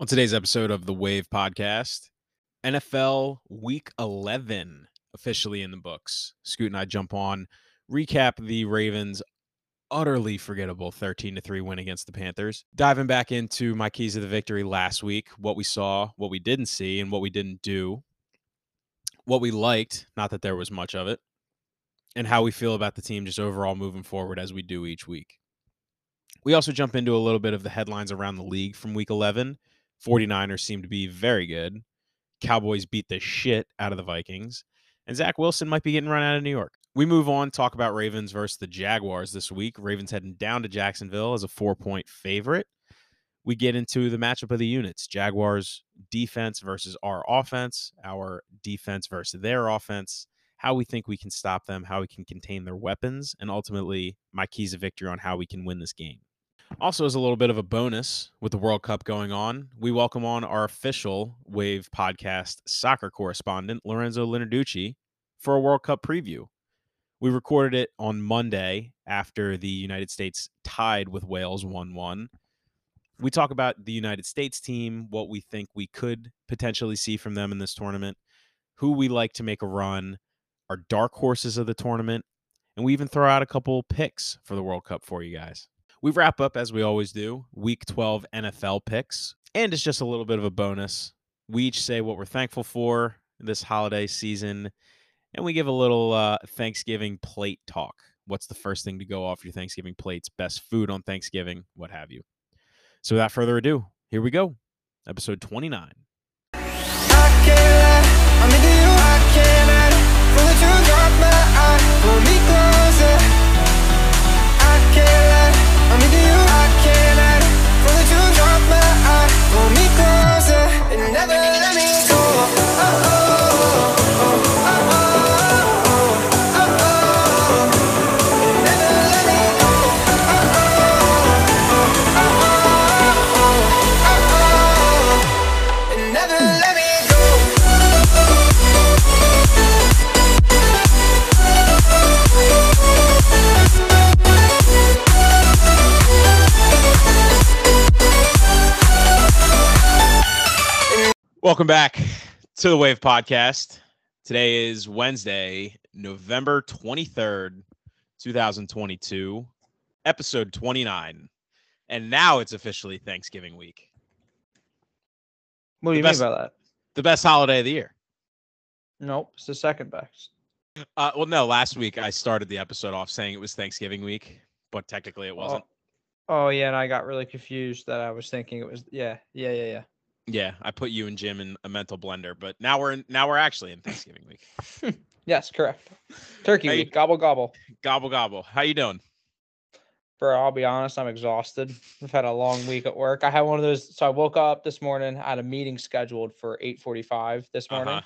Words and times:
On 0.00 0.06
today's 0.06 0.34
episode 0.34 0.70
of 0.72 0.86
the 0.86 0.92
Wave 0.92 1.28
Podcast, 1.30 2.08
NFL 2.64 3.38
Week 3.48 3.90
11 3.98 4.88
officially 5.14 5.62
in 5.62 5.70
the 5.70 5.76
books. 5.76 6.34
Scoot 6.42 6.68
and 6.68 6.76
I 6.76 6.86
jump 6.86 7.14
on, 7.14 7.46
recap 7.90 8.44
the 8.44 8.64
Ravens' 8.64 9.22
utterly 9.92 10.38
forgettable 10.38 10.90
13 10.90 11.36
to 11.36 11.40
3 11.40 11.60
win 11.60 11.78
against 11.78 12.06
the 12.06 12.12
Panthers. 12.12 12.64
Diving 12.74 13.06
back 13.06 13.30
into 13.30 13.76
my 13.76 13.90
keys 13.90 14.16
of 14.16 14.22
the 14.22 14.28
victory 14.28 14.64
last 14.64 15.02
week, 15.04 15.28
what 15.36 15.56
we 15.56 15.62
saw, 15.62 16.10
what 16.16 16.30
we 16.30 16.40
didn't 16.40 16.66
see, 16.66 16.98
and 16.98 17.12
what 17.12 17.20
we 17.20 17.30
didn't 17.30 17.62
do, 17.62 18.02
what 19.24 19.40
we 19.40 19.52
liked, 19.52 20.06
not 20.16 20.30
that 20.30 20.42
there 20.42 20.56
was 20.56 20.70
much 20.70 20.96
of 20.96 21.06
it, 21.06 21.20
and 22.16 22.26
how 22.26 22.42
we 22.42 22.50
feel 22.50 22.74
about 22.74 22.96
the 22.96 23.02
team 23.02 23.24
just 23.24 23.38
overall 23.38 23.76
moving 23.76 24.02
forward 24.02 24.38
as 24.38 24.52
we 24.52 24.62
do 24.62 24.84
each 24.84 25.06
week. 25.06 25.38
We 26.42 26.54
also 26.54 26.72
jump 26.72 26.96
into 26.96 27.14
a 27.14 27.18
little 27.18 27.38
bit 27.38 27.54
of 27.54 27.62
the 27.62 27.70
headlines 27.70 28.10
around 28.10 28.34
the 28.34 28.42
league 28.42 28.74
from 28.74 28.94
week 28.94 29.10
11. 29.10 29.58
49ers 30.06 30.60
seem 30.60 30.82
to 30.82 30.88
be 30.88 31.06
very 31.06 31.46
good. 31.46 31.82
Cowboys 32.40 32.86
beat 32.86 33.06
the 33.08 33.20
shit 33.20 33.66
out 33.78 33.92
of 33.92 33.98
the 33.98 34.02
Vikings. 34.02 34.64
And 35.06 35.16
Zach 35.16 35.38
Wilson 35.38 35.68
might 35.68 35.82
be 35.82 35.92
getting 35.92 36.10
run 36.10 36.22
out 36.22 36.36
of 36.36 36.42
New 36.42 36.50
York. 36.50 36.74
We 36.94 37.06
move 37.06 37.28
on, 37.28 37.50
talk 37.50 37.74
about 37.74 37.94
Ravens 37.94 38.32
versus 38.32 38.58
the 38.58 38.66
Jaguars 38.66 39.32
this 39.32 39.50
week. 39.50 39.76
Ravens 39.78 40.10
heading 40.10 40.34
down 40.34 40.62
to 40.62 40.68
Jacksonville 40.68 41.34
as 41.34 41.42
a 41.42 41.48
four 41.48 41.74
point 41.74 42.08
favorite. 42.08 42.66
We 43.44 43.56
get 43.56 43.74
into 43.74 44.08
the 44.08 44.18
matchup 44.18 44.52
of 44.52 44.58
the 44.60 44.66
units 44.66 45.08
Jaguars 45.08 45.82
defense 46.10 46.60
versus 46.60 46.96
our 47.02 47.24
offense, 47.28 47.92
our 48.04 48.44
defense 48.62 49.08
versus 49.08 49.40
their 49.40 49.68
offense, 49.68 50.28
how 50.58 50.74
we 50.74 50.84
think 50.84 51.08
we 51.08 51.16
can 51.16 51.30
stop 51.30 51.66
them, 51.66 51.84
how 51.84 52.02
we 52.02 52.06
can 52.06 52.24
contain 52.24 52.64
their 52.64 52.76
weapons, 52.76 53.34
and 53.40 53.50
ultimately 53.50 54.16
my 54.32 54.46
keys 54.46 54.74
of 54.74 54.80
victory 54.80 55.08
on 55.08 55.18
how 55.18 55.36
we 55.36 55.46
can 55.46 55.64
win 55.64 55.80
this 55.80 55.92
game. 55.92 56.20
Also, 56.80 57.04
as 57.04 57.14
a 57.14 57.20
little 57.20 57.36
bit 57.36 57.50
of 57.50 57.58
a 57.58 57.62
bonus 57.62 58.30
with 58.40 58.52
the 58.52 58.58
World 58.58 58.82
Cup 58.82 59.04
going 59.04 59.30
on, 59.30 59.68
we 59.78 59.92
welcome 59.92 60.24
on 60.24 60.42
our 60.42 60.64
official 60.64 61.36
Wave 61.46 61.88
podcast 61.96 62.60
soccer 62.66 63.10
correspondent, 63.10 63.82
Lorenzo 63.84 64.26
Linarducci, 64.26 64.94
for 65.38 65.54
a 65.54 65.60
World 65.60 65.82
Cup 65.82 66.02
preview. 66.02 66.46
We 67.20 67.30
recorded 67.30 67.78
it 67.78 67.90
on 67.98 68.20
Monday 68.20 68.92
after 69.06 69.56
the 69.56 69.68
United 69.68 70.10
States 70.10 70.50
tied 70.64 71.08
with 71.08 71.22
Wales 71.22 71.64
1 71.64 71.94
1. 71.94 72.28
We 73.20 73.30
talk 73.30 73.52
about 73.52 73.84
the 73.84 73.92
United 73.92 74.26
States 74.26 74.60
team, 74.60 75.06
what 75.10 75.28
we 75.28 75.40
think 75.40 75.68
we 75.74 75.86
could 75.86 76.32
potentially 76.48 76.96
see 76.96 77.16
from 77.16 77.34
them 77.34 77.52
in 77.52 77.58
this 77.58 77.74
tournament, 77.74 78.16
who 78.76 78.92
we 78.92 79.08
like 79.08 79.32
to 79.34 79.44
make 79.44 79.62
a 79.62 79.68
run, 79.68 80.18
our 80.68 80.78
dark 80.88 81.12
horses 81.14 81.58
of 81.58 81.66
the 81.66 81.74
tournament, 81.74 82.24
and 82.76 82.84
we 82.84 82.92
even 82.92 83.06
throw 83.06 83.28
out 83.28 83.42
a 83.42 83.46
couple 83.46 83.82
picks 83.84 84.38
for 84.42 84.56
the 84.56 84.62
World 84.62 84.84
Cup 84.84 85.04
for 85.04 85.22
you 85.22 85.36
guys. 85.36 85.68
We 86.02 86.10
wrap 86.10 86.40
up 86.40 86.56
as 86.56 86.72
we 86.72 86.82
always 86.82 87.12
do, 87.12 87.44
week 87.54 87.86
12 87.86 88.26
NFL 88.34 88.84
picks, 88.84 89.36
and 89.54 89.72
it's 89.72 89.84
just 89.84 90.00
a 90.00 90.04
little 90.04 90.24
bit 90.24 90.40
of 90.40 90.44
a 90.44 90.50
bonus. 90.50 91.12
We 91.48 91.62
each 91.62 91.80
say 91.80 92.00
what 92.00 92.18
we're 92.18 92.24
thankful 92.24 92.64
for 92.64 93.14
this 93.38 93.62
holiday 93.62 94.08
season, 94.08 94.72
and 95.32 95.44
we 95.44 95.52
give 95.52 95.68
a 95.68 95.72
little 95.72 96.12
uh, 96.12 96.38
Thanksgiving 96.44 97.20
plate 97.22 97.60
talk. 97.68 97.94
What's 98.26 98.48
the 98.48 98.54
first 98.56 98.84
thing 98.84 98.98
to 98.98 99.04
go 99.04 99.24
off 99.24 99.44
your 99.44 99.52
Thanksgiving 99.52 99.94
plates? 99.94 100.28
Best 100.28 100.62
food 100.62 100.90
on 100.90 101.02
Thanksgiving, 101.02 101.62
what 101.76 101.92
have 101.92 102.10
you. 102.10 102.22
So 103.02 103.14
without 103.14 103.30
further 103.30 103.56
ado, 103.56 103.86
here 104.10 104.22
we 104.22 104.32
go. 104.32 104.56
Episode 105.06 105.40
29. 105.40 105.92
Never 106.52 106.82
let 112.04 112.24
me 112.24 112.42
go. 121.26 121.51
Welcome 151.42 151.66
back 151.66 151.98
to 152.56 152.68
the 152.68 152.76
Wave 152.76 153.00
Podcast. 153.00 153.80
Today 154.24 154.68
is 154.68 154.88
Wednesday, 154.88 155.76
November 155.94 156.62
23rd, 156.62 157.62
2022, 158.20 159.46
episode 160.04 160.52
29. 160.52 161.28
And 161.88 162.10
now 162.10 162.38
it's 162.38 162.52
officially 162.52 162.98
Thanksgiving 162.98 163.56
week, 163.56 163.88
What 165.80 165.92
do 165.92 165.94
The 165.94 165.98
you 165.98 166.02
best- 166.04 166.20
mean 166.20 166.30
by 166.30 166.38
that? 166.42 166.52
the 166.94 167.02
best 167.02 167.22
holiday 167.24 167.58
of 167.58 167.64
the 167.64 167.72
year. 167.72 167.94
Nope, 169.00 169.32
it's 169.34 169.46
the 169.46 169.54
second 169.54 169.90
best. 169.90 170.30
Uh, 170.96 171.10
well, 171.16 171.26
no, 171.26 171.44
last 171.44 171.76
week 171.76 171.98
I 171.98 172.10
started 172.10 172.48
the 172.48 172.58
episode 172.58 172.94
off 172.94 173.10
saying 173.10 173.34
it 173.34 173.40
was 173.40 173.54
Thanksgiving 173.54 174.02
week, 174.04 174.40
but 174.70 174.86
technically 174.86 175.26
it 175.26 175.34
wasn't. 175.36 175.64
Oh, 176.28 176.48
yeah, 176.50 176.68
and 176.68 176.76
I 176.76 176.86
got 176.86 177.04
really 177.04 177.26
confused 177.26 177.86
that 177.88 178.00
I 178.00 178.12
was 178.12 178.30
thinking 178.30 178.60
it 178.60 178.70
was 178.70 178.84
yeah, 178.92 179.18
yeah, 179.34 179.50
yeah, 179.52 179.64
yeah. 179.64 179.82
Yeah, 180.26 180.52
I 180.62 180.70
put 180.70 180.90
you 180.90 181.06
and 181.08 181.18
Jim 181.18 181.40
in 181.40 181.56
a 181.64 181.68
mental 181.68 181.98
blender, 181.98 182.34
but 182.38 182.56
now 182.60 182.78
we're 182.78 182.92
in, 182.92 183.04
now 183.08 183.28
we're 183.28 183.38
actually 183.38 183.72
in 183.72 183.80
Thanksgiving 183.80 184.24
week. 184.28 184.94
Yes, 185.24 185.52
correct. 185.52 185.88
Turkey 186.42 186.66
Hey. 186.66 186.76
week, 186.78 186.92
gobble 186.92 187.16
gobble. 187.16 187.54
Gobble 187.84 188.08
gobble. 188.08 188.42
How 188.42 188.62
you 188.62 188.74
doing? 188.74 189.00
Bro, 190.18 190.36
I'll 190.36 190.50
be 190.50 190.64
honest, 190.64 190.98
I'm 190.98 191.06
exhausted. 191.06 191.72
I've 192.02 192.10
had 192.10 192.24
a 192.24 192.32
long 192.32 192.66
week 192.66 192.86
at 192.86 192.96
work. 192.96 193.22
I 193.22 193.30
had 193.30 193.42
one 193.42 193.58
of 193.58 193.62
those 193.62 193.96
so 193.96 194.04
I 194.04 194.08
woke 194.08 194.36
up 194.36 194.64
this 194.64 194.82
morning, 194.82 195.16
I 195.16 195.30
had 195.30 195.38
a 195.38 195.42
meeting 195.44 195.78
scheduled 195.78 196.34
for 196.34 196.58
8:45 196.60 197.48
this 197.52 197.70
morning. 197.70 197.94
Uh-huh. 197.94 198.00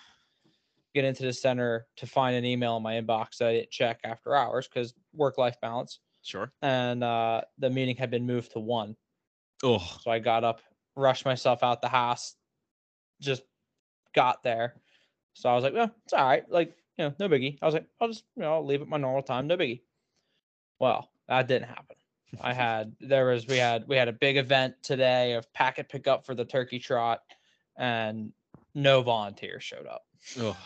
Get 0.94 1.06
into 1.06 1.22
the 1.22 1.32
center 1.32 1.86
to 1.96 2.06
find 2.06 2.36
an 2.36 2.44
email 2.44 2.76
in 2.76 2.82
my 2.82 3.00
inbox 3.00 3.38
that 3.38 3.48
I 3.48 3.52
didn't 3.54 3.70
check 3.70 4.00
after 4.04 4.34
hours 4.34 4.68
because 4.68 4.92
work-life 5.14 5.56
balance. 5.62 6.00
Sure. 6.22 6.50
And 6.60 7.02
uh, 7.02 7.42
the 7.58 7.70
meeting 7.70 7.96
had 7.96 8.10
been 8.10 8.26
moved 8.26 8.52
to 8.52 8.60
one. 8.60 8.94
Oh, 9.62 9.78
So 10.02 10.10
I 10.10 10.18
got 10.18 10.44
up, 10.44 10.60
rushed 10.96 11.24
myself 11.24 11.62
out 11.62 11.82
the 11.82 11.88
house, 11.88 12.34
just 13.20 13.42
got 14.14 14.42
there. 14.42 14.74
So 15.34 15.48
I 15.48 15.54
was 15.54 15.64
like, 15.64 15.74
well, 15.74 15.90
it's 16.04 16.12
all 16.12 16.26
right. 16.26 16.50
Like, 16.50 16.74
you 16.96 17.04
know, 17.04 17.14
no 17.18 17.28
biggie. 17.28 17.58
I 17.60 17.66
was 17.66 17.74
like, 17.74 17.86
I'll 18.00 18.08
just, 18.08 18.24
you 18.36 18.42
know, 18.42 18.54
I'll 18.54 18.64
leave 18.64 18.82
at 18.82 18.88
my 18.88 18.96
normal 18.96 19.22
time, 19.22 19.46
no 19.46 19.56
biggie. 19.56 19.82
Well, 20.80 21.08
that 21.28 21.46
didn't 21.46 21.68
happen. 21.68 21.96
I 22.40 22.52
had 22.54 22.92
there 23.00 23.26
was 23.26 23.46
we 23.46 23.58
had 23.58 23.84
we 23.86 23.96
had 23.96 24.08
a 24.08 24.12
big 24.12 24.36
event 24.36 24.74
today 24.82 25.34
of 25.34 25.52
packet 25.52 25.88
pickup 25.88 26.24
for 26.24 26.34
the 26.34 26.44
turkey 26.44 26.78
trot, 26.78 27.20
and 27.76 28.32
no 28.74 29.02
volunteers 29.02 29.62
showed 29.62 29.86
up. 29.86 30.04
oh. 30.40 30.56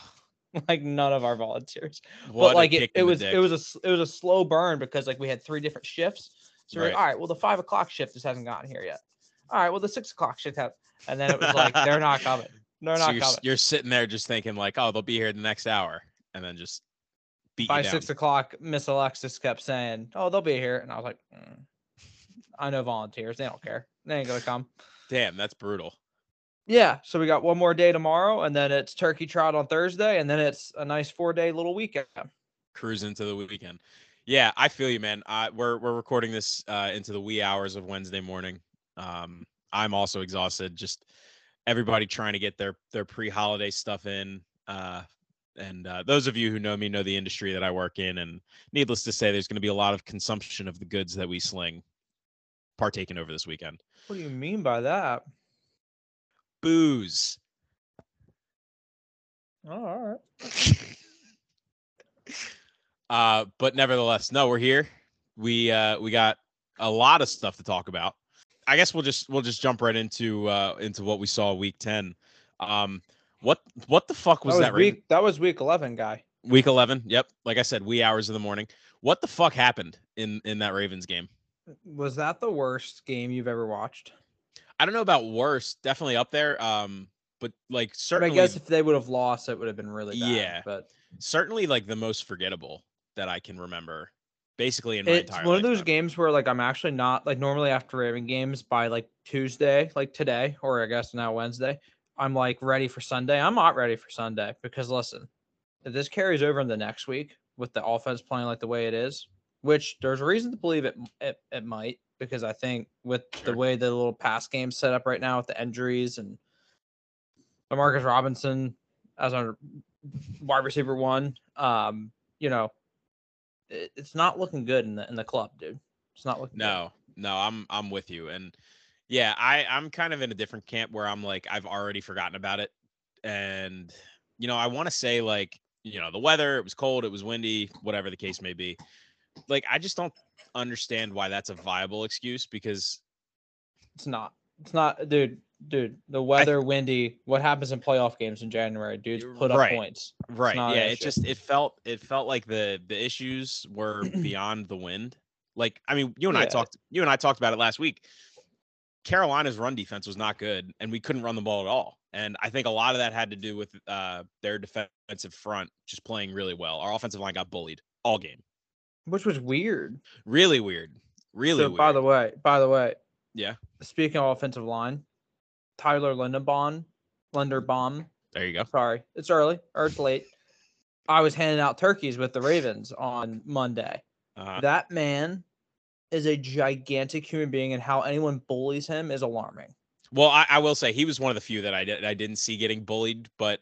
like 0.69 0.83
none 0.83 1.13
of 1.13 1.25
our 1.25 1.37
volunteers 1.37 2.03
What 2.33 2.49
but 2.49 2.57
like 2.57 2.73
it, 2.73 2.91
it 2.97 3.05
was 3.05 3.21
dick. 3.21 3.33
it 3.33 3.39
was 3.39 3.53
a 3.53 3.87
it 3.87 3.91
was 3.93 4.01
a 4.01 4.07
slow 4.07 4.43
burn 4.43 4.81
because 4.81 5.07
like 5.07 5.21
we 5.21 5.29
had 5.29 5.45
three 5.45 5.61
different 5.61 5.87
shifts. 5.87 6.31
So 6.67 6.81
we're 6.81 6.87
like, 6.87 6.97
all 6.97 7.07
right, 7.07 7.17
well 7.19 7.29
the 7.29 7.37
five 7.37 7.61
o'clock 7.61 7.89
shift 7.89 8.15
just 8.15 8.27
hasn't 8.27 8.47
gotten 8.47 8.69
here 8.69 8.83
yet. 8.83 8.99
All 9.53 9.61
right, 9.61 9.71
well 9.71 9.81
the 9.81 9.88
six 9.88 10.12
o'clock 10.12 10.38
shift 10.38 10.56
has, 10.56 10.72
and 11.09 11.19
then 11.19 11.31
it 11.31 11.41
was 11.41 11.55
like 11.55 11.75
they're 11.75 12.00
not 12.00 12.21
coming. 12.22 12.47
They're 12.81 12.97
So 12.97 13.06
not 13.06 13.15
you're, 13.15 13.22
coming. 13.22 13.38
you're 13.43 13.56
sitting 13.56 13.91
there 13.91 14.06
just 14.06 14.27
thinking 14.27 14.56
like, 14.56 14.78
oh, 14.78 14.91
they'll 14.91 15.03
be 15.03 15.16
here 15.16 15.33
the 15.33 15.41
next 15.41 15.66
hour, 15.66 16.03
and 16.34 16.43
then 16.44 16.56
just 16.56 16.83
beat 17.56 17.69
By 17.69 17.83
six 17.83 18.10
o'clock, 18.10 18.55
Miss 18.60 18.87
Alexis 18.87 19.39
kept 19.39 19.62
saying, 19.62 20.10
"Oh, 20.15 20.31
they'll 20.31 20.41
be 20.41 20.56
here," 20.56 20.78
and 20.78 20.91
I 20.91 20.97
was 20.97 21.05
like, 21.05 21.19
"Mm, 21.34 21.59
"I 22.59 22.71
know 22.71 22.83
volunteers. 22.83 23.37
They 23.37 23.44
don't 23.44 23.62
care. 23.62 23.87
They 24.06 24.19
ain't 24.19 24.28
gonna 24.28 24.41
come." 24.41 24.66
Damn, 25.09 25.37
that's 25.37 25.55
brutal. 25.55 25.95
Yeah. 26.66 27.01
So 27.03 27.19
we 27.19 27.27
got 27.27 27.42
one 27.42 27.59
more 27.59 27.75
day 27.75 27.91
tomorrow, 27.91 28.42
and 28.42 28.54
then 28.54 28.71
it's 28.71 28.95
turkey 28.95 29.27
trot 29.27 29.54
on 29.54 29.66
Thursday, 29.66 30.21
and 30.21 30.30
then 30.30 30.39
it's 30.39 30.72
a 30.78 30.84
nice 30.84 31.10
four 31.10 31.33
day 31.33 31.51
little 31.53 31.75
weekend. 31.75 32.07
Cruise 32.75 33.03
into 33.03 33.25
the 33.25 33.34
weekend. 33.34 33.80
Yeah, 34.25 34.53
I 34.57 34.69
feel 34.69 34.89
you, 34.89 35.01
man. 35.01 35.22
I, 35.27 35.51
we're 35.51 35.78
we're 35.78 35.95
recording 35.95 36.30
this 36.30 36.63
uh, 36.69 36.91
into 36.95 37.13
the 37.13 37.21
wee 37.21 37.42
hours 37.42 37.75
of 37.75 37.84
Wednesday 37.84 38.21
morning. 38.21 38.60
Um, 39.01 39.45
I'm 39.73 39.95
also 39.95 40.21
exhausted. 40.21 40.77
Just 40.77 41.05
everybody 41.67 42.07
trying 42.07 42.35
to 42.35 42.39
get 42.39 42.59
their 42.59 42.77
their 42.93 43.05
pre-holiday 43.05 43.71
stuff 43.71 44.07
in. 44.07 44.41
Uh, 44.69 45.03
and 45.57 45.87
uh, 45.87 46.03
those 46.07 46.27
of 46.27 46.37
you 46.37 46.51
who 46.51 46.59
know 46.59 46.77
me 46.77 46.89
know 46.89 47.03
the 47.03 47.17
industry 47.17 47.53
that 47.53 47.65
I 47.65 47.71
work 47.71 47.99
in, 47.99 48.19
and 48.19 48.41
needless 48.73 49.03
to 49.05 49.13
say, 49.13 49.33
there's 49.33 49.49
going 49.49 49.57
to 49.57 49.61
be 49.61 49.69
a 49.69 49.75
lot 49.75 49.95
of 49.95 50.05
consumption 50.05 50.69
of 50.69 50.79
the 50.79 50.85
goods 50.85 51.15
that 51.15 51.29
we 51.29 51.41
sling, 51.41 51.83
partaking 52.79 53.19
over 53.19 53.33
this 53.33 53.47
weekend. 53.47 53.83
What 54.07 54.17
do 54.17 54.23
you 54.23 54.31
mean 54.31 54.63
by 54.63 54.81
that? 54.83 55.25
Booze. 56.63 57.39
Oh, 59.69 59.85
all 59.85 59.99
right. 59.99 60.97
uh, 63.11 63.45
but 63.59 63.75
nevertheless, 63.75 64.33
no, 64.33 64.49
we're 64.49 64.59
here. 64.59 64.89
We 65.37 65.71
uh, 65.71 65.99
we 65.99 66.11
got 66.11 66.39
a 66.79 66.91
lot 66.91 67.23
of 67.23 67.29
stuff 67.29 67.57
to 67.57 67.63
talk 67.63 67.89
about. 67.89 68.15
I 68.71 68.77
guess 68.77 68.95
we'll 68.95 69.03
just 69.03 69.28
we'll 69.28 69.43
just 69.43 69.61
jump 69.61 69.83
right 69.83 69.97
into 69.97 70.49
uh 70.49 70.77
into 70.78 71.03
what 71.03 71.19
we 71.19 71.27
saw 71.27 71.53
week 71.53 71.75
10. 71.81 72.15
Um 72.61 73.03
what 73.41 73.61
what 73.89 74.07
the 74.07 74.15
fuck 74.15 74.45
was 74.45 74.55
that 74.55 74.59
was 74.59 74.67
that, 74.67 74.75
week. 74.75 75.09
That 75.09 75.22
was 75.25 75.41
week 75.41 75.61
eleven, 75.61 75.97
guy. 75.97 76.22
week 76.45 76.67
11? 76.67 77.03
Yep. 77.05 77.27
Like 77.45 77.59
I 77.59 77.63
said, 77.63 77.84
wee 77.84 78.01
hours 78.01 78.28
of 78.28 78.34
the 78.34 78.39
morning. 78.39 78.69
What 79.01 79.21
the 79.21 79.27
fuck 79.27 79.55
happened 79.55 79.99
in 80.17 80.41
in 80.45 80.61
that 80.61 80.72
Ravens 80.72 81.05
game? 81.05 81.28
Was 81.84 82.15
that 82.15 82.41
the 82.41 82.51
worst 82.51 83.05
game 83.07 83.33
you've 83.33 83.49
ever 83.49 83.67
watched? 83.67 84.13
I 84.78 84.84
don't 84.84 84.95
know 84.95 85.01
about 85.01 85.27
worse, 85.27 85.75
definitely 85.83 86.16
up 86.16 86.31
there. 86.31 86.63
Um 86.63 87.09
but 87.41 87.51
like 87.71 87.91
certainly. 87.97 88.31
mean, 88.31 88.39
I 88.39 88.43
guess 88.45 88.55
if 88.55 88.66
they 88.66 88.83
would 88.83 88.95
have 88.95 89.09
lost, 89.09 89.49
it 89.49 89.59
would 89.59 89.66
have 89.66 89.77
been 89.77 89.91
really 89.91 90.21
bad. 90.21 90.31
Yeah. 90.31 90.63
but 90.65 90.91
certainly 91.19 91.66
like 91.66 91.89
the 91.89 91.97
most 91.97 92.25
forgettable 92.25 92.84
that 93.16 93.28
I 93.28 93.41
can 93.41 93.59
remember 93.59 94.13
basically 94.60 94.98
in 94.98 95.07
my 95.07 95.12
it's 95.12 95.30
entire 95.30 95.47
one 95.47 95.57
of 95.57 95.62
those 95.62 95.80
games 95.80 96.18
where 96.18 96.30
like 96.30 96.47
I'm 96.47 96.60
actually 96.60 96.91
not 96.91 97.24
like 97.24 97.39
normally 97.39 97.71
after 97.71 97.97
Raven 97.97 98.27
games 98.27 98.62
by 98.62 98.89
like 98.89 99.09
Tuesday, 99.24 99.91
like 99.97 100.12
today, 100.12 100.54
or 100.60 100.83
I 100.83 100.86
guess 100.86 101.15
now 101.15 101.33
Wednesday, 101.33 101.80
I'm 102.18 102.34
like 102.34 102.59
ready 102.60 102.86
for 102.86 103.01
Sunday. 103.01 103.41
I'm 103.41 103.54
not 103.54 103.74
ready 103.74 103.97
for 103.97 104.10
Sunday 104.10 104.54
because 104.62 104.91
listen, 104.91 105.27
if 105.84 105.95
this 105.95 106.10
carries 106.10 106.42
over 106.42 106.60
in 106.60 106.68
the 106.68 106.77
next 106.77 107.09
week 107.09 107.39
with 107.57 107.72
the 107.72 107.83
offense 107.83 108.21
playing 108.21 108.45
like 108.45 108.60
the 108.60 108.66
way 108.66 108.86
it 108.86 108.92
is, 108.92 109.28
which 109.62 109.97
there's 110.03 110.21
a 110.21 110.27
reason 110.27 110.51
to 110.51 110.59
believe 110.59 110.84
it 110.84 110.95
it, 111.22 111.39
it 111.51 111.65
might 111.65 111.98
because 112.18 112.45
I 112.45 112.53
think 112.53 112.86
with 113.03 113.22
Sure. 113.33 113.54
the 113.54 113.59
way 113.59 113.77
the 113.77 113.91
little 113.91 114.13
pass 114.13 114.47
game's 114.47 114.77
set 114.77 114.92
up 114.92 115.06
right 115.06 115.22
now 115.22 115.39
with 115.39 115.47
the 115.47 115.60
injuries 115.60 116.18
and 116.18 116.36
Marcus 117.71 118.04
Robinson 118.04 118.77
as 119.18 119.33
our 119.33 119.56
wide 120.42 120.65
receiver 120.65 120.95
one, 120.95 121.34
um, 121.56 122.13
you 122.39 122.51
know, 122.51 122.71
it's 123.71 124.15
not 124.15 124.39
looking 124.39 124.65
good 124.65 124.84
in 124.84 124.97
the 124.97 125.09
in 125.09 125.15
the 125.15 125.25
club, 125.25 125.51
dude. 125.59 125.78
It's 126.15 126.25
not 126.25 126.41
looking 126.41 126.59
good. 126.59 126.65
No, 126.65 126.93
no, 127.17 127.37
I'm 127.37 127.67
I'm 127.71 127.91
with 127.91 128.11
you. 128.11 128.28
And 128.28 128.55
yeah, 129.09 129.34
I 129.39 129.65
I'm 129.69 129.91
kind 129.91 130.13
of 130.13 130.22
in 130.22 130.31
a 130.31 130.34
different 130.34 130.67
camp 130.67 130.93
where 130.93 131.07
I'm 131.07 131.22
like 131.22 131.47
I've 131.51 131.67
already 131.67 132.01
forgotten 132.01 132.34
about 132.34 132.61
it. 132.61 132.71
And 133.25 133.93
you 134.39 134.49
know, 134.49 134.57
I 134.57 134.67
want 134.67 134.87
to 134.87 134.91
say 134.91 135.21
like, 135.21 135.59
you 135.83 136.01
know, 136.01 136.11
the 136.11 136.19
weather, 136.19 136.59
it 136.59 136.65
was 136.65 136.75
cold, 136.75 137.05
it 137.05 137.13
was 137.13 137.25
windy, 137.25 137.71
whatever 137.83 138.11
the 138.11 138.17
case 138.17 138.41
may 138.41 138.53
be. 138.53 138.77
Like 139.49 139.65
I 139.71 139.78
just 139.78 139.97
don't 139.97 140.13
understand 140.55 141.13
why 141.13 141.28
that's 141.28 141.51
a 141.51 141.55
viable 141.55 142.05
excuse 142.05 142.47
because 142.47 143.01
It's 143.95 144.07
not. 144.07 144.33
It's 144.61 144.75
not, 144.75 145.09
dude. 145.09 145.39
Dude, 145.68 145.97
the 146.09 146.22
weather, 146.22 146.60
windy. 146.60 147.18
What 147.27 147.42
happens 147.42 147.72
in 147.72 147.80
playoff 147.80 148.18
games 148.18 148.42
in 148.42 148.51
January? 148.51 148.97
Dudes 148.97 149.24
put 149.36 149.51
up 149.51 149.59
right. 149.59 149.72
points. 149.72 150.15
right, 150.30 150.57
not 150.57 150.74
yeah, 150.74 150.84
it 150.84 151.01
just 151.01 151.24
it 151.24 151.36
felt 151.36 151.78
it 151.84 152.01
felt 152.01 152.27
like 152.27 152.47
the 152.47 152.80
the 152.89 153.04
issues 153.04 153.66
were 153.71 154.04
beyond 154.22 154.68
the 154.68 154.77
wind. 154.77 155.16
Like 155.57 155.80
I 155.86 155.95
mean, 155.95 156.15
you 156.18 156.28
and 156.28 156.39
I 156.39 156.47
talked 156.47 156.77
you 156.91 157.03
and 157.03 157.10
I 157.10 157.16
talked 157.16 157.39
about 157.39 157.53
it 157.53 157.59
last 157.59 157.78
week. 157.78 158.04
Carolina's 159.04 159.59
run 159.59 159.74
defense 159.74 160.07
was 160.07 160.16
not 160.16 160.39
good, 160.39 160.72
and 160.80 160.91
we 160.91 161.01
couldn't 161.01 161.22
run 161.22 161.34
the 161.34 161.42
ball 161.42 161.63
at 161.63 161.66
all. 161.66 161.98
And 162.13 162.36
I 162.42 162.51
think 162.51 162.66
a 162.66 162.71
lot 162.71 162.95
of 162.95 162.98
that 162.98 163.13
had 163.13 163.30
to 163.30 163.36
do 163.36 163.56
with 163.56 163.71
uh, 163.86 164.24
their 164.42 164.59
defensive 164.59 165.33
front 165.33 165.71
just 165.86 166.04
playing 166.04 166.33
really 166.33 166.54
well. 166.54 166.80
Our 166.80 166.92
offensive 166.92 167.21
line 167.21 167.34
got 167.34 167.51
bullied 167.51 167.80
all 168.03 168.18
game. 168.18 168.42
Which 169.04 169.24
was 169.24 169.39
weird. 169.39 170.01
Really 170.27 170.60
weird. 170.60 170.92
Really 171.33 171.65
so 171.65 171.68
weird. 171.68 171.78
by 171.78 171.92
the 171.92 172.03
way, 172.03 172.33
by 172.42 172.60
the 172.60 172.68
way, 172.68 172.95
yeah, 173.34 173.54
speaking 173.83 174.16
of 174.16 174.36
offensive 174.36 174.65
line, 174.65 175.03
Tyler 175.80 176.15
Linderbaum, 176.15 176.84
Linderbaum. 177.34 178.04
there 178.32 178.47
you 178.47 178.53
go. 178.53 178.65
Sorry, 178.71 179.03
it's 179.15 179.30
early 179.30 179.59
or 179.74 179.86
it's 179.86 179.98
late. 179.98 180.27
I 181.09 181.22
was 181.22 181.34
handing 181.34 181.59
out 181.60 181.78
turkeys 181.78 182.18
with 182.18 182.32
the 182.34 182.42
Ravens 182.42 182.92
on 182.92 183.41
Monday. 183.47 184.03
Uh, 184.36 184.60
That 184.60 184.91
man 184.91 185.42
is 186.10 186.27
a 186.27 186.36
gigantic 186.36 187.24
human 187.24 187.50
being, 187.50 187.72
and 187.72 187.82
how 187.82 188.03
anyone 188.03 188.42
bullies 188.47 188.86
him 188.86 189.10
is 189.10 189.22
alarming. 189.22 189.74
well, 190.12 190.28
I, 190.28 190.44
I 190.50 190.59
will 190.59 190.74
say 190.74 190.92
he 190.92 191.04
was 191.04 191.18
one 191.18 191.30
of 191.30 191.34
the 191.36 191.41
few 191.41 191.62
that 191.62 191.72
I 191.74 191.84
did 191.84 192.04
I 192.04 192.15
didn't 192.15 192.36
see 192.36 192.56
getting 192.59 192.84
bullied, 192.84 193.28
but 193.38 193.60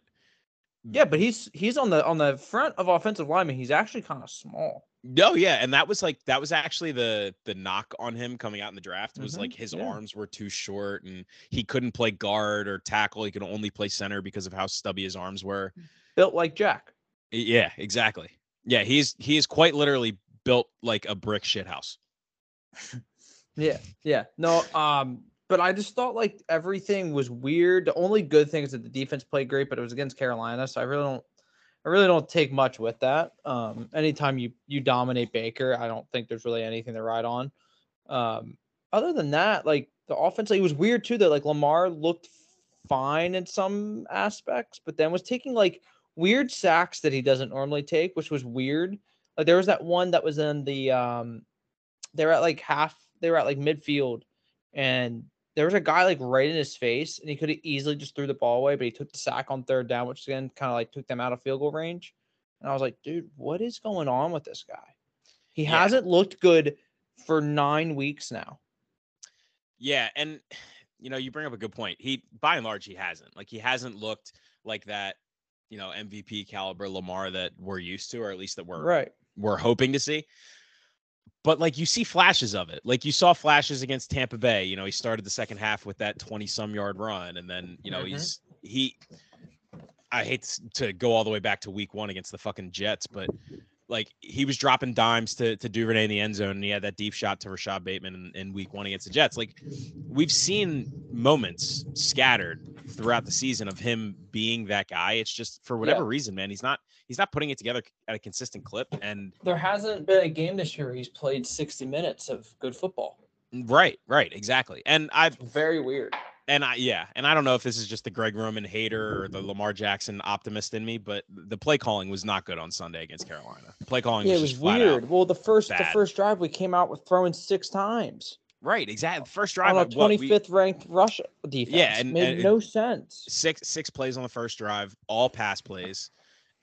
Yeah, 0.83 1.05
but 1.05 1.21
he's 1.21 1.49
he's 1.55 1.79
on 1.79 1.89
the 1.91 2.05
on 2.05 2.19
the 2.19 2.37
front 2.37 2.75
of 2.79 2.89
offensive 2.89 3.29
lineman. 3.29 3.55
He's 3.57 3.71
actually 3.71 4.03
kind 4.03 4.23
of 4.25 4.31
small. 4.31 4.88
No, 5.05 5.35
yeah, 5.35 5.55
and 5.61 5.73
that 5.73 5.87
was 5.87 6.03
like 6.03 6.23
that 6.25 6.41
was 6.41 6.51
actually 6.51 6.91
the 6.93 7.35
the 7.45 7.55
knock 7.55 7.95
on 7.99 8.15
him 8.15 8.37
coming 8.37 8.61
out 8.61 8.71
in 8.71 8.75
the 8.75 8.81
draft 8.81 9.17
was 9.19 9.35
Mhm, 9.35 9.39
like 9.39 9.55
his 9.55 9.73
yeah. 9.73 9.85
arms 9.87 10.15
were 10.17 10.27
too 10.27 10.49
short 10.49 11.05
and 11.05 11.25
he 11.51 11.63
couldn't 11.63 11.93
play 11.93 12.11
guard 12.11 12.67
or 12.67 12.79
tackle. 12.81 13.23
He 13.25 13.31
could 13.31 13.45
only 13.45 13.71
play 13.71 13.89
center 13.89 14.21
because 14.21 14.47
of 14.47 14.53
how 14.53 14.67
stubby 14.67 15.05
his 15.05 15.15
arms 15.15 15.45
were. 15.45 15.73
Built 16.17 16.35
like 16.35 16.57
Jack. 16.57 16.93
Yeah, 17.31 17.71
exactly. 17.77 18.29
Yeah, 18.65 18.83
he's 18.83 19.15
he 19.19 19.37
is 19.37 19.47
quite 19.47 19.75
literally 19.75 20.19
built 20.45 20.69
like 20.83 21.07
a 21.09 21.15
brick 21.15 21.45
shit 21.45 21.67
house. 21.67 21.99
Yeah, 23.57 23.79
yeah. 24.05 24.25
No, 24.37 24.63
um, 24.73 25.25
but 25.49 25.61
I 25.61 25.73
just 25.73 25.97
thought 25.97 26.15
like 26.15 26.41
everything 26.49 27.13
was 27.13 27.29
weird. 27.29 27.87
The 27.87 27.95
only 27.95 28.23
good 28.23 28.49
thing 28.49 28.63
is 28.63 28.71
that 28.71 28.85
the 28.85 28.89
defense 28.89 29.25
played 29.25 29.49
great, 29.49 29.69
but 29.69 29.81
it 29.81 29.83
was 29.83 29.93
against 29.93 30.17
Carolina, 30.17 30.69
so 30.69 30.81
I 30.81 30.85
really 30.85 31.03
don't 31.03 31.25
I 31.89 31.91
really 31.91 32.07
don't 32.07 32.29
take 32.29 32.53
much 32.53 32.79
with 32.79 33.01
that. 33.01 33.33
Um, 33.47 33.89
anytime 33.95 34.37
you 34.37 34.53
you 34.67 34.79
dominate 34.79 35.33
Baker, 35.33 35.75
I 35.81 35.89
don't 35.89 36.07
think 36.13 36.29
there's 36.29 36.45
really 36.45 36.63
anything 36.63 36.93
to 36.93 37.03
ride 37.03 37.25
on. 37.25 37.51
Um, 38.11 38.59
other 38.93 39.15
than 39.15 39.31
that, 39.31 39.65
like 39.65 39.89
the 40.07 40.15
offense, 40.15 40.51
like, 40.51 40.59
it 40.59 40.63
was 40.63 40.75
weird 40.75 41.03
too 41.03 41.17
that 41.17 41.31
like 41.31 41.47
Lamar 41.47 41.89
looked 41.89 42.29
fine 42.87 43.35
in 43.35 43.47
some 43.47 44.07
aspects, 44.11 44.83
but 44.85 44.99
then 44.99 45.11
was 45.11 45.23
taking 45.23 45.55
like 45.55 45.81
weird 46.15 46.51
sacks 46.51 47.01
that 47.01 47.15
he 47.15 47.23
doesn't 47.23 47.49
normally 47.49 47.83
take, 47.83 48.15
which 48.17 48.31
was 48.31 48.45
weird. 48.45 48.99
Like 49.39 49.47
there 49.47 49.57
was 49.57 49.67
that 49.67 49.83
one 49.83 50.11
that 50.11 50.23
was 50.23 50.37
in 50.37 50.65
the 50.65 50.91
um 50.91 51.41
they 52.13 52.27
were 52.27 52.33
at 52.33 52.43
like 52.43 52.61
half 52.61 52.95
they 53.23 53.31
were 53.31 53.39
at 53.39 53.47
like 53.47 53.59
midfield 53.59 54.25
and 54.75 55.25
there 55.59 55.65
was 55.65 55.75
a 55.75 55.81
guy 55.81 56.05
like 56.05 56.19
right 56.21 56.49
in 56.49 56.55
his 56.55 56.77
face 56.77 57.19
and 57.19 57.29
he 57.29 57.35
could 57.35 57.49
have 57.49 57.59
easily 57.65 57.97
just 57.97 58.15
threw 58.15 58.29
the 58.29 58.33
ball 58.35 58.59
away, 58.59 58.77
but 58.77 58.85
he 58.85 58.93
took 58.93 59.11
the 59.11 59.19
sack 59.19 59.47
on 59.51 59.65
third 59.65 59.89
down, 59.89 60.07
which 60.07 60.25
again 60.29 60.49
kind 60.55 60.71
of 60.71 60.75
like 60.75 60.93
took 60.93 61.05
them 61.09 61.21
out 61.21 61.33
of 61.33 61.43
field 61.43 61.59
goal 61.59 61.73
range. 61.73 62.15
And 62.61 62.71
I 62.71 62.73
was 62.73 62.81
like, 62.81 62.97
dude, 63.03 63.29
what 63.35 63.61
is 63.61 63.81
going 63.81 64.07
on 64.07 64.31
with 64.31 64.45
this 64.45 64.65
guy? 64.69 64.95
He 65.51 65.65
Yeah. 65.65 65.83
hasn't 65.83 66.07
looked 66.07 66.39
good 66.39 66.77
for 67.27 67.41
nine 67.41 67.97
weeks 67.97 68.31
now. 68.31 68.61
Yeah, 69.79 70.11
and 70.15 70.39
you 71.01 71.11
know, 71.11 71.17
you 71.17 71.33
bring 71.33 71.47
up 71.47 71.53
a 71.53 71.57
good 71.59 71.73
point. 71.73 71.97
He 72.01 72.23
by 72.41 72.55
and 72.55 72.65
large 72.65 72.85
he 72.85 72.95
hasn't. 72.95 73.37
Like 73.37 73.49
he 73.51 73.59
hasn't 73.59 73.97
looked 73.97 74.35
like 74.63 74.85
that, 74.85 75.17
you 75.71 75.79
know, 75.79 75.89
MVP 75.91 76.47
caliber 76.47 76.89
Lamar 76.89 77.33
that 77.33 77.51
we're 77.59 77.81
used 77.81 78.13
to 78.13 78.19
or 78.23 78.31
at 78.31 78.39
least 78.39 78.55
that 78.57 78.65
we're 78.65 78.81
Right. 78.81 79.11
we're 79.37 79.57
hoping 79.57 79.93
to 79.95 79.99
see. 79.99 80.25
But 81.45 81.59
like 81.61 81.79
you 81.79 81.87
see 81.87 82.05
flashes 82.05 82.55
of 82.55 82.69
it. 82.69 82.81
Like 82.85 83.05
you 83.05 83.13
saw 83.13 83.33
flashes 83.33 83.83
against 83.83 84.11
Tampa 84.11 84.39
Bay. 84.39 84.65
You 84.65 84.77
know, 84.77 84.85
he 84.85 84.91
started 84.91 85.25
the 85.25 85.31
second 85.31 85.59
half 85.59 85.87
with 85.87 85.99
that 85.99 86.19
20 86.19 86.47
some 86.47 86.75
yard 86.75 86.99
run. 86.99 87.37
And 87.37 87.49
then, 87.49 87.79
you 87.83 87.91
know, 87.91 88.03
Mhm. 88.03 88.09
he's 88.09 88.41
he 88.63 88.97
I 90.11 90.25
hate 90.25 90.59
to 90.75 90.93
go 90.93 91.13
all 91.13 91.25
the 91.25 91.31
way 91.31 91.39
back 91.39 91.61
to 91.63 91.71
week 91.71 91.93
one 91.95 92.11
against 92.11 92.33
the 92.33 92.39
fucking 92.39 92.73
Jets, 92.73 93.07
but 93.07 93.31
like 93.89 94.13
he 94.21 94.45
was 94.45 94.57
dropping 94.57 94.95
dimes 94.95 95.35
to 95.37 95.57
to 95.57 95.69
Duvernay 95.69 96.05
in 96.05 96.11
the 96.11 96.21
end 96.21 96.35
zone, 96.35 96.51
and 96.51 96.65
he 96.65 96.71
had 96.71 96.83
that 96.83 96.97
deep 96.97 97.13
shot 97.13 97.41
to 97.41 97.51
Rashod 97.51 97.85
Bateman 97.85 98.15
in, 98.15 98.33
in 98.35 98.53
week 98.53 98.75
one 98.75 98.87
against 98.87 99.07
the 99.07 99.13
Jets. 99.13 99.37
Like 99.37 99.55
we've 100.09 100.33
seen 100.33 100.93
moments 101.13 101.85
scattered 101.95 102.61
throughout 102.91 103.25
the 103.25 103.31
season 103.31 103.69
of 103.69 103.79
him 103.79 104.17
being 104.31 104.67
that 104.67 104.89
guy. 104.89 105.15
It's 105.15 105.33
just 105.33 105.65
for 105.65 105.77
whatever 105.77 106.05
reason, 106.05 106.35
man, 106.35 106.51
he's 106.51 106.63
not 106.63 106.81
he's 107.07 107.19
not 107.19 107.33
putting 107.33 107.51
it 107.51 107.59
together 107.59 107.83
at 108.07 108.15
a 108.15 108.19
consistent 108.19 108.65
clip. 108.65 108.89
And 109.03 109.33
There 109.43 109.57
hasn't 109.57 110.07
been 110.07 110.25
a 110.25 110.29
game 110.29 110.57
this 110.57 110.77
year 110.77 110.95
he's 110.95 111.09
played 111.09 111.47
60 111.47 111.87
minutes 111.87 112.29
of 112.29 112.49
good 112.61 112.77
football. 112.77 113.19
right, 113.67 113.99
right, 114.07 114.33
exactly. 114.33 114.83
And 114.87 115.11
I've 115.13 115.37
Very 115.39 115.81
weird. 115.81 116.15
And 116.49 116.65
I 116.65 116.75
yeah, 116.77 117.07
and 117.15 117.27
I 117.27 117.35
don't 117.35 117.45
know 117.45 117.55
if 117.55 117.63
this 117.63 117.77
is 117.79 117.87
just 117.87 118.05
the 118.05 118.11
Greg 118.11 118.35
Roman 118.35 118.65
hater 118.65 119.23
or 119.23 119.29
the 119.29 119.41
Lamar 119.41 119.73
Jackson 119.73 120.21
optimist 120.25 120.75
in 120.75 120.85
me, 120.85 120.99
but 120.99 121.25
the 121.29 121.57
play 121.57 121.79
calling 121.79 122.09
was 122.09 122.25
not 122.25 122.45
good 122.45 122.59
on 122.59 122.71
Sunday 122.71 123.03
against 123.03 123.29
Carolina. 123.29 123.75
The 123.79 123.85
play 123.85 124.01
calling 124.01 124.27
Yeah, 124.27 124.33
it 124.33 124.41
was, 124.41 124.43
was 124.43 124.51
just 124.53 124.63
weird. 124.63 125.09
Well, 125.09 125.25
the 125.25 125.35
first 125.35 125.69
the 125.69 125.87
first 125.93 126.17
drive 126.17 126.41
we 126.41 126.49
came 126.49 126.75
out 126.75 126.89
with 126.89 127.03
throwing 127.07 127.33
six 127.33 127.69
times. 127.69 128.39
Right, 128.61 128.89
exactly. 128.89 129.25
First 129.31 129.55
drive, 129.55 129.77
on 129.77 129.85
a 129.85 129.89
we- 130.17 130.29
25th 130.29 130.51
ranked 130.51 130.87
rush 130.89 131.21
defense. 131.49 132.01
and- 132.01 132.13
made 132.13 132.35
and- 132.35 132.43
no 132.43 132.59
sense. 132.59 133.25
six 133.29 133.61
six 133.69 133.89
plays 133.89 134.17
on 134.17 134.23
the 134.25 134.29
first 134.29 134.59
drive, 134.59 134.97
all 135.07 135.31
pass 135.31 135.61
plays. 135.61 136.11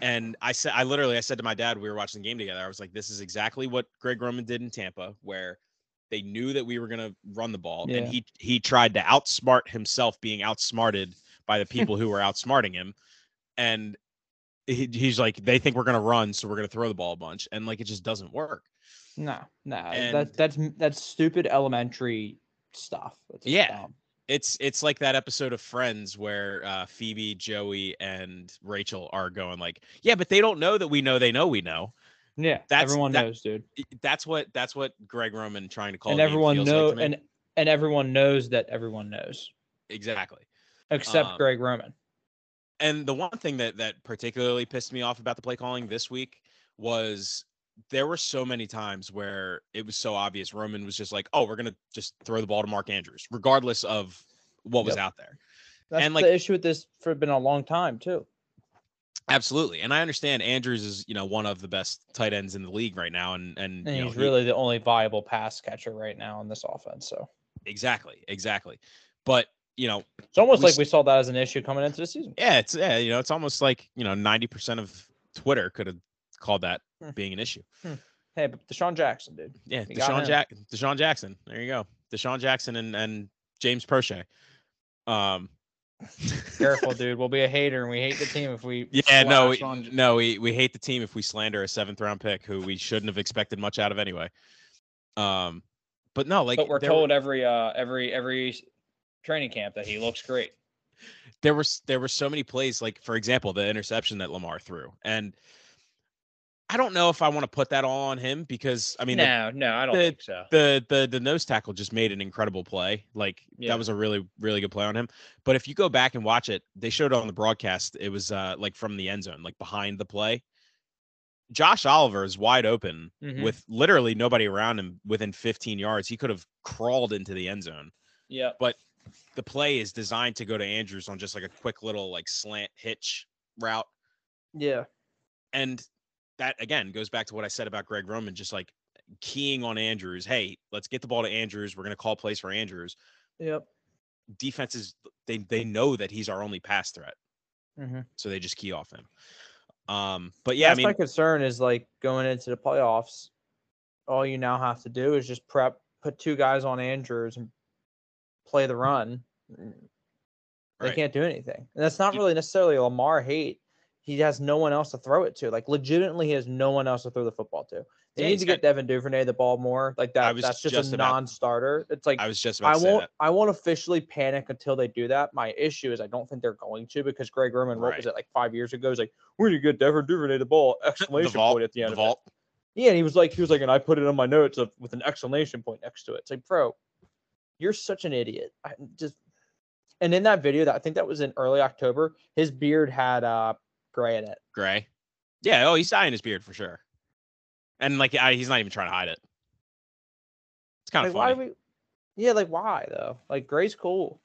And 0.02 0.36
I 0.42 0.52
said, 0.52 0.74
I 0.76 0.84
literally, 0.84 1.16
I 1.16 1.22
said 1.22 1.38
to 1.38 1.44
my 1.44 1.54
dad, 1.54 1.78
we 1.78 1.88
were 1.88 1.96
watching 1.96 2.22
the 2.22 2.28
game 2.28 2.38
together. 2.38 2.60
I 2.60 2.68
was 2.68 2.82
like, 2.82 2.92
this 2.92 3.10
is 3.10 3.22
exactly 3.22 3.66
what 3.66 3.86
Greg 4.02 4.22
Roman 4.22 4.44
did 4.44 4.62
in 4.62 4.70
Tampa, 4.70 5.16
where 5.22 5.58
they 6.12 6.22
knew 6.22 6.54
that 6.54 6.66
we 6.66 6.80
were 6.80 6.88
going 6.88 7.00
to 7.00 7.16
run 7.34 7.52
the 7.52 7.58
ball, 7.58 7.86
Yeah. 7.90 7.98
and 7.98 8.08
he 8.08 8.26
he 8.40 8.60
tried 8.60 8.94
to 8.96 9.00
outsmart 9.02 9.68
himself, 9.68 10.20
being 10.22 10.42
outsmarted 10.44 11.16
by 11.48 11.60
the 11.60 11.66
people 11.66 11.98
who 11.98 12.10
were 12.10 12.20
outsmarting 12.20 12.74
him, 12.74 12.94
and 13.58 13.96
he, 14.68 14.90
he's 14.92 15.20
like, 15.20 15.38
they 15.38 15.60
think 15.60 15.76
we're 15.76 15.84
going 15.84 15.94
to 15.96 16.00
run, 16.02 16.34
so 16.34 16.48
we're 16.48 16.56
going 16.56 16.68
to 16.68 16.72
throw 16.72 16.88
the 16.88 16.94
ball 16.96 17.14
a 17.14 17.18
bunch, 17.18 17.48
and 17.52 17.66
like 17.66 17.82
it 17.82 17.86
just 17.86 18.04
doesn't 18.04 18.34
work. 18.34 18.64
No, 19.18 19.40
no, 19.64 19.78
And- 19.78 20.16
that 20.16 20.36
that's 20.38 20.58
that's 20.78 21.04
stupid 21.04 21.48
elementary 21.48 22.38
stuff. 22.74 23.16
Yeah. 23.44 23.82
dumb. 23.82 23.94
It's 24.28 24.58
it's 24.60 24.82
like 24.82 24.98
that 25.00 25.14
episode 25.16 25.54
of 25.54 25.62
Friends 25.62 26.18
where 26.18 26.64
uh, 26.66 26.88
Phoebe, 26.88 27.36
Joey, 27.36 27.96
and 28.00 28.52
Rachel 28.64 29.08
are 29.14 29.30
going 29.30 29.60
like, 29.60 29.84
yeah, 30.02 30.16
but 30.16 30.30
they 30.30 30.42
don't 30.42 30.58
know 30.60 30.80
that 30.80 30.88
we 30.88 31.04
know 31.04 31.20
they 31.20 31.32
know 31.32 31.46
we 31.48 31.62
know. 31.62 31.94
Yeah. 32.38 32.60
That's- 32.68 32.84
everyone 32.90 33.12
that- 33.14 33.24
knows, 33.26 33.42
dude. 33.42 33.64
That's 34.02 34.26
what 34.28 34.52
that's 34.54 34.76
what 34.76 34.94
Greg 35.08 35.34
Roman 35.34 35.68
trying 35.70 35.94
to 35.94 35.98
call 36.00 36.12
And 36.12 36.22
everyone 36.22 36.56
feels 36.58 36.68
know 36.68 36.90
like 36.90 37.00
and 37.00 37.18
and 37.58 37.70
everyone 37.70 38.12
knows 38.14 38.50
that 38.50 38.68
everyone 38.70 39.10
knows, 39.10 39.52
Exactly. 39.90 40.44
except 40.92 41.30
Um, 41.30 41.38
Greg 41.38 41.60
Roman. 41.60 41.94
And 42.82 43.06
the 43.06 43.14
one 43.14 43.32
thing 43.32 43.58
that 43.58 43.78
that 43.78 44.04
particularly 44.04 44.66
pissed 44.66 44.92
me 44.92 45.02
off 45.02 45.20
about 45.20 45.38
the 45.38 45.42
play 45.42 45.56
calling 45.56 45.88
this 45.88 46.12
week 46.12 46.42
was 46.78 47.46
there 47.90 48.08
were 48.08 48.18
so 48.18 48.44
many 48.46 48.68
times 48.68 49.12
where 49.12 49.62
it 49.74 49.86
was 49.86 49.96
so 49.96 50.14
obvious 50.14 50.54
Roman 50.54 50.86
was 50.86 50.96
just 50.98 51.12
like, 51.12 51.28
"Oh, 51.34 51.46
we're 51.48 51.56
gonna 51.56 51.76
just 51.94 52.14
throw 52.26 52.42
the 52.42 52.48
ball 52.48 52.62
to 52.62 52.68
Mark 52.68 52.90
Andrews, 52.90 53.26
regardless 53.32 53.84
of 53.86 54.22
what 54.64 54.84
was 54.86 54.96
Yep. 54.96 55.04
out 55.06 55.18
there." 55.18 55.38
That's 55.90 56.04
and, 56.04 56.14
like- 56.14 56.26
the 56.26 56.34
issue 56.34 56.54
with 56.54 56.62
this 56.64 56.88
for 57.00 57.14
been 57.16 57.30
a 57.30 57.38
long 57.40 57.64
time 57.64 58.00
too. 58.00 58.26
Absolutely, 59.28 59.82
and 59.82 59.92
I 59.94 60.02
understand 60.02 60.44
Andrews 60.44 60.84
is 60.84 61.04
you 61.08 61.16
know 61.16 61.26
one 61.26 61.46
of 61.46 61.60
the 61.60 61.68
best 61.68 62.04
tight 62.14 62.32
ends 62.34 62.56
in 62.56 62.62
the 62.62 62.70
league 62.70 62.96
right 62.96 63.12
now, 63.12 63.34
and 63.34 63.58
and, 63.58 63.88
And 63.88 63.96
you 63.98 64.02
know, 64.04 64.08
he's 64.10 64.16
he- 64.16 64.22
really 64.22 64.44
the 64.44 64.54
only 64.56 64.78
viable 64.78 65.24
pass 65.24 65.60
catcher 65.62 65.92
right 65.92 66.18
now 66.18 66.42
in 66.42 66.48
this 66.48 66.64
offense. 66.68 67.10
So 67.10 67.28
exactly 67.66 68.24
exactly. 68.28 68.78
But 69.26 69.48
you 69.78 69.88
know, 69.88 70.04
it's 70.20 70.38
almost 70.38 70.62
We 70.62 70.70
like 70.70 70.78
we 70.78 70.86
saw 70.86 71.02
that 71.04 71.18
as 71.18 71.28
an 71.28 71.36
issue 71.36 71.62
coming 71.62 71.84
into 71.84 71.98
the 71.98 72.08
season. 72.08 72.34
yeah, 72.38 72.60
it's 72.60 72.76
yeah, 72.76 72.98
you 72.98 73.10
know, 73.10 73.20
it's 73.20 73.32
almost 73.32 73.62
like 73.62 73.90
you 73.96 74.04
know 74.04 74.14
ninety 74.14 74.46
percent 74.48 74.80
of 74.80 75.06
Twitter 75.34 75.70
could 75.72 75.88
have 75.88 75.98
called 76.40 76.62
that 76.62 76.82
Hmm. 77.04 77.10
being 77.12 77.34
an 77.34 77.40
issue. 77.40 77.62
Hey, 78.36 78.48
but 78.48 78.66
DeSean 78.68 78.94
Jackson, 78.96 79.36
dude. 79.36 79.56
Yeah, 79.66 79.86
You 79.90 79.96
DeSean. 79.96 80.26
Jack 80.28 80.50
DeSean 80.72 80.98
Jackson. 80.98 81.36
There 81.48 81.62
you 81.62 81.68
go. 81.68 81.88
DeSean 82.14 82.40
Jackson 82.40 82.76
and 82.76 82.96
and 82.96 83.30
James 83.60 83.86
Proche. 83.86 84.24
Um 85.08 85.50
Careful, 86.58 86.92
dude. 86.94 87.18
We'll 87.18 87.30
be 87.30 87.42
a 87.44 87.48
hater, 87.48 87.82
and 87.82 87.90
we 87.90 88.00
hate 88.00 88.18
the 88.20 88.26
team 88.26 88.52
if 88.52 88.64
we. 88.64 88.88
Yeah, 89.10 89.24
no, 89.24 89.50
we, 89.50 89.62
on- 89.62 89.90
no, 89.94 90.16
we 90.16 90.38
we 90.40 90.54
hate 90.54 90.74
the 90.74 90.80
team 90.80 91.02
if 91.02 91.16
we 91.16 91.22
slander 91.22 91.64
a 91.64 91.68
seventh 91.68 92.02
round 92.02 92.20
pick 92.20 92.46
who 92.46 92.62
we 92.62 92.78
shouldn't 92.78 93.08
have 93.08 93.18
expected 93.18 93.60
much 93.60 93.80
out 93.80 93.92
of 93.92 93.98
anyway. 94.00 94.30
Um, 95.18 95.64
but 96.14 96.28
no, 96.28 96.44
like 96.44 96.58
but 96.58 96.68
we're 96.68 96.80
there 96.80 96.90
were- 96.92 96.96
told 96.98 97.12
every 97.12 97.46
uh 97.46 97.72
every 97.76 98.12
every 98.14 98.56
training 99.24 99.52
camp 99.52 99.76
that 99.76 99.88
he 99.88 99.98
looks 99.98 100.22
great. 100.22 100.52
there 101.42 101.56
was 101.56 101.82
there 101.86 102.00
were 102.00 102.08
so 102.08 102.30
many 102.30 102.44
plays, 102.44 102.82
like 102.82 103.02
for 103.02 103.16
example, 103.16 103.54
the 103.54 103.68
interception 103.68 104.18
that 104.20 104.32
Lamar 104.32 104.60
threw, 104.60 104.92
and 105.04 105.34
I 106.68 106.78
don't 106.78 106.94
know 106.94 107.10
if 107.10 107.22
I 107.22 107.28
want 107.30 107.44
to 107.44 107.48
put 107.48 107.70
that 107.70 107.84
all 107.86 108.10
on 108.10 108.18
him 108.18 108.44
because 108.44 108.96
I 109.00 109.06
mean 109.06 109.18
the, 109.18 109.26
no, 109.26 109.52
no, 109.52 109.76
I 109.76 109.86
don't 109.86 109.96
the- 109.96 110.02
think 110.02 110.22
so. 110.22 110.46
the 110.50 110.84
the 110.90 111.08
the 111.08 111.20
nose 111.20 111.46
tackle 111.46 111.74
just 111.74 111.94
made 111.94 112.12
an 112.12 112.22
incredible 112.22 112.64
play. 112.64 113.06
Like 113.14 113.44
Yeah. 113.58 113.70
that 113.70 113.78
was 113.78 113.88
a 113.90 113.94
really 113.96 114.28
really 114.40 114.62
good 114.62 114.72
play 114.72 114.86
on 114.86 114.96
him. 114.96 115.08
But 115.44 115.56
if 115.56 115.68
you 115.68 115.76
go 115.76 115.90
back 115.90 116.16
and 116.16 116.24
watch 116.26 116.50
it, 116.50 116.64
they 116.76 116.90
showed 116.90 117.12
it 117.14 117.18
on 117.18 117.28
the 117.28 117.34
broadcast. 117.34 117.98
It 118.00 118.10
was 118.10 118.32
uh 118.32 118.56
like 118.58 118.76
from 118.76 118.98
the 118.98 119.10
end 119.10 119.24
zone, 119.26 119.44
like 119.44 119.58
behind 119.60 120.00
the 120.00 120.06
play. 120.06 120.44
Josh 121.52 121.86
Oliver 121.86 122.24
is 122.24 122.38
wide 122.40 122.66
open 122.66 123.12
Mhm. 123.22 123.44
with 123.44 123.64
literally 123.68 124.16
nobody 124.16 124.48
around 124.48 124.80
him 124.80 125.00
within 125.06 125.32
15 125.32 125.78
yards. 125.78 126.08
He 126.08 126.18
could 126.18 126.32
have 126.32 126.44
crawled 126.64 127.14
into 127.14 127.36
the 127.36 127.48
end 127.48 127.62
zone. 127.64 127.92
Yeah, 128.28 128.52
But 128.60 128.76
The 129.36 129.44
play 129.44 129.78
is 129.78 129.94
designed 129.94 130.36
to 130.38 130.46
go 130.46 130.58
to 130.58 130.66
Andrews 130.66 131.08
on 131.10 131.20
just 131.20 131.36
like 131.36 131.44
a 131.44 131.50
quick 131.50 131.84
little 131.84 132.10
like 132.12 132.28
slant 132.28 132.72
hitch 132.74 133.28
route. 133.60 133.86
yeah, 134.56 134.86
And 135.54 135.80
that 136.38 136.56
again 136.60 136.92
goes 136.92 137.10
back 137.10 137.26
to 137.28 137.36
what 137.36 137.46
I 137.46 137.48
said 137.48 137.68
about 137.68 137.86
Greg 137.86 138.08
Roman, 138.08 138.36
just 138.36 138.54
like 138.54 138.72
keying 139.22 139.64
on 139.64 139.78
Andrews. 139.78 140.26
Hey, 140.26 140.58
let's 140.72 140.88
get 140.88 141.02
the 141.02 141.08
ball 141.08 141.24
to 141.24 141.30
Andrews. 141.30 141.76
We're 141.76 141.84
gonna 141.84 141.96
call 141.96 142.16
plays 142.16 142.40
for 142.40 142.52
Andrews. 142.52 142.96
yep. 143.40 143.66
Defenses 144.38 144.96
they 145.28 145.38
they 145.38 145.64
know 145.64 145.96
that 145.96 146.12
he's 146.12 146.30
our 146.30 146.42
only 146.42 146.60
pass 146.60 146.92
threat, 146.92 147.14
hmm 147.78 148.02
so 148.16 148.30
they 148.30 148.40
just 148.40 148.58
key 148.58 148.72
off 148.72 148.92
him. 148.92 149.06
Um, 149.88 150.32
but 150.44 150.58
yeah, 150.58 150.70
That's 150.70 150.78
I 150.78 150.82
mean, 150.82 150.88
my 150.88 150.94
concern 150.94 151.42
is 151.44 151.60
like 151.62 151.88
going 152.02 152.26
into 152.26 152.50
the 152.50 152.58
playoffs. 152.58 153.30
All 154.08 154.26
you 154.26 154.38
now 154.38 154.58
have 154.58 154.82
to 154.84 154.90
do 154.90 155.14
is 155.14 155.28
just 155.28 155.48
prep, 155.48 155.80
put 156.02 156.18
two 156.18 156.36
guys 156.36 156.66
on 156.66 156.80
Andrews 156.80 157.38
and 157.38 157.50
play 158.48 158.66
the 158.66 158.76
run. 158.76 159.24
They 159.50 159.74
Right. 160.80 160.96
can't 160.96 161.14
do 161.14 161.24
anything. 161.24 161.68
And 161.76 161.84
that's 161.84 162.00
not 162.00 162.16
really 162.16 162.34
necessarily 162.34 162.78
Lamar 162.78 163.22
hate. 163.22 163.62
He 164.06 164.20
has 164.20 164.40
no 164.40 164.58
one 164.58 164.72
else 164.72 164.92
to 164.92 164.98
throw 165.00 165.24
it 165.24 165.36
to. 165.38 165.50
Like 165.50 165.68
legitimately, 165.68 166.28
he 166.28 166.34
has 166.34 166.46
no 166.48 166.70
one 166.72 166.88
else 166.88 167.04
to 167.04 167.10
throw 167.12 167.24
the 167.26 167.32
football 167.32 167.66
to. 167.66 167.84
They 168.16 168.24
Yeah, 168.24 168.30
need 168.30 168.40
to 168.40 168.46
get 168.46 168.62
Devin 168.62 168.86
Duvernay 168.86 169.24
the 169.24 169.34
ball 169.34 169.58
more. 169.58 169.96
Like 169.98 170.14
that. 170.14 170.36
That's 170.40 170.62
just, 170.62 170.76
just 170.76 170.92
a 170.92 170.96
about- 170.96 171.12
non-starter. 171.14 171.88
It's 171.90 172.06
like 172.06 172.22
I 172.22 172.28
was 172.28 172.40
just 172.40 172.60
about 172.60 172.76
I 172.76 172.78
won't. 172.78 173.10
I 173.20 173.30
won't 173.32 173.50
officially 173.50 174.00
panic 174.00 174.46
until 174.50 174.76
they 174.76 174.88
do 174.88 175.08
that. 175.08 175.34
My 175.34 175.54
issue 175.58 175.92
is 175.92 176.00
I 176.00 176.08
don't 176.08 176.30
think 176.30 176.44
they're 176.44 176.54
going 176.54 176.86
to 176.88 177.04
because 177.04 177.32
Greg 177.32 177.54
Roman, 177.56 177.80
what 177.82 177.98
was 177.98 178.06
it 178.06 178.14
like 178.14 178.28
five 178.32 178.54
years 178.54 178.74
ago? 178.74 178.90
He's 178.90 179.00
like, 179.00 179.12
"We 179.40 179.50
need 179.50 179.56
to 179.56 179.62
get 179.62 179.80
Devin 179.80 180.06
Duvernay 180.06 180.38
the 180.38 180.46
ball!" 180.46 180.78
The 180.84 180.90
Exclamation 180.90 181.32
vault, 181.32 181.56
point 181.56 181.64
at 181.64 181.72
the 181.74 181.82
end. 181.82 181.90
the 181.90 181.94
of 181.94 182.00
it. 182.00 182.02
vault. 182.04 182.20
Yeah, 182.76 182.90
and 182.90 182.98
he 182.98 183.04
was 183.04 183.16
like, 183.16 183.34
he 183.34 183.42
was 183.42 183.50
like, 183.50 183.62
and 183.62 183.72
I 183.72 183.80
put 183.80 183.98
it 183.98 184.06
on 184.06 184.16
my 184.18 184.26
notes 184.28 184.58
of, 184.60 184.70
with 184.80 184.94
an 184.94 185.02
exclamation 185.04 185.64
point 185.64 185.80
next 185.82 186.04
to 186.04 186.14
it. 186.14 186.20
It's 186.20 186.30
like, 186.32 186.46
bro, 186.46 186.76
you're 187.58 187.74
such 187.74 188.06
an 188.06 188.14
idiot. 188.14 188.52
I 188.64 188.74
just. 189.00 189.16
And 190.02 190.14
in 190.14 190.24
that 190.24 190.44
video, 190.44 190.66
that 190.66 190.76
I 190.76 190.80
think 190.80 190.96
that 190.96 191.08
was 191.08 191.22
in 191.22 191.34
early 191.38 191.62
October, 191.62 192.16
his 192.36 192.52
beard 192.52 192.90
had 192.90 193.24
uh 193.24 193.54
gray 193.96 194.18
in 194.18 194.26
it. 194.26 194.38
Gray. 194.54 194.88
Yeah. 195.42 195.68
Oh, 195.68 195.76
he's 195.76 195.90
dyeing 195.90 196.12
his 196.12 196.22
beard 196.22 196.44
for 196.44 196.54
sure. 196.54 196.80
And 197.80 197.98
like, 197.98 198.14
I, 198.16 198.34
he's 198.34 198.50
not 198.50 198.60
even 198.60 198.72
trying 198.72 198.88
to 198.88 198.94
hide 198.94 199.08
it. 199.08 199.20
It's 200.84 200.92
kind 200.92 201.04
Like, 201.06 201.10
of 201.10 201.16
why 201.16 201.34
funny. 201.34 201.50
we? 202.18 202.24
Yeah, 202.24 202.32
like 202.34 202.48
why 202.48 202.86
though? 202.90 203.18
Like 203.30 203.48
gray's 203.48 203.76
cool. 203.76 204.22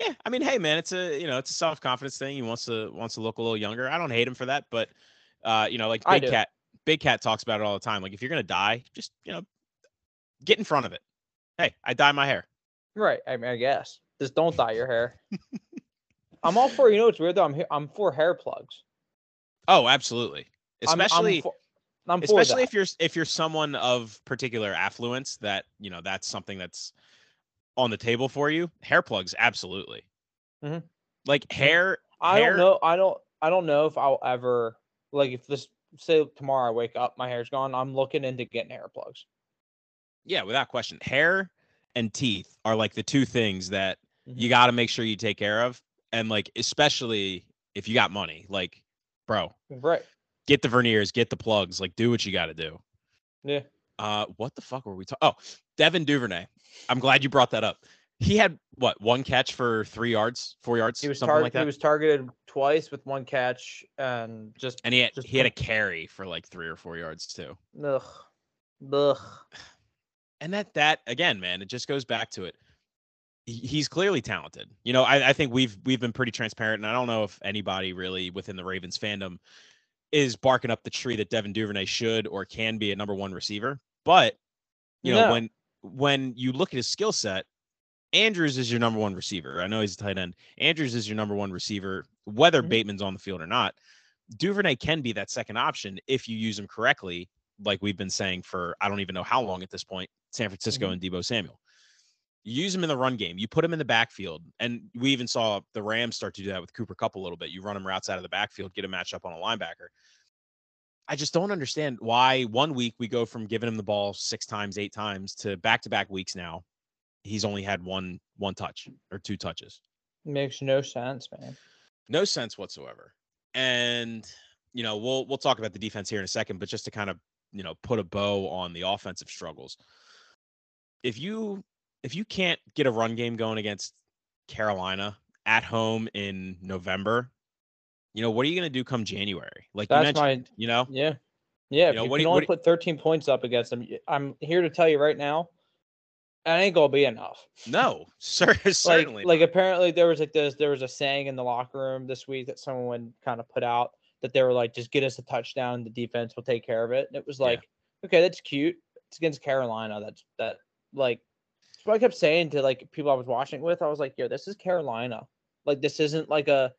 Yeah, 0.00 0.12
I 0.24 0.30
mean, 0.30 0.42
hey 0.42 0.58
man, 0.58 0.78
it's 0.78 0.92
a 0.92 1.18
you 1.20 1.26
know 1.26 1.38
it's 1.38 1.50
a 1.50 1.54
self 1.54 1.80
confidence 1.80 2.18
thing. 2.18 2.34
He 2.34 2.42
wants 2.42 2.64
to 2.66 2.90
wants 2.92 3.14
to 3.14 3.20
look 3.20 3.38
a 3.38 3.42
little 3.42 3.56
younger. 3.56 3.88
I 3.88 3.96
don't 3.98 4.10
hate 4.10 4.26
him 4.26 4.34
for 4.34 4.46
that, 4.46 4.64
but 4.70 4.88
uh, 5.44 5.68
you 5.70 5.78
know, 5.78 5.88
like 5.88 6.02
Big. 6.08 6.28
Cat, 6.28 6.48
Big 6.84 7.00
Cat 7.00 7.22
talks 7.22 7.42
about 7.44 7.60
it 7.60 7.64
all 7.64 7.74
the 7.74 7.84
time. 7.84 8.02
Like 8.02 8.12
if 8.12 8.20
you're 8.20 8.28
gonna 8.28 8.42
die, 8.42 8.82
just 8.94 9.12
you 9.24 9.32
know, 9.32 9.42
get 10.44 10.58
in 10.58 10.64
front 10.64 10.86
of 10.86 10.92
it. 10.92 11.00
Hey, 11.58 11.74
I 11.84 11.94
dye 11.94 12.12
my 12.12 12.26
hair. 12.26 12.46
Right. 12.96 13.20
I 13.26 13.36
mean, 13.36 13.50
I 13.50 13.56
guess 13.56 14.00
just 14.20 14.34
don't 14.34 14.56
dye 14.56 14.72
your 14.72 14.86
hair. 14.86 15.16
I'm 16.46 16.56
all 16.58 16.68
for 16.68 16.90
you 16.90 16.98
know 16.98 17.08
it's 17.08 17.18
weird 17.20 17.34
though. 17.34 17.44
I'm 17.44 17.62
I'm 17.70 17.88
for 17.88 18.12
hair 18.12 18.34
plugs. 18.34 18.82
Oh, 19.68 19.88
absolutely. 19.88 20.46
I'm- 20.86 21.00
I'm 21.00 21.00
Especially 21.00 21.40
for, 21.40 21.52
I'm 22.08 22.22
especially 22.22 22.62
if 22.62 22.72
you're 22.72 22.86
if 23.00 23.16
you're 23.16 23.24
someone 23.24 23.74
of 23.74 24.18
particular 24.24 24.72
affluence 24.72 25.36
that 25.38 25.64
you 25.80 25.90
know 25.90 26.00
that's 26.02 26.28
something 26.28 26.58
that's 26.58 26.92
on 27.76 27.90
the 27.90 27.96
table 27.96 28.28
for 28.28 28.50
you. 28.50 28.70
Hair 28.82 29.02
plugs, 29.02 29.34
absolutely. 29.38 30.04
Mhm. 30.64 30.82
Like 31.26 31.50
hair. 31.52 31.98
I 32.20 32.38
hair, 32.38 32.50
don't 32.50 32.58
know. 32.58 32.78
I 32.82 32.96
don't. 32.96 33.18
I 33.42 33.50
don't 33.50 33.66
know 33.66 33.86
if 33.86 33.98
I'll 33.98 34.18
ever 34.24 34.76
like 35.12 35.32
if 35.32 35.46
this 35.46 35.68
say 35.98 36.24
tomorrow 36.36 36.70
I 36.70 36.72
wake 36.72 36.92
up, 36.96 37.16
my 37.18 37.28
hair's 37.28 37.48
gone. 37.48 37.74
I'm 37.74 37.94
looking 37.94 38.24
into 38.24 38.44
getting 38.44 38.70
hair 38.70 38.88
plugs. 38.92 39.26
Yeah, 40.24 40.42
without 40.42 40.68
question. 40.68 40.98
Hair 41.02 41.50
and 41.94 42.12
teeth 42.12 42.56
are 42.64 42.76
like 42.76 42.94
the 42.94 43.02
two 43.02 43.24
things 43.24 43.70
that 43.70 43.98
you 44.26 44.48
Mhm. 44.48 44.50
got 44.50 44.66
to 44.66 44.72
make 44.72 44.90
sure 44.90 45.04
you 45.04 45.16
take 45.16 45.38
care 45.38 45.62
of 45.64 45.80
and 46.16 46.28
like 46.30 46.50
especially 46.56 47.44
if 47.74 47.86
you 47.88 47.94
got 47.94 48.10
money 48.10 48.46
like 48.48 48.82
bro 49.26 49.54
Right. 49.70 50.02
get 50.46 50.62
the 50.62 50.68
veneers 50.68 51.12
get 51.12 51.28
the 51.30 51.36
plugs 51.36 51.80
like 51.80 51.94
do 51.96 52.10
what 52.10 52.24
you 52.24 52.32
got 52.32 52.46
to 52.46 52.54
do. 52.54 52.78
Yeah. 53.44 53.60
uh 53.98 54.26
what 54.38 54.54
the 54.54 54.62
fuck 54.62 54.86
were 54.86 54.94
we 54.96 55.04
talking 55.04 55.18
oh 55.28 55.34
devin 55.76 56.04
duvernay. 56.04 56.46
I'm 56.88 56.98
glad 56.98 57.22
you 57.22 57.28
brought 57.30 57.50
that 57.50 57.64
up. 57.64 57.84
He 58.18 58.36
had 58.38 58.58
what 58.76 58.98
one 59.00 59.22
catch 59.24 59.52
for 59.52 59.84
three 59.84 60.12
yards 60.12 60.56
four 60.62 60.78
yards 60.78 61.00
He 61.02 61.08
was 61.08 61.18
something 61.18 61.34
tar- 61.34 61.42
like 61.42 61.52
that? 61.52 61.60
he 61.60 61.66
was 61.66 61.76
targeted 61.78 62.28
twice 62.46 62.90
with 62.90 63.04
one 63.04 63.24
catch 63.26 63.84
and 63.98 64.54
just 64.58 64.80
and 64.84 64.94
he 64.94 65.00
had 65.00 65.12
just 65.14 65.26
he 65.28 65.36
had 65.36 65.46
a 65.46 65.50
carry 65.50 66.06
for 66.06 66.26
like 66.26 66.46
three 66.48 66.66
or 66.66 66.76
four 66.76 66.96
yards 66.96 67.26
too. 67.26 67.56
Ugh, 67.84 68.02
ugh. 68.92 69.18
and 70.40 70.52
that 70.54 70.72
that 70.74 71.00
again 71.06 71.38
man 71.40 71.60
it 71.62 71.68
just 71.68 71.88
goes 71.88 72.04
back 72.06 72.30
to 72.30 72.44
it 72.44 72.54
he's 73.46 73.86
clearly 73.88 74.20
talented 74.20 74.68
you 74.82 74.92
know 74.92 75.04
I, 75.04 75.28
I 75.28 75.32
think 75.32 75.52
we've 75.52 75.76
we've 75.84 76.00
been 76.00 76.12
pretty 76.12 76.32
transparent 76.32 76.82
and 76.82 76.86
i 76.90 76.92
don't 76.92 77.06
know 77.06 77.22
if 77.24 77.38
anybody 77.42 77.92
really 77.92 78.30
within 78.30 78.56
the 78.56 78.64
ravens 78.64 78.98
fandom 78.98 79.38
is 80.12 80.34
barking 80.36 80.70
up 80.70 80.82
the 80.82 80.90
tree 80.90 81.16
that 81.16 81.30
devin 81.30 81.52
duvernay 81.52 81.84
should 81.84 82.26
or 82.26 82.44
can 82.44 82.76
be 82.76 82.90
a 82.92 82.96
number 82.96 83.14
one 83.14 83.32
receiver 83.32 83.78
but 84.04 84.36
you 85.02 85.12
know 85.12 85.26
No. 85.26 85.32
when 85.32 85.50
when 85.82 86.32
you 86.36 86.52
look 86.52 86.70
at 86.72 86.76
his 86.76 86.88
skill 86.88 87.12
set 87.12 87.46
andrews 88.12 88.58
is 88.58 88.70
your 88.70 88.80
number 88.80 88.98
one 88.98 89.14
receiver 89.14 89.62
i 89.62 89.66
know 89.68 89.80
he's 89.80 89.94
a 89.94 89.98
tight 89.98 90.18
end 90.18 90.34
andrews 90.58 90.94
is 90.94 91.08
your 91.08 91.16
number 91.16 91.34
one 91.34 91.52
receiver 91.52 92.04
whether 92.24 92.62
Mhm. 92.62 92.68
bateman's 92.68 93.02
on 93.02 93.12
the 93.14 93.20
field 93.20 93.40
or 93.40 93.46
not 93.46 93.74
duvernay 94.38 94.74
can 94.74 95.02
be 95.02 95.12
that 95.12 95.30
second 95.30 95.56
option 95.56 96.00
if 96.08 96.28
you 96.28 96.36
use 96.36 96.58
him 96.58 96.66
correctly 96.66 97.28
like 97.64 97.80
we've 97.80 97.96
been 97.96 98.10
saying 98.10 98.42
for 98.42 98.76
I 98.80 98.88
don't 98.88 99.00
even 99.00 99.14
know 99.14 99.22
how 99.22 99.40
long 99.40 99.62
at 99.62 99.70
this 99.70 99.82
point, 99.82 100.10
San 100.30 100.50
Francisco 100.50 100.88
Mhm. 100.88 100.92
and 100.92 101.00
Deebo 101.00 101.24
Samuel. 101.24 101.58
You 102.46 102.62
use 102.62 102.72
him 102.72 102.84
in 102.84 102.88
the 102.88 102.96
run 102.96 103.16
game. 103.16 103.38
You 103.38 103.48
put 103.48 103.64
him 103.64 103.72
in 103.72 103.80
the 103.80 103.84
backfield, 103.84 104.40
and 104.60 104.82
we 104.94 105.10
even 105.10 105.26
saw 105.26 105.60
the 105.74 105.82
Rams 105.82 106.14
start 106.14 106.32
to 106.34 106.42
do 106.42 106.50
that 106.50 106.60
with 106.60 106.72
Cooper 106.72 106.94
Kupp 106.94 107.16
a 107.16 107.18
little 107.18 107.36
bit. 107.36 107.50
You 107.50 107.60
run 107.60 107.76
him 107.76 107.84
routes 107.84 108.08
out 108.08 108.18
of 108.18 108.22
the 108.22 108.28
backfield, 108.28 108.72
get 108.72 108.84
a 108.84 108.88
matchup 108.88 109.24
on 109.24 109.32
a 109.32 109.36
linebacker. 109.36 109.88
I 111.08 111.16
just 111.16 111.34
don't 111.34 111.50
understand 111.50 111.98
why 112.00 112.44
one 112.44 112.72
week 112.72 112.94
we 113.00 113.08
go 113.08 113.26
from 113.26 113.46
giving 113.46 113.66
him 113.68 113.74
the 113.74 113.82
ball 113.82 114.12
six 114.12 114.46
times, 114.46 114.78
eight 114.78 114.92
times 114.92 115.34
to 115.36 115.56
back 115.56 115.82
to 115.82 115.90
back 115.90 116.08
weeks 116.08 116.36
now. 116.36 116.62
He's 117.24 117.44
only 117.44 117.64
had 117.64 117.82
one 117.82 118.20
one 118.36 118.54
touch 118.54 118.88
or 119.10 119.18
two 119.18 119.36
touches 119.36 119.80
Makes 120.24 120.62
no 120.62 120.82
sense, 120.82 121.28
man. 121.36 121.56
no 122.08 122.24
sense 122.24 122.56
whatsoever. 122.56 123.12
And 123.54 124.24
you 124.72 124.84
know, 124.84 124.98
we'll 124.98 125.26
we'll 125.26 125.38
talk 125.38 125.58
about 125.58 125.72
the 125.72 125.80
defense 125.80 126.08
here 126.08 126.20
in 126.20 126.24
a 126.24 126.28
second, 126.28 126.60
but 126.60 126.68
just 126.68 126.84
to 126.84 126.92
kind 126.92 127.10
of 127.10 127.18
you 127.50 127.64
know 127.64 127.74
put 127.82 127.98
a 127.98 128.04
bow 128.04 128.48
on 128.48 128.72
the 128.72 128.82
offensive 128.82 129.28
struggles. 129.28 129.76
If 131.02 131.18
you 131.18 131.64
if 132.02 132.14
you 132.14 132.24
can't 132.24 132.58
get 132.74 132.86
a 132.86 132.90
run 132.90 133.14
game 133.14 133.36
going 133.36 133.58
against 133.58 133.94
Carolina 134.48 135.16
at 135.44 135.64
home 135.64 136.08
in 136.14 136.56
November, 136.62 137.30
you 138.14 138.22
know, 138.22 138.30
what 138.30 138.46
are 138.46 138.48
you 138.48 138.54
going 138.54 138.66
to 138.66 138.70
do 138.70 138.84
come 138.84 139.04
January? 139.04 139.66
Like 139.74 139.90
you 139.90 139.96
That's 140.02 140.18
my 140.18 140.42
you 140.56 140.66
know, 140.68 140.86
yeah. 140.90 141.14
Yeah, 141.68 141.90
if 141.90 141.96
know, 141.96 142.04
you 142.04 142.10
what 142.10 142.18
can 142.18 142.26
you- 142.26 142.32
only 142.32 142.46
put 142.46 142.64
13 142.64 142.96
points 142.98 143.28
up 143.28 143.42
against 143.42 143.70
them, 143.70 143.86
I'm 144.06 144.36
here 144.40 144.62
to 144.62 144.70
tell 144.70 144.88
you 144.88 144.98
right 144.98 145.16
now, 145.18 145.48
that 146.44 146.58
ain't 146.60 146.74
gonna 146.76 146.88
be 146.88 147.04
enough. 147.04 147.44
no, 147.66 148.06
cer- 148.18 148.54
certainly. 148.72 149.24
like 149.24 149.40
like 149.40 149.48
apparently 149.50 149.90
there 149.90 150.06
was 150.06 150.20
like 150.20 150.32
this 150.32 150.54
there 150.54 150.70
was 150.70 150.82
a 150.82 150.88
saying 150.88 151.26
in 151.26 151.34
the 151.34 151.42
locker 151.42 151.78
room 151.78 152.06
this 152.06 152.28
week 152.28 152.46
that 152.46 152.60
someone 152.60 153.12
kind 153.24 153.40
of 153.40 153.48
put 153.48 153.64
out 153.64 153.90
that 154.22 154.32
they 154.32 154.42
were 154.44 154.52
like 154.52 154.72
just 154.72 154.92
get 154.92 155.02
us 155.02 155.18
a 155.18 155.22
touchdown 155.22 155.82
the 155.82 155.90
defense 155.90 156.34
will 156.36 156.44
take 156.44 156.64
care 156.64 156.84
of 156.84 156.92
it 156.92 157.08
and 157.08 157.16
it 157.16 157.26
was 157.26 157.40
Yeah. 157.40 157.46
like 157.46 157.68
okay 158.04 158.20
that's 158.20 158.40
cute 158.40 158.76
it's 159.08 159.18
against 159.18 159.42
carolina 159.42 160.00
that's 160.00 160.24
that 160.38 160.58
like 160.94 161.20
what 161.86 161.94
i 161.94 161.98
kept 161.98 162.14
saying 162.14 162.50
to 162.50 162.62
like 162.62 162.88
people 162.92 163.10
i 163.10 163.14
was 163.14 163.26
watching 163.26 163.60
with 163.60 163.82
i 163.82 163.88
was 163.88 163.98
like 163.98 164.14
yo 164.16 164.28
this 164.28 164.48
is 164.48 164.56
carolina. 164.56 165.26
Like 165.64 165.80
this 165.80 165.98
isn't 165.98 166.28
like 166.28 166.46
a 166.46 166.72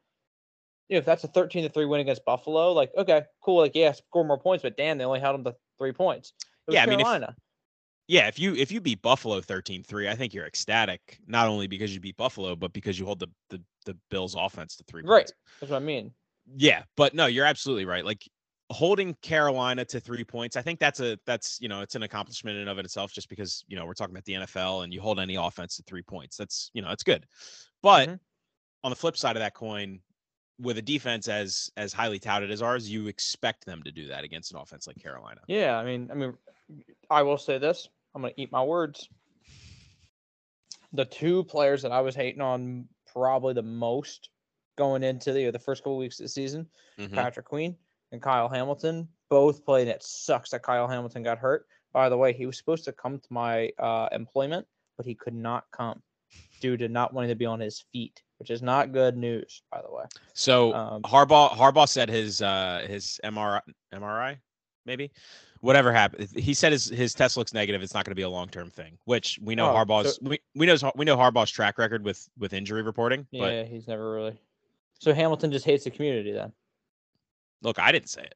you 0.88 0.96
know 0.96 1.00
if 1.00 1.06
that's 1.06 1.24
a 1.26 1.28
13 1.28 1.64
to 1.64 1.70
3 1.70 1.86
win 1.86 2.00
against 2.00 2.24
buffalo 2.24 2.72
like 2.72 2.90
okay 2.98 3.24
cool 3.44 3.58
like 3.58 3.76
yeah 3.76 3.92
score 3.92 4.24
more 4.24 4.40
points 4.40 4.62
but 4.62 4.78
damn 4.78 4.98
they 4.98 5.04
only 5.04 5.20
held 5.20 5.34
them 5.34 5.44
to 5.44 5.58
three 5.78 5.92
points. 5.92 6.34
Yeah, 6.70 6.84
I 6.84 6.86
mean, 6.86 7.00
if- 7.00 7.06
carolina. 7.06 7.36
Yeah, 8.10 8.30
if 8.30 8.40
you 8.40 8.56
if 8.56 8.72
you 8.72 8.80
beat 8.80 9.02
Buffalo 9.02 9.42
13-3, 9.42 10.08
I 10.08 10.16
think 10.16 10.34
you're 10.34 10.46
ecstatic, 10.46 11.20
not 11.28 11.50
only 11.50 11.68
because 11.68 11.94
you 11.94 12.00
beat 12.00 12.16
Buffalo, 12.16 12.56
but 12.56 12.72
because 12.72 12.98
you 12.98 13.06
hold 13.06 13.20
the 13.20 13.28
the, 13.50 13.62
the 13.86 13.98
Bills 14.10 14.34
offense 14.34 14.78
to 14.78 14.86
three 14.86 15.02
points. 15.02 15.12
right 15.12 15.32
that's 15.60 15.72
what 15.72 15.78
i 15.78 15.86
mean. 15.86 16.12
Yeah, 16.56 16.84
but 16.96 17.14
no, 17.14 17.26
you're 17.26 17.46
absolutely 17.46 17.84
right. 17.84 18.06
Like 18.06 18.24
holding 18.70 19.14
Carolina 19.16 19.86
to 19.86 20.00
three 20.00 20.24
points, 20.24 20.56
I 20.58 20.62
think 20.62 20.80
that's 20.80 21.00
a 21.00 21.18
that's 21.26 21.60
you 21.62 21.70
know 21.70 21.82
it's 21.82 21.96
an 21.96 22.04
accomplishment 22.04 22.56
in 22.56 22.62
and 22.62 22.70
of 22.70 22.80
itself. 22.80 23.12
Just 23.12 23.30
because 23.30 23.64
you 23.68 23.78
know 23.78 23.86
we're 23.86 23.94
talking 23.94 24.14
about 24.14 24.26
the 24.26 24.34
NFL 24.34 24.84
and 24.84 24.94
you 24.94 25.02
hold 25.02 25.20
any 25.20 25.36
offense 25.36 25.78
to 25.78 25.84
three 25.84 26.04
points, 26.04 26.38
that's 26.38 26.70
you 26.74 26.82
know 26.82 26.92
it's 26.92 27.04
good. 27.04 27.26
But 27.82 28.10
Mhm. 28.10 28.20
on 28.84 28.92
the 28.92 28.96
flip 28.96 29.18
side 29.18 29.36
of 29.36 29.42
that 29.42 29.54
coin, 29.54 30.02
with 30.60 30.78
a 30.78 30.82
defense 30.82 31.28
as 31.28 31.72
as 31.78 31.94
highly 31.94 32.20
touted 32.20 32.52
as 32.52 32.62
ours, 32.62 32.90
you 32.90 33.08
expect 33.08 33.66
them 33.66 33.84
to 33.84 33.92
do 33.92 34.08
that 34.08 34.24
against 34.24 34.52
an 34.52 34.58
offense 34.58 34.88
like 34.88 35.02
Carolina. 35.02 35.42
Yeah, 35.48 35.78
I 35.78 35.84
mean, 35.86 36.10
I 36.12 36.16
mean, 36.16 36.38
I 37.10 37.24
will 37.24 37.38
say 37.38 37.58
this. 37.58 37.88
I'm 38.16 38.22
gonna 38.22 38.34
eat 38.38 38.52
my 38.52 38.64
words. 38.64 39.08
The 40.94 41.06
two 41.06 41.44
players 41.46 41.82
that 41.84 41.92
I 41.92 42.02
was 42.02 42.16
hating 42.16 42.42
on 42.42 42.88
probably 43.06 43.54
the 43.54 43.62
most 43.62 44.30
going 44.78 45.04
into 45.04 45.32
the 45.34 45.52
the 45.52 45.60
first 45.60 45.84
couple 45.84 45.98
weeks 45.98 46.20
of 46.20 46.26
the 46.26 46.30
season, 46.30 46.70
Mhm. 46.98 47.14
Patrick 47.14 47.46
Queen 47.46 47.78
and 48.12 48.22
Kyle 48.22 48.50
Hamilton, 48.50 49.08
both 49.30 49.66
played. 49.66 49.88
It 49.88 50.04
sucks 50.04 50.52
that 50.52 50.64
Kyle 50.64 50.88
Hamilton 50.88 51.24
got 51.24 51.38
hurt. 51.38 51.66
By 51.94 52.10
the 52.10 52.18
way, 52.18 52.34
he 52.34 52.46
was 52.46 52.58
supposed 52.58 52.84
to 52.86 52.92
come 52.92 53.20
to 53.20 53.28
my 53.34 53.72
uh, 53.80 54.10
employment, 54.12 54.68
but 54.98 55.06
he 55.06 55.16
could 55.16 55.34
not 55.36 55.66
come 55.72 56.02
due 56.62 56.78
to 56.78 56.88
not 56.88 57.14
wanting 57.14 57.30
to 57.30 57.36
be 57.36 57.46
on 57.46 57.60
his 57.60 57.84
feet, 57.92 58.22
which 58.40 58.50
is 58.50 58.62
not 58.62 58.92
good 58.92 59.16
news. 59.18 59.62
By 59.72 59.82
the 59.82 59.92
way, 59.92 60.04
So 60.34 60.74
um, 60.74 61.02
Harbaugh 61.04 61.52
Harbaugh 61.52 61.88
said 61.88 62.10
his 62.10 62.42
uh 62.42 62.86
his 62.88 63.20
MRI 63.24 63.62
MRI 63.94 64.38
maybe 64.86 65.12
whatever 65.60 65.92
happened 65.92 66.30
he 66.36 66.54
said 66.54 66.72
his 66.72 66.86
his 66.86 67.14
test 67.14 67.36
looks 67.36 67.54
negative 67.54 67.82
it's 67.82 67.94
not 67.94 68.06
going 68.06 68.12
to 68.12 68.16
be 68.16 68.22
a 68.22 68.30
long-term 68.30 68.70
thing 68.70 68.98
which 69.04 69.38
we 69.42 69.54
know 69.54 69.66
Oh, 69.76 70.04
so- 70.04 70.18
we, 70.22 70.40
we 70.56 70.66
know 70.66 70.76
we 70.96 71.04
know 71.04 71.18
Harbaugh's 71.18 71.52
track 71.52 71.78
record 71.78 72.06
with 72.06 72.26
with 72.38 72.54
injury 72.54 72.84
reporting 72.84 73.28
but 73.34 73.54
yeah, 73.54 73.64
he's 73.64 73.88
never 73.88 74.10
really. 74.14 74.38
So 75.00 75.14
Hamilton 75.14 75.52
just 75.52 75.66
hates 75.66 75.84
the 75.84 75.92
community 75.92 76.32
then. 76.32 76.54
Look 77.62 77.80
I 77.80 77.92
didn't 77.92 78.10
say 78.10 78.24
it 78.24 78.36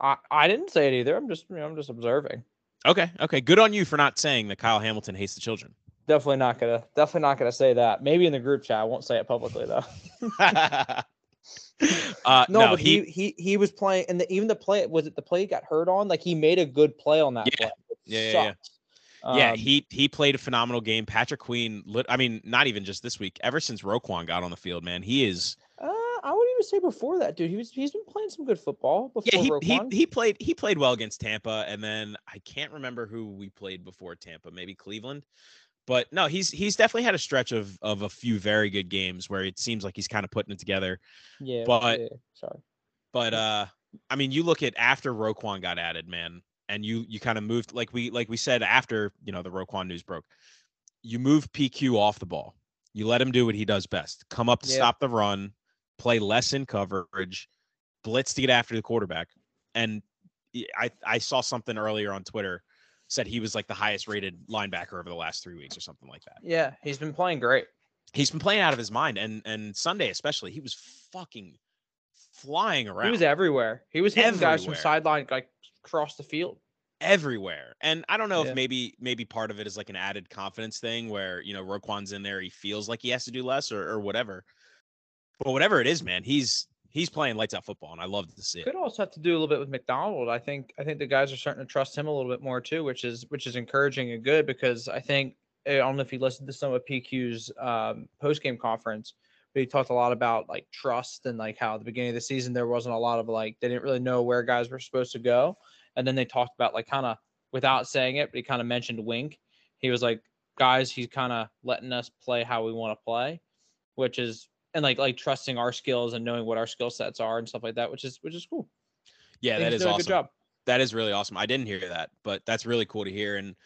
I, 0.00 0.16
I 0.30 0.46
didn't 0.46 0.70
say 0.70 0.86
it 0.86 1.00
either. 1.00 1.16
I'm 1.16 1.28
just 1.28 1.46
you 1.50 1.56
know, 1.56 1.66
I'm 1.66 1.76
just 1.76 1.90
observing. 1.90 2.42
okay 2.86 3.10
okay 3.20 3.40
good 3.40 3.58
on 3.58 3.72
you 3.72 3.84
for 3.84 3.96
not 3.96 4.18
saying 4.18 4.48
that 4.48 4.56
Kyle 4.58 4.78
Hamilton 4.78 5.14
hates 5.14 5.34
the 5.34 5.40
children 5.40 5.74
Definitely 6.06 6.36
not 6.38 6.58
gonna 6.58 6.84
definitely 6.96 7.20
not 7.22 7.38
gonna 7.38 7.52
say 7.52 7.74
that. 7.74 8.02
Maybe 8.02 8.24
in 8.26 8.32
the 8.32 8.38
group 8.40 8.62
chat. 8.62 8.78
I 8.78 8.84
won't 8.84 9.04
say 9.04 9.18
it 9.18 9.28
publicly 9.28 9.66
though. 9.66 9.84
uh 12.24 12.46
No, 12.48 12.60
no, 12.60 12.68
but 12.70 12.80
he, 12.80 13.02
he, 13.02 13.34
he 13.36 13.56
was 13.58 13.70
playing 13.70 14.06
and 14.08 14.18
the, 14.20 14.32
even 14.32 14.48
the 14.48 14.56
play 14.56 14.86
was 14.86 15.06
it 15.06 15.14
the 15.16 15.22
play 15.22 15.40
he 15.40 15.46
got 15.46 15.64
hurt 15.64 15.88
on? 15.88 16.08
Like 16.08 16.22
he 16.22 16.34
made 16.34 16.58
a 16.58 16.64
good 16.64 16.96
play 16.96 17.20
on 17.20 17.34
that 17.34 17.46
Yeah. 17.46 17.66
play. 17.66 17.70
Yeah, 18.06 18.20
yeah, 18.20 18.32
yeah. 18.42 18.52
sucks. 18.54 18.70
yeah, 19.36 19.50
Um, 19.52 19.58
he 19.58 19.86
he 19.90 20.08
played 20.08 20.34
a 20.34 20.38
phenomenal 20.38 20.80
game. 20.80 21.04
Patrick 21.04 21.40
Queen, 21.40 21.84
I 22.08 22.16
mean, 22.16 22.40
not 22.44 22.66
even 22.68 22.84
just 22.84 23.02
this 23.02 23.20
week. 23.20 23.38
Ever 23.42 23.60
since 23.60 23.82
Roquan 23.82 24.26
got 24.26 24.42
on 24.42 24.50
the 24.50 24.56
field, 24.56 24.82
man, 24.82 25.02
he 25.02 25.26
is 25.26 25.56
uh, 25.80 25.86
I 26.22 26.32
wouldn't 26.32 26.50
even 26.56 26.68
say 26.68 26.78
before 26.80 27.18
that, 27.20 27.36
dude. 27.36 27.50
He 27.50 27.56
was 27.56 27.70
he's 27.70 27.92
been 27.92 28.04
playing 28.08 28.30
some 28.30 28.44
good 28.44 28.58
football 28.58 29.08
before 29.08 29.30
Yeah, 29.32 29.40
he, 29.60 29.66
he 29.66 29.78
Roquan. 29.78 29.92
he 29.92 30.06
played 30.06 30.36
he 30.40 30.54
played 30.54 30.78
well 30.78 30.92
against 30.92 31.20
Tampa, 31.20 31.64
and 31.68 31.82
then 31.82 32.16
I 32.26 32.38
can't 32.40 32.72
remember 32.72 33.06
who 33.06 33.26
we 33.30 33.48
played 33.50 33.84
before 33.84 34.14
Tampa, 34.16 34.50
maybe 34.50 34.74
Cleveland. 34.74 35.24
But 35.86 36.12
no, 36.12 36.26
he's 36.26 36.50
he's 36.50 36.76
definitely 36.76 37.04
had 37.04 37.14
a 37.14 37.18
stretch 37.18 37.52
of 37.52 37.78
of 37.80 38.02
a 38.02 38.08
few 38.08 38.38
very 38.38 38.70
good 38.70 38.88
games 38.88 39.30
where 39.30 39.44
it 39.44 39.58
seems 39.58 39.84
like 39.84 39.96
he's 39.96 40.08
kind 40.08 40.24
of 40.24 40.30
putting 40.30 40.52
it 40.52 40.58
together. 40.58 41.00
yeah, 41.40 41.64
but- 41.66 42.00
yeah, 42.00 42.08
sorry. 42.34 42.58
But 43.12 43.32
uh, 43.32 43.66
I 44.10 44.16
mean, 44.16 44.32
you 44.32 44.42
look 44.42 44.62
at 44.62 44.74
after 44.76 45.14
Roquan 45.14 45.62
got 45.62 45.78
added, 45.78 46.06
man, 46.08 46.42
and 46.68 46.84
you 46.84 47.06
you 47.08 47.18
kind 47.18 47.38
of 47.38 47.44
moved 47.44 47.72
like 47.72 47.92
we 47.94 48.10
like 48.10 48.28
we 48.28 48.36
said 48.36 48.62
after 48.62 49.12
you 49.24 49.32
know 49.32 49.42
the 49.42 49.50
Roquan 49.50 49.86
news 49.86 50.02
broke, 50.02 50.26
you 51.02 51.18
move 51.18 51.50
PQ 51.52 51.96
off 51.96 52.18
the 52.18 52.26
ball. 52.26 52.54
You 52.92 53.06
let 53.06 53.22
him 53.22 53.32
do 53.32 53.46
what 53.46 53.54
he 53.54 53.64
does 53.64 53.86
best: 53.86 54.24
come 54.28 54.50
up 54.50 54.60
to 54.62 54.68
Yeah. 54.68 54.74
stop 54.76 55.00
the 55.00 55.08
run, 55.08 55.52
play 55.98 56.18
less 56.18 56.52
in 56.52 56.64
coverage, 56.66 57.48
blitz 58.04 58.34
to 58.34 58.40
get 58.40 58.50
after 58.50 58.74
the 58.74 58.82
quarterback. 58.82 59.28
And 59.74 60.02
I 60.76 60.90
I 61.04 61.18
saw 61.18 61.40
something 61.40 61.76
earlier 61.76 62.12
on 62.12 62.24
Twitter 62.24 62.62
said 63.08 63.26
he 63.26 63.40
was 63.40 63.54
like 63.54 63.66
the 63.66 63.74
highest 63.74 64.06
rated 64.08 64.38
linebacker 64.48 64.94
over 64.94 65.08
the 65.08 65.14
last 65.14 65.42
three 65.42 65.56
weeks 65.56 65.76
or 65.76 65.80
something 65.80 66.08
like 66.08 66.22
that. 66.24 66.36
Yeah, 66.42 66.74
he's 66.82 66.98
been 66.98 67.12
playing 67.12 67.40
great. 67.40 67.66
He's 68.12 68.30
been 68.30 68.40
playing 68.40 68.60
out 68.60 68.72
of 68.72 68.78
his 68.78 68.90
mind, 68.90 69.18
and 69.18 69.42
and 69.44 69.74
Sunday 69.76 70.10
especially, 70.10 70.50
he 70.50 70.60
was 70.60 70.74
fucking 71.12 71.56
flying 72.32 72.88
around 72.88 73.06
He 73.06 73.10
was 73.12 73.22
everywhere. 73.22 73.82
He 73.90 74.00
was 74.00 74.14
hitting 74.14 74.38
guys 74.40 74.64
from 74.64 74.74
sideline 74.74 75.26
like 75.30 75.48
across 75.84 76.16
the 76.16 76.22
field. 76.22 76.58
everywhere. 77.00 77.74
And 77.80 78.04
I 78.08 78.16
don't 78.16 78.28
know 78.28 78.42
Yeah. 78.44 78.50
if 78.50 78.54
maybe 78.56 78.94
maybe 78.98 79.24
part 79.24 79.50
of 79.50 79.60
it 79.60 79.66
is 79.66 79.76
like 79.76 79.88
an 79.90 79.96
added 79.96 80.28
confidence 80.30 80.78
thing 80.80 81.08
where 81.08 81.40
you 81.42 81.52
know 81.54 81.62
Roquan's 81.62 82.12
in 82.12 82.22
there, 82.22 82.40
he 82.40 82.50
feels 82.50 82.88
like 82.88 83.00
he 83.02 83.10
has 83.10 83.24
to 83.26 83.30
do 83.30 83.42
less 83.44 83.70
or, 83.72 83.88
or 83.88 84.00
whatever. 84.00 84.44
But 85.38 85.52
whatever 85.52 85.80
it 85.80 85.86
is, 85.86 86.02
man, 86.02 86.22
he's 86.24 86.66
he's 86.90 87.08
playing 87.08 87.36
lights 87.36 87.54
out 87.54 87.64
football, 87.64 87.92
and 87.92 88.00
I 88.00 88.06
love 88.06 88.34
to 88.34 88.42
see 88.42 88.60
it. 88.60 88.64
Could 88.64 88.76
also 88.76 89.02
have 89.02 89.12
to 89.12 89.20
do 89.20 89.30
a 89.30 89.34
little 89.34 89.48
bit 89.48 89.60
with 89.60 89.68
Macdonald. 89.68 90.28
I 90.28 90.38
think 90.38 90.72
I 90.78 90.84
think 90.84 90.98
the 90.98 91.06
guys 91.06 91.32
are 91.32 91.36
starting 91.36 91.64
to 91.64 91.70
trust 91.70 91.96
him 91.96 92.06
a 92.06 92.14
little 92.14 92.30
bit 92.30 92.42
more 92.42 92.60
too, 92.60 92.84
which 92.84 93.04
is 93.04 93.24
which 93.28 93.46
is 93.46 93.56
encouraging 93.56 94.12
and 94.12 94.24
good 94.24 94.46
because 94.46 94.88
I 94.88 95.00
think 95.00 95.34
I 95.66 95.76
don't 95.76 95.96
know 95.96 96.02
if 96.02 96.12
you 96.12 96.18
listened 96.18 96.46
to 96.48 96.52
some 96.52 96.72
of 96.72 96.82
PQ's 96.88 97.50
um, 97.60 98.08
post 98.20 98.42
game 98.42 98.56
conference, 98.56 99.14
but 99.54 99.60
he 99.60 99.66
talked 99.66 99.90
a 99.90 99.94
lot 99.94 100.12
about 100.12 100.48
like 100.48 100.66
trust 100.72 101.26
and 101.26 101.38
like 101.38 101.58
how 101.58 101.74
at 101.74 101.80
the 101.80 101.84
beginning 101.84 102.10
of 102.10 102.14
the 102.14 102.20
season 102.20 102.52
there 102.52 102.66
wasn't 102.66 102.94
a 102.94 102.98
lot 102.98 103.18
of 103.18 103.28
like 103.28 103.56
they 103.60 103.68
didn't 103.68 103.84
really 103.84 104.00
know 104.00 104.22
where 104.22 104.42
guys 104.42 104.70
were 104.70 104.80
supposed 104.80 105.12
to 105.12 105.18
go, 105.18 105.56
and 105.96 106.06
then 106.06 106.14
they 106.14 106.24
talked 106.24 106.54
about 106.54 106.74
like 106.74 106.88
kind 106.88 107.06
of 107.06 107.16
without 107.52 107.88
saying 107.88 108.16
it, 108.16 108.30
but 108.30 108.36
he 108.36 108.42
kind 108.42 108.60
of 108.60 108.66
mentioned 108.66 109.04
Wink. 109.04 109.38
He 109.78 109.90
was 109.90 110.02
like, 110.02 110.20
guys, 110.58 110.90
he's 110.90 111.06
kind 111.06 111.32
of 111.32 111.48
letting 111.62 111.92
us 111.92 112.10
play 112.22 112.42
how 112.42 112.64
we 112.64 112.72
want 112.72 112.98
to 112.98 113.04
play, 113.04 113.40
which 113.94 114.18
is 114.18 114.48
and 114.74 114.82
like 114.82 114.98
like 114.98 115.16
trusting 115.16 115.58
our 115.58 115.72
skills 115.72 116.14
and 116.14 116.24
knowing 116.24 116.44
what 116.44 116.58
our 116.58 116.66
skill 116.66 116.90
sets 116.90 117.20
are 117.20 117.38
and 117.38 117.48
stuff 117.48 117.62
like 117.62 117.74
that, 117.76 117.90
which 117.90 118.04
is 118.04 118.18
which 118.22 118.34
is 118.34 118.46
cool. 118.46 118.68
Yeah, 119.40 119.58
that 119.58 119.72
is 119.72 119.84
awesome. 119.84 119.98
good 119.98 120.06
job. 120.06 120.26
That 120.66 120.80
is 120.80 120.94
really 120.94 121.12
awesome. 121.12 121.36
I 121.36 121.46
didn't 121.46 121.66
hear 121.66 121.88
that, 121.88 122.10
but 122.22 122.42
that's 122.44 122.66
really 122.66 122.84
cool 122.84 123.04
to 123.04 123.10
hear. 123.10 123.36
And 123.36 123.56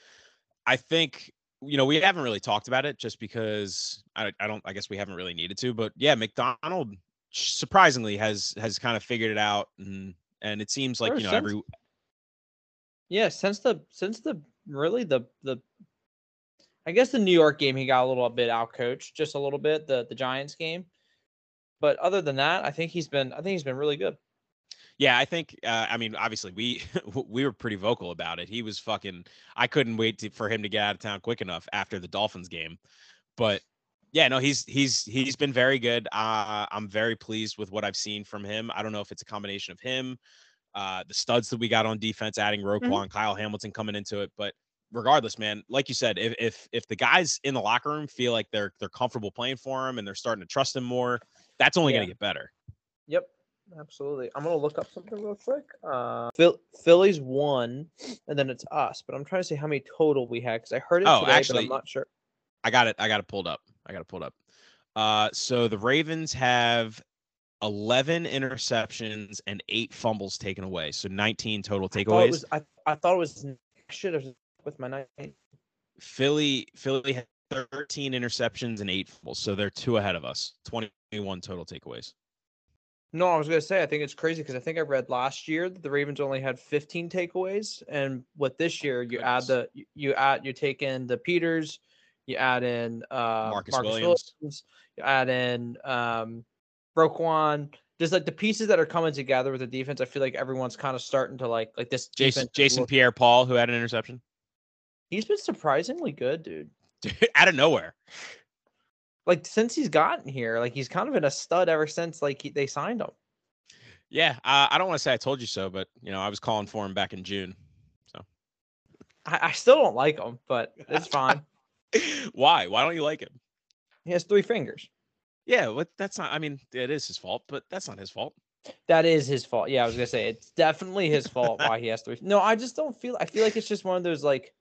I 0.66 0.76
think 0.76 1.32
you 1.60 1.76
know 1.76 1.84
we 1.86 2.00
haven't 2.00 2.22
really 2.22 2.40
talked 2.40 2.68
about 2.68 2.86
it 2.86 2.98
just 2.98 3.18
because 3.18 4.02
I, 4.14 4.32
I 4.40 4.46
don't. 4.46 4.62
I 4.64 4.72
guess 4.72 4.88
we 4.90 4.96
haven't 4.96 5.14
really 5.14 5.34
needed 5.34 5.58
to. 5.58 5.74
But 5.74 5.92
yeah, 5.96 6.14
Macdonald 6.14 6.94
surprisingly 7.32 8.16
has 8.16 8.54
has 8.58 8.78
kind 8.78 8.96
of 8.96 9.02
figured 9.02 9.30
it 9.30 9.38
out, 9.38 9.68
and 9.78 10.14
and 10.42 10.60
it 10.60 10.70
seems 10.70 11.00
like 11.00 11.12
Sure, 11.12 11.18
you 11.18 11.24
know 11.24 11.30
since- 11.30 11.50
every 11.50 11.62
Yeah, 13.08 13.28
since 13.28 13.58
the 13.58 13.80
since 13.90 14.20
the 14.20 14.40
really 14.68 15.04
the 15.04 15.22
the 15.42 15.56
I 16.86 16.92
guess 16.92 17.10
the 17.10 17.18
New 17.18 17.32
York 17.32 17.58
game 17.58 17.76
he 17.76 17.86
got 17.86 18.04
a 18.04 18.06
little 18.06 18.28
bit 18.28 18.50
out 18.50 18.72
coached 18.72 19.16
just 19.16 19.34
a 19.34 19.38
little 19.38 19.58
bit 19.58 19.86
the 19.86 20.06
the 20.08 20.14
Giants 20.14 20.54
game. 20.54 20.84
But 21.82 21.98
other 21.98 22.22
than 22.22 22.36
that, 22.36 22.64
I 22.64 22.70
think 22.70 22.92
he's 22.92 23.08
been 23.08 23.32
I 23.32 23.36
think 23.36 23.48
he's 23.48 23.64
been 23.64 23.76
really 23.76 23.96
good. 23.96 24.16
Yeah, 24.98 25.18
I 25.18 25.24
think. 25.24 25.56
Uh, 25.66 25.86
I 25.90 25.96
mean, 25.96 26.14
obviously, 26.14 26.52
we 26.52 26.82
we 27.28 27.44
were 27.44 27.52
pretty 27.52 27.76
vocal 27.76 28.12
about 28.12 28.38
it. 28.38 28.48
He 28.48 28.62
was 28.62 28.78
fucking. 28.78 29.24
I 29.56 29.66
couldn't 29.66 29.96
wait 29.96 30.18
to, 30.20 30.30
for 30.30 30.48
him 30.48 30.62
to 30.62 30.68
get 30.68 30.82
out 30.82 30.94
of 30.94 31.00
town 31.00 31.20
quick 31.20 31.40
enough 31.40 31.68
after 31.72 31.98
the 31.98 32.08
Dolphins 32.08 32.48
game, 32.48 32.78
but 33.36 33.60
yeah, 34.12 34.28
no, 34.28 34.38
he's 34.38 34.64
he's 34.64 35.02
he's 35.02 35.34
been 35.34 35.52
very 35.52 35.80
good. 35.80 36.06
Uh, 36.12 36.66
I'm 36.70 36.88
very 36.88 37.16
pleased 37.16 37.58
with 37.58 37.72
what 37.72 37.84
I've 37.84 37.96
seen 37.96 38.22
from 38.22 38.44
him. 38.44 38.70
I 38.74 38.82
don't 38.82 38.92
know 38.92 39.00
if 39.00 39.10
it's 39.10 39.22
a 39.22 39.26
combination 39.26 39.72
of 39.72 39.80
him, 39.80 40.18
uh, 40.74 41.02
the 41.08 41.14
studs 41.14 41.50
that 41.50 41.58
we 41.58 41.66
got 41.68 41.84
on 41.84 41.98
defense, 41.98 42.38
adding 42.38 42.60
Roquan, 42.60 43.10
Kyle 43.10 43.34
Hamilton 43.34 43.72
coming 43.72 43.96
into 43.96 44.20
it, 44.20 44.30
but 44.38 44.54
regardless, 44.92 45.38
man, 45.38 45.62
like 45.68 45.88
you 45.88 45.94
said, 45.94 46.18
if 46.18 46.34
if 46.38 46.68
if 46.72 46.86
the 46.86 46.96
guys 46.96 47.40
in 47.44 47.54
the 47.54 47.60
locker 47.60 47.90
room 47.90 48.06
feel 48.06 48.32
like 48.32 48.46
they're 48.52 48.72
they're 48.78 48.88
comfortable 48.88 49.30
playing 49.30 49.56
for 49.56 49.88
him 49.88 49.98
and 49.98 50.06
they're 50.06 50.14
starting 50.14 50.42
to 50.42 50.46
trust 50.46 50.76
him 50.76 50.84
more, 50.84 51.18
that's 51.58 51.76
only 51.76 51.92
Yeah. 51.92 51.98
gonna 52.00 52.08
get 52.08 52.18
better. 52.18 52.52
Yep. 53.08 53.28
absolutely. 53.78 54.30
I'm 54.34 54.42
gonna 54.44 54.56
look 54.56 54.78
up 54.78 54.86
something 54.92 55.22
real 55.22 55.34
quick. 55.36 55.64
Uh, 55.82 56.30
Phil- 56.36 56.60
Phillies 56.84 57.20
won, 57.20 57.88
and 58.28 58.38
then 58.38 58.50
it's 58.50 58.64
us. 58.70 59.02
But 59.06 59.14
I'm 59.14 59.24
trying 59.24 59.40
to 59.40 59.44
see 59.48 59.54
how 59.54 59.66
many 59.66 59.82
total 59.96 60.26
we 60.28 60.40
had 60.40 60.60
because 60.60 60.72
I 60.72 60.78
heard 60.80 61.02
it 61.02 61.08
Oh, 61.08 61.20
today, 61.20 61.26
but 61.30 61.34
actually- 61.36 61.62
I'm 61.64 61.68
not 61.68 61.88
sure. 61.88 62.06
I 62.64 62.70
got 62.70 62.86
it. 62.86 62.96
I 62.98 63.08
got 63.08 63.20
it 63.20 63.26
pulled 63.28 63.46
up. 63.46 63.60
I 63.86 63.92
got 63.92 64.00
it 64.02 64.08
pulled 64.08 64.22
up. 64.24 64.34
Uh, 64.94 65.30
so 65.32 65.68
the 65.68 65.78
Ravens 65.78 66.32
have 66.34 67.02
11 67.62 68.24
interceptions 68.24 69.40
and 69.46 69.62
eight 69.68 69.92
fumbles 69.94 70.36
taken 70.36 70.64
away. 70.64 70.92
So 70.92 71.08
19 71.08 71.62
total 71.62 71.86
I 71.86 71.88
thought 71.88 72.00
it 72.00 72.06
takeaways. 72.06 72.30
was. 72.30 72.44
I, 72.52 72.60
I 72.86 72.94
thought 72.96 73.14
it 73.14 73.18
was. 73.18 73.46
I 73.46 73.92
should 73.92 74.14
have 74.14 74.24
with 74.64 74.78
my 74.78 74.88
night. 74.88 75.08
Philly 76.00 76.66
Philly 76.76 77.12
had 77.14 77.26
13 77.50 78.12
interceptions 78.12 78.80
and 78.80 78.90
eight 78.90 79.08
fumbles. 79.08 79.38
So 79.38 79.54
they're 79.54 79.70
two 79.70 79.96
ahead 79.96 80.16
of 80.16 80.24
us. 80.24 80.54
21 81.12 81.40
total 81.42 81.66
takeaways. 81.66 82.12
No, 83.12 83.28
I 83.28 83.36
was 83.36 83.46
gonna 83.46 83.60
say 83.60 83.82
I 83.82 83.86
think 83.86 84.02
it's 84.02 84.14
crazy 84.14 84.40
because 84.40 84.54
I 84.54 84.58
think 84.58 84.78
I 84.78 84.80
read 84.80 85.10
last 85.10 85.46
year 85.46 85.68
that 85.68 85.82
the 85.82 85.90
Ravens 85.90 86.18
only 86.18 86.40
had 86.40 86.58
15 86.58 87.10
takeaways, 87.10 87.82
and 87.86 88.24
with 88.38 88.56
this 88.56 88.82
year 88.82 89.02
you 89.02 89.20
add 89.20 89.46
the 89.46 89.68
you- 89.94 90.14
add 90.14 90.46
you 90.46 90.54
take 90.54 90.80
in 90.80 91.06
the 91.06 91.18
Peters, 91.18 91.78
you 92.26 92.36
add 92.36 92.62
in 92.62 93.02
uh, 93.10 93.50
Marcus 93.50 93.78
Williams. 93.78 94.32
you 94.40 95.04
add 95.04 95.28
in 95.28 95.76
um, 95.84 96.44
Roquan. 96.96 97.74
Just 98.00 98.14
like 98.14 98.24
the 98.24 98.32
pieces 98.32 98.66
that 98.68 98.80
are 98.80 98.86
coming 98.86 99.12
together 99.12 99.52
with 99.52 99.60
the 99.60 99.66
defense, 99.66 100.00
I 100.00 100.06
feel 100.06 100.22
like 100.22 100.34
everyone's 100.34 100.76
kind 100.76 100.96
of 100.96 101.02
starting 101.02 101.36
to 101.38 101.48
like 101.48 101.70
like 101.76 101.90
this. 101.90 102.08
Jason 102.08 102.48
Jason 102.54 102.86
Pierre 102.86 103.12
Paul, 103.12 103.44
who 103.44 103.54
had 103.54 103.68
an 103.68 103.76
interception. 103.76 104.22
he's 105.10 105.26
been 105.26 105.36
surprisingly 105.36 106.12
good, 106.12 106.42
dude. 106.42 106.70
Dude, 107.02 107.28
out 107.34 107.48
of 107.48 107.54
nowhere. 107.54 107.94
Like 109.26 109.46
since 109.46 109.74
he's 109.74 109.88
gotten 109.88 110.28
here, 110.28 110.58
like 110.58 110.72
he's 110.72 110.88
kind 110.88 111.08
of 111.08 111.14
been 111.14 111.24
a 111.24 111.30
stud 111.30 111.68
ever 111.68 111.86
since 111.86 112.22
like 112.22 112.42
he, 112.42 112.50
they 112.50 112.66
signed 112.66 113.00
him. 113.00 113.10
Yeah, 114.10 114.32
uh, 114.44 114.68
I 114.70 114.78
don't 114.78 114.88
want 114.88 114.98
to 114.98 115.02
say 115.02 115.12
I 115.12 115.16
told 115.16 115.40
you 115.40 115.46
so, 115.46 115.70
but 115.70 115.88
you 116.02 116.12
know, 116.12 116.20
I 116.20 116.28
was 116.28 116.40
calling 116.40 116.66
for 116.66 116.84
him 116.84 116.92
back 116.92 117.12
in 117.12 117.24
June. 117.24 117.54
So 118.06 118.24
I, 119.24 119.38
I 119.42 119.52
still 119.52 119.76
don't 119.76 119.94
like 119.94 120.18
him, 120.18 120.38
but 120.48 120.74
it's 120.88 121.06
fine. 121.06 121.42
Why? 122.32 122.66
Why 122.66 122.84
don't 122.84 122.94
you 122.94 123.02
like 123.02 123.20
him? 123.20 123.40
he 124.04 124.12
has 124.12 124.24
three 124.24 124.42
fingers. 124.42 124.88
Yeah, 125.46 125.68
what 125.68 125.88
that's 125.98 126.18
not 126.18 126.32
I 126.32 126.38
mean, 126.38 126.60
it 126.72 126.90
is 126.90 127.06
his 127.06 127.18
fault, 127.18 127.44
but 127.48 127.64
that's 127.70 127.88
not 127.88 127.98
his 127.98 128.10
fault. 128.10 128.34
That 128.86 129.04
is 129.04 129.26
his 129.26 129.44
fault. 129.44 129.70
Yeah, 129.70 129.82
I 129.82 129.86
was 129.86 129.94
gonna 129.94 130.06
say 130.06 130.28
it's 130.28 130.50
definitely 130.50 131.10
his 131.10 131.26
fault 131.26 131.60
why 131.60 131.80
he 131.80 131.88
has 131.88 132.02
three. 132.02 132.18
No, 132.20 132.40
I 132.40 132.54
just 132.54 132.76
don't 132.76 132.96
feel. 132.96 133.16
I 133.20 133.24
feel 133.24 133.44
like 133.44 133.56
it's 133.56 133.68
just 133.68 133.84
one 133.84 133.96
of 133.96 134.02
those 134.02 134.22
like, 134.22 134.54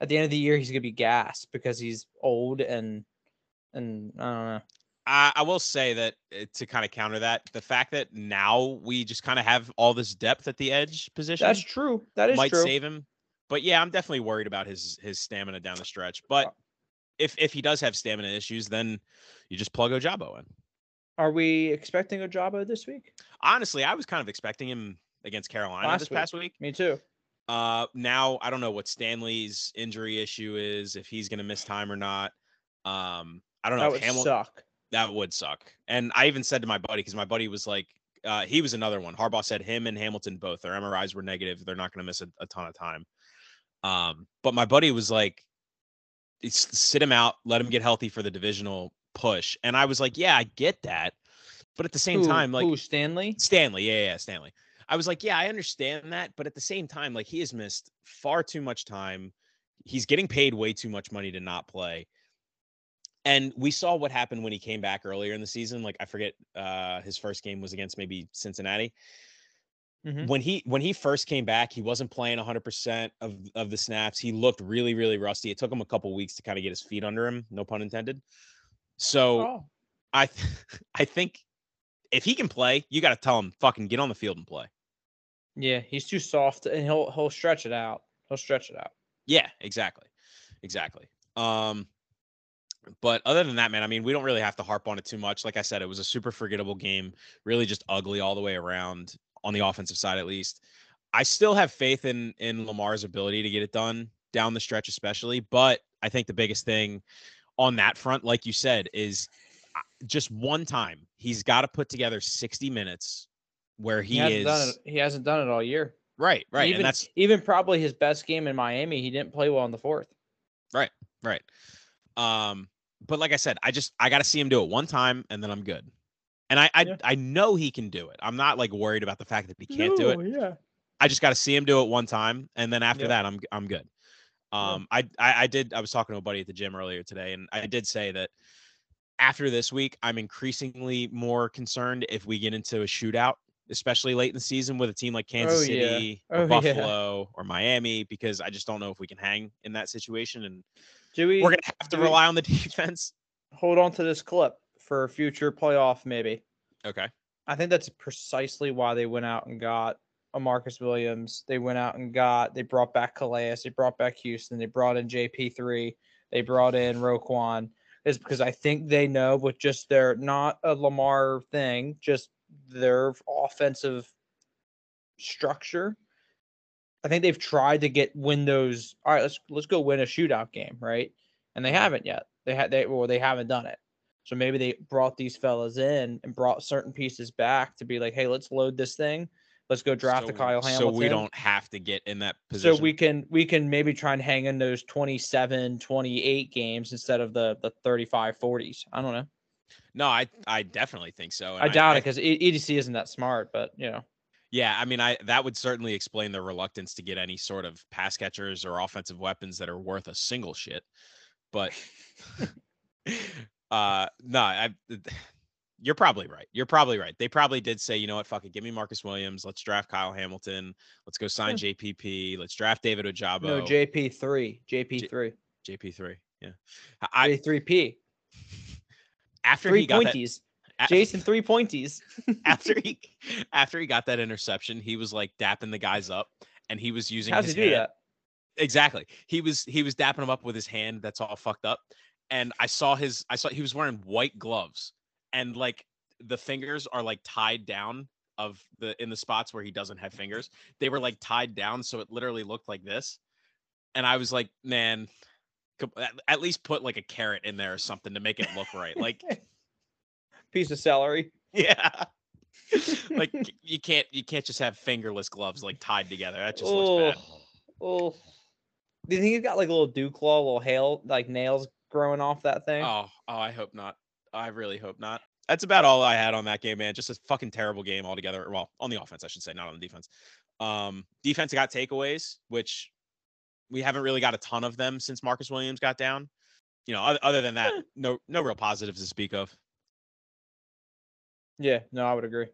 at 0.00 0.08
the 0.08 0.16
end 0.16 0.24
of 0.24 0.30
the 0.30 0.38
year 0.38 0.56
he's 0.56 0.70
gonna 0.70 0.80
be 0.80 0.92
gassed 0.92 1.48
because 1.52 1.78
he's 1.78 2.06
old 2.22 2.60
and 2.60 3.04
and 3.74 4.12
I 4.18 4.22
don't 4.24 4.44
know. 4.46 4.60
I, 5.06 5.32
I 5.36 5.42
will 5.42 5.58
say 5.58 5.94
that 5.94 6.14
uh, 6.38 6.44
to 6.54 6.66
kind 6.66 6.84
of 6.84 6.90
counter 6.90 7.18
that, 7.18 7.42
the 7.52 7.62
fact 7.62 7.92
that 7.92 8.12
now 8.12 8.78
we 8.82 9.04
just 9.04 9.22
kind 9.22 9.38
of 9.38 9.46
have 9.46 9.70
all 9.76 9.94
this 9.94 10.14
depth 10.14 10.48
at 10.48 10.58
the 10.58 10.70
edge 10.70 11.10
position 11.14 11.46
That's 11.46 11.60
true. 11.60 12.04
That 12.14 12.30
is 12.30 12.36
might 12.36 12.50
true. 12.50 12.62
save 12.62 12.84
him. 12.84 13.06
But 13.48 13.62
yeah, 13.62 13.80
I'm 13.80 13.90
definitely 13.90 14.20
worried 14.20 14.46
about 14.46 14.66
his 14.66 14.98
his 15.02 15.18
stamina 15.18 15.60
down 15.60 15.76
the 15.78 15.84
stretch. 15.84 16.22
But 16.28 16.48
Uh 16.48 16.50
if 17.18 17.34
if 17.38 17.52
he 17.52 17.60
does 17.62 17.80
have 17.80 17.96
stamina 17.96 18.28
issues, 18.28 18.68
then 18.68 19.00
you 19.48 19.56
just 19.56 19.72
plug 19.72 19.90
Ojabo 19.90 20.38
in. 20.38 20.44
Are 21.18 21.32
we 21.32 21.66
expecting 21.66 22.20
Ojabo 22.20 22.66
this 22.66 22.86
week? 22.86 23.12
Honestly, 23.42 23.82
I 23.82 23.94
was 23.94 24.06
kind 24.06 24.20
of 24.20 24.28
expecting 24.28 24.68
him 24.68 24.98
against 25.24 25.50
Carolina 25.50 25.88
Last 25.88 26.00
this 26.00 26.10
week. 26.10 26.16
past 26.16 26.32
week. 26.32 26.52
Me 26.60 26.70
too. 26.70 27.00
Uh, 27.48 27.86
now 27.94 28.38
I 28.40 28.50
don't 28.50 28.60
know 28.60 28.70
what 28.70 28.86
Stanley's 28.86 29.72
injury 29.74 30.20
issue 30.20 30.56
is, 30.56 30.94
if 30.96 31.06
he's 31.06 31.28
going 31.28 31.38
to 31.38 31.44
miss 31.44 31.64
time 31.64 31.90
or 31.90 31.96
not. 31.96 32.32
Um, 32.84 33.42
I 33.68 33.70
don't 33.70 33.78
know 33.78 33.84
That 33.84 33.92
would 33.92 34.00
Hamilton. 34.02 34.24
suck. 34.24 34.62
That 34.92 35.12
would 35.12 35.34
suck. 35.34 35.70
And 35.88 36.10
I 36.14 36.26
even 36.26 36.42
said 36.42 36.62
to 36.62 36.68
my 36.68 36.78
buddy 36.78 37.00
because 37.00 37.14
my 37.14 37.26
buddy 37.26 37.46
was 37.48 37.66
like, 37.66 37.86
uh, 38.24 38.46
he 38.46 38.62
was 38.62 38.72
another 38.74 39.00
one. 39.00 39.14
Harbaugh 39.14 39.44
said 39.44 39.60
him 39.62 39.86
and 39.86 39.96
Hamilton 39.98 40.38
both 40.38 40.62
their 40.62 40.72
MRIs 40.72 41.14
were 41.14 41.22
negative. 41.22 41.64
They're 41.64 41.76
not 41.76 41.92
going 41.92 42.02
to 42.02 42.06
miss 42.06 42.22
a, 42.22 42.28
a 42.40 42.46
ton 42.46 42.66
of 42.66 42.74
time. 42.74 43.04
Um, 43.84 44.26
but 44.42 44.54
my 44.54 44.64
buddy 44.64 44.90
was 44.90 45.10
like, 45.10 45.42
sit 46.48 47.02
him 47.02 47.12
out, 47.12 47.34
let 47.44 47.60
him 47.60 47.68
get 47.68 47.82
healthy 47.82 48.08
for 48.08 48.22
the 48.22 48.30
divisional 48.30 48.92
push. 49.14 49.56
And 49.62 49.76
I 49.76 49.84
was 49.84 50.00
like, 50.00 50.16
yeah, 50.16 50.36
I 50.36 50.44
get 50.56 50.80
that, 50.82 51.14
but 51.76 51.84
at 51.84 51.92
the 51.92 51.98
same 51.98 52.20
Who- 52.22 52.26
time, 52.28 52.52
like 52.52 52.64
who, 52.64 52.76
Stanley? 52.76 53.34
Stanley, 53.38 53.84
yeah, 53.84 54.06
yeah, 54.06 54.16
Stanley. 54.16 54.52
I 54.88 54.96
was 54.96 55.06
like, 55.06 55.22
yeah, 55.22 55.36
I 55.36 55.48
understand 55.48 56.12
that, 56.12 56.30
but 56.36 56.46
at 56.46 56.54
the 56.54 56.60
same 56.62 56.88
time, 56.88 57.12
like 57.12 57.26
he 57.26 57.40
has 57.40 57.52
missed 57.52 57.90
far 58.06 58.42
too 58.42 58.62
much 58.62 58.84
time. 58.86 59.32
He's 59.84 60.06
getting 60.06 60.26
paid 60.26 60.54
way 60.54 60.72
too 60.72 60.88
much 60.88 61.12
money 61.12 61.30
to 61.32 61.40
not 61.40 61.68
play. 61.68 62.06
And 63.28 63.52
we 63.56 63.70
saw 63.70 63.94
what 63.94 64.10
happened 64.10 64.42
when 64.42 64.52
he 64.54 64.58
came 64.58 64.80
back 64.80 65.02
earlier 65.04 65.34
in 65.34 65.40
the 65.42 65.46
season. 65.46 65.82
Like 65.82 65.96
I 66.00 66.06
forget, 66.06 66.32
uh, 66.56 67.02
his 67.02 67.18
first 67.18 67.44
game 67.44 67.60
was 67.60 67.74
against 67.74 67.98
maybe 67.98 68.28
Cincinnati. 68.32 68.94
Mhm. 70.04 70.26
When 70.26 70.40
he 70.40 70.62
when 70.66 70.82
he 70.82 70.92
first 70.92 71.26
came 71.26 71.44
back, 71.44 71.72
he 71.72 71.80
wasn't 71.82 72.10
playing 72.10 72.38
100% 72.38 73.12
of 73.20 73.36
of 73.54 73.70
the 73.70 73.76
snaps. 73.76 74.18
He 74.18 74.32
looked 74.32 74.60
really 74.60 74.94
really 74.94 75.18
rusty. 75.18 75.50
It 75.50 75.58
took 75.58 75.70
him 75.70 75.80
a 75.80 75.84
couple 75.86 76.14
weeks 76.14 76.34
to 76.36 76.42
kind 76.42 76.58
of 76.58 76.62
get 76.62 76.70
his 76.70 76.82
feet 76.82 77.04
under 77.04 77.26
him, 77.26 77.46
no 77.50 77.64
pun 77.64 77.82
intended. 77.82 78.20
So 78.98 79.48
Oh, 79.48 79.70
I 80.12 80.26
th- 80.26 80.48
I 80.94 81.04
think 81.06 81.44
if 82.12 82.24
he 82.24 82.34
can 82.34 82.48
play, 82.48 82.86
you 82.90 83.00
got 83.00 83.10
to 83.10 83.16
tell 83.16 83.38
him 83.38 83.52
fucking 83.60 83.88
get 83.88 84.00
on 84.00 84.08
the 84.10 84.16
field 84.16 84.38
and 84.38 84.46
play. 84.46 84.68
yeah, 85.56 85.80
he's 85.80 86.06
too 86.06 86.18
soft, 86.20 86.66
and 86.66 86.84
he'll 86.84 87.10
he'll 87.10 87.30
stretch 87.30 87.66
it 87.66 87.72
out. 87.72 88.02
He'll 88.28 88.36
stretch 88.38 88.70
it 88.70 88.76
out. 88.76 88.92
Yeah, 89.26 89.50
exactly. 89.60 90.08
Exactly. 90.62 91.08
Um 91.36 91.88
but 93.00 93.22
other 93.24 93.44
than 93.44 93.56
that, 93.56 93.70
man, 93.70 93.82
I 93.82 93.86
mean, 93.86 94.02
we 94.02 94.12
don't 94.12 94.24
really 94.24 94.40
have 94.40 94.56
to 94.56 94.62
harp 94.62 94.88
on 94.88 94.98
it 94.98 95.04
too 95.04 95.18
much. 95.18 95.44
Like 95.44 95.56
I 95.56 95.62
said, 95.62 95.82
it 95.82 95.88
was 95.88 95.98
a 95.98 96.04
super 96.04 96.30
forgettable 96.30 96.74
game, 96.74 97.12
really 97.44 97.66
just 97.66 97.84
ugly 97.88 98.20
all 98.20 98.34
the 98.34 98.40
way 98.40 98.56
around 98.56 99.16
on 99.44 99.54
the 99.54 99.60
offensive 99.60 99.96
side 99.96 100.18
at 100.18 100.26
least. 100.26 100.60
I 101.12 101.22
still 101.22 101.54
have 101.54 101.72
faith 101.72 102.04
in 102.04 102.34
in 102.38 102.66
Lamar's 102.66 103.04
ability 103.04 103.42
to 103.42 103.50
get 103.50 103.62
it 103.62 103.72
done 103.72 104.08
down 104.32 104.54
the 104.54 104.60
stretch 104.60 104.88
especially, 104.88 105.40
but 105.40 105.80
I 106.02 106.08
think 106.08 106.26
the 106.26 106.34
biggest 106.34 106.64
thing 106.64 107.02
on 107.56 107.76
that 107.76 107.96
front 107.96 108.24
like 108.24 108.46
you 108.46 108.52
said 108.52 108.88
is 108.92 109.28
uh, 109.74 109.80
just 110.06 110.30
one 110.30 110.64
time 110.64 111.00
he's 111.16 111.42
got 111.42 111.62
to 111.62 111.68
put 111.68 111.88
together 111.88 112.20
60 112.20 112.70
minutes 112.70 113.28
where 113.78 114.02
he, 114.02 114.14
He, 114.14 114.20
hasn't 114.20 114.38
is 114.40 114.44
done 114.44 114.68
it. 114.68 114.76
He 114.84 114.98
hasn't 114.98 115.24
done 115.24 115.48
it 115.48 115.50
all 115.50 115.62
year. 115.62 115.94
right, 116.18 116.46
right. 116.52 116.68
Even 116.68 116.80
and 116.80 116.86
that's 116.86 117.08
even 117.16 117.40
probably 117.40 117.80
his 117.80 117.92
best 117.92 118.26
game 118.26 118.46
in 118.46 118.54
Miami. 118.54 119.00
He 119.00 119.10
didn't 119.10 119.32
play 119.32 119.48
well 119.48 119.64
in 119.64 119.70
the 119.70 119.78
fourth. 119.78 120.08
Right, 120.74 120.90
Right. 121.22 121.42
Um, 122.16 122.68
but 123.06 123.18
like 123.18 123.32
I 123.32 123.36
said, 123.36 123.56
I 123.62 123.70
just 123.70 123.92
I 124.00 124.10
got 124.10 124.18
to 124.18 124.24
see 124.24 124.40
him 124.40 124.48
do 124.48 124.62
it 124.62 124.68
one 124.68 124.86
time, 124.86 125.24
and 125.30 125.42
then 125.42 125.50
I'm 125.50 125.62
good. 125.62 125.90
And 126.50 126.58
I 126.58 126.70
I, 126.74 126.82
Yeah. 126.82 126.96
I 127.04 127.14
know 127.14 127.54
he 127.54 127.70
can 127.70 127.90
do 127.90 128.08
it. 128.08 128.16
I'm 128.20 128.36
not 128.36 128.58
like 128.58 128.72
worried 128.72 129.02
about 129.02 129.18
the 129.18 129.24
fact 129.24 129.48
that 129.48 129.56
he 129.58 129.66
can't 129.66 129.96
do 129.96 130.10
it. 130.10 130.30
Yeah. 130.32 130.54
I 131.00 131.08
just 131.08 131.20
got 131.20 131.28
to 131.28 131.34
see 131.36 131.54
him 131.54 131.64
do 131.64 131.80
it 131.82 131.88
one 131.88 132.06
time, 132.06 132.48
and 132.56 132.72
then 132.72 132.82
after 132.82 133.02
Yeah. 133.04 133.08
that, 133.08 133.26
I'm 133.26 133.38
I'm 133.52 133.68
good. 133.68 133.88
Yeah. 134.52 134.74
Um, 134.74 134.86
I, 134.90 135.00
I 135.18 135.42
I 135.42 135.46
did. 135.46 135.74
I 135.74 135.80
was 135.80 135.90
talking 135.90 136.14
to 136.14 136.18
a 136.18 136.22
buddy 136.22 136.40
at 136.40 136.46
the 136.46 136.52
gym 136.52 136.74
earlier 136.74 137.02
today, 137.02 137.34
and 137.34 137.48
I 137.52 137.66
did 137.66 137.86
say 137.86 138.12
that 138.12 138.30
after 139.18 139.50
this 139.50 139.72
week, 139.72 139.96
I'm 140.02 140.16
increasingly 140.18 141.08
more 141.12 141.48
concerned 141.48 142.06
if 142.08 142.24
we 142.24 142.38
get 142.38 142.54
into 142.54 142.82
a 142.82 142.86
shootout, 142.86 143.34
especially 143.68 144.14
late 144.14 144.30
in 144.30 144.34
the 144.34 144.40
season 144.40 144.78
with 144.78 144.90
a 144.90 144.94
team 144.94 145.12
like 145.12 145.26
Kansas 145.26 145.58
Oh, 145.58 145.62
yeah. 145.62 145.98
City 145.98 146.22
or 146.30 146.38
Oh, 146.38 146.46
yeah. 146.46 146.48
Buffalo 146.48 147.30
or 147.34 147.44
Miami, 147.44 148.04
because 148.04 148.40
I 148.40 148.48
just 148.48 148.66
don't 148.66 148.80
know 148.80 148.90
if 148.90 149.00
we 149.00 149.06
can 149.06 149.18
hang 149.18 149.52
in 149.64 149.72
that 149.72 149.88
situation, 149.88 150.44
and 150.44 150.64
Do 151.18 151.26
we? 151.26 151.42
we're 151.42 151.50
gonna 151.50 151.62
have 151.80 151.88
to 151.88 151.98
rely 151.98 152.28
on 152.28 152.36
the 152.36 152.42
defense. 152.42 153.12
hold 153.52 153.76
on 153.76 153.90
to 153.90 154.04
this 154.04 154.22
clip 154.22 154.54
for 154.78 155.02
a 155.02 155.08
future 155.08 155.50
playoff, 155.50 156.06
maybe. 156.06 156.44
Okay. 156.86 157.08
I 157.48 157.56
think 157.56 157.70
that's 157.70 157.88
precisely 157.88 158.70
why 158.70 158.94
they 158.94 159.04
went 159.04 159.26
out 159.26 159.48
and 159.48 159.58
got 159.58 159.96
a 160.34 160.38
Marcus 160.38 160.78
Williams. 160.78 161.42
They 161.48 161.58
went 161.58 161.76
out 161.76 161.96
and 161.96 162.14
got, 162.14 162.54
they 162.54 162.62
brought 162.62 162.94
back 162.94 163.16
Calais, 163.16 163.56
they 163.64 163.70
brought 163.70 163.98
back 163.98 164.16
Houston, 164.18 164.60
they 164.60 164.66
brought 164.66 164.96
in 164.96 165.08
JP3, 165.08 165.96
they 166.30 166.40
brought 166.40 166.76
in 166.76 167.00
Roquan. 167.00 167.70
Is 168.04 168.16
because 168.16 168.40
I 168.40 168.52
think 168.52 168.86
they 168.86 169.08
know 169.08 169.36
with 169.36 169.58
just 169.58 169.88
their 169.88 170.14
not 170.14 170.60
a 170.62 170.72
Lamar 170.72 171.40
thing, 171.50 171.96
just 172.00 172.30
their 172.68 173.12
offensive 173.28 174.08
structure. 175.18 175.96
I 177.04 177.08
think 177.08 177.22
they've 177.22 177.38
tried 177.38 177.82
to 177.82 177.88
get 177.88 178.14
win 178.14 178.44
those. 178.44 178.94
All 179.04 179.14
right, 179.14 179.22
let's 179.22 179.38
let's 179.48 179.66
go 179.66 179.80
win 179.80 180.00
a 180.00 180.04
shootout 180.04 180.52
game, 180.52 180.76
right? 180.80 181.12
And 181.54 181.64
they 181.64 181.72
haven't 181.72 182.06
yet. 182.06 182.24
They 182.44 182.54
had 182.54 182.70
they 182.70 182.86
well 182.86 183.06
they 183.06 183.18
haven't 183.18 183.48
done 183.48 183.66
it. 183.66 183.78
So 184.24 184.36
maybe 184.36 184.58
they 184.58 184.74
brought 184.90 185.16
these 185.16 185.36
fellas 185.36 185.78
in 185.78 186.20
and 186.22 186.34
brought 186.34 186.62
certain 186.62 186.92
pieces 186.92 187.30
back 187.30 187.76
to 187.76 187.86
be 187.86 187.98
like, 187.98 188.12
hey, 188.12 188.26
let's 188.26 188.52
load 188.52 188.76
this 188.76 188.94
thing. 188.94 189.26
Let's 189.70 189.82
go 189.82 189.94
draft 189.94 190.26
so, 190.26 190.34
a 190.34 190.36
Kyle 190.36 190.62
So 190.62 190.90
we 190.90 191.08
don't 191.08 191.34
have 191.34 191.68
to 191.70 191.78
get 191.78 192.02
in 192.06 192.18
that 192.20 192.36
position. 192.50 192.76
So 192.76 192.82
we 192.82 192.92
can 192.92 193.26
we 193.30 193.44
can 193.44 193.68
maybe 193.70 193.94
try 193.94 194.12
and 194.12 194.20
hang 194.20 194.46
in 194.46 194.58
those 194.58 194.82
27, 194.84 195.78
28 195.78 196.52
games 196.52 196.92
instead 196.92 197.20
of 197.20 197.32
the 197.32 197.56
the 197.62 197.70
35, 197.84 198.38
40s. 198.38 198.84
I 198.92 199.02
don't 199.02 199.12
know. 199.12 199.26
No, 199.94 200.06
I 200.06 200.28
I 200.46 200.62
definitely 200.62 201.10
think 201.10 201.32
so. 201.32 201.56
I 201.56 201.68
doubt 201.68 201.96
it 201.96 202.04
because 202.04 202.18
EDC 202.18 202.78
isn't 202.78 202.92
that 202.94 203.08
smart, 203.08 203.50
but 203.52 203.70
you 203.76 203.90
know. 203.90 204.04
Yeah, 204.50 204.74
I 204.78 204.84
mean, 204.86 205.00
I 205.00 205.16
that 205.24 205.44
would 205.44 205.56
certainly 205.56 205.92
explain 205.94 206.32
the 206.32 206.40
reluctance 206.40 206.94
to 206.94 207.02
get 207.02 207.18
any 207.18 207.36
sort 207.36 207.64
of 207.64 207.82
pass 207.90 208.16
catchers 208.16 208.64
or 208.64 208.80
offensive 208.80 209.18
weapons 209.18 209.58
that 209.58 209.68
are 209.68 209.78
worth 209.78 210.08
a 210.08 210.14
single 210.14 210.54
shit. 210.54 210.82
But 211.52 211.72
uh 213.70 214.06
no, 214.22 214.40
I 214.40 214.70
You're 215.80 215.94
probably 215.94 216.26
right. 216.28 216.46
You're 216.52 216.66
probably 216.66 216.98
right. 216.98 217.14
They 217.18 217.28
probably 217.28 217.60
did 217.60 217.80
say, 217.80 217.96
you 217.98 218.06
know 218.06 218.16
what, 218.16 218.26
fuck 218.26 218.44
it, 218.44 218.52
give 218.52 218.64
me 218.64 218.70
Marcus 218.70 219.04
Williams. 219.04 219.44
Let's 219.44 219.62
draft 219.62 219.90
Kyle 219.90 220.12
Hamilton. 220.12 220.74
Let's 221.06 221.18
go 221.18 221.28
sign 221.28 221.56
JPP. 221.56 222.38
Let's 222.38 222.54
draft 222.54 222.82
David 222.82 223.04
Ojabo. 223.04 223.42
No, 223.42 223.62
JP 223.62 224.14
three, 224.14 224.60
JP 224.70 225.10
three, 225.10 225.32
JP 225.66 225.94
three. 225.94 226.16
Yeah. 226.40 226.50
I 227.12 227.36
three 227.36 227.60
P. 227.60 227.98
after 229.44 229.68
three 229.70 229.80
he 229.80 229.86
got 229.86 230.04
that, 230.04 230.14
pointies. 230.14 230.38
a- 230.38 230.40
Jason 230.86 231.20
three 231.20 231.42
pointies. 231.42 232.00
after 232.44 232.74
he 232.82 232.98
after 233.52 233.80
he 233.80 233.86
got 233.86 234.06
that 234.06 234.20
interception, 234.20 234.80
he 234.80 234.96
was 234.96 235.12
like 235.12 235.32
dapping 235.38 235.70
the 235.70 235.78
guys 235.78 236.10
up, 236.10 236.28
and 236.70 236.78
he 236.78 236.92
was 236.92 237.10
using 237.10 237.34
How's 237.34 237.46
his 237.46 237.54
he 237.54 237.62
do 237.62 237.68
hand. 237.68 237.80
that? 237.80 237.90
Exactly. 238.58 239.06
He 239.26 239.40
was 239.40 239.64
he 239.64 239.82
was 239.82 239.94
dapping 239.94 240.16
them 240.16 240.30
up 240.30 240.44
with 240.44 240.54
his 240.54 240.66
hand 240.66 241.02
that's 241.02 241.20
all 241.20 241.36
fucked 241.36 241.64
up. 241.64 241.80
And 242.30 242.52
I 242.60 242.66
saw 242.66 242.94
his 242.94 243.24
I 243.30 243.36
saw 243.36 243.48
he 243.48 243.62
was 243.62 243.74
wearing 243.74 243.96
white 244.04 244.38
gloves 244.38 244.92
and 245.32 245.56
like 245.56 245.84
the 246.24 246.36
fingers 246.38 246.86
are 246.88 247.02
like 247.02 247.20
tied 247.24 247.64
down 247.66 248.08
of 248.36 248.62
the 248.78 249.00
in 249.02 249.10
the 249.10 249.16
spots 249.16 249.52
where 249.52 249.62
he 249.62 249.70
doesn't 249.70 249.98
have 249.98 250.12
fingers. 250.12 250.50
They 250.80 250.88
were 250.88 251.00
like 251.00 251.16
tied 251.20 251.54
down 251.54 251.82
so 251.82 252.00
it 252.00 252.10
literally 252.10 252.44
looked 252.44 252.68
like 252.68 252.84
this. 252.84 253.18
And 253.94 254.06
I 254.06 254.16
was 254.16 254.32
like, 254.32 254.48
man, 254.62 255.08
at 256.28 256.40
least 256.40 256.62
put 256.62 256.82
like 256.82 256.96
a 256.96 257.02
carrot 257.02 257.44
in 257.44 257.56
there 257.56 257.74
or 257.74 257.78
something 257.78 258.14
to 258.14 258.20
make 258.20 258.38
it 258.38 258.48
look 258.56 258.72
right. 258.74 258.96
Like 258.96 259.22
Piece 260.52 260.70
of 260.70 260.78
celery. 260.78 261.32
yeah. 261.52 262.04
like 263.10 263.32
you 263.62 263.80
can't 263.80 264.06
you 264.10 264.22
can't 264.22 264.44
just 264.44 264.58
have 264.58 264.76
fingerless 264.76 265.28
gloves 265.28 265.62
like 265.62 265.78
tied 265.80 266.08
together. 266.08 266.38
That 266.38 266.56
just 266.56 266.70
looks 266.70 267.16
bad. 267.16 267.24
Oh. 267.80 268.14
Do 269.08 269.16
you 269.16 269.22
think 269.22 269.32
he's 269.34 269.42
got 269.42 269.56
like 269.56 269.68
a 269.68 269.72
little 269.72 269.86
dew 269.86 270.10
claw, 270.10 270.38
little 270.38 270.60
hail, 270.60 271.00
like 271.06 271.28
nails 271.28 271.66
growing 271.90 272.20
off 272.20 272.42
that 272.42 272.66
thing? 272.66 272.84
Oh, 272.84 273.06
oh, 273.26 273.38
I 273.38 273.52
hope 273.52 273.74
not. 273.74 273.96
I 274.34 274.48
really 274.48 274.76
hope 274.76 275.00
not. 275.00 275.22
That's 275.48 275.64
about 275.64 275.86
all 275.86 276.02
I 276.02 276.14
had 276.14 276.34
on 276.34 276.44
that 276.44 276.60
game, 276.60 276.76
man. 276.78 276.92
Just 276.92 277.08
a 277.08 277.16
fucking 277.26 277.52
terrible 277.52 277.82
game 277.82 278.04
altogether. 278.04 278.46
Well, 278.50 278.70
on 278.80 278.90
the 278.90 279.00
offense, 279.00 279.24
I 279.24 279.28
should 279.28 279.42
say, 279.42 279.54
not 279.54 279.68
on 279.68 279.74
the 279.74 279.80
defense. 279.80 280.10
Um, 280.60 281.04
defense 281.22 281.54
got 281.54 281.72
takeaways, 281.72 282.36
which 282.48 282.90
we 283.70 283.80
haven't 283.80 284.02
really 284.02 284.20
got 284.20 284.34
a 284.34 284.38
ton 284.38 284.64
of 284.64 284.76
them 284.76 285.00
since 285.00 285.22
Marcus 285.22 285.50
Williams 285.50 285.80
got 285.80 285.96
down. 285.96 286.28
You 286.86 286.94
know, 286.94 287.02
other, 287.02 287.18
other 287.22 287.40
than 287.40 287.54
that, 287.54 287.72
no 287.96 288.18
no 288.28 288.42
real 288.42 288.54
positives 288.54 289.00
to 289.00 289.06
speak 289.06 289.32
of. 289.32 289.54
Yeah, 291.58 291.80
no, 291.92 292.06
I 292.06 292.14
would 292.14 292.24
agree. 292.24 292.46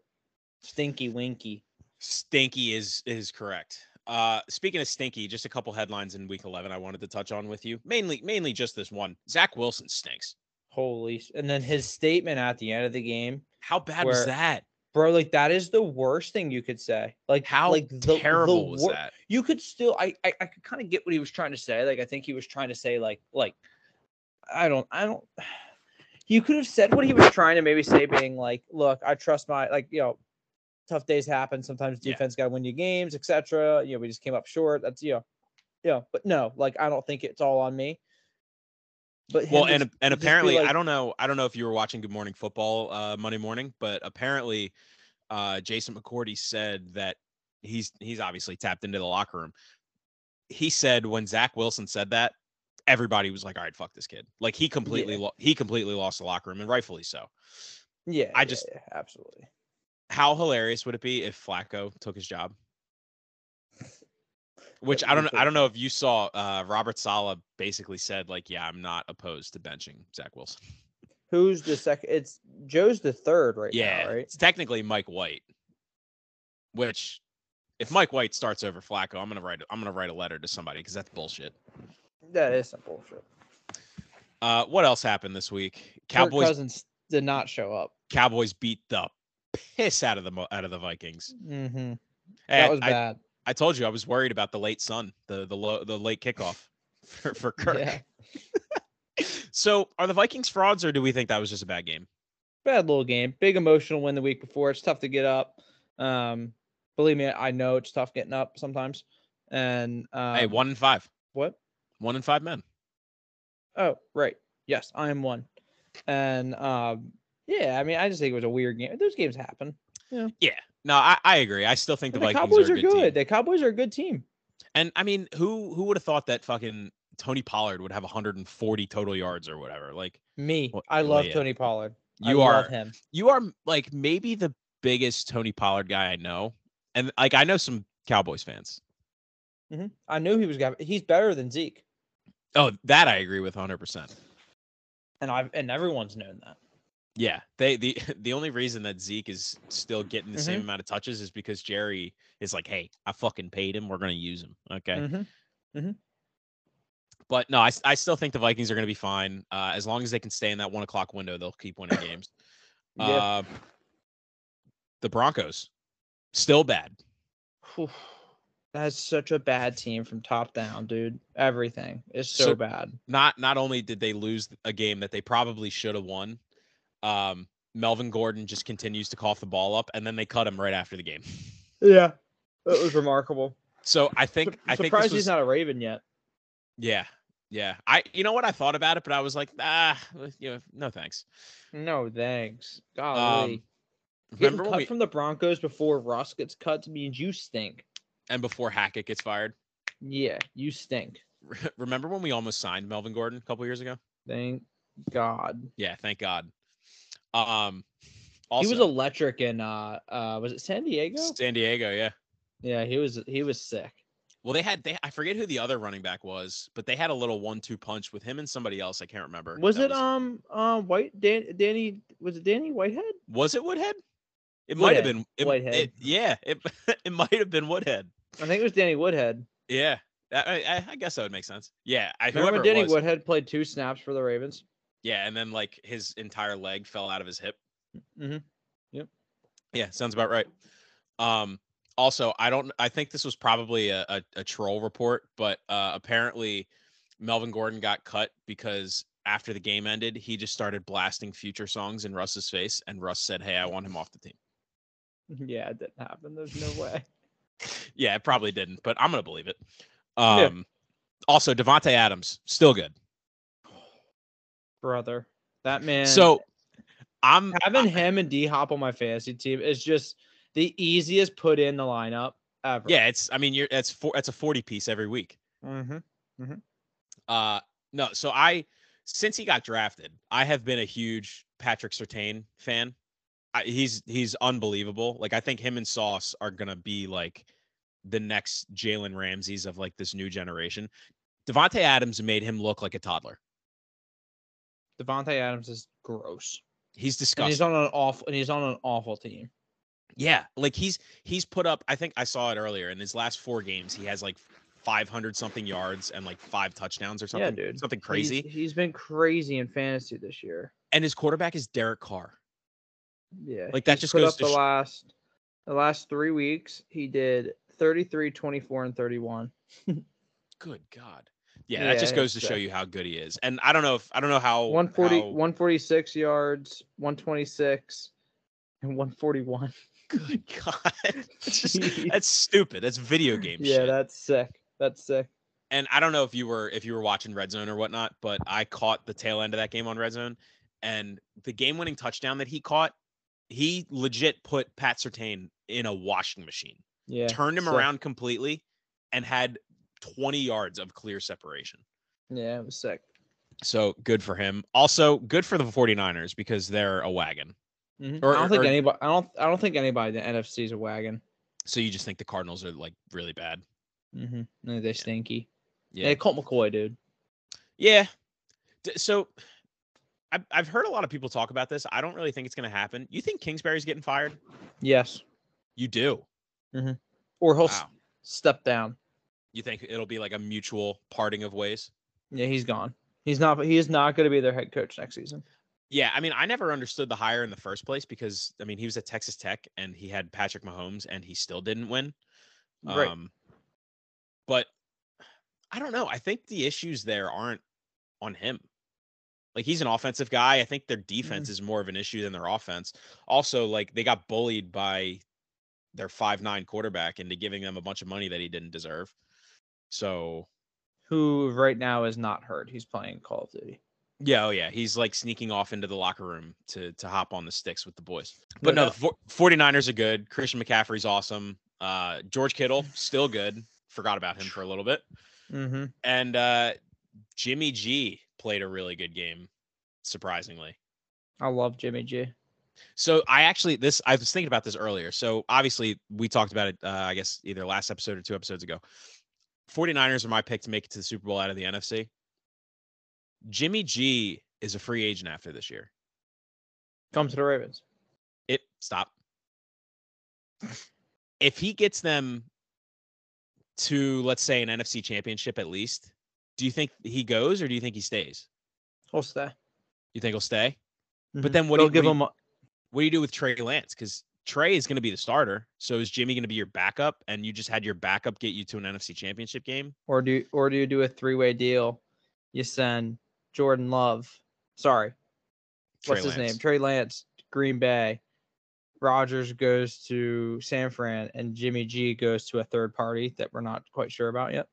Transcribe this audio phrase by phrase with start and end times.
[0.61, 1.63] Stinky winky.
[1.99, 3.79] Stinky is is correct.
[4.07, 7.31] Uh, speaking of stinky, just a couple headlines in Week 11 I wanted to touch
[7.31, 7.79] on with you.
[7.85, 9.15] Mainly, mainly just this one.
[9.27, 10.35] Zach Wilson stinks.
[10.69, 13.41] Holy and then his statement at the end of the game.
[13.59, 14.63] How bad Where- was that?
[14.93, 17.15] Bro, like that is the worst thing you could say.
[17.27, 19.11] Like How like the, terrible the was wor- that?
[19.27, 21.57] You could still I I, I could kind of get what he was trying to
[21.57, 21.85] say.
[21.85, 23.55] Like I think he was trying to say like like
[24.53, 25.23] I don't I don't
[26.27, 29.15] you could have said what he was trying to maybe say being like, look, I
[29.15, 30.17] trust my like, you know,
[30.89, 31.61] tough days happen.
[31.63, 32.13] Sometimes Yeah.
[32.13, 33.83] defense gotta win you games, etc.
[33.83, 34.81] You know, we just came up short.
[34.81, 35.25] That's you know,
[35.83, 37.99] yeah, but no, like I don't think it's all on me.
[39.31, 41.65] But well and just- and apparently like- i don't know i don't know if you
[41.65, 44.71] were watching good morning football uh monday morning but apparently
[45.31, 47.17] uh jason mccourty said that
[47.63, 49.51] he's he's obviously tapped into the locker room
[50.49, 52.33] he said when zach wilson said that
[52.87, 56.19] everybody was like all right fuck this kid like he completely lo- he completely lost
[56.19, 57.25] the locker room and rightfully so
[58.05, 59.47] yeah, I just- yeah, absolutely.
[60.09, 62.53] how hilarious would it be if flacco took his job
[64.79, 68.29] which i don't know i don't know if you saw uh robert saleh basically said
[68.29, 70.61] like yeah i'm not opposed to benching zach wilson
[71.31, 72.11] Who's the second?
[72.11, 74.17] It's Joe's the third right yeah, now, right?
[74.19, 75.41] it's technically Mike White.
[76.73, 77.19] Which,
[77.79, 79.61] if Mike White starts over Flacco, I'm gonna write.
[79.69, 81.53] I'm gonna write a letter to somebody because that's bullshit.
[82.33, 83.23] That is some bullshit.
[84.41, 86.01] Uh, what else happened this week?
[86.09, 86.47] Kirk Cowboys.
[86.47, 87.91] Cousins did not show up.
[88.09, 89.07] Cowboys beat the
[89.77, 91.33] piss out of the out of the Vikings.
[91.47, 91.93] Mm-hmm.
[92.49, 93.19] That was I, bad.
[93.45, 96.21] I told you I was worried about the late sun, the the low, the late
[96.21, 96.61] kickoff
[97.05, 97.77] for, for Kirk.
[97.79, 97.99] Yeah,
[99.51, 102.07] So, are the Vikings frauds, or do we think that was just a bad game?
[102.65, 103.33] bad little game.
[103.39, 104.71] Big emotional win the week before.
[104.71, 105.61] It's tough to get up.
[105.97, 106.51] Um,
[106.97, 109.05] believe me, I know it's tough getting up sometimes.
[109.51, 111.57] And um, hey, one and five, what?
[111.99, 112.61] One and five men.
[113.75, 114.35] Oh, right.
[114.67, 115.45] Yes, I am one.
[116.07, 117.11] And um,
[117.47, 118.97] yeah, I mean, I just think it was a weird game.
[118.97, 119.75] Those games happen.
[120.11, 120.27] Yeah.
[120.39, 120.51] Yeah.
[120.83, 121.65] No, I, I agree.
[121.65, 122.91] I still think the the Vikings Cowboys are are good.
[122.93, 123.13] good.
[123.15, 124.23] The Cowboys are a good team.
[124.75, 128.87] And I mean, who who would have thought that fucking Tony Pollard would have 140
[128.87, 129.93] total yards or whatever?
[129.93, 131.25] Like Me, Well- I love.
[131.33, 131.95] Tony Pollard.
[132.23, 132.93] I you are love him.
[133.11, 136.53] you are like maybe the biggest Tony Pollard guy I know.
[136.93, 138.81] And like I know some Cowboys fans.
[139.71, 140.57] Hmm I knew he was.
[140.57, 141.83] gonna- He's better than Zeke,
[142.55, 144.13] Oh, that I agree with 100%.
[145.21, 146.57] and I've and everyone's known that.
[147.15, 150.63] Yeah, they the the only reason that Zeke is still getting the same Mhm.
[150.63, 153.87] amount of touches is because Jerry is like, "Hey, I fucking paid him.
[153.89, 155.25] We're going to use him." Okay?
[155.75, 155.95] Mhm.
[157.27, 159.43] But no, I I still think the Vikings are going to be fine.
[159.51, 161.97] Uh, as long as they can stay in that one o'clock window, they'll keep winning
[162.01, 162.29] games.
[162.97, 163.05] Yeah.
[163.05, 163.43] Uh,
[165.01, 165.69] the Broncos,
[166.33, 166.95] still bad.
[168.75, 171.17] That's such a bad team from top down, dude.
[171.37, 172.91] Everything is so, So- bad.
[173.07, 176.37] Not not only did they lose a game that they probably should have won,
[177.01, 180.59] um, Melvin Gordon just continues to cough the ball up, and then they cut him
[180.59, 181.21] right after the game.
[181.81, 182.11] Yeah,
[182.65, 183.55] that was remarkable.
[183.83, 186.01] So I think Sup- I think surprised was, he's not a Raven yet.
[186.77, 187.05] yeah
[187.51, 190.01] yeah I you know what I thought about it, but I was like ah
[190.39, 191.25] you know no thanks.
[191.73, 192.81] No thanks.
[192.95, 193.53] Golly.
[193.55, 193.63] Um,
[194.37, 197.85] Getting remember cut we, from the Broncos before Russ gets cut means you stink.
[198.29, 199.53] And before Hackett gets fired?
[200.01, 201.17] Yeah, you stink.
[201.77, 203.97] Remember when we almost signed Melvin Gordon a couple years ago?
[204.27, 204.63] Thank
[205.11, 205.61] God.
[205.77, 206.49] Yeah, thank God.
[207.33, 207.83] Um,
[208.49, 211.21] also, he was electric in uh uh was it San Diego?
[211.35, 211.91] San Diego.
[211.91, 212.09] Yeah.
[212.61, 213.91] Yeah, he was he was sick.
[214.43, 217.09] Well, they had they I forget who the other running back was, but they had
[217.09, 219.01] a little one-two punch with him and somebody else.
[219.01, 219.57] I can't remember.
[219.59, 223.03] Was That it um uh White Dan, Danny was it Danny Whitehead?
[223.27, 223.95] Was it Woodhead?
[224.67, 225.75] It might have been it, Whitehead.
[225.75, 226.59] it- yeah, it
[227.05, 228.09] it might have been Woodhead.
[228.41, 229.45] I think it was Danny Woodhead.
[229.69, 229.97] Yeah,
[230.33, 231.71] I, I, I guess that would make sense.
[231.85, 232.91] Yeah, I Remember Danny was.
[232.91, 234.63] Woodhead played two snaps for the Ravens?
[235.03, 237.55] Yeah, and then like his entire leg fell out of his hip.
[238.19, 238.37] Mm-hmm.
[238.91, 239.07] Yep.
[239.73, 240.47] Yeah, sounds about right.
[241.19, 241.59] Um,
[241.97, 242.71] also, I don't.
[242.79, 246.67] I think this was probably a, a, a troll report, but uh, apparently,
[247.19, 252.03] Melvin Gordon got cut because after the game ended, he just started blasting future songs
[252.05, 254.33] in Russ's face, and Russ said, "Hey, I want him off the team."
[255.45, 256.35] Yeah, it didn't happen.
[256.35, 257.03] There's no way.
[257.97, 259.55] Yeah, it probably didn't, but I'm gonna believe it.
[260.17, 260.43] Yeah.
[260.45, 260.65] Um,
[261.29, 262.91] also, Davante Adams still good.
[264.81, 265.25] Brother.
[265.63, 266.41] That man So,
[267.23, 270.17] I'm having I- him and D Hop on my fantasy team is just
[270.53, 272.33] the easiest put in the lineup
[272.63, 272.85] ever.
[272.87, 273.29] yeah, it's.
[273.31, 273.67] I mean, you're.
[273.71, 274.11] That's four.
[274.13, 275.39] That's a forty piece every week.
[275.65, 276.53] Mm-hmm.
[277.27, 277.59] Uh
[277.93, 278.65] no, so I
[279.05, 282.93] since he got drafted, I have been a huge Patrick Surtain fan.
[283.55, 285.17] I, he's he's unbelievable.
[285.19, 287.45] Like I think him and Sauce are gonna be like
[288.03, 290.89] the next Jalen Ramseys of like this new generation.
[291.49, 293.39] Davante Adams made him look like a toddler.
[295.01, 296.61] Davante Adams is gross.
[296.95, 297.49] He's And disgusting.
[297.51, 299.49] he's on an awful and he's on an awful team.
[300.15, 301.83] yeah, like he's he's put up.
[301.87, 303.93] I think I saw it earlier in his last four games.
[303.93, 304.37] He has like
[304.83, 307.57] 500 something yards and like five touchdowns or something.
[307.57, 307.79] yeah, dude.
[307.79, 308.41] something He's- crazy.
[308.41, 310.71] he's been crazy in fantasy this year.
[310.91, 312.33] and his quarterback is Derek Carr.
[313.45, 313.69] Yeah.
[313.73, 315.13] Like, that just put goes up to the sh- last
[315.65, 316.83] the last three weeks.
[316.89, 319.51] He did 33, 24, and 31.
[320.59, 321.29] Good God.
[321.67, 323.37] Yeah, that just goes to show you how good he is.
[323.37, 328.11] And I don't know if I don't know how 140, how- 146 yards, 126,
[328.83, 329.73] and 141.
[330.09, 330.93] good God.
[331.41, 332.83] Just, that's stupid.
[332.83, 333.87] That's video game yeah, shit.
[333.87, 334.49] that's sick.
[334.79, 335.27] That's sick.
[335.71, 338.13] and I don't know if you were if you were watching Red Zone or whatnot,
[338.21, 340.37] but I caught the tail end of that game on Red Zone,
[340.83, 342.93] and the game-winning touchdown that he caught,
[343.49, 346.77] he legit put Pat Surtain in a washing machine,
[347.07, 347.27] Yeah.
[347.27, 347.73] turned him sick.
[347.73, 348.63] around completely,
[349.11, 349.57] and had
[350.01, 351.79] 20 yards of clear separation.
[352.29, 353.01] Yeah, it was sick.
[353.63, 354.63] So good for him.
[354.73, 357.55] Also, good for the 49ers because they're a wagon.
[358.01, 358.21] Mhm.
[358.21, 358.97] Or- I don't think or- anybody.
[359.01, 359.29] I don't.
[359.39, 361.21] I don't think anybody in the NFC is a wagon.
[361.65, 363.61] So you just think the Cardinals are like really bad?
[364.15, 364.41] Mm-hmm.
[364.63, 365.47] No, they stinky.
[365.93, 366.09] Yeah.
[366.09, 366.97] Yeah, Colt McCoy, dude.
[367.77, 368.07] Yeah.
[368.83, 369.29] D- So
[370.35, 371.85] I've, I've heard a lot of people talk about this.
[371.93, 373.07] I don't really think it's going to happen.
[373.09, 374.37] You think Kingsbury's getting fired?
[374.81, 375.21] Yes,
[375.77, 376.25] You do.
[377.39, 377.85] or he'll s-
[378.21, 378.97] step down.
[379.53, 381.91] You think it'll be like a mutual parting of ways?
[382.31, 382.93] Yeah, he's gone.
[383.23, 383.63] He's not.
[383.63, 385.41] He is not going to be their head coach next season.
[385.89, 386.11] Yeah.
[386.13, 388.85] I mean, I never understood the hire in the first place because, I mean, he
[388.85, 392.13] was at Texas Tech and he had Patrick Mahomes and he still didn't win.
[392.83, 393.07] Right.
[393.07, 393.31] Um,
[394.47, 394.65] but
[395.71, 396.07] I don't know.
[396.07, 397.61] I think the issues there aren't
[398.21, 398.59] on him.
[399.55, 400.59] Like he's an offensive guy.
[400.59, 402.91] I think their defense is more of an issue than their offense.
[403.27, 405.19] Also, like they got bullied by
[405.93, 409.09] their five nine quarterback into giving them a bunch of money that he didn't deserve.
[409.89, 410.47] So
[411.07, 412.69] Who right now is not hurt.
[412.69, 413.79] He's playing Call of Duty.
[414.19, 417.45] yeah, oh yeah, he's like sneaking off into the locker room to to hop on
[417.45, 418.33] the sticks with the boys.
[418.61, 420.29] But no, the Fo- 49ers are good.
[420.29, 421.57] Christian McCaffrey's awesome.
[421.79, 423.63] Uh George Kittle still good.
[423.87, 425.01] Forgot about him for a little bit.
[425.49, 425.85] Mm-hmm.
[426.03, 426.73] And uh
[427.37, 429.47] Jimmy G played a really good game,
[430.03, 430.75] surprisingly.
[431.39, 432.27] I love Jimmy G.
[432.95, 435.11] So I actually this I was thinking about this earlier.
[435.11, 438.63] So obviously we talked about it uh, I guess either last episode or two episodes
[438.63, 438.79] ago.
[439.73, 442.07] 49ers are my pick to make it to the Super Bowl out of the NFC.
[443.49, 445.91] Jimmy G is a free agent after this year.
[447.13, 447.81] Come to the Ravens.
[448.47, 449.11] It stop.
[451.39, 452.43] If he gets them
[453.77, 456.11] to let's say an NFC championship at least,
[456.57, 458.47] do you think he goes or do you think he stays?
[459.11, 459.49] He'll stay.
[460.13, 460.77] You think he'll stay?
[461.33, 461.53] But Mhm.
[461.53, 462.21] then what do They'll you- give what him?
[462.21, 462.33] a-
[462.91, 463.93] What do you do with Trey Lance?
[463.93, 465.67] Because Trey is going to be the starter.
[465.79, 467.21] So is Jimmy going to be your backup?
[467.27, 469.93] And you just had your backup get you to an NFC championship game?
[470.07, 472.01] or do or do you do a three way deal?
[472.53, 473.17] You send
[473.51, 474.31] Jordan Love.
[474.75, 475.13] Sorry,
[476.05, 476.57] what's Trey his name?
[476.57, 478.21] Trey Lance, Green Bay.
[479.01, 483.59] Rodgers goes to San Fran, and Jimmy G goes to a third party that we're
[483.61, 484.69] not quite sure about yet.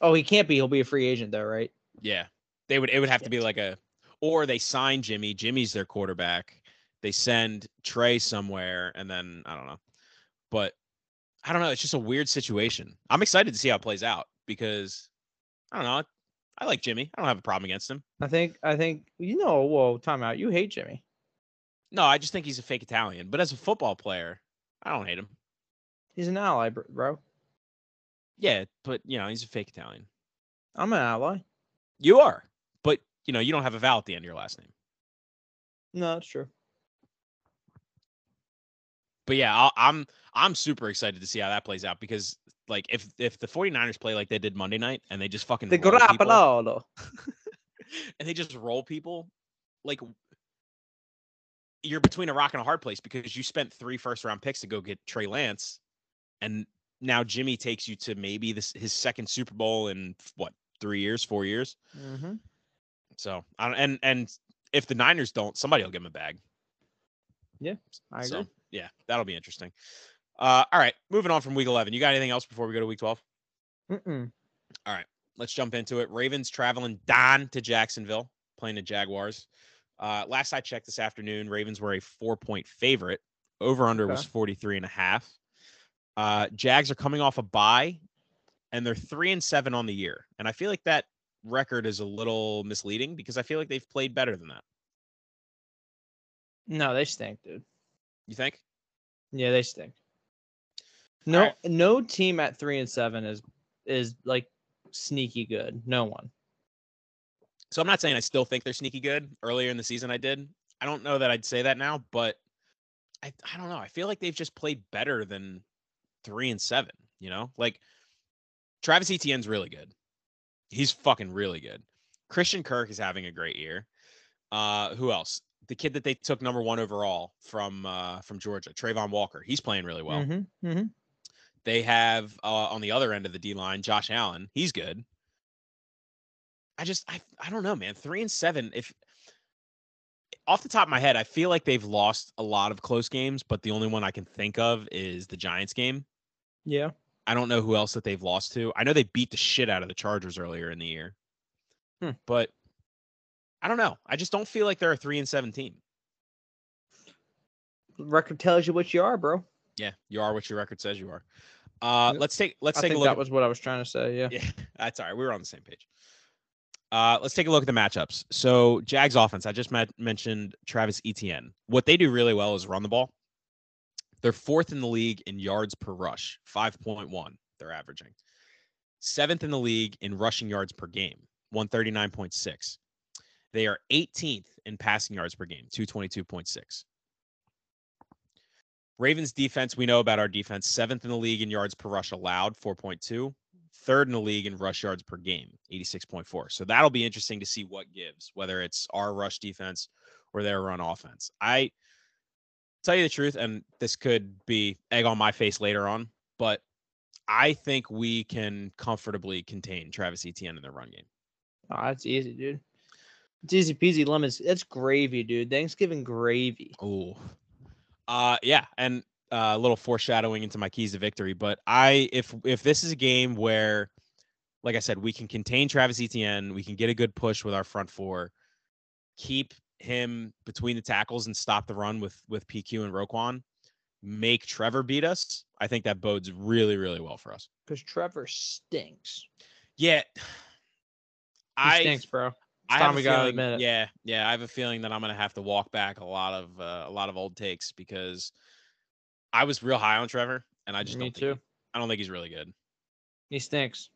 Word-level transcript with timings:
Oh, 0.00 0.14
he 0.14 0.22
can't 0.22 0.48
be. 0.48 0.56
He'll 0.56 0.68
be 0.68 0.80
a 0.80 0.84
free 0.84 1.06
agent 1.06 1.30
though, 1.32 1.44
right? 1.44 1.70
Yeah. 2.00 2.26
They 2.68 2.78
would 2.78 2.90
it 2.90 3.00
would 3.00 3.08
have 3.08 3.22
to 3.22 3.30
be 3.30 3.40
like 3.40 3.56
a 3.56 3.78
or 4.20 4.46
they 4.46 4.58
sign 4.58 5.02
Jimmy, 5.02 5.34
Jimmy's 5.34 5.72
their 5.72 5.84
quarterback. 5.84 6.60
They 7.02 7.12
send 7.12 7.66
Trey 7.82 8.18
somewhere 8.18 8.92
and 8.94 9.10
then 9.10 9.42
I 9.46 9.54
don't 9.54 9.66
know. 9.66 9.80
But 10.50 10.72
I 11.44 11.52
don't 11.52 11.62
know, 11.62 11.70
it's 11.70 11.82
just 11.82 11.94
a 11.94 11.98
weird 11.98 12.28
situation. 12.28 12.96
I'm 13.10 13.22
excited 13.22 13.52
to 13.52 13.58
see 13.58 13.68
how 13.68 13.76
it 13.76 13.82
plays 13.82 14.02
out 14.02 14.26
because 14.46 15.08
I 15.72 15.76
don't 15.76 15.84
know. 15.84 16.02
I 16.58 16.66
like 16.66 16.80
Jimmy. 16.80 17.10
I 17.14 17.20
don't 17.20 17.28
have 17.28 17.38
a 17.38 17.42
problem 17.42 17.64
against 17.64 17.90
him. 17.90 18.02
I 18.20 18.28
think. 18.28 18.56
I 18.62 18.76
think 18.76 19.08
you 19.18 19.36
know. 19.36 19.62
Whoa, 19.62 19.98
time 19.98 20.22
out. 20.22 20.38
You 20.38 20.50
hate 20.50 20.70
Jimmy. 20.70 21.02
No, 21.90 22.04
I 22.04 22.18
just 22.18 22.32
think 22.32 22.46
he's 22.46 22.58
a 22.58 22.62
fake 22.62 22.82
Italian. 22.82 23.28
But 23.28 23.40
as 23.40 23.52
a 23.52 23.56
football 23.56 23.96
player, 23.96 24.40
I 24.82 24.90
don't 24.90 25.06
hate 25.06 25.18
him. 25.18 25.28
He's 26.14 26.28
an 26.28 26.36
ally, 26.36 26.70
bro. 26.70 27.18
Yeah, 28.38 28.64
but 28.82 29.00
you 29.04 29.18
know, 29.18 29.28
he's 29.28 29.42
a 29.44 29.48
fake 29.48 29.68
Italian. 29.68 30.06
I'm 30.74 30.92
an 30.92 30.98
ally. 30.98 31.38
You 32.00 32.20
are, 32.20 32.44
but 32.82 33.00
you 33.26 33.32
know, 33.32 33.40
you 33.40 33.52
don't 33.52 33.62
have 33.62 33.74
a 33.74 33.78
vowel 33.78 33.98
at 33.98 34.06
the 34.06 34.14
end 34.14 34.24
of 34.24 34.26
your 34.26 34.34
last 34.34 34.58
name. 34.58 34.72
No, 35.92 36.14
that's 36.14 36.26
true. 36.26 36.48
But 39.26 39.36
yeah, 39.36 39.56
I'll, 39.56 39.72
I'm 39.76 40.06
I'm 40.34 40.54
super 40.54 40.88
excited 40.88 41.20
to 41.20 41.26
see 41.26 41.38
how 41.38 41.48
that 41.48 41.64
plays 41.64 41.84
out 41.84 42.00
because 42.00 42.36
like 42.68 42.86
if 42.90 43.06
if 43.18 43.38
the 43.38 43.46
49ers 43.46 43.98
play 43.98 44.14
like 44.14 44.28
they 44.28 44.38
did 44.38 44.56
Monday 44.56 44.78
night 44.78 45.02
and 45.10 45.20
they 45.20 45.28
just 45.28 45.46
fucking 45.46 45.68
The 45.68 45.78
Grappolo. 45.78 46.82
and 48.18 48.28
they 48.28 48.34
just 48.34 48.54
roll 48.54 48.82
people, 48.82 49.28
like 49.84 50.00
you're 51.82 52.00
between 52.00 52.28
a 52.28 52.34
rock 52.34 52.54
and 52.54 52.60
a 52.60 52.64
hard 52.64 52.82
place 52.82 53.00
because 53.00 53.36
you 53.36 53.42
spent 53.42 53.72
three 53.72 53.96
first 53.96 54.24
round 54.24 54.42
picks 54.42 54.60
to 54.60 54.66
go 54.66 54.80
get 54.80 54.98
Trey 55.06 55.26
Lance, 55.26 55.80
and 56.40 56.66
now 57.04 57.22
Jimmy 57.22 57.56
takes 57.56 57.86
you 57.86 57.96
to 57.96 58.14
maybe 58.14 58.52
this 58.52 58.72
his 58.72 58.92
second 58.92 59.28
Super 59.28 59.54
Bowl 59.54 59.88
in 59.88 60.14
what 60.36 60.52
three 60.80 61.00
years, 61.00 61.22
four 61.22 61.44
years. 61.44 61.76
Mm-hmm. 61.96 62.34
So 63.16 63.44
I 63.58 63.68
don't, 63.68 63.76
and 63.78 63.98
and 64.02 64.28
if 64.72 64.86
the 64.86 64.94
Niners 64.94 65.30
don't, 65.32 65.56
somebody 65.56 65.84
will 65.84 65.90
give 65.90 66.02
him 66.02 66.06
a 66.06 66.10
bag. 66.10 66.38
Yeah, 67.60 67.74
I 68.12 68.22
agree. 68.22 68.46
Yeah, 68.70 68.88
that'll 69.06 69.24
be 69.24 69.36
interesting. 69.36 69.70
Uh, 70.38 70.64
all 70.72 70.80
right, 70.80 70.94
moving 71.10 71.30
on 71.30 71.40
from 71.40 71.54
week 71.54 71.68
11. 71.68 71.92
You 71.92 72.00
got 72.00 72.10
anything 72.10 72.30
else 72.30 72.44
before 72.44 72.66
we 72.66 72.74
go 72.74 72.80
to 72.80 72.86
week 72.86 72.98
12? 72.98 73.22
Mm-mm. 73.92 74.32
Let's 75.36 75.52
jump 75.52 75.74
into 75.74 76.00
it. 76.00 76.10
Ravens 76.10 76.48
traveling 76.48 76.98
down 77.06 77.48
to 77.52 77.60
Jacksonville, 77.60 78.30
playing 78.58 78.76
the 78.76 78.82
Jaguars. 78.82 79.46
Uh, 79.98 80.24
last 80.28 80.52
I 80.52 80.60
checked 80.60 80.86
this 80.86 80.98
afternoon, 80.98 81.48
Ravens 81.48 81.80
were 81.80 81.94
a 81.94 82.00
four 82.00 82.36
point 82.36 82.66
favorite. 82.66 83.20
Over 83.60 83.86
under 83.86 84.06
was 84.06 84.20
Okay. 84.20 84.28
43 84.30 84.76
and 84.76 84.84
a 84.84 84.88
half. 84.88 85.28
Uh, 86.16 86.48
Jags 86.54 86.90
are 86.90 86.94
coming 86.94 87.20
off 87.20 87.38
a 87.38 87.42
bye 87.42 87.98
and 88.72 88.86
they're 88.86 88.94
three 88.94 89.32
and 89.32 89.42
seven 89.42 89.74
on 89.74 89.86
the 89.86 89.94
year. 89.94 90.26
And 90.38 90.48
I 90.48 90.52
feel 90.52 90.70
like 90.70 90.82
that 90.84 91.04
record 91.44 91.86
is 91.86 92.00
a 92.00 92.04
little 92.04 92.64
misleading 92.64 93.14
because 93.14 93.36
I 93.36 93.42
feel 93.42 93.58
like 93.58 93.68
they've 93.68 93.90
played 93.90 94.14
better 94.14 94.36
than 94.36 94.48
that. 94.48 94.62
No, 96.66 96.94
they 96.94 97.04
stink, 97.04 97.42
dude. 97.42 97.62
You 98.26 98.34
think? 98.34 98.58
Yeah, 99.32 99.50
they 99.50 99.62
stink. 99.62 99.92
No, 101.26 101.40
right. 101.40 101.54
no 101.64 102.00
team 102.00 102.40
at 102.40 102.56
three 102.58 102.78
and 102.78 102.88
seven 102.88 103.24
is 103.24 103.42
is 103.86 104.14
like 104.24 104.46
sneaky 104.90 105.44
good. 105.46 105.82
No 105.86 106.04
one. 106.04 106.30
So 107.70 107.80
I'm 107.80 107.86
not 107.86 108.00
saying 108.00 108.16
I 108.16 108.20
still 108.20 108.44
think 108.44 108.62
they're 108.62 108.72
sneaky 108.72 109.00
good. 109.00 109.28
Earlier 109.42 109.70
in 109.70 109.76
the 109.76 109.82
season, 109.82 110.10
I 110.10 110.16
did. 110.16 110.48
I 110.80 110.86
don't 110.86 111.02
know 111.02 111.18
that 111.18 111.30
I'd 111.30 111.44
say 111.44 111.62
that 111.62 111.78
now, 111.78 112.04
but 112.10 112.38
I, 113.22 113.32
I 113.52 113.56
don't 113.56 113.68
know. 113.68 113.76
I 113.76 113.88
feel 113.88 114.06
like 114.06 114.20
they've 114.20 114.34
just 114.34 114.54
played 114.54 114.82
better 114.90 115.24
than 115.24 115.62
three 116.24 116.50
and 116.50 116.60
seven. 116.60 116.92
You 117.20 117.30
know, 117.30 117.50
like 117.56 117.78
Travis 118.82 119.10
Etienne's 119.10 119.48
really 119.48 119.68
good. 119.68 119.92
He's 120.70 120.90
fucking 120.90 121.32
really 121.32 121.60
good. 121.60 121.82
Christian 122.28 122.62
Kirk 122.62 122.90
is 122.90 122.98
having 122.98 123.26
a 123.26 123.32
great 123.32 123.56
year. 123.56 123.86
Uh, 124.50 124.94
who 124.94 125.12
else? 125.12 125.40
The 125.68 125.74
kid 125.74 125.94
that 125.94 126.04
they 126.04 126.14
took 126.14 126.42
number 126.42 126.62
one 126.62 126.78
overall 126.78 127.32
from 127.40 127.86
uh, 127.86 128.20
from 128.20 128.38
Georgia, 128.38 128.70
Travon 128.70 129.10
Walker. 129.10 129.42
He's 129.46 129.60
playing 129.60 129.84
really 129.84 130.02
well. 130.02 130.20
Mm-hmm, 130.20 130.66
mm-hmm. 130.66 130.84
They 131.64 131.82
have 131.82 132.36
uh, 132.44 132.66
on 132.66 132.80
the 132.80 132.92
other 132.92 133.12
end 133.12 133.24
of 133.24 133.32
the 133.32 133.38
D 133.38 133.54
line, 133.54 133.80
Josh 133.82 134.10
Allen. 134.10 134.48
He's 134.52 134.72
good. 134.72 135.02
I 136.76 136.84
just 136.84 137.10
I 137.10 137.20
I 137.40 137.50
don't 137.50 137.62
know, 137.62 137.76
man. 137.76 137.94
Three 137.94 138.20
and 138.20 138.30
seven. 138.30 138.70
If 138.74 138.92
off 140.46 140.62
the 140.62 140.68
top 140.68 140.86
of 140.86 140.90
my 140.90 141.00
head, 141.00 141.16
I 141.16 141.24
feel 141.24 141.48
like 141.48 141.64
they've 141.64 141.84
lost 141.84 142.32
a 142.36 142.42
lot 142.42 142.70
of 142.70 142.82
close 142.82 143.08
games, 143.08 143.42
but 143.42 143.62
the 143.62 143.70
only 143.70 143.86
one 143.86 144.04
I 144.04 144.10
can 144.10 144.24
think 144.24 144.58
of 144.58 144.86
is 144.92 145.26
the 145.26 145.36
Giants 145.36 145.72
game. 145.72 146.04
Yeah. 146.64 146.90
I 147.26 147.34
don't 147.34 147.48
know 147.48 147.62
who 147.62 147.74
else 147.76 147.94
that 147.94 148.04
they've 148.04 148.22
lost 148.22 148.52
to. 148.54 148.72
I 148.76 148.84
know 148.84 148.92
they 148.92 149.04
beat 149.04 149.30
the 149.30 149.36
shit 149.36 149.70
out 149.70 149.82
of 149.82 149.88
the 149.88 149.94
Chargers 149.94 150.38
earlier 150.38 150.70
in 150.70 150.78
the 150.78 150.86
year, 150.86 151.14
Hmm. 152.02 152.10
but 152.26 152.50
I 153.62 153.68
don't 153.68 153.78
know. 153.78 153.96
I 154.06 154.16
just 154.16 154.30
don't 154.32 154.46
feel 154.46 154.66
like 154.66 154.78
they're 154.78 154.92
a 154.92 154.96
three 154.96 155.18
and 155.18 155.28
seventeen. 155.28 155.74
Record 157.98 158.38
tells 158.40 158.66
you 158.66 158.72
what 158.72 158.92
you 158.92 159.02
are, 159.02 159.16
bro. 159.16 159.44
Yeah, 159.76 159.92
you 160.08 160.20
are 160.20 160.34
what 160.34 160.48
your 160.50 160.58
record 160.58 160.80
says 160.80 160.98
you 160.98 161.08
are. 161.10 161.22
Uh, 161.82 162.10
Yep. 162.12 162.20
let's 162.20 162.36
take 162.36 162.56
let's 162.60 162.78
I 162.78 162.82
take 162.82 162.92
a 162.92 162.94
look. 162.96 163.04
that 163.06 163.12
at- 163.12 163.16
was 163.18 163.30
what 163.30 163.42
I 163.42 163.46
was 163.46 163.58
trying 163.58 163.82
to 163.82 163.88
say. 163.88 164.18
Yeah. 164.18 164.28
Yeah, 164.30 164.44
that's 164.78 165.00
all 165.00 165.06
right. 165.06 165.16
We 165.16 165.24
were 165.24 165.32
on 165.32 165.40
the 165.40 165.46
same 165.46 165.62
page. 165.62 165.86
Uh, 166.92 167.18
let's 167.22 167.34
take 167.34 167.46
a 167.48 167.50
look 167.50 167.62
at 167.62 167.66
the 167.66 167.72
matchups. 167.72 168.24
So 168.30 168.80
Jags 168.82 169.16
offense, 169.16 169.46
I 169.46 169.52
just 169.52 169.72
met, 169.72 169.90
mentioned 169.98 170.54
Travis 170.66 171.00
Etienne. 171.04 171.52
What 171.66 171.86
they 171.86 171.96
do 171.96 172.10
really 172.10 172.34
well 172.34 172.54
is 172.54 172.66
run 172.68 172.82
the 172.84 172.88
ball. 172.88 173.10
They're 174.24 174.32
fourth 174.32 174.72
in 174.72 174.80
the 174.80 174.86
league 174.86 175.22
in 175.26 175.38
yards 175.38 175.74
per 175.74 175.92
rush, 175.92 176.40
5.1 176.50 177.36
they're 177.58 177.72
averaging. 177.72 178.08
Seventh 179.00 179.44
in 179.44 179.50
the 179.50 179.58
league 179.58 179.98
in 180.00 180.16
rushing 180.16 180.48
yards 180.48 180.72
per 180.72 180.86
game, 180.86 181.18
139.6. 181.54 182.78
They 183.52 183.66
are 183.66 183.78
18th 183.92 184.46
in 184.64 184.78
passing 184.78 185.16
yards 185.16 185.34
per 185.34 185.44
game, 185.44 185.66
222.6. 185.70 186.84
Ravens 188.96 189.34
defense, 189.34 189.76
we 189.76 189.84
know 189.84 190.00
about 190.00 190.18
our 190.18 190.28
defense, 190.28 190.68
seventh 190.68 191.04
in 191.04 191.10
the 191.10 191.16
league 191.18 191.42
in 191.42 191.50
yards 191.50 191.74
per 191.74 191.90
rush 191.90 192.12
allowed, 192.12 192.56
4.2 192.56 193.34
third 193.84 194.08
in 194.08 194.12
the 194.12 194.20
league 194.20 194.46
in 194.46 194.56
rush 194.56 194.82
yards 194.82 195.02
per 195.02 195.18
game, 195.18 195.50
86.4. 195.70 196.50
So 196.50 196.64
that'll 196.64 196.88
be 196.88 197.04
interesting 197.04 197.40
to 197.40 197.46
see 197.46 197.64
what 197.64 197.92
gives, 197.92 198.30
whether 198.32 198.62
it's 198.62 198.86
our 198.94 199.12
rush 199.12 199.38
defense 199.38 199.90
or 200.32 200.42
their 200.42 200.62
run 200.62 200.80
offense. 200.80 201.30
I 201.42 201.70
tell 202.84 202.94
you 202.94 203.02
the 203.02 203.08
truth, 203.08 203.36
and 203.36 203.64
this 203.80 203.96
could 203.96 204.34
be 204.46 204.78
egg 204.90 205.04
on 205.04 205.18
my 205.18 205.32
face 205.32 205.60
later 205.60 205.88
on, 205.88 206.08
but 206.38 206.62
I 207.26 207.54
think 207.54 207.90
we 207.90 208.24
can 208.24 208.70
comfortably 208.76 209.42
contain 209.42 209.90
Travis 209.90 210.26
Etienne 210.26 210.56
in 210.56 210.62
the 210.62 210.70
run 210.70 210.90
game. 210.90 211.06
Oh, 211.70 211.82
that's 211.82 212.06
easy, 212.06 212.34
dude. 212.34 212.60
It's 213.42 213.52
easy 213.52 213.74
peasy 213.74 214.06
lemons. 214.06 214.40
That's 214.44 214.62
gravy, 214.62 215.22
dude. 215.22 215.50
Thanksgiving 215.50 216.04
gravy. 216.04 216.74
Oh, 216.80 217.16
uh, 218.08 218.36
yeah, 218.42 218.66
and 218.78 219.02
uh, 219.32 219.52
a 219.54 219.58
little 219.58 219.76
foreshadowing 219.76 220.42
into 220.42 220.58
my 220.58 220.68
keys 220.68 220.92
to 220.92 220.98
victory. 220.98 221.32
But 221.32 221.58
I, 221.66 222.08
if 222.12 222.34
if 222.44 222.62
this 222.62 222.84
is 222.84 222.92
a 222.92 222.96
game 222.96 223.34
where, 223.34 223.90
like 224.62 224.76
I 224.76 224.80
said, 224.80 224.98
we 224.98 225.12
can 225.12 225.28
contain 225.28 225.68
Travis 225.68 226.00
Etienne, 226.00 226.54
we 226.54 226.62
can 226.62 226.74
get 226.74 226.90
a 226.90 226.94
good 226.94 227.14
push 227.14 227.44
with 227.44 227.54
our 227.54 227.64
front 227.64 227.90
four, 227.90 228.32
keep 229.16 229.54
him 229.78 230.32
between 230.46 230.76
the 230.76 230.82
tackles 230.82 231.26
and 231.26 231.36
stop 231.36 231.66
the 231.66 231.74
run 231.74 232.00
with 232.00 232.20
with 232.28 232.46
PQ 232.46 232.84
and 232.84 232.92
Roquan, 232.92 233.42
make 234.02 234.46
Trevor 234.46 234.82
beat 234.82 235.04
us. 235.04 235.44
I 235.60 235.66
think 235.66 235.84
that 235.84 236.00
bodes 236.00 236.30
really 236.32 236.76
really 236.76 237.00
well 237.00 237.16
for 237.16 237.32
us. 237.32 237.48
Because 237.66 237.82
Trevor 237.82 238.26
stinks. 238.26 239.24
Yeah, 239.76 240.02
He 240.16 240.22
I 241.56 241.80
stinks, 241.80 242.06
bro. 242.06 242.30
I 242.68 242.78
time 242.78 242.86
have 242.86 242.94
a 242.94 242.96
we 242.96 243.02
gotta 243.02 243.16
feeling, 243.18 243.30
admit 243.30 243.52
it. 243.54 243.60
yeah, 243.60 243.86
yeah. 244.04 244.26
I 244.26 244.30
have 244.30 244.42
a 244.42 244.48
feeling 244.48 244.82
that 244.82 244.92
I'm 244.92 245.00
gonna 245.00 245.14
have 245.14 245.34
to 245.34 245.42
walk 245.42 245.70
back 245.70 246.00
a 246.00 246.04
lot 246.04 246.34
of 246.34 246.60
uh, 246.60 246.84
a 246.86 246.90
lot 246.90 247.08
of 247.08 247.16
old 247.16 247.36
takes 247.36 247.72
because 247.72 248.32
I 249.32 249.44
was 249.44 249.62
real 249.62 249.78
high 249.78 249.98
on 249.98 250.08
Trevor, 250.08 250.44
and 250.66 250.76
I 250.76 250.82
just 250.82 250.98
Me 250.98 251.06
don't 251.06 251.14
think 251.14 251.36
too. 251.36 251.40
I 251.74 251.78
don't 251.78 251.88
think 251.88 251.98
he's 251.98 252.10
really 252.10 252.30
good. 252.30 252.52
He 253.30 253.38
stinks. 253.38 253.90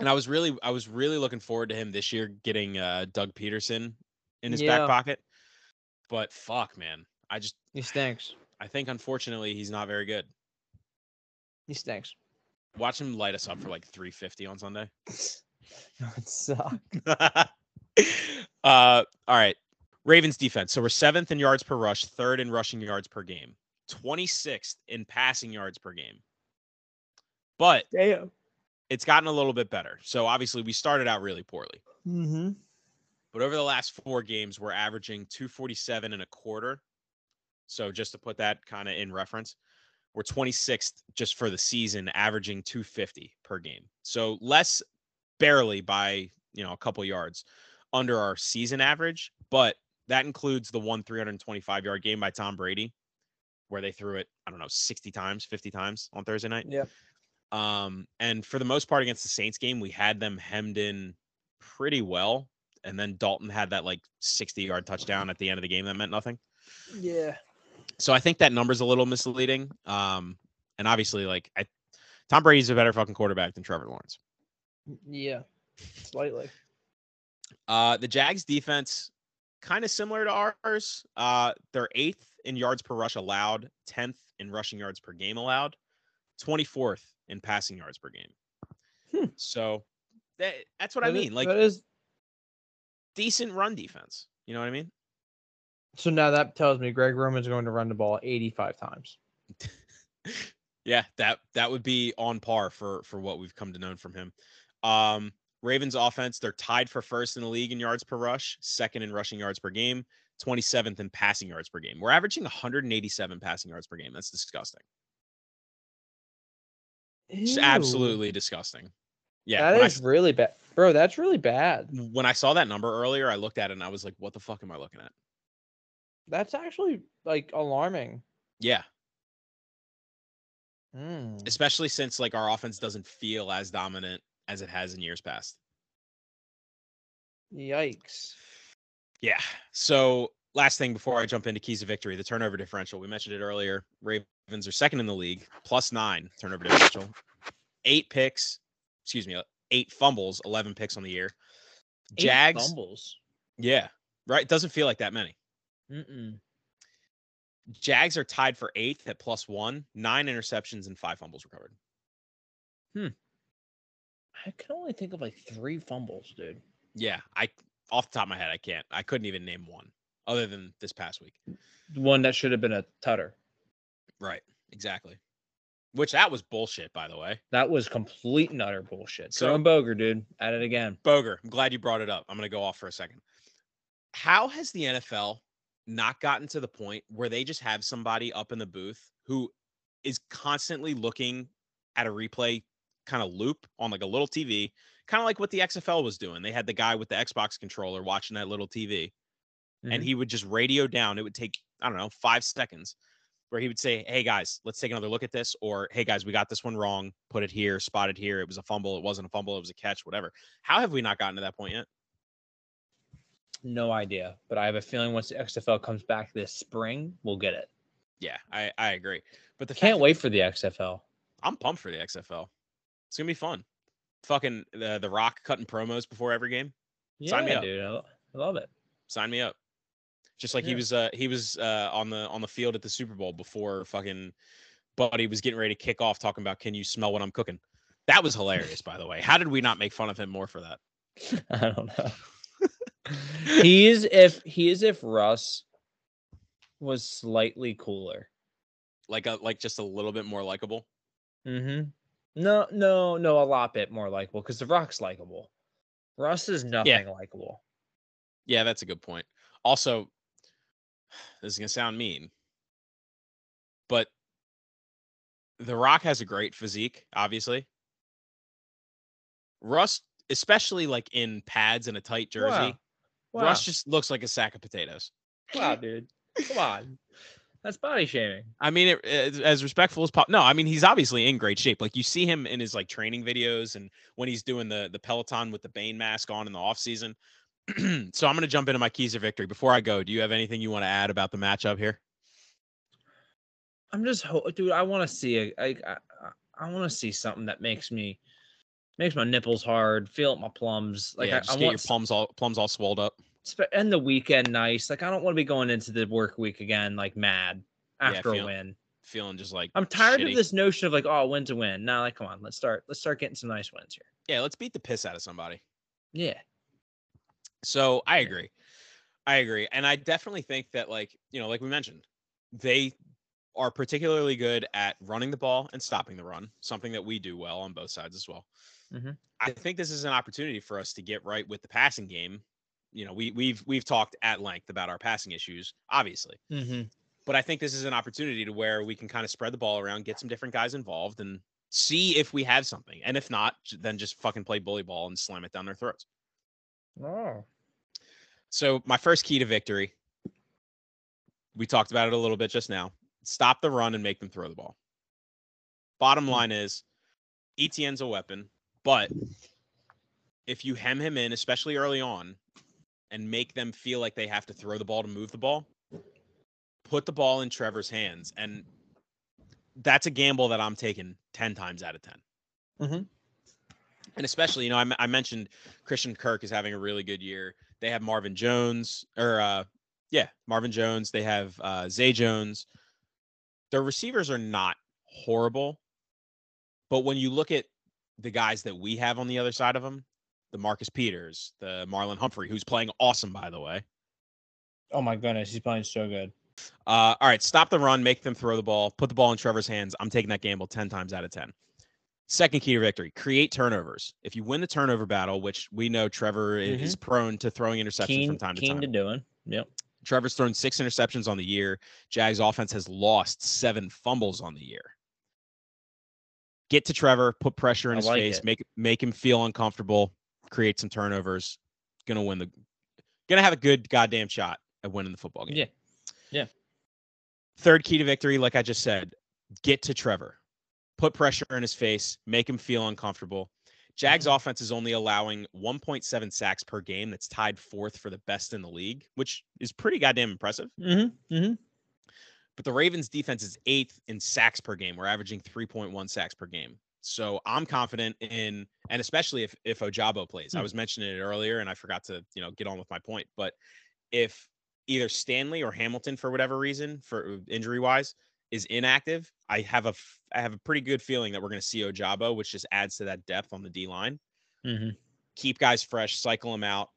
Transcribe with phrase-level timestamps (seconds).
[0.00, 3.06] And I was really I was really looking forward to him this year getting uh,
[3.12, 3.92] Doug Pederson
[4.44, 4.78] in his Yeah.
[4.78, 5.20] back pocket,
[6.08, 8.34] but fuck, man, I just He stinks.
[8.60, 10.26] I think unfortunately he's not very good.
[11.66, 12.14] He stinks.
[12.76, 14.88] Watch him light us up for like 350 on Sunday.
[15.06, 16.78] it sucks.
[17.06, 17.44] uh,
[18.64, 19.56] all right.
[20.04, 20.72] Ravens defense.
[20.72, 23.54] So we're seventh in yards per rush, third in rushing yards per game,
[23.90, 26.16] 26th in passing yards per game.
[27.58, 28.30] But Damn.
[28.90, 29.98] it's gotten a little bit better.
[30.02, 31.80] So obviously we started out really poorly.
[32.06, 32.50] Mm-hmm.
[33.34, 36.80] But over the last four games, we're averaging 247 and a quarter.
[37.66, 39.56] So just to put that kind of in reference,
[40.14, 43.82] we're 26th just for the season, averaging 250 per game.
[44.02, 44.80] So less
[45.40, 47.44] barely by you know a couple yards
[47.92, 49.74] under our season average, but
[50.06, 52.92] that includes the one 325 yard game by Tom Brady,
[53.68, 56.66] where they threw it, I don't know, 60 times, 50 times on Thursday night.
[56.68, 56.84] Yeah.
[57.50, 61.14] Um, and for the most part against the Saints game, we had them hemmed in
[61.60, 62.48] pretty well.
[62.84, 65.86] And then Dalton had that like 60 yard touchdown at the end of the game
[65.86, 66.38] that meant nothing.
[66.98, 67.36] Yeah.
[67.98, 69.70] So I think that number's a little misleading.
[69.86, 70.36] Um,
[70.78, 71.64] and obviously, like I,
[72.28, 74.18] Tom Brady's a better fucking quarterback than Trevor Lawrence.
[75.08, 75.40] Yeah,
[76.02, 76.50] slightly.
[77.68, 79.10] Uh, the Jags defense,
[79.62, 81.06] kind of similar to ours.
[81.16, 85.76] Uh, they're eighth in yards per rush allowed, tenth in rushing yards per game allowed,
[86.38, 88.30] twenty fourth in passing yards per game.
[89.14, 89.26] Hmm.
[89.36, 89.84] So
[90.38, 91.32] that, that's what I That is- mean.
[91.34, 91.82] Like that is
[93.14, 94.26] decent run defense.
[94.46, 94.90] You know what I mean?
[95.96, 96.10] so.
[96.10, 99.18] Now that tells me Greg Roman's going to run the ball 85 times.
[100.84, 104.14] yeah, that that would be on par for for what we've come to know from
[104.14, 104.32] him.
[104.82, 109.02] Um, Ravens offense, they're tied for first in the league in yards per rush, second
[109.02, 110.04] in rushing yards per game,
[110.44, 111.98] 27th in passing yards per game.
[112.00, 114.12] We're averaging 187 passing yards per game.
[114.12, 114.82] That's disgusting.
[117.30, 117.56] Ew.
[117.60, 118.90] absolutely disgusting.
[119.46, 120.92] Yeah, that is is really bad, bro.
[120.92, 121.88] That's really bad.
[122.12, 124.32] When I saw that number earlier, I looked at it and I was like, "What
[124.32, 125.12] the fuck am I looking at?"
[126.28, 128.22] That's actually like alarming.
[128.60, 128.82] Yeah,
[130.94, 131.36] Hmm.
[131.46, 135.56] especially since like our offense doesn't feel as dominant as it has in years past.
[137.52, 138.34] Yikes.
[139.20, 139.40] Yeah.
[139.72, 143.00] So last thing before I jump into keys of victory, the turnover differential.
[143.00, 143.84] We mentioned it earlier.
[144.02, 147.08] Ravens are second in the league, plus nine turnover differential,
[147.84, 148.60] eight picks,
[149.04, 149.40] excuse me,
[149.74, 151.30] eight fumbles, eleven picks on the year.
[152.12, 153.18] Eight Jags, fumbles.
[153.58, 153.88] yeah,
[154.26, 154.48] right.
[154.48, 155.36] Doesn't feel like that many.
[155.90, 156.38] Mm-mm.
[157.72, 161.72] Jags are tied for eighth at plus one, nine interceptions and five fumbles recovered.
[162.94, 163.08] Hmm.
[164.46, 166.60] I can only think of like three fumbles, dude.
[166.94, 167.48] Yeah, I
[167.90, 168.86] off the top of my head, I can't.
[168.90, 169.88] I couldn't even name one
[170.26, 171.34] other than this past week.
[171.96, 173.34] One that should have been a tutter.
[174.20, 174.42] Right.
[174.72, 175.16] Exactly.
[175.94, 177.40] Which that was bullshit, by the way.
[177.52, 179.32] That was complete and utter bullshit.
[179.32, 180.98] So- So Boger, dude, at it again.
[181.04, 182.24] Boger, I'm glad you brought it up.
[182.28, 183.20] I'm going to go off for a second.
[184.12, 185.38] How has the NFL
[185.86, 189.50] not gotten to the point where they just have somebody up in the booth who
[190.02, 191.48] is constantly looking
[191.96, 192.62] at a replay
[193.06, 194.72] kind of loop on like a little TV,
[195.06, 196.42] kind of like what the XFL was doing?
[196.42, 199.12] They had the guy with the Xbox controller watching that little TV
[199.84, 200.06] and Mhm.
[200.06, 201.18] he would just radio down.
[201.18, 202.96] It would take, I don't know, five seconds
[203.50, 205.54] where he would say, Hey guys, let's take another look at this.
[205.60, 207.12] Or, Hey guys, we got this one wrong.
[207.30, 208.40] Put it here, spot it here.
[208.40, 208.96] It was a fumble.
[208.96, 209.56] It wasn't a fumble.
[209.56, 210.32] It was a catch, whatever.
[210.62, 211.86] How have we not gotten to that point yet?
[213.62, 217.38] No idea, but I have a feeling once the XFL comes back this spring, we'll
[217.38, 217.70] get it.
[218.20, 219.22] Yeah, I, I agree.
[219.58, 221.00] But the Can't wait for the XFL.
[221.42, 222.48] I'm pumped for the XFL.
[223.08, 223.64] It's gonna be fun.
[224.24, 226.72] Fucking the the Rock cutting promos before every game.
[227.20, 227.62] Yeah, Sign me up.
[227.62, 227.84] dude.
[227.84, 228.68] I love it.
[229.06, 229.56] Sign me up.
[230.38, 232.88] Just like he was uh he was uh on the on the field at the
[232.88, 234.32] Super Bowl before fucking
[234.96, 237.58] Buddy was getting ready to kick off talking about can you smell what I'm cooking?
[238.06, 239.20] That was hilarious, by the way.
[239.20, 240.78] How did we not make fun of him more for that?
[241.50, 242.10] I don't know.
[243.62, 245.64] he is if he is if Russ
[246.80, 248.28] was slightly cooler.
[249.08, 250.86] Like a like just a little bit more likable.
[251.46, 251.90] Mm-hmm.
[252.36, 255.50] No, no, no, a lot bit more likable because the Rock's likable.
[256.16, 257.62] Russ is nothing likable.
[258.46, 259.26] Yeah, that's a good point.
[259.64, 260.10] Also,
[261.42, 262.30] this is gonna sound mean,
[263.88, 264.08] but
[265.58, 267.66] The Rock has a great physique, obviously.
[269.60, 272.76] Russ, especially like in pads and a tight jersey,
[273.32, 273.42] Wow.
[273.42, 275.10] Russ just looks like a sack of potatoes.
[275.56, 276.06] wow, dude.
[276.48, 276.98] Come on.
[277.64, 278.44] That's body shaming.
[278.60, 280.28] I mean, it, as, as respectful as pop.
[280.28, 281.80] No, I mean he's obviously in great shape.
[281.80, 284.98] Like you see him in his like training videos and when he's doing the the
[285.00, 287.16] Peloton with the Bane mask on in the off season.
[288.12, 289.46] so I'm gonna jump into my keys of victory.
[289.46, 292.00] Before I go, do you have anything you want to add about the matchup here?
[293.92, 294.72] I'm just, ho- dude.
[294.72, 295.96] I want to see a, I, I,
[296.58, 298.18] I want to see something that makes me,
[298.98, 301.14] makes my nipples hard, feel up my plums.
[301.16, 303.14] Like yeah, I, just I get want your plums all plums all swolled up.
[303.72, 304.90] end the weekend nice.
[304.90, 307.62] Like I don't want to be going into the work week again like mad
[308.00, 308.74] Yeah, after feel- a win.
[309.02, 310.30] Feeling just like I'm tired shitty.
[310.30, 311.84] of this notion of like, oh, win to win.
[311.84, 312.84] Now, like, come on, let's start.
[312.88, 314.06] Let's start getting some nice wins here.
[314.34, 315.60] Yeah, let's beat the piss out of somebody.
[316.14, 316.38] Yeah.
[317.64, 318.50] So I agree.
[319.26, 319.68] I agree.
[319.72, 322.06] And I definitely think that, like, you know, like we mentioned,
[322.52, 322.92] they
[323.56, 327.36] are particularly good at running the ball and stopping the run, something that we do
[327.36, 328.44] well on both sides as well.
[328.92, 329.16] Mhm.
[329.40, 332.42] I think this is an opportunity for us to get right with the passing game.
[332.92, 336.36] You know, we we've we've talked at length about our passing issues, obviously.
[336.50, 336.82] Mm-hmm.
[337.26, 339.58] But I think this is an opportunity to where we can kind of spread the
[339.58, 341.40] ball around, get some different guys involved, and
[341.70, 343.00] see if we have something.
[343.04, 346.06] And if not, then just fucking play bully ball and slam it down their throats.
[347.02, 347.44] Oh.
[348.54, 349.92] So my first key to victory,
[351.56, 352.92] we talked about it a little bit just now.
[353.24, 354.76] Stop the run and make them throw the ball.
[355.98, 356.84] Bottom line is
[357.58, 358.48] ETN's a weapon,
[358.84, 359.10] but
[360.46, 362.36] if you hem him in, especially early on,
[363.10, 365.66] and make them feel like they have to throw the ball to move the ball,
[366.84, 368.32] put the ball in Trevor's hands.
[368.36, 368.62] And
[369.82, 372.14] that's a gamble that I'm taking 10 times out of 10.
[372.82, 373.06] Mhm.
[374.16, 375.48] And especially, you know, I mentioned
[375.82, 377.56] Christian Kirk is having a really good year.
[377.84, 379.64] They have Marvin Jones, or uh,
[380.10, 381.10] yeah, Marvin Jones.
[381.10, 382.66] They have uh, Zay Jones.
[383.70, 385.78] Their receivers are not horrible,
[386.88, 387.66] but when you look at
[388.18, 390.02] the guys that we have on the other side of them,
[390.50, 393.82] the Marcus Peters, the Marlon Humphrey, who's playing awesome, by the way.
[394.90, 396.32] Oh my goodness, he's playing so good.
[396.86, 399.36] Uh, all right, stop the run, make them throw the ball, put the ball in
[399.36, 399.94] Trevor's hands.
[400.00, 401.52] I'm taking that gamble 10 times out of 10.
[402.26, 404.14] Second key to victory create turnovers.
[404.22, 407.00] If you win the turnover battle, which we know Trevor i- is mm-hmm.
[407.00, 409.22] prone to throwing interceptions Keen, from time to keen time, to doing.
[409.46, 409.68] Yep.
[410.04, 411.78] Trevor's thrown six interceptions on the year.
[412.10, 414.82] Jags offense has lost seven fumbles on the year.
[416.70, 418.44] Get to Trevor, put pressure in I his like face, it.
[418.44, 420.12] make make him feel uncomfortable,
[420.50, 421.58] create some turnovers.
[422.06, 422.50] Gonna win the
[423.28, 425.56] gonna have a good goddamn shot at winning the football game.
[425.56, 425.64] Yeah.
[426.30, 426.44] Yeah.
[427.58, 429.14] Third key to victory, like I just said,
[429.62, 430.38] get to Trevor.
[430.96, 433.50] Put pressure in his face, make him feel uncomfortable.
[433.96, 434.34] Jags Mm-hmm.
[434.36, 437.10] offense is only allowing 1.7 sacks per game.
[437.10, 440.68] That's tied fourth for the best in the league, which is pretty goddamn impressive.
[440.80, 441.34] Mm-hmm.
[441.34, 441.54] Mm-hmm.
[442.56, 444.96] But the Ravens defense is eighth in sacks per game.
[444.96, 446.78] We're averaging 3.1 sacks per game.
[447.00, 450.54] So I'm confident in, and especially if if Ojabo plays.
[450.54, 450.62] I Hmm.
[450.62, 453.26] was mentioning it earlier, and I forgot to you know get on with my point.
[453.36, 453.52] But
[454.10, 454.48] if
[454.86, 458.14] either Stanley or Hamilton, for whatever reason, for injury wise,
[458.54, 461.60] is inactive, I have a f- I have a pretty good feeling that we're going
[461.60, 464.20] to see Ojabo, which just adds to that depth on the D line.
[464.64, 464.90] Mm-hmm.
[465.34, 466.90] Keep guys fresh, cycle them out.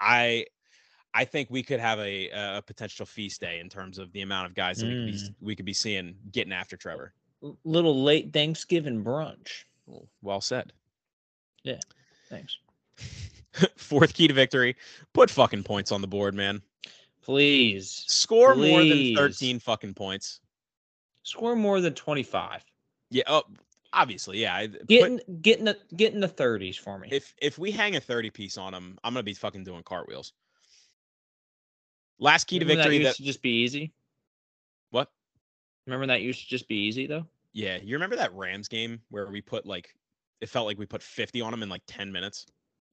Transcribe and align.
I 0.00 0.46
I 1.12 1.24
think 1.24 1.50
we 1.50 1.64
could 1.64 1.80
have 1.80 1.98
a 1.98 2.30
a 2.30 2.62
potential 2.64 3.04
feast 3.04 3.40
day 3.40 3.58
in 3.58 3.68
terms 3.68 3.98
of 3.98 4.12
the 4.12 4.22
amount 4.22 4.46
of 4.46 4.54
guys 4.54 4.78
that 4.78 4.86
we 4.86 4.94
could 4.94 5.12
be 5.12 5.34
we 5.40 5.56
could 5.56 5.66
be 5.66 5.72
seeing 5.72 6.14
getting 6.30 6.52
after 6.52 6.76
Trevor. 6.76 7.12
Little 7.64 8.02
late 8.02 8.32
Thanksgiving 8.32 9.04
brunch. 9.04 9.64
Well, 10.22 10.40
said. 10.40 10.72
Yeah. 11.64 11.80
Thanks. 12.30 12.58
Fourth 13.76 14.14
key 14.14 14.28
to 14.28 14.34
victory: 14.34 14.76
put 15.12 15.30
fucking 15.30 15.64
points 15.64 15.90
on 15.90 16.00
the 16.00 16.06
board, 16.06 16.34
man. 16.34 16.62
Please 17.22 18.04
Score 18.06 18.54
more 18.54 18.84
than 18.84 19.16
thirteen 19.16 19.58
fucking 19.58 19.94
points. 19.94 20.40
Score 21.24 21.56
more 21.56 21.80
than 21.80 21.94
twenty-five. 21.94 22.64
Yeah. 23.10 23.24
Oh, 23.26 23.42
obviously, 23.92 24.38
yeah. 24.40 24.54
I- 24.54 24.68
put- 24.68 24.86
Get 25.42 25.58
in, 25.58 25.64
the 25.64 25.78
get 25.96 26.14
in 26.14 26.20
the 26.20 26.28
thirties 26.28 26.76
for 26.76 26.98
me. 26.98 27.08
if 27.10 27.34
if 27.42 27.58
we 27.58 27.70
hang 27.72 27.96
a 27.96 28.00
thirty 28.00 28.30
piece 28.30 28.56
on 28.56 28.72
them, 28.72 28.98
I'm 29.02 29.12
gonna 29.14 29.24
be 29.24 29.34
fucking 29.34 29.64
doing 29.64 29.82
cartwheels. 29.82 30.32
Last 32.18 32.44
key 32.46 32.58
to 32.60 32.64
victory. 32.64 32.98
That 32.98 33.02
That, 33.02 33.08
used 33.08 33.16
to 33.18 33.22
just 33.24 33.42
be 33.42 33.50
easy. 33.50 33.92
what? 34.90 35.10
Remember 35.86 36.06
that 36.06 36.22
used 36.22 36.42
to 36.42 36.48
just 36.48 36.68
be 36.68 36.76
easy 36.76 37.06
though. 37.06 37.26
Yeah, 37.52 37.78
you 37.82 37.94
remember 37.94 38.16
that 38.16 38.32
Rams 38.34 38.68
game 38.68 39.00
where 39.10 39.26
we 39.30 39.40
put 39.40 39.66
like 39.66 39.94
it 40.40 40.48
felt 40.48 40.66
like 40.66 40.78
we 40.78 40.86
put 40.86 41.02
50 41.02 41.40
on 41.40 41.50
them 41.50 41.62
in 41.62 41.68
like 41.68 41.82
10 41.86 42.10
minutes. 42.12 42.46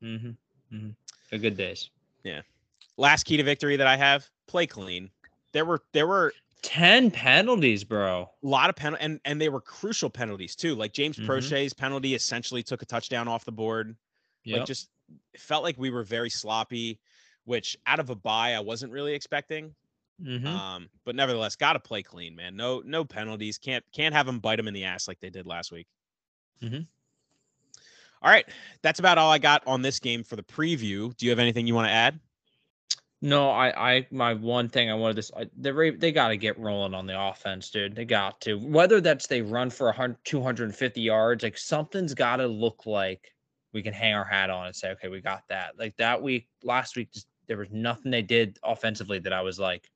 Mm-hmm. 0.04 0.76
Mm-hmm. 0.76 1.38
Good 1.38 1.58
days. 1.58 1.90
Yeah. 2.24 2.42
Last 2.98 3.24
key 3.24 3.38
to 3.38 3.44
victory 3.44 3.76
that 3.78 3.88
I 3.88 3.96
have: 3.98 4.30
play 4.48 4.68
clean. 4.68 5.10
There 5.54 5.66
were 5.66 5.82
there 5.94 6.08
were 6.08 6.34
Ten 6.62 7.10
penalties, 7.10 7.84
bro. 7.84 8.30
a 8.44 8.48
lot 8.48 8.70
of 8.70 8.76
penalties 8.76 9.04
and 9.06 9.20
and 9.26 9.42
they 9.42 9.50
were 9.50 9.62
crucial 9.62 10.10
penalties 10.10 10.56
too. 10.56 10.76
Like 10.76 10.94
James 10.94 11.18
Mhm. 11.18 11.26
Proche's 11.26 11.74
penalty 11.74 12.14
essentially 12.14 12.62
took 12.62 12.82
a 12.82 12.86
touchdown 12.86 13.28
off 13.28 13.46
the 13.46 13.52
board. 13.52 13.96
Yep. 14.44 14.60
Like 14.60 14.68
just 14.68 14.90
felt 15.38 15.64
like 15.64 15.78
we 15.78 15.90
were 15.90 16.04
very 16.04 16.30
sloppy, 16.30 17.00
which 17.46 17.76
out 17.88 18.00
of 18.00 18.10
a 18.12 18.16
bye 18.16 18.54
I 18.54 18.60
wasn't 18.60 18.92
really 18.92 19.14
expecting. 19.14 19.74
Mhm. 20.22 20.46
Um, 20.46 20.90
but 21.04 21.16
nevertheless, 21.16 21.56
got 21.56 21.74
to 21.74 21.80
play 21.80 22.04
clean, 22.04 22.36
man. 22.36 22.56
No 22.56 22.82
no 22.86 23.04
penalties. 23.06 23.58
Can't 23.58 23.84
can't 23.92 24.14
have 24.14 24.28
them 24.28 24.40
bite 24.40 24.58
them 24.58 24.68
in 24.68 24.74
the 24.76 24.84
ass 24.84 25.08
like 25.08 25.20
they 25.20 25.32
did 25.32 25.48
last 25.48 25.72
week. 25.72 25.88
Mhm. 26.62 26.86
All 28.22 28.30
right, 28.30 28.46
that's 28.84 29.00
about 29.00 29.18
all 29.18 29.32
I 29.32 29.40
got 29.40 29.66
on 29.66 29.82
this 29.82 30.00
game 30.00 30.24
for 30.24 30.36
the 30.36 30.44
preview. 30.44 31.16
Do 31.18 31.26
you 31.26 31.32
have 31.32 31.40
anything 31.40 31.66
you 31.66 31.74
want 31.74 31.88
to 31.88 31.92
add? 31.92 32.20
No, 33.24 33.52
I, 33.52 33.92
I, 33.92 34.08
my 34.10 34.34
one 34.34 34.68
thing 34.68 34.90
I 34.90 34.96
wanted 34.96 35.16
this, 35.18 35.32
I- 35.38 35.50
the 35.58 35.96
they 35.98 36.12
got 36.12 36.30
to 36.30 36.38
get 36.38 36.58
rolling 36.58 36.96
on 36.96 37.06
the 37.06 37.20
offense, 37.20 37.70
dude. 37.70 37.96
They 37.96 38.06
got 38.06 38.42
to. 38.42 38.56
Whether 38.56 39.00
that's 39.00 39.28
they 39.28 39.42
run 39.42 39.70
for 39.70 39.90
a 39.90 39.94
hundred, 39.94 40.18
250 40.26 41.02
yards, 41.02 41.44
like 41.44 41.58
something's 41.58 42.16
got 42.16 42.38
to 42.38 42.48
look 42.48 42.86
like 42.86 43.34
we 43.74 43.84
can 43.84 43.94
hang 43.94 44.14
our 44.14 44.26
hat 44.26 44.50
on 44.50 44.66
and 44.66 44.76
say, 44.76 44.90
okay, 44.92 45.08
we 45.08 45.22
got 45.22 45.44
that. 45.50 45.78
Like 45.78 45.96
that 45.98 46.22
week, 46.22 46.48
last 46.64 46.96
week, 46.96 47.12
just 47.14 47.28
there 47.48 47.58
was 47.58 47.70
nothing 47.72 48.12
they 48.12 48.22
did 48.24 48.58
offensively 48.64 49.20
that 49.20 49.34
I 49.34 49.42
was 49.42 49.60
like, 49.60 49.90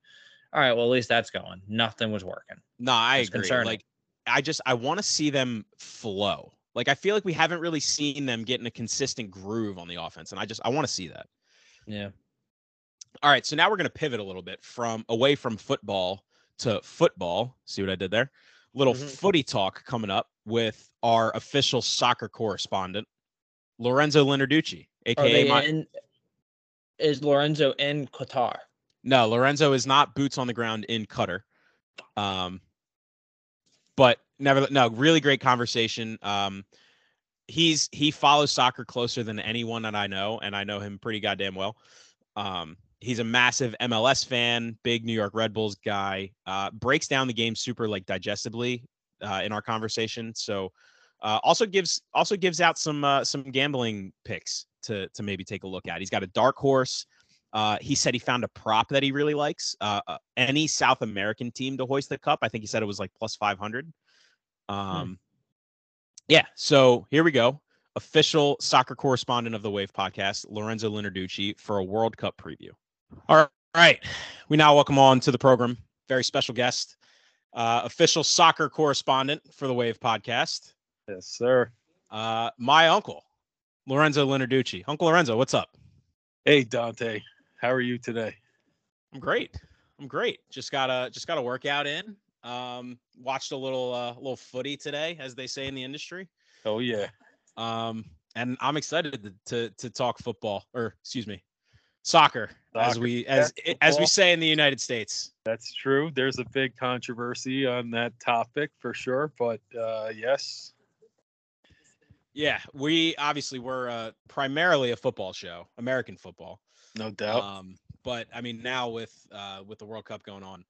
all 0.53 0.61
right, 0.61 0.73
well 0.73 0.85
at 0.85 0.91
least 0.91 1.09
that's 1.09 1.31
going. 1.31 1.61
Nothing 1.67 2.11
was 2.11 2.23
working. 2.23 2.57
No, 2.79 2.93
I 2.93 3.17
agree. 3.17 3.41
concerning. 3.41 3.65
Like, 3.65 3.85
I 4.27 4.41
just 4.41 4.61
I 4.65 4.75
want 4.75 4.99
to 4.99 5.03
see 5.03 5.29
them 5.29 5.65
flow. 5.77 6.53
Like, 6.75 6.89
I 6.89 6.93
feel 6.93 7.15
like 7.15 7.25
we 7.25 7.33
haven't 7.33 7.59
really 7.59 7.79
seen 7.79 8.25
them 8.25 8.43
get 8.43 8.59
in 8.59 8.65
a 8.65 8.71
consistent 8.71 9.31
groove 9.31 9.77
on 9.79 9.87
the 9.87 9.95
offense, 9.95 10.31
and 10.31 10.39
I 10.39 10.45
just 10.45 10.61
I 10.63 10.69
want 10.69 10.85
to 10.85 10.93
see 10.93 11.07
that. 11.07 11.27
Yeah. 11.87 12.09
All 13.23 13.31
right, 13.31 13.45
so 13.45 13.55
now 13.55 13.69
we're 13.69 13.77
going 13.77 13.85
to 13.85 13.89
pivot 13.93 14.19
a 14.19 14.23
little 14.23 14.41
bit 14.41 14.63
from 14.63 15.05
away 15.09 15.35
from 15.35 15.57
football 15.57 16.25
to 16.59 16.81
football. 16.83 17.57
See 17.65 17.81
what 17.81 17.91
I 17.91 17.95
did 17.95 18.11
there? 18.11 18.31
Little 18.73 18.93
Mhm. 18.93 19.09
footy 19.09 19.43
talk 19.43 19.83
coming 19.85 20.09
up 20.09 20.29
with 20.45 20.89
our 21.01 21.35
official 21.35 21.81
soccer 21.81 22.27
correspondent, 22.27 23.07
Lorenzo 23.79 24.25
Linarducci, 24.25 24.87
Are 25.07 25.11
aka 25.11 25.49
my 25.49 25.63
in? 25.63 25.87
Is 26.97 27.23
Lorenzo 27.23 27.71
in 27.73 28.07
Qatar? 28.07 28.57
No, 29.03 29.27
Lorenzo 29.27 29.73
is 29.73 29.85
not 29.85 30.15
boots 30.15 30.37
on 30.37 30.47
the 30.47 30.53
ground 30.53 30.85
in 30.85 31.05
Qatar. 31.05 31.41
Um, 32.17 32.61
but 33.95 34.19
never 34.39 34.67
no, 34.71 34.89
really 34.89 35.19
great 35.19 35.41
conversation. 35.41 36.17
Um, 36.21 36.65
he's 37.47 37.89
he 37.91 38.11
follows 38.11 38.51
soccer 38.51 38.85
closer 38.85 39.23
than 39.23 39.39
anyone 39.39 39.83
that 39.83 39.95
I 39.95 40.07
know, 40.07 40.39
and 40.39 40.55
I 40.55 40.63
know 40.63 40.79
him 40.79 40.99
pretty 40.99 41.19
goddamn 41.19 41.55
well. 41.55 41.77
Um, 42.35 42.77
he's 43.05 43.19
a 43.19 43.23
massive 43.23 43.75
MLS 43.81 44.25
fan, 44.25 44.77
big 44.83 45.05
New 45.05 45.13
York 45.13 45.33
Red 45.35 45.53
Bulls 45.53 45.75
guy. 45.75 46.31
Uh, 46.45 46.71
breaks 46.71 47.07
down 47.07 47.27
the 47.27 47.33
game 47.33 47.55
super 47.55 47.87
like 47.87 48.05
digestibly 48.05 48.83
uh, 49.21 49.41
in 49.45 49.51
our 49.51 49.61
conversation. 49.61 50.33
So 50.35 50.71
uh, 51.21 51.39
also 51.43 51.65
gives 51.65 52.01
also 52.13 52.35
gives 52.35 52.59
out 52.59 52.77
some 52.77 53.03
uh, 53.03 53.23
some 53.23 53.43
gambling 53.43 54.11
picks 54.25 54.65
to 54.83 55.07
to 55.09 55.23
maybe 55.23 55.43
take 55.43 55.63
a 55.63 55.67
look 55.67 55.87
at. 55.87 55.99
He's 55.99 56.09
got 56.09 56.23
a 56.23 56.27
dark 56.27 56.57
horse. 56.57 57.05
Uh, 57.53 57.77
he 57.79 57.95
said 57.95 58.13
he 58.13 58.19
found 58.19 58.43
a 58.43 58.49
prop 58.49 58.89
that 58.89 59.01
he 59.01 59.13
really 59.13 59.33
likes. 59.33 59.75
Uh, 59.79 60.01
any 60.35 60.67
South 60.67 61.01
American 61.01 61.51
team 61.51 61.77
to 61.77 61.85
hoist 61.85 62.09
the 62.09 62.17
cup. 62.17 62.39
I 62.41 62.49
think 62.49 62.63
he 62.63 62.67
said 62.67 62.83
it 62.83 62.87
was 62.87 62.99
like 62.99 63.11
plus 63.17 63.35
500. 63.37 63.93
Um, 64.67 65.19
Yeah. 66.27 66.45
So 66.55 67.07
here 67.11 67.23
we 67.23 67.31
go. 67.31 67.61
Official 67.95 68.57
soccer 68.59 68.93
correspondent 68.93 69.55
of 69.55 69.61
the 69.61 69.71
Wave 69.71 69.93
podcast, 69.93 70.47
Lorenzo 70.49 70.91
Linarducci, 70.91 71.57
for 71.57 71.77
a 71.77 71.83
World 71.83 72.17
Cup 72.17 72.35
preview. 72.35 72.71
All 73.27 73.47
right. 73.75 74.03
We 74.49 74.57
now 74.57 74.75
welcome 74.75 74.97
on 74.99 75.19
to 75.21 75.31
the 75.31 75.37
program. 75.37 75.77
Very 76.07 76.23
special 76.23 76.53
guest, 76.53 76.97
uh, 77.53 77.81
official 77.83 78.23
soccer 78.23 78.69
correspondent 78.69 79.41
for 79.53 79.67
the 79.67 79.73
Wave 79.73 79.99
podcast, 79.99 80.73
Yes, 81.07 81.25
sir. 81.27 81.71
uh, 82.11 82.51
my 82.57 82.87
uncle, 82.89 83.23
Lorenzo 83.87 84.27
Linarducci. 84.27 84.83
Uncle 84.87 85.07
Lorenzo, 85.07 85.37
what's 85.37 85.53
up? 85.53 85.69
Hey, 86.45 86.63
Dante. 86.63 87.21
How 87.59 87.71
are 87.71 87.81
you 87.81 87.97
today? 87.97 88.35
I'm 89.13 89.19
great. 89.19 89.55
I'm 89.99 90.07
great. 90.07 90.39
Just 90.51 90.71
got 90.71 90.89
a 90.89 91.09
just 91.09 91.25
got 91.25 91.37
a 91.37 91.41
workout 91.41 91.87
in. 91.87 92.15
Um, 92.43 92.99
watched 93.19 93.51
a 93.51 93.57
little 93.57 93.93
uh, 93.93 94.13
little 94.15 94.35
footy 94.35 94.77
today, 94.77 95.17
as 95.19 95.33
they 95.33 95.47
say 95.47 95.67
in 95.67 95.73
the 95.73 95.83
industry. 95.83 96.27
Oh, 96.65 96.79
yeah. 96.79 97.07
Um, 97.57 98.05
and 98.35 98.57
I'm 98.59 98.77
excited 98.77 99.23
to, 99.23 99.33
to 99.45 99.69
to 99.77 99.89
talk 99.89 100.19
football, 100.19 100.65
or 100.73 100.95
excuse 101.01 101.25
me, 101.25 101.41
Soccer, 102.05 102.51
as 102.75 102.99
we 102.99 103.25
as 103.25 103.51
as 103.81 103.97
we 103.97 104.05
say 104.05 104.31
in 104.31 104.39
the 104.39 104.45
United 104.45 104.79
States. 104.79 105.31
That's 105.43 105.73
true. 105.73 106.11
There's 106.13 106.37
a 106.37 106.45
big 106.53 106.77
controversy 106.77 107.65
on 107.65 107.89
that 107.91 108.13
topic 108.19 108.69
for 108.77 108.93
sure, 108.93 109.33
but 109.39 109.59
uh, 109.75 110.11
yes, 110.15 110.73
Yeah, 112.35 112.59
we 112.73 113.15
obviously 113.15 113.57
we're 113.57 113.89
uh, 113.89 114.11
primarily 114.27 114.91
a 114.91 114.95
football 114.95 115.33
show, 115.33 115.67
American 115.79 116.15
football. 116.15 116.61
no 116.95 117.09
doubt. 117.09 117.41
Um, 117.41 117.75
but 118.03 118.27
I 118.31 118.39
mean, 118.39 118.61
now 118.61 118.87
with 118.87 119.25
uh, 119.31 119.63
with 119.65 119.79
the 119.79 119.85
World 119.85 120.05
Cup 120.05 120.21
going 120.21 120.43
on, 120.43 120.63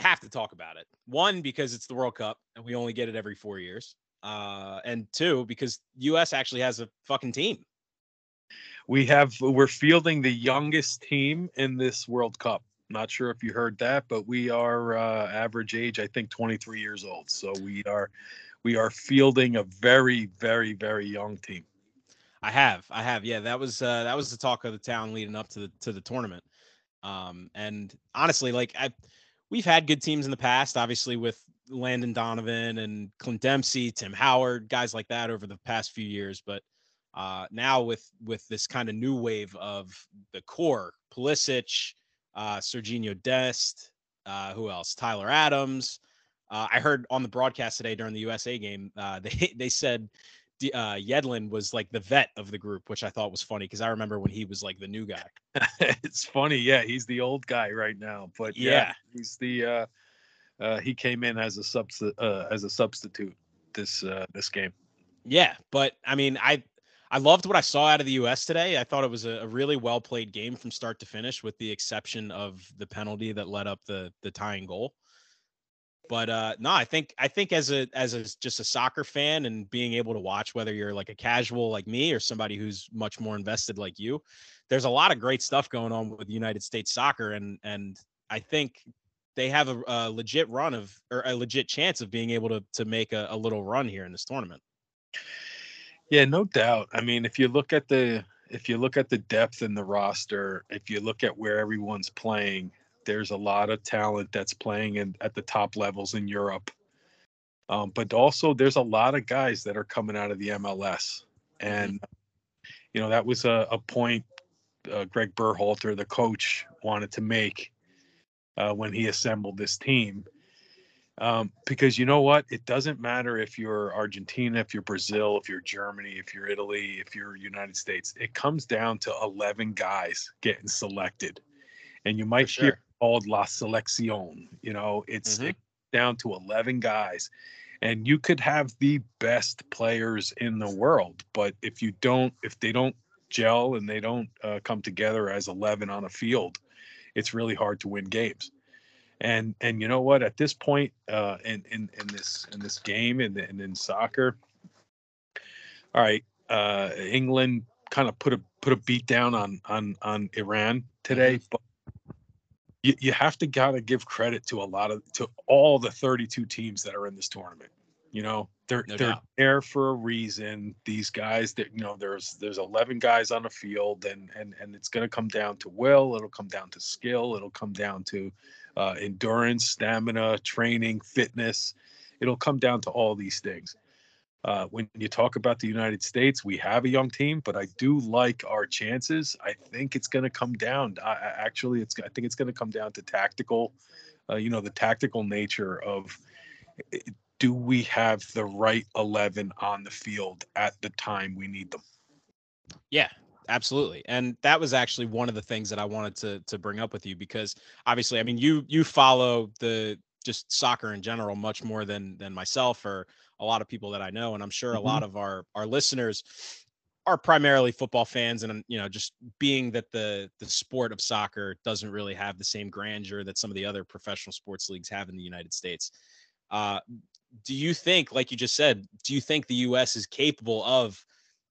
have 0.00 0.20
to 0.20 0.28
talk 0.28 0.52
about 0.52 0.76
it. 0.76 0.86
One 1.06 1.40
because 1.40 1.72
it's 1.72 1.86
the 1.86 1.94
World 1.94 2.14
Cup 2.14 2.40
and 2.56 2.64
we 2.64 2.74
only 2.74 2.92
get 2.92 3.08
it 3.08 3.16
every 3.16 3.34
four 3.34 3.58
years. 3.58 3.96
Uh, 4.22 4.80
and 4.84 5.06
two 5.12 5.46
because 5.46 5.78
U.S. 5.96 6.34
actually 6.34 6.60
has 6.60 6.80
a 6.80 6.90
fucking 7.04 7.32
team. 7.32 7.64
We 8.88 9.04
have 9.06 9.34
we're 9.40 9.68
fielding 9.68 10.22
the 10.22 10.32
youngest 10.32 11.02
team 11.02 11.48
in 11.54 11.76
this 11.76 12.08
World 12.08 12.38
Cup. 12.38 12.64
Not 12.90 13.10
sure 13.10 13.30
if 13.30 13.42
you 13.42 13.52
heard 13.52 13.78
that, 13.78 14.04
but 14.08 14.26
we 14.26 14.48
are 14.48 14.96
uh, 14.96 15.28
average 15.30 15.74
age, 15.74 16.00
I 16.00 16.06
think, 16.06 16.30
23 16.30 16.80
years 16.80 17.04
old. 17.04 17.30
So 17.30 17.52
we 17.62 17.84
are 17.84 18.10
we 18.64 18.76
are 18.76 18.90
fielding 18.90 19.56
a 19.56 19.62
very, 19.62 20.30
very, 20.40 20.72
very 20.72 21.06
young 21.06 21.36
team. 21.36 21.64
I 22.42 22.50
have, 22.50 22.86
I 22.90 23.02
have. 23.02 23.24
Yeah, 23.24 23.40
that 23.40 23.60
was 23.60 23.82
uh, 23.82 24.04
that 24.04 24.16
was 24.16 24.30
the 24.30 24.38
talk 24.38 24.64
of 24.64 24.72
the 24.72 24.78
town 24.78 25.12
leading 25.12 25.36
up 25.36 25.48
to 25.50 25.60
the 25.60 25.70
to 25.82 25.92
the 25.92 26.00
tournament. 26.00 26.42
Um, 27.02 27.50
and 27.54 27.94
honestly, 28.14 28.52
like 28.52 28.72
I, 28.78 28.90
we've 29.50 29.66
had 29.66 29.86
good 29.86 30.00
teams 30.00 30.24
in 30.24 30.30
the 30.30 30.36
past, 30.36 30.78
obviously 30.78 31.16
with 31.16 31.44
Landon 31.68 32.14
Donovan 32.14 32.78
and 32.78 33.10
Clint 33.18 33.42
Dempsey, 33.42 33.90
Tim 33.90 34.14
Howard, 34.14 34.70
guys 34.70 34.94
like 34.94 35.08
that 35.08 35.28
over 35.30 35.46
the 35.46 35.58
past 35.58 35.92
few 35.92 36.06
years. 36.06 36.42
But 36.44 36.62
uh, 37.18 37.46
now 37.50 37.82
with 37.82 38.08
with 38.24 38.46
this 38.46 38.68
kind 38.68 38.88
of 38.88 38.94
new 38.94 39.16
wave 39.16 39.54
of 39.56 39.90
the 40.32 40.40
core, 40.42 40.94
Pulisic, 41.12 41.94
uh, 42.36 42.58
Sergiño 42.58 43.20
Dest, 43.22 43.90
uh, 44.24 44.54
who 44.54 44.70
else? 44.70 44.94
Tyler 44.94 45.28
Adams. 45.28 45.98
Uh, 46.48 46.68
I 46.72 46.78
heard 46.80 47.06
on 47.10 47.22
the 47.22 47.28
broadcast 47.28 47.76
today 47.76 47.94
during 47.96 48.14
the 48.14 48.20
USA 48.20 48.56
game, 48.56 48.92
uh, 48.96 49.18
they 49.22 49.52
they 49.56 49.68
said 49.68 50.08
uh, 50.72 50.94
Yedlin 50.94 51.50
was 51.50 51.74
like 51.74 51.90
the 51.90 52.00
vet 52.00 52.30
of 52.36 52.52
the 52.52 52.58
group, 52.58 52.88
which 52.88 53.02
I 53.02 53.10
thought 53.10 53.32
was 53.32 53.42
funny 53.42 53.64
because 53.64 53.80
I 53.80 53.88
remember 53.88 54.20
when 54.20 54.30
he 54.30 54.44
was 54.44 54.62
like 54.62 54.78
the 54.78 54.86
new 54.86 55.04
guy. 55.04 55.24
it's 55.80 56.24
funny, 56.24 56.56
yeah. 56.56 56.82
He's 56.82 57.04
the 57.06 57.20
old 57.20 57.46
guy 57.48 57.72
right 57.72 57.98
now, 57.98 58.30
but 58.38 58.56
yeah, 58.56 58.70
Yeah. 58.70 58.92
he's 59.12 59.36
the. 59.36 59.66
Uh, 59.66 59.86
uh, 60.60 60.78
he 60.78 60.94
came 60.94 61.22
in 61.24 61.36
as 61.38 61.58
a 61.58 61.62
substi- 61.62 62.14
uh, 62.18 62.46
as 62.50 62.64
a 62.64 62.70
substitute 62.70 63.36
this 63.74 64.04
uh, 64.04 64.26
this 64.32 64.48
game. 64.48 64.72
Yeah, 65.24 65.54
but 65.70 65.92
I 66.04 66.14
mean, 66.14 66.38
I 66.40 66.62
I 67.10 67.18
loved 67.18 67.46
what 67.46 67.56
I 67.56 67.62
saw 67.62 67.88
out 67.88 68.00
of 68.00 68.06
the 68.06 68.12
U.S. 68.12 68.44
today. 68.44 68.78
I 68.78 68.84
thought 68.84 69.04
it 69.04 69.10
was 69.10 69.24
a, 69.24 69.38
a 69.38 69.46
really 69.46 69.76
well 69.76 70.00
played 70.00 70.32
game 70.32 70.56
from 70.56 70.70
start 70.70 70.98
to 71.00 71.06
finish, 71.06 71.42
with 71.42 71.56
the 71.58 71.70
exception 71.70 72.30
of 72.30 72.66
the 72.76 72.86
penalty 72.86 73.32
that 73.32 73.48
led 73.48 73.66
up 73.66 73.80
the 73.86 74.12
the 74.22 74.30
tying 74.30 74.66
goal. 74.66 74.94
But 76.08 76.30
uh 76.30 76.54
no, 76.58 76.70
I 76.70 76.84
think 76.84 77.14
I 77.18 77.28
think 77.28 77.52
as 77.52 77.70
a 77.70 77.86
as 77.92 78.14
a 78.14 78.24
just 78.40 78.60
a 78.60 78.64
soccer 78.64 79.04
fan 79.04 79.46
and 79.46 79.68
being 79.70 79.94
able 79.94 80.14
to 80.14 80.20
watch 80.20 80.54
whether 80.54 80.72
you're 80.72 80.94
like 80.94 81.10
a 81.10 81.14
casual 81.14 81.70
like 81.70 81.86
me 81.86 82.12
or 82.12 82.20
somebody 82.20 82.56
who's 82.56 82.88
much 82.92 83.20
more 83.20 83.36
invested 83.36 83.78
like 83.78 83.98
you, 83.98 84.22
there's 84.70 84.84
a 84.84 84.90
lot 84.90 85.12
of 85.12 85.20
great 85.20 85.42
stuff 85.42 85.68
going 85.68 85.92
on 85.92 86.10
with 86.10 86.28
United 86.28 86.62
States 86.62 86.92
soccer 86.92 87.32
and 87.32 87.58
and 87.62 87.98
I 88.30 88.38
think 88.38 88.82
they 89.36 89.50
have 89.50 89.68
a, 89.68 89.82
a 89.86 90.10
legit 90.10 90.48
run 90.48 90.74
of 90.74 90.92
or 91.10 91.22
a 91.24 91.34
legit 91.34 91.68
chance 91.68 92.00
of 92.00 92.10
being 92.10 92.30
able 92.30 92.48
to 92.48 92.64
to 92.74 92.84
make 92.84 93.12
a, 93.12 93.28
a 93.30 93.36
little 93.36 93.62
run 93.62 93.86
here 93.86 94.04
in 94.04 94.12
this 94.12 94.24
tournament. 94.24 94.62
Yeah, 96.10 96.24
no 96.24 96.44
doubt. 96.44 96.88
I 96.92 97.00
mean, 97.00 97.24
if 97.24 97.38
you 97.38 97.48
look 97.48 97.72
at 97.72 97.88
the 97.88 98.24
if 98.50 98.68
you 98.68 98.78
look 98.78 98.96
at 98.96 99.10
the 99.10 99.18
depth 99.18 99.62
in 99.62 99.74
the 99.74 99.84
roster, 99.84 100.64
if 100.70 100.88
you 100.88 101.00
look 101.00 101.22
at 101.22 101.36
where 101.36 101.58
everyone's 101.58 102.08
playing, 102.08 102.72
there's 103.04 103.30
a 103.30 103.36
lot 103.36 103.68
of 103.68 103.82
talent 103.82 104.32
that's 104.32 104.54
playing 104.54 104.96
in, 104.96 105.14
at 105.20 105.34
the 105.34 105.42
top 105.42 105.76
levels 105.76 106.14
in 106.14 106.26
Europe. 106.26 106.70
Um, 107.68 107.90
but 107.94 108.14
also, 108.14 108.54
there's 108.54 108.76
a 108.76 108.82
lot 108.82 109.14
of 109.14 109.26
guys 109.26 109.62
that 109.64 109.76
are 109.76 109.84
coming 109.84 110.16
out 110.16 110.30
of 110.30 110.38
the 110.38 110.48
MLS, 110.48 111.24
and 111.60 112.00
you 112.94 113.00
know 113.00 113.10
that 113.10 113.26
was 113.26 113.44
a, 113.44 113.66
a 113.70 113.78
point 113.78 114.24
uh, 114.90 115.04
Greg 115.04 115.34
Berhalter, 115.34 115.94
the 115.94 116.04
coach, 116.06 116.64
wanted 116.82 117.12
to 117.12 117.20
make 117.20 117.72
uh, 118.56 118.72
when 118.72 118.92
he 118.92 119.08
assembled 119.08 119.58
this 119.58 119.76
team. 119.76 120.24
Um, 121.20 121.50
because 121.66 121.98
you 121.98 122.06
know 122.06 122.20
what? 122.20 122.44
It 122.50 122.64
doesn't 122.64 123.00
matter 123.00 123.38
if 123.38 123.58
you're 123.58 123.94
Argentina, 123.94 124.60
if 124.60 124.72
you're 124.72 124.82
Brazil, 124.82 125.38
if 125.38 125.48
you're 125.48 125.60
Germany, 125.60 126.12
if 126.12 126.32
you're 126.32 126.46
Italy, 126.46 127.02
if 127.04 127.14
you're 127.14 127.36
United 127.36 127.76
States. 127.76 128.14
It 128.20 128.34
comes 128.34 128.66
down 128.66 128.98
to 128.98 129.12
11 129.22 129.72
guys 129.72 130.30
getting 130.42 130.68
selected. 130.68 131.40
And 132.04 132.18
you 132.18 132.24
might 132.24 132.48
For 132.48 132.60
hear 132.60 132.70
sure. 132.70 132.80
called 133.00 133.26
La 133.26 133.44
Selección. 133.44 134.48
You 134.62 134.72
know, 134.72 135.04
it's 135.08 135.38
Mhm. 135.38 135.50
it 135.50 135.56
down 135.92 136.16
to 136.18 136.34
11 136.34 136.78
guys. 136.78 137.30
And 137.82 138.06
you 138.06 138.18
could 138.18 138.40
have 138.40 138.76
the 138.78 138.98
best 139.18 139.68
players 139.70 140.32
in 140.38 140.58
the 140.58 140.70
world, 140.70 141.24
but 141.32 141.54
if 141.62 141.80
you 141.80 141.92
don't, 142.00 142.34
if 142.42 142.58
they 142.60 142.72
don't 142.72 142.96
gel 143.30 143.74
and 143.74 143.88
they 143.88 144.00
don't 144.00 144.28
uh, 144.42 144.58
come 144.64 144.82
together 144.82 145.30
as 145.30 145.48
11 145.48 145.90
on 145.90 146.04
a 146.04 146.08
field, 146.08 146.58
it's 147.14 147.34
really 147.34 147.54
hard 147.54 147.80
to 147.80 147.88
win 147.88 148.04
games 148.04 148.50
and 149.20 149.54
and 149.60 149.80
you 149.82 149.88
know 149.88 150.00
what? 150.00 150.22
At 150.22 150.36
this 150.36 150.54
point 150.54 150.92
uh 151.08 151.38
in 151.44 151.64
in 151.70 151.90
in 152.00 152.06
this 152.08 152.46
in 152.52 152.60
this 152.60 152.78
game 152.78 153.20
and 153.20 153.36
in, 153.36 153.60
in 153.60 153.74
soccer 153.74 154.36
all 155.94 156.02
right 156.02 156.24
uh 156.50 156.90
england 156.98 157.62
kind 157.90 158.08
of 158.08 158.18
put 158.18 158.32
a 158.32 158.40
put 158.60 158.72
a 158.72 158.76
beat 158.76 159.06
down 159.06 159.34
on 159.34 159.60
on 159.64 159.96
on 160.02 160.28
iran 160.34 160.84
today 161.02 161.40
but 161.50 161.60
you, 162.82 162.94
you 163.00 163.12
have 163.12 163.36
to 163.38 163.46
gotta 163.46 163.80
give 163.80 164.06
credit 164.06 164.46
to 164.46 164.62
a 164.62 164.64
lot 164.64 164.90
of 164.90 165.02
to 165.12 165.28
all 165.46 165.78
the 165.78 165.90
32 165.90 166.46
teams 166.46 166.82
that 166.82 166.94
are 166.94 167.06
in 167.06 167.16
this 167.16 167.28
tournament. 167.28 167.70
You 168.10 168.22
know 168.22 168.48
they're 168.68 168.84
No 168.88 168.96
they're 168.96 169.08
doubt. 169.10 169.22
there 169.36 169.60
for 169.60 169.90
a 169.90 169.94
reason. 169.94 170.74
These 170.84 171.10
guys 171.10 171.52
that 171.54 171.72
you 171.74 171.80
know 171.80 171.96
there's 171.98 172.34
there's 172.40 172.58
11 172.58 172.98
guys 172.98 173.30
on 173.30 173.42
the 173.42 173.50
field 173.50 174.04
and 174.04 174.30
and 174.36 174.54
and 174.60 174.74
it's 174.74 174.88
going 174.88 175.04
to 175.04 175.08
come 175.08 175.28
down 175.28 175.56
to 175.58 175.68
will 175.68 176.14
it'll 176.14 176.28
come 176.28 176.48
down 176.48 176.70
to 176.70 176.80
skill 176.80 177.34
it'll 177.34 177.50
come 177.50 177.72
down 177.72 178.04
to 178.04 178.30
uh, 178.78 178.94
endurance 179.00 179.68
stamina 179.68 180.38
training 180.38 181.00
fitness. 181.00 181.74
It'll 182.20 182.36
come 182.36 182.58
down 182.58 182.80
to 182.82 182.90
all 182.90 183.14
these 183.14 183.40
things. 183.40 183.76
Uh, 184.44 184.66
when 184.66 184.88
you 184.96 185.08
talk 185.08 185.34
about 185.34 185.58
the 185.58 185.66
united 185.66 186.00
states 186.00 186.44
we 186.44 186.56
have 186.56 186.84
a 186.84 186.88
young 186.88 187.10
team 187.10 187.40
but 187.44 187.56
i 187.56 187.66
do 187.76 187.98
like 187.98 188.44
our 188.48 188.66
chances. 188.66 189.36
I 189.44 189.52
think 189.52 189.96
it's 189.96 190.06
going 190.06 190.22
to 190.22 190.30
come 190.30 190.52
down. 190.52 190.94
I, 191.04 191.16
actually 191.46 191.82
it's 191.82 191.96
i 192.04 192.08
think 192.08 192.24
it's 192.24 192.36
going 192.36 192.46
to 192.46 192.52
come 192.52 192.70
down 192.70 192.92
to 192.92 193.02
tactical 193.02 193.72
uh, 194.30 194.36
you 194.36 194.48
know 194.48 194.60
the 194.60 194.70
tactical 194.70 195.24
nature 195.24 195.82
of 195.82 196.16
eh, 196.92 197.00
do 197.38 197.52
we 197.52 197.82
have 197.84 198.24
the 198.34 198.44
right 198.44 198.86
11 198.96 199.52
on 199.58 199.84
the 199.84 199.90
field 199.90 200.44
at 200.56 200.80
the 200.82 200.90
time 200.90 201.34
we 201.36 201.46
need 201.46 201.70
them? 201.70 201.82
Yeah, 202.90 203.08
absolutely. 203.48 204.02
And 204.06 204.36
that 204.42 204.60
was 204.60 204.74
actually 204.74 205.06
one 205.06 205.28
of 205.28 205.34
the 205.34 205.42
things 205.42 205.70
that 205.70 205.78
I 205.78 205.84
wanted 205.84 206.16
to 206.16 206.40
to 206.46 206.58
bring 206.58 206.78
up 206.78 206.92
with 206.92 207.06
you 207.06 207.16
because 207.16 207.54
obviously, 207.86 208.20
I 208.20 208.22
mean, 208.22 208.38
you 208.38 208.64
you 208.68 208.84
follow 208.84 209.50
the 209.60 209.98
just 210.24 210.52
soccer 210.52 210.92
in 210.92 211.02
general 211.02 211.36
much 211.36 211.64
more 211.64 211.84
than 211.84 212.16
than 212.18 212.34
myself 212.34 212.84
or 212.84 213.06
a 213.40 213.44
lot 213.44 213.62
of 213.62 213.68
people 213.68 213.90
that 213.90 214.02
I 214.02 214.10
know 214.10 214.34
and 214.34 214.42
I'm 214.42 214.50
sure 214.50 214.74
a 214.74 214.80
lot 214.80 215.02
of 215.02 215.16
our 215.16 215.44
our 215.54 215.66
listeners 215.66 216.24
are 217.06 217.16
primarily 217.16 217.72
football 217.72 218.04
fans 218.04 218.42
and 218.42 218.62
you 218.68 218.78
know 218.78 218.88
just 218.88 219.14
being 219.38 219.70
that 219.70 219.90
the 219.92 220.28
the 220.40 220.46
sport 220.46 220.92
of 220.92 221.00
soccer 221.00 221.56
doesn't 221.64 221.90
really 221.90 222.14
have 222.14 222.36
the 222.36 222.44
same 222.44 222.68
grandeur 222.68 223.24
that 223.24 223.38
some 223.38 223.50
of 223.50 223.54
the 223.54 223.64
other 223.64 223.84
professional 223.84 224.32
sports 224.32 224.68
leagues 224.68 224.88
have 224.88 225.08
in 225.08 225.16
the 225.16 225.22
United 225.22 225.54
States. 225.54 225.92
Uh 226.50 226.80
do 227.44 227.54
you 227.54 227.72
think 227.72 228.12
like 228.12 228.30
you 228.30 228.36
just 228.36 228.56
said, 228.56 228.84
do 229.04 229.14
you 229.14 229.20
think 229.20 229.46
the 229.46 229.54
US 229.54 229.96
is 229.96 230.06
capable 230.06 230.64
of 230.64 231.02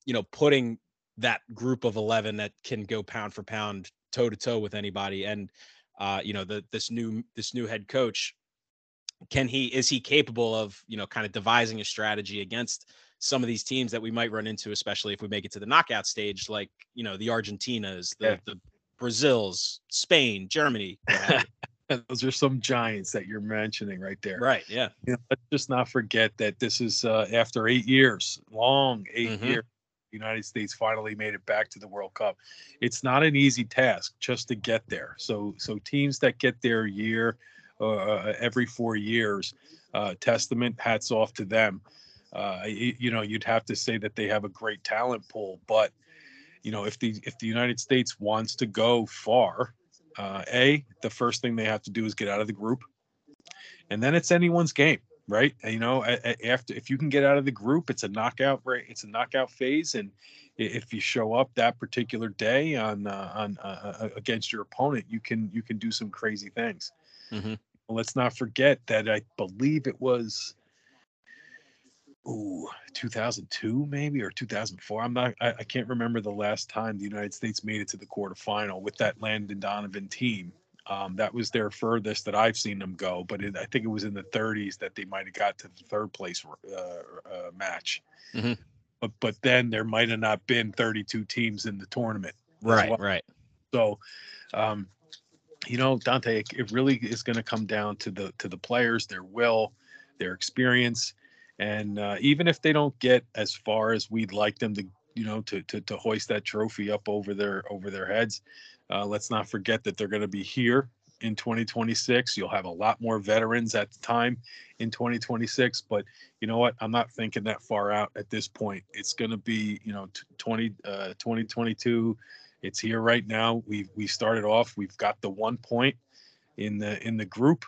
you 0.06 0.14
know 0.14 0.24
putting 0.32 0.78
that 1.18 1.42
group 1.54 1.84
of 1.84 1.96
11 1.96 2.38
that 2.38 2.52
can 2.64 2.84
go 2.84 3.02
pound 3.04 3.34
for 3.34 3.44
pound 3.44 3.92
toe 4.12 4.30
to 4.30 4.36
toe 4.36 4.60
with 4.60 4.74
anybody 4.74 5.26
and 5.26 5.50
uh 6.00 6.22
you 6.24 6.34
know 6.34 6.44
the 6.44 6.64
this 6.72 6.90
new 6.92 7.24
this 7.36 7.54
new 7.54 7.66
head 7.68 7.88
coach 7.88 8.36
can 9.30 9.48
he 9.48 9.66
is 9.68 9.90
he 9.90 10.00
capable 10.00 10.56
of 10.56 10.82
you 10.88 10.96
know 10.98 11.08
kind 11.08 11.26
of 11.26 11.32
devising 11.32 11.82
a 11.82 11.86
strategy 11.86 12.42
against 12.42 12.92
some 13.20 13.42
of 13.42 13.48
these 13.48 13.64
teams 13.64 13.92
that 13.92 14.02
we 14.02 14.12
might 14.12 14.32
run 14.32 14.48
into 14.48 14.72
especially 14.72 15.14
if 15.14 15.22
we 15.22 15.28
make 15.28 15.44
it 15.44 15.52
to 15.52 15.60
the 15.60 15.66
knockout 15.66 16.06
stage 16.06 16.50
like 16.50 16.70
you 16.94 17.04
know 17.04 17.18
the 17.18 17.28
argentinas 17.28 18.16
the, 18.20 18.28
Yeah. 18.28 18.38
the 18.46 18.60
brazils 19.00 19.82
spain 19.90 20.48
germany 20.50 21.00
those 22.08 22.24
are 22.24 22.32
some 22.32 22.60
giants 22.60 23.12
that 23.12 23.26
you're 23.26 23.42
mentioning 23.42 24.00
right 24.00 24.22
there 24.22 24.40
right 24.40 24.64
yeah 24.70 24.90
you 25.06 25.14
know, 25.14 25.20
let's 25.30 25.42
just 25.52 25.70
not 25.70 25.88
forget 25.88 26.32
that 26.38 26.60
this 26.60 26.82
is 26.82 27.06
uh, 27.06 27.28
after 27.32 27.68
eight 27.70 27.88
years, 27.88 28.42
long 28.52 29.06
8 29.14 29.40
Mhm. 29.40 29.48
years. 29.48 29.64
The 30.12 30.18
United 30.18 30.46
States 30.46 30.74
finally 30.74 31.16
made 31.16 31.34
it 31.34 31.46
back 31.46 31.70
to 31.70 31.80
the 31.80 31.88
World 31.88 32.14
Cup. 32.14 32.38
It's 32.82 33.04
not 33.04 33.24
an 33.24 33.36
easy 33.36 33.64
task 33.64 34.16
just 34.20 34.48
to 34.48 34.56
get 34.56 34.88
there. 34.88 35.16
So, 35.18 35.54
so 35.58 35.80
teams 35.80 36.20
that 36.20 36.38
get 36.38 36.62
there 36.62 36.86
year, 36.86 37.38
uh, 37.82 38.34
every 38.40 38.66
four 38.66 38.96
years, 38.96 39.54
uh, 39.94 40.16
testament, 40.20 40.80
hats 40.80 41.12
off 41.12 41.34
to 41.34 41.46
them. 41.46 41.82
Uh, 42.34 42.60
y- 42.64 42.96
you 42.98 43.12
know, 43.12 43.22
you'd 43.22 43.44
have 43.44 43.66
to 43.66 43.76
say 43.76 43.98
that 43.98 44.16
they 44.16 44.28
have 44.28 44.46
a 44.46 44.50
great 44.50 44.84
talent 44.84 45.28
pool, 45.30 45.60
but 45.68 45.92
you 46.64 46.72
know, 46.72 46.86
if 46.86 47.00
the 47.00 47.16
if 47.24 47.38
the 47.40 47.48
United 47.48 47.80
States 47.80 48.20
wants 48.20 48.56
to 48.56 48.66
go 48.66 49.06
far, 49.06 49.74
uh, 50.18 50.44
a 50.52 50.84
the 51.02 51.10
first 51.10 51.42
thing 51.42 51.56
they 51.56 51.66
have 51.66 51.82
to 51.84 51.92
do 51.92 52.06
is 52.06 52.14
get 52.14 52.28
out 52.28 52.42
of 52.42 52.48
the 52.48 52.54
group, 52.54 52.84
and 53.90 54.02
then 54.02 54.16
it's 54.16 54.32
anyone's 54.32 54.74
game, 54.74 55.00
right? 55.28 55.54
You 55.64 55.80
know, 55.80 56.04
after 56.04 56.74
if 56.74 56.90
you 56.90 56.98
can 56.98 57.10
get 57.10 57.24
out 57.24 57.38
of 57.38 57.46
the 57.46 57.52
group, 57.52 57.90
it's 57.90 58.04
a 58.04 58.08
knockout. 58.08 58.62
Right, 58.64 58.84
it's 58.88 59.04
a 59.04 59.08
knockout 59.08 59.52
phase, 59.52 59.96
and 59.96 60.12
if 60.58 60.94
you 60.94 61.00
show 61.00 61.34
up 61.34 61.50
that 61.56 61.80
particular 61.80 62.30
day 62.30 62.76
on 62.76 63.08
uh, 63.08 63.32
on 63.36 63.58
uh, 63.64 63.94
uh, 64.02 64.10
against 64.16 64.52
your 64.52 64.62
opponent, 64.62 65.06
you 65.10 65.20
can 65.20 65.50
you 65.54 65.62
can 65.62 65.78
do 65.78 65.92
some 65.92 66.10
crazy 66.10 66.50
things. 66.50 66.92
Mhm. 67.32 67.58
Let's 67.90 68.16
not 68.16 68.36
forget 68.36 68.80
that 68.88 69.10
I 69.10 69.22
believe 69.38 69.88
it 69.88 70.00
was 70.02 70.56
ooh 72.28 72.68
2002 72.94 73.86
maybe 73.90 74.22
or 74.22 74.30
2004 74.32 75.02
i'm 75.02 75.14
not 75.14 75.34
I, 75.40 75.54
I 75.60 75.64
can't 75.64 75.88
remember 75.88 76.20
the 76.20 76.32
last 76.32 76.70
time 76.70 76.98
the 76.98 77.04
united 77.06 77.34
states 77.34 77.64
made 77.64 77.80
it 77.80 77.88
to 77.90 77.98
the 77.98 78.06
quarterfinal 78.06 78.82
with 78.82 78.98
that 78.98 79.22
landon 79.22 79.60
donovan 79.60 80.08
team 80.10 80.52
um, 80.90 81.16
that 81.16 81.34
was 81.34 81.50
their 81.52 81.70
furthest 81.70 82.26
that 82.26 82.36
i've 82.36 82.58
seen 82.58 82.80
them 82.80 82.94
go 82.96 83.24
but 83.28 83.42
it, 83.44 83.58
i 83.58 83.66
think 83.66 83.86
it 83.86 83.90
was 83.90 84.04
in 84.04 84.14
the 84.14 84.24
30s 84.24 84.78
that 84.78 84.96
they 84.96 85.06
might 85.06 85.26
have 85.26 85.34
got 85.34 85.58
to 85.58 85.68
the 85.68 85.84
third 85.90 86.12
place 86.14 86.46
uh, 86.46 86.80
uh, 86.80 87.52
match 87.58 88.02
Mhm. 88.34 88.58
but, 89.00 89.12
but 89.20 89.36
then 89.42 89.70
there 89.70 89.84
might 89.86 90.10
have 90.10 90.20
not 90.20 90.46
been 90.48 90.72
32 90.72 91.26
teams 91.26 91.66
in 91.66 91.78
the 91.78 91.86
tournament 91.88 92.36
Right, 92.62 92.90
well. 92.90 92.98
right. 93.00 93.24
So, 93.74 94.00
um, 94.54 94.88
you 95.68 95.78
know, 95.78 95.98
Dante, 95.98 96.40
it, 96.40 96.48
it 96.54 96.72
really 96.72 96.96
is 96.96 97.24
going 97.24 97.36
to 97.36 97.44
come 97.44 97.66
down 97.66 97.98
to 97.98 98.12
the 98.12 98.34
to 98.38 98.48
the 98.48 98.58
players, 98.58 99.06
their 99.08 99.24
will, 99.24 99.74
their 100.18 100.34
experience, 100.34 101.14
and 101.60 102.00
uh, 102.00 102.16
even 102.20 102.48
if 102.48 102.62
they 102.62 102.74
don't 102.74 102.98
get 103.00 103.26
as 103.36 103.54
far 103.54 103.92
as 103.92 104.10
we'd 104.10 104.34
like 104.34 104.60
them 104.60 104.74
to, 104.76 104.86
you 105.16 105.26
know, 105.26 105.42
to 105.42 105.62
to, 105.64 105.82
to 105.82 105.98
hoist 105.98 106.30
that 106.30 106.46
trophy 106.46 106.90
up 106.90 107.10
over 107.10 107.34
their 107.34 107.64
over 107.72 107.90
their 107.90 108.06
heads, 108.06 108.42
uh, 108.90 109.06
let's 109.06 109.30
not 109.30 109.48
forget 109.48 109.84
that 109.84 109.98
they're 109.98 110.08
going 110.08 110.22
to 110.22 110.28
be 110.28 110.44
here 110.44 110.90
in 111.22 111.36
2026. 111.36 112.38
You'll 112.38 112.50
have 112.50 112.66
a 112.66 112.70
lot 112.70 113.02
more 113.02 113.20
veterans 113.20 113.76
at 113.76 113.92
the 113.92 114.00
time 114.00 114.38
in 114.80 114.92
2026, 114.92 115.82
but 115.82 116.06
you 116.42 116.48
know 116.48 116.58
what? 116.58 116.76
I'm 116.80 116.92
not 116.92 117.12
thinking 117.12 117.44
that 117.44 117.62
far 117.62 117.92
out 117.92 118.12
at 118.16 118.30
this 118.30 118.48
point. 118.48 118.84
It's 118.94 119.14
going 119.14 119.32
to 119.32 119.38
be, 119.38 119.80
you 119.84 119.94
know, 119.94 120.08
20 120.38 120.74
uh, 120.86 121.08
2022 121.18 122.18
it's 122.62 122.80
here 122.80 123.02
right 123.02 123.26
now. 123.28 123.64
We 123.68 123.88
we 123.96 124.08
started 124.08 124.44
off. 124.44 124.76
We've 124.78 124.98
got 124.98 125.22
the 125.22 125.30
one 125.30 125.58
point 125.58 125.96
in 126.58 126.78
the 126.78 127.06
in 127.06 127.18
the 127.18 127.26
group. 127.26 127.66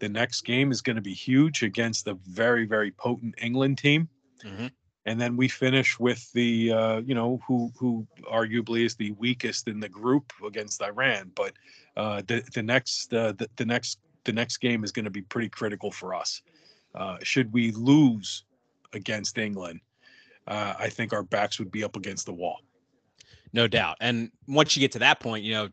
The 0.00 0.08
next 0.08 0.42
game 0.42 0.70
is 0.70 0.80
going 0.80 0.96
to 0.96 1.02
be 1.02 1.14
huge 1.14 1.62
against 1.62 2.04
the 2.04 2.14
very 2.14 2.66
very 2.66 2.90
potent 2.90 3.34
England 3.38 3.78
team, 3.78 4.08
Mhm. 4.44 4.70
And 5.08 5.18
then 5.18 5.38
we 5.38 5.48
finish 5.48 5.98
with 5.98 6.30
the 6.32 6.70
uh, 6.70 6.98
you 6.98 7.14
know 7.14 7.40
who 7.46 7.72
who 7.78 8.06
arguably 8.30 8.84
is 8.84 8.94
the 8.94 9.12
weakest 9.12 9.66
in 9.66 9.80
the 9.80 9.88
group 9.88 10.34
against 10.46 10.82
Iran. 10.82 11.32
But 11.34 11.54
uh, 11.96 12.20
the 12.26 12.42
the 12.52 12.62
next 12.62 13.14
uh, 13.14 13.32
the, 13.32 13.48
the 13.56 13.64
next 13.64 14.00
the 14.24 14.34
next 14.34 14.58
game 14.58 14.84
is 14.84 14.92
going 14.92 15.06
to 15.06 15.10
be 15.10 15.22
pretty 15.22 15.48
critical 15.48 15.90
for 15.90 16.14
us. 16.14 16.42
Uh, 16.94 17.16
should 17.22 17.50
we 17.54 17.72
lose 17.72 18.44
against 18.92 19.38
England, 19.38 19.80
uh, 20.46 20.74
I 20.78 20.90
think 20.90 21.14
our 21.14 21.22
backs 21.22 21.58
would 21.58 21.70
be 21.70 21.84
up 21.84 21.96
against 21.96 22.26
the 22.26 22.34
wall. 22.34 22.58
No 23.54 23.66
doubt. 23.66 23.96
And 24.00 24.30
once 24.46 24.76
you 24.76 24.80
get 24.80 24.92
to 24.92 24.98
that 24.98 25.20
point, 25.20 25.42
you 25.42 25.54
know, 25.54 25.68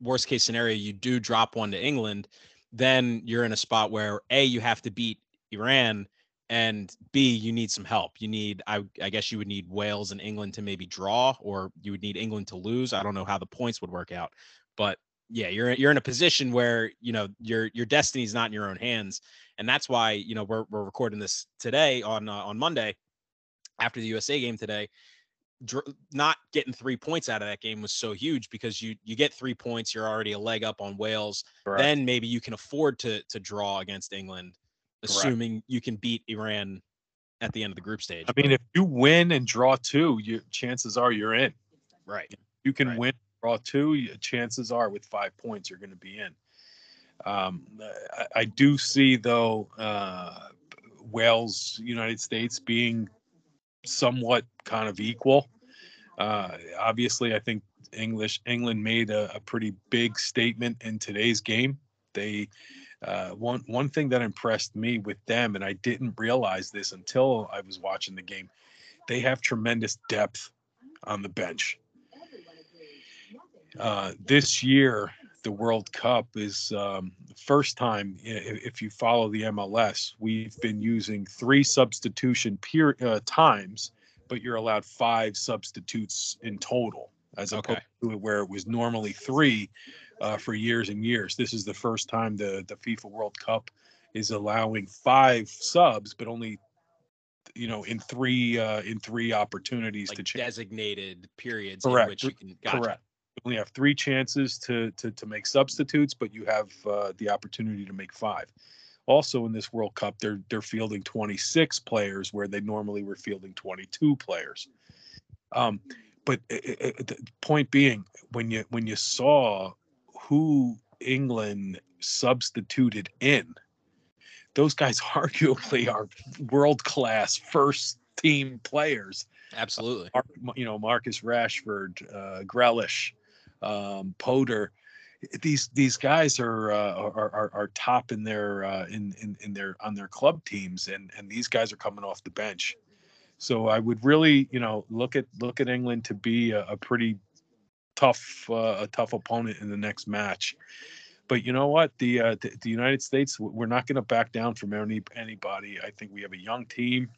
worst 0.00 0.28
case 0.28 0.44
scenario, 0.44 0.74
you 0.74 0.94
do 0.94 1.20
drop 1.20 1.56
one 1.56 1.70
to 1.72 1.82
England, 1.82 2.26
then 2.72 3.20
you're 3.26 3.44
in 3.44 3.52
a 3.52 3.56
spot 3.56 3.90
where 3.90 4.20
A, 4.30 4.44
you 4.44 4.60
have 4.60 4.80
to 4.82 4.90
beat 4.90 5.18
Iran, 5.50 6.06
and 6.52 6.94
B, 7.12 7.34
you 7.34 7.50
need 7.50 7.70
some 7.70 7.84
help. 7.84 8.12
You 8.18 8.28
need, 8.28 8.60
I, 8.66 8.84
I 9.00 9.08
guess 9.08 9.32
you 9.32 9.38
would 9.38 9.48
need 9.48 9.66
Wales 9.70 10.12
and 10.12 10.20
England 10.20 10.52
to 10.54 10.62
maybe 10.62 10.84
draw, 10.84 11.34
or 11.40 11.72
you 11.80 11.92
would 11.92 12.02
need 12.02 12.18
England 12.18 12.46
to 12.48 12.56
lose. 12.56 12.92
I 12.92 13.02
don't 13.02 13.14
know 13.14 13.24
how 13.24 13.38
the 13.38 13.46
points 13.46 13.80
would 13.80 13.90
work 13.90 14.12
out. 14.12 14.34
But 14.76 14.98
yeah, 15.30 15.48
you're 15.48 15.72
you're 15.72 15.90
in 15.90 15.96
a 15.96 16.02
position 16.02 16.52
where, 16.52 16.92
you 17.00 17.10
know, 17.10 17.28
your 17.40 17.70
your 17.72 17.86
destiny 17.86 18.22
is 18.22 18.34
not 18.34 18.48
in 18.48 18.52
your 18.52 18.68
own 18.68 18.76
hands. 18.76 19.22
And 19.56 19.66
that's 19.66 19.88
why, 19.88 20.12
you 20.12 20.34
know, 20.34 20.44
we're 20.44 20.64
we're 20.68 20.84
recording 20.84 21.18
this 21.18 21.46
today 21.58 22.02
on 22.02 22.28
uh, 22.28 22.32
on 22.34 22.58
Monday 22.58 22.96
after 23.80 24.00
the 24.00 24.06
USA 24.08 24.38
game 24.38 24.58
today 24.58 24.90
dr- 25.64 25.86
not 26.12 26.36
getting 26.52 26.72
three 26.72 26.96
points 26.96 27.28
out 27.28 27.42
of 27.42 27.48
that 27.48 27.60
game 27.60 27.80
was 27.80 27.92
so 27.92 28.12
huge 28.12 28.50
because 28.50 28.82
you 28.82 28.94
you 29.04 29.16
get 29.16 29.32
three 29.32 29.54
points, 29.54 29.94
you're 29.94 30.08
already 30.08 30.32
a 30.32 30.38
leg 30.38 30.64
up 30.64 30.80
on 30.80 30.96
Wales. 30.96 31.44
Then 31.78 32.04
maybe 32.04 32.26
you 32.26 32.40
can 32.40 32.54
afford 32.54 32.98
to 33.00 33.22
to 33.28 33.40
draw 33.40 33.80
against 33.80 34.12
England, 34.12 34.58
assuming 35.02 35.62
you 35.66 35.80
can 35.80 35.96
beat 35.96 36.22
Iran 36.28 36.80
at 37.40 37.52
the 37.52 37.64
end 37.64 37.72
of 37.72 37.74
the 37.74 37.80
group 37.82 38.02
stage. 38.02 38.26
I 38.28 38.40
mean, 38.40 38.52
if 38.52 38.60
you 38.74 38.84
win 38.84 39.32
and 39.32 39.46
draw 39.46 39.76
two, 39.82 40.18
you 40.22 40.40
chances 40.50 40.96
are 40.96 41.10
you're 41.12 41.34
in. 41.34 41.52
right, 42.06 42.32
You 42.64 42.72
can 42.72 42.88
Right. 42.88 42.98
win, 42.98 43.12
draw 43.42 43.56
two. 43.58 43.94
you- 43.94 44.16
Chances 44.18 44.70
are, 44.70 44.88
with 44.90 45.04
five 45.06 45.36
points, 45.38 45.68
you're 45.70 45.78
going 45.78 45.90
to 45.90 45.96
be 45.96 46.18
in. 46.18 46.34
Um, 47.24 47.66
I, 48.16 48.26
I 48.36 48.44
do 48.44 48.76
see 48.78 49.16
though 49.16 49.68
uh, 49.78 50.48
Wales, 51.00 51.80
United 51.82 52.20
States 52.20 52.58
being 52.60 53.08
somewhat 53.84 54.44
kind 54.64 54.88
of 54.88 55.00
equal. 55.00 55.48
Uh, 56.18 56.56
obviously, 56.78 57.34
I 57.34 57.38
think 57.40 57.62
English 57.92 58.40
England 58.46 58.82
made 58.82 59.10
a, 59.10 59.34
a 59.34 59.40
pretty 59.40 59.72
big 59.90 60.18
statement 60.18 60.76
in 60.82 60.98
today's 60.98 61.40
game. 61.40 61.78
They 62.14 62.48
uh, 63.04 63.30
one 63.30 63.62
one 63.66 63.88
thing 63.88 64.08
that 64.10 64.22
impressed 64.22 64.76
me 64.76 64.98
with 64.98 65.18
them, 65.26 65.56
and 65.56 65.64
I 65.64 65.74
didn't 65.74 66.14
realize 66.16 66.70
this 66.70 66.92
until 66.92 67.50
I 67.52 67.60
was 67.60 67.78
watching 67.80 68.14
the 68.14 68.22
game. 68.22 68.48
They 69.08 69.20
have 69.20 69.40
tremendous 69.40 69.98
depth 70.08 70.50
on 71.04 71.22
the 71.22 71.28
bench. 71.28 71.78
Uh, 73.78 74.12
this 74.26 74.62
year, 74.62 75.10
the 75.42 75.50
World 75.50 75.90
Cup 75.92 76.26
is 76.36 76.72
um, 76.76 77.12
the 77.26 77.34
first 77.34 77.76
time. 77.76 78.16
If 78.22 78.80
you 78.80 78.90
follow 78.90 79.28
the 79.30 79.42
MLS, 79.42 80.12
we've 80.18 80.56
been 80.60 80.80
using 80.80 81.26
three 81.26 81.64
substitution 81.64 82.58
peer, 82.58 82.96
uh, 83.00 83.20
times, 83.26 83.92
but 84.28 84.42
you're 84.42 84.56
allowed 84.56 84.84
five 84.84 85.36
substitutes 85.36 86.38
in 86.42 86.58
total, 86.58 87.10
as 87.36 87.52
Okay. 87.52 87.72
opposed 87.74 87.86
to 88.02 88.18
where 88.18 88.40
it 88.40 88.48
was 88.50 88.66
normally 88.66 89.12
three 89.12 89.68
uh, 90.22 90.36
for 90.38 90.54
years 90.54 90.88
and 90.88 91.04
years. 91.04 91.34
This 91.36 91.52
is 91.52 91.64
the 91.64 91.74
first 91.74 92.08
time 92.08 92.36
the 92.36 92.64
the 92.68 92.76
FIFA 92.76 93.10
World 93.10 93.38
Cup 93.38 93.70
is 94.14 94.30
allowing 94.30 94.86
five 94.86 95.48
subs, 95.48 96.14
but 96.14 96.28
only 96.28 96.58
you 97.54 97.66
know 97.66 97.82
in 97.82 97.98
three 97.98 98.58
uh, 98.58 98.80
in 98.82 99.00
three 99.00 99.32
opportunities 99.32 100.08
like 100.08 100.16
to 100.18 100.22
change. 100.22 100.44
designated 100.44 101.28
periods 101.36 101.84
Correct. 101.84 102.06
in 102.06 102.10
which 102.10 102.22
you 102.22 102.32
can 102.32 102.56
gotcha. 102.64 102.78
Correct. 102.78 103.00
You 103.36 103.42
only 103.46 103.56
have 103.58 103.68
three 103.70 103.94
chances 103.94 104.58
to 104.60 104.92
to 104.92 105.10
to 105.10 105.26
make 105.26 105.46
substitutes, 105.46 106.14
but 106.14 106.32
you 106.32 106.44
have 106.46 106.70
uh, 106.88 107.12
the 107.18 107.28
opportunity 107.28 107.84
to 107.84 107.92
make 107.92 108.12
five. 108.12 108.46
Also, 109.06 109.44
in 109.46 109.52
this 109.52 109.72
World 109.72 109.94
Cup, 109.96 110.20
they're 110.20 110.40
they're 110.48 110.62
fielding 110.62 111.02
26 111.02 111.80
players 111.80 112.32
where 112.32 112.46
they 112.46 112.60
normally 112.60 113.02
were 113.02 113.16
fielding 113.16 113.52
22 113.54 114.14
players. 114.16 114.68
Um, 115.50 115.80
but 116.24 116.38
i- 116.52 116.54
i- 116.54 116.86
i- 116.86 117.02
the 117.02 117.16
point 117.40 117.68
being, 117.72 118.04
when 118.30 118.48
you 118.52 118.64
when 118.70 118.86
you 118.86 118.94
saw 118.94 119.72
who 120.22 120.78
England 121.00 121.80
substituted 122.00 123.08
in, 123.20 123.54
those 124.54 124.74
guys 124.74 125.00
arguably 125.14 125.92
are 125.92 126.08
world 126.50 126.82
class 126.84 127.36
first 127.36 127.98
team 128.16 128.60
players. 128.62 129.26
Absolutely. 129.56 130.10
Mar- 130.14 130.54
you 130.56 130.64
know 130.64 130.78
Marcus 130.78 131.20
Rashford, 131.20 132.02
uh, 132.14 132.42
Grealish, 132.44 133.12
um, 133.62 134.14
Poder. 134.18 134.72
These 135.40 135.70
these 135.74 135.96
guys 135.96 136.40
are, 136.40 136.72
uh, 136.72 136.94
are 136.94 137.30
are 137.30 137.50
are 137.52 137.70
top 137.74 138.10
in 138.10 138.24
their 138.24 138.64
uh, 138.64 138.86
in, 138.86 139.14
in 139.20 139.36
in 139.40 139.52
their 139.52 139.76
on 139.80 139.94
their 139.94 140.08
club 140.08 140.44
teams, 140.44 140.88
and 140.88 141.10
and 141.16 141.28
these 141.28 141.48
guys 141.48 141.72
are 141.72 141.76
coming 141.76 142.04
off 142.04 142.24
the 142.24 142.30
bench. 142.30 142.74
So 143.38 143.68
I 143.68 143.78
would 143.78 144.04
really 144.04 144.48
you 144.50 144.58
know 144.58 144.84
look 144.90 145.14
at 145.14 145.26
look 145.40 145.60
at 145.60 145.68
England 145.68 146.04
to 146.06 146.14
be 146.14 146.52
a, 146.52 146.64
a 146.64 146.76
pretty 146.76 147.18
tough 147.96 148.46
uh, 148.50 148.76
a 148.80 148.88
tough 148.88 149.12
opponent 149.12 149.58
in 149.60 149.70
the 149.70 149.76
next 149.76 150.06
match. 150.06 150.56
But 151.28 151.44
you 151.44 151.52
know 151.52 151.68
what? 151.68 151.92
The 151.98 152.20
uh, 152.20 152.36
the, 152.40 152.52
the 152.62 152.70
United 152.70 153.02
States, 153.02 153.38
we're 153.40 153.66
not 153.66 153.86
going 153.86 153.96
to 153.96 154.02
back 154.02 154.32
down 154.32 154.54
from 154.54 154.72
any 154.72 155.02
anybody. 155.14 155.78
I 155.82 155.90
think 155.90 156.12
we 156.12 156.22
have 156.22 156.32
a 156.32 156.38
young 156.40 156.66
team 156.66 157.08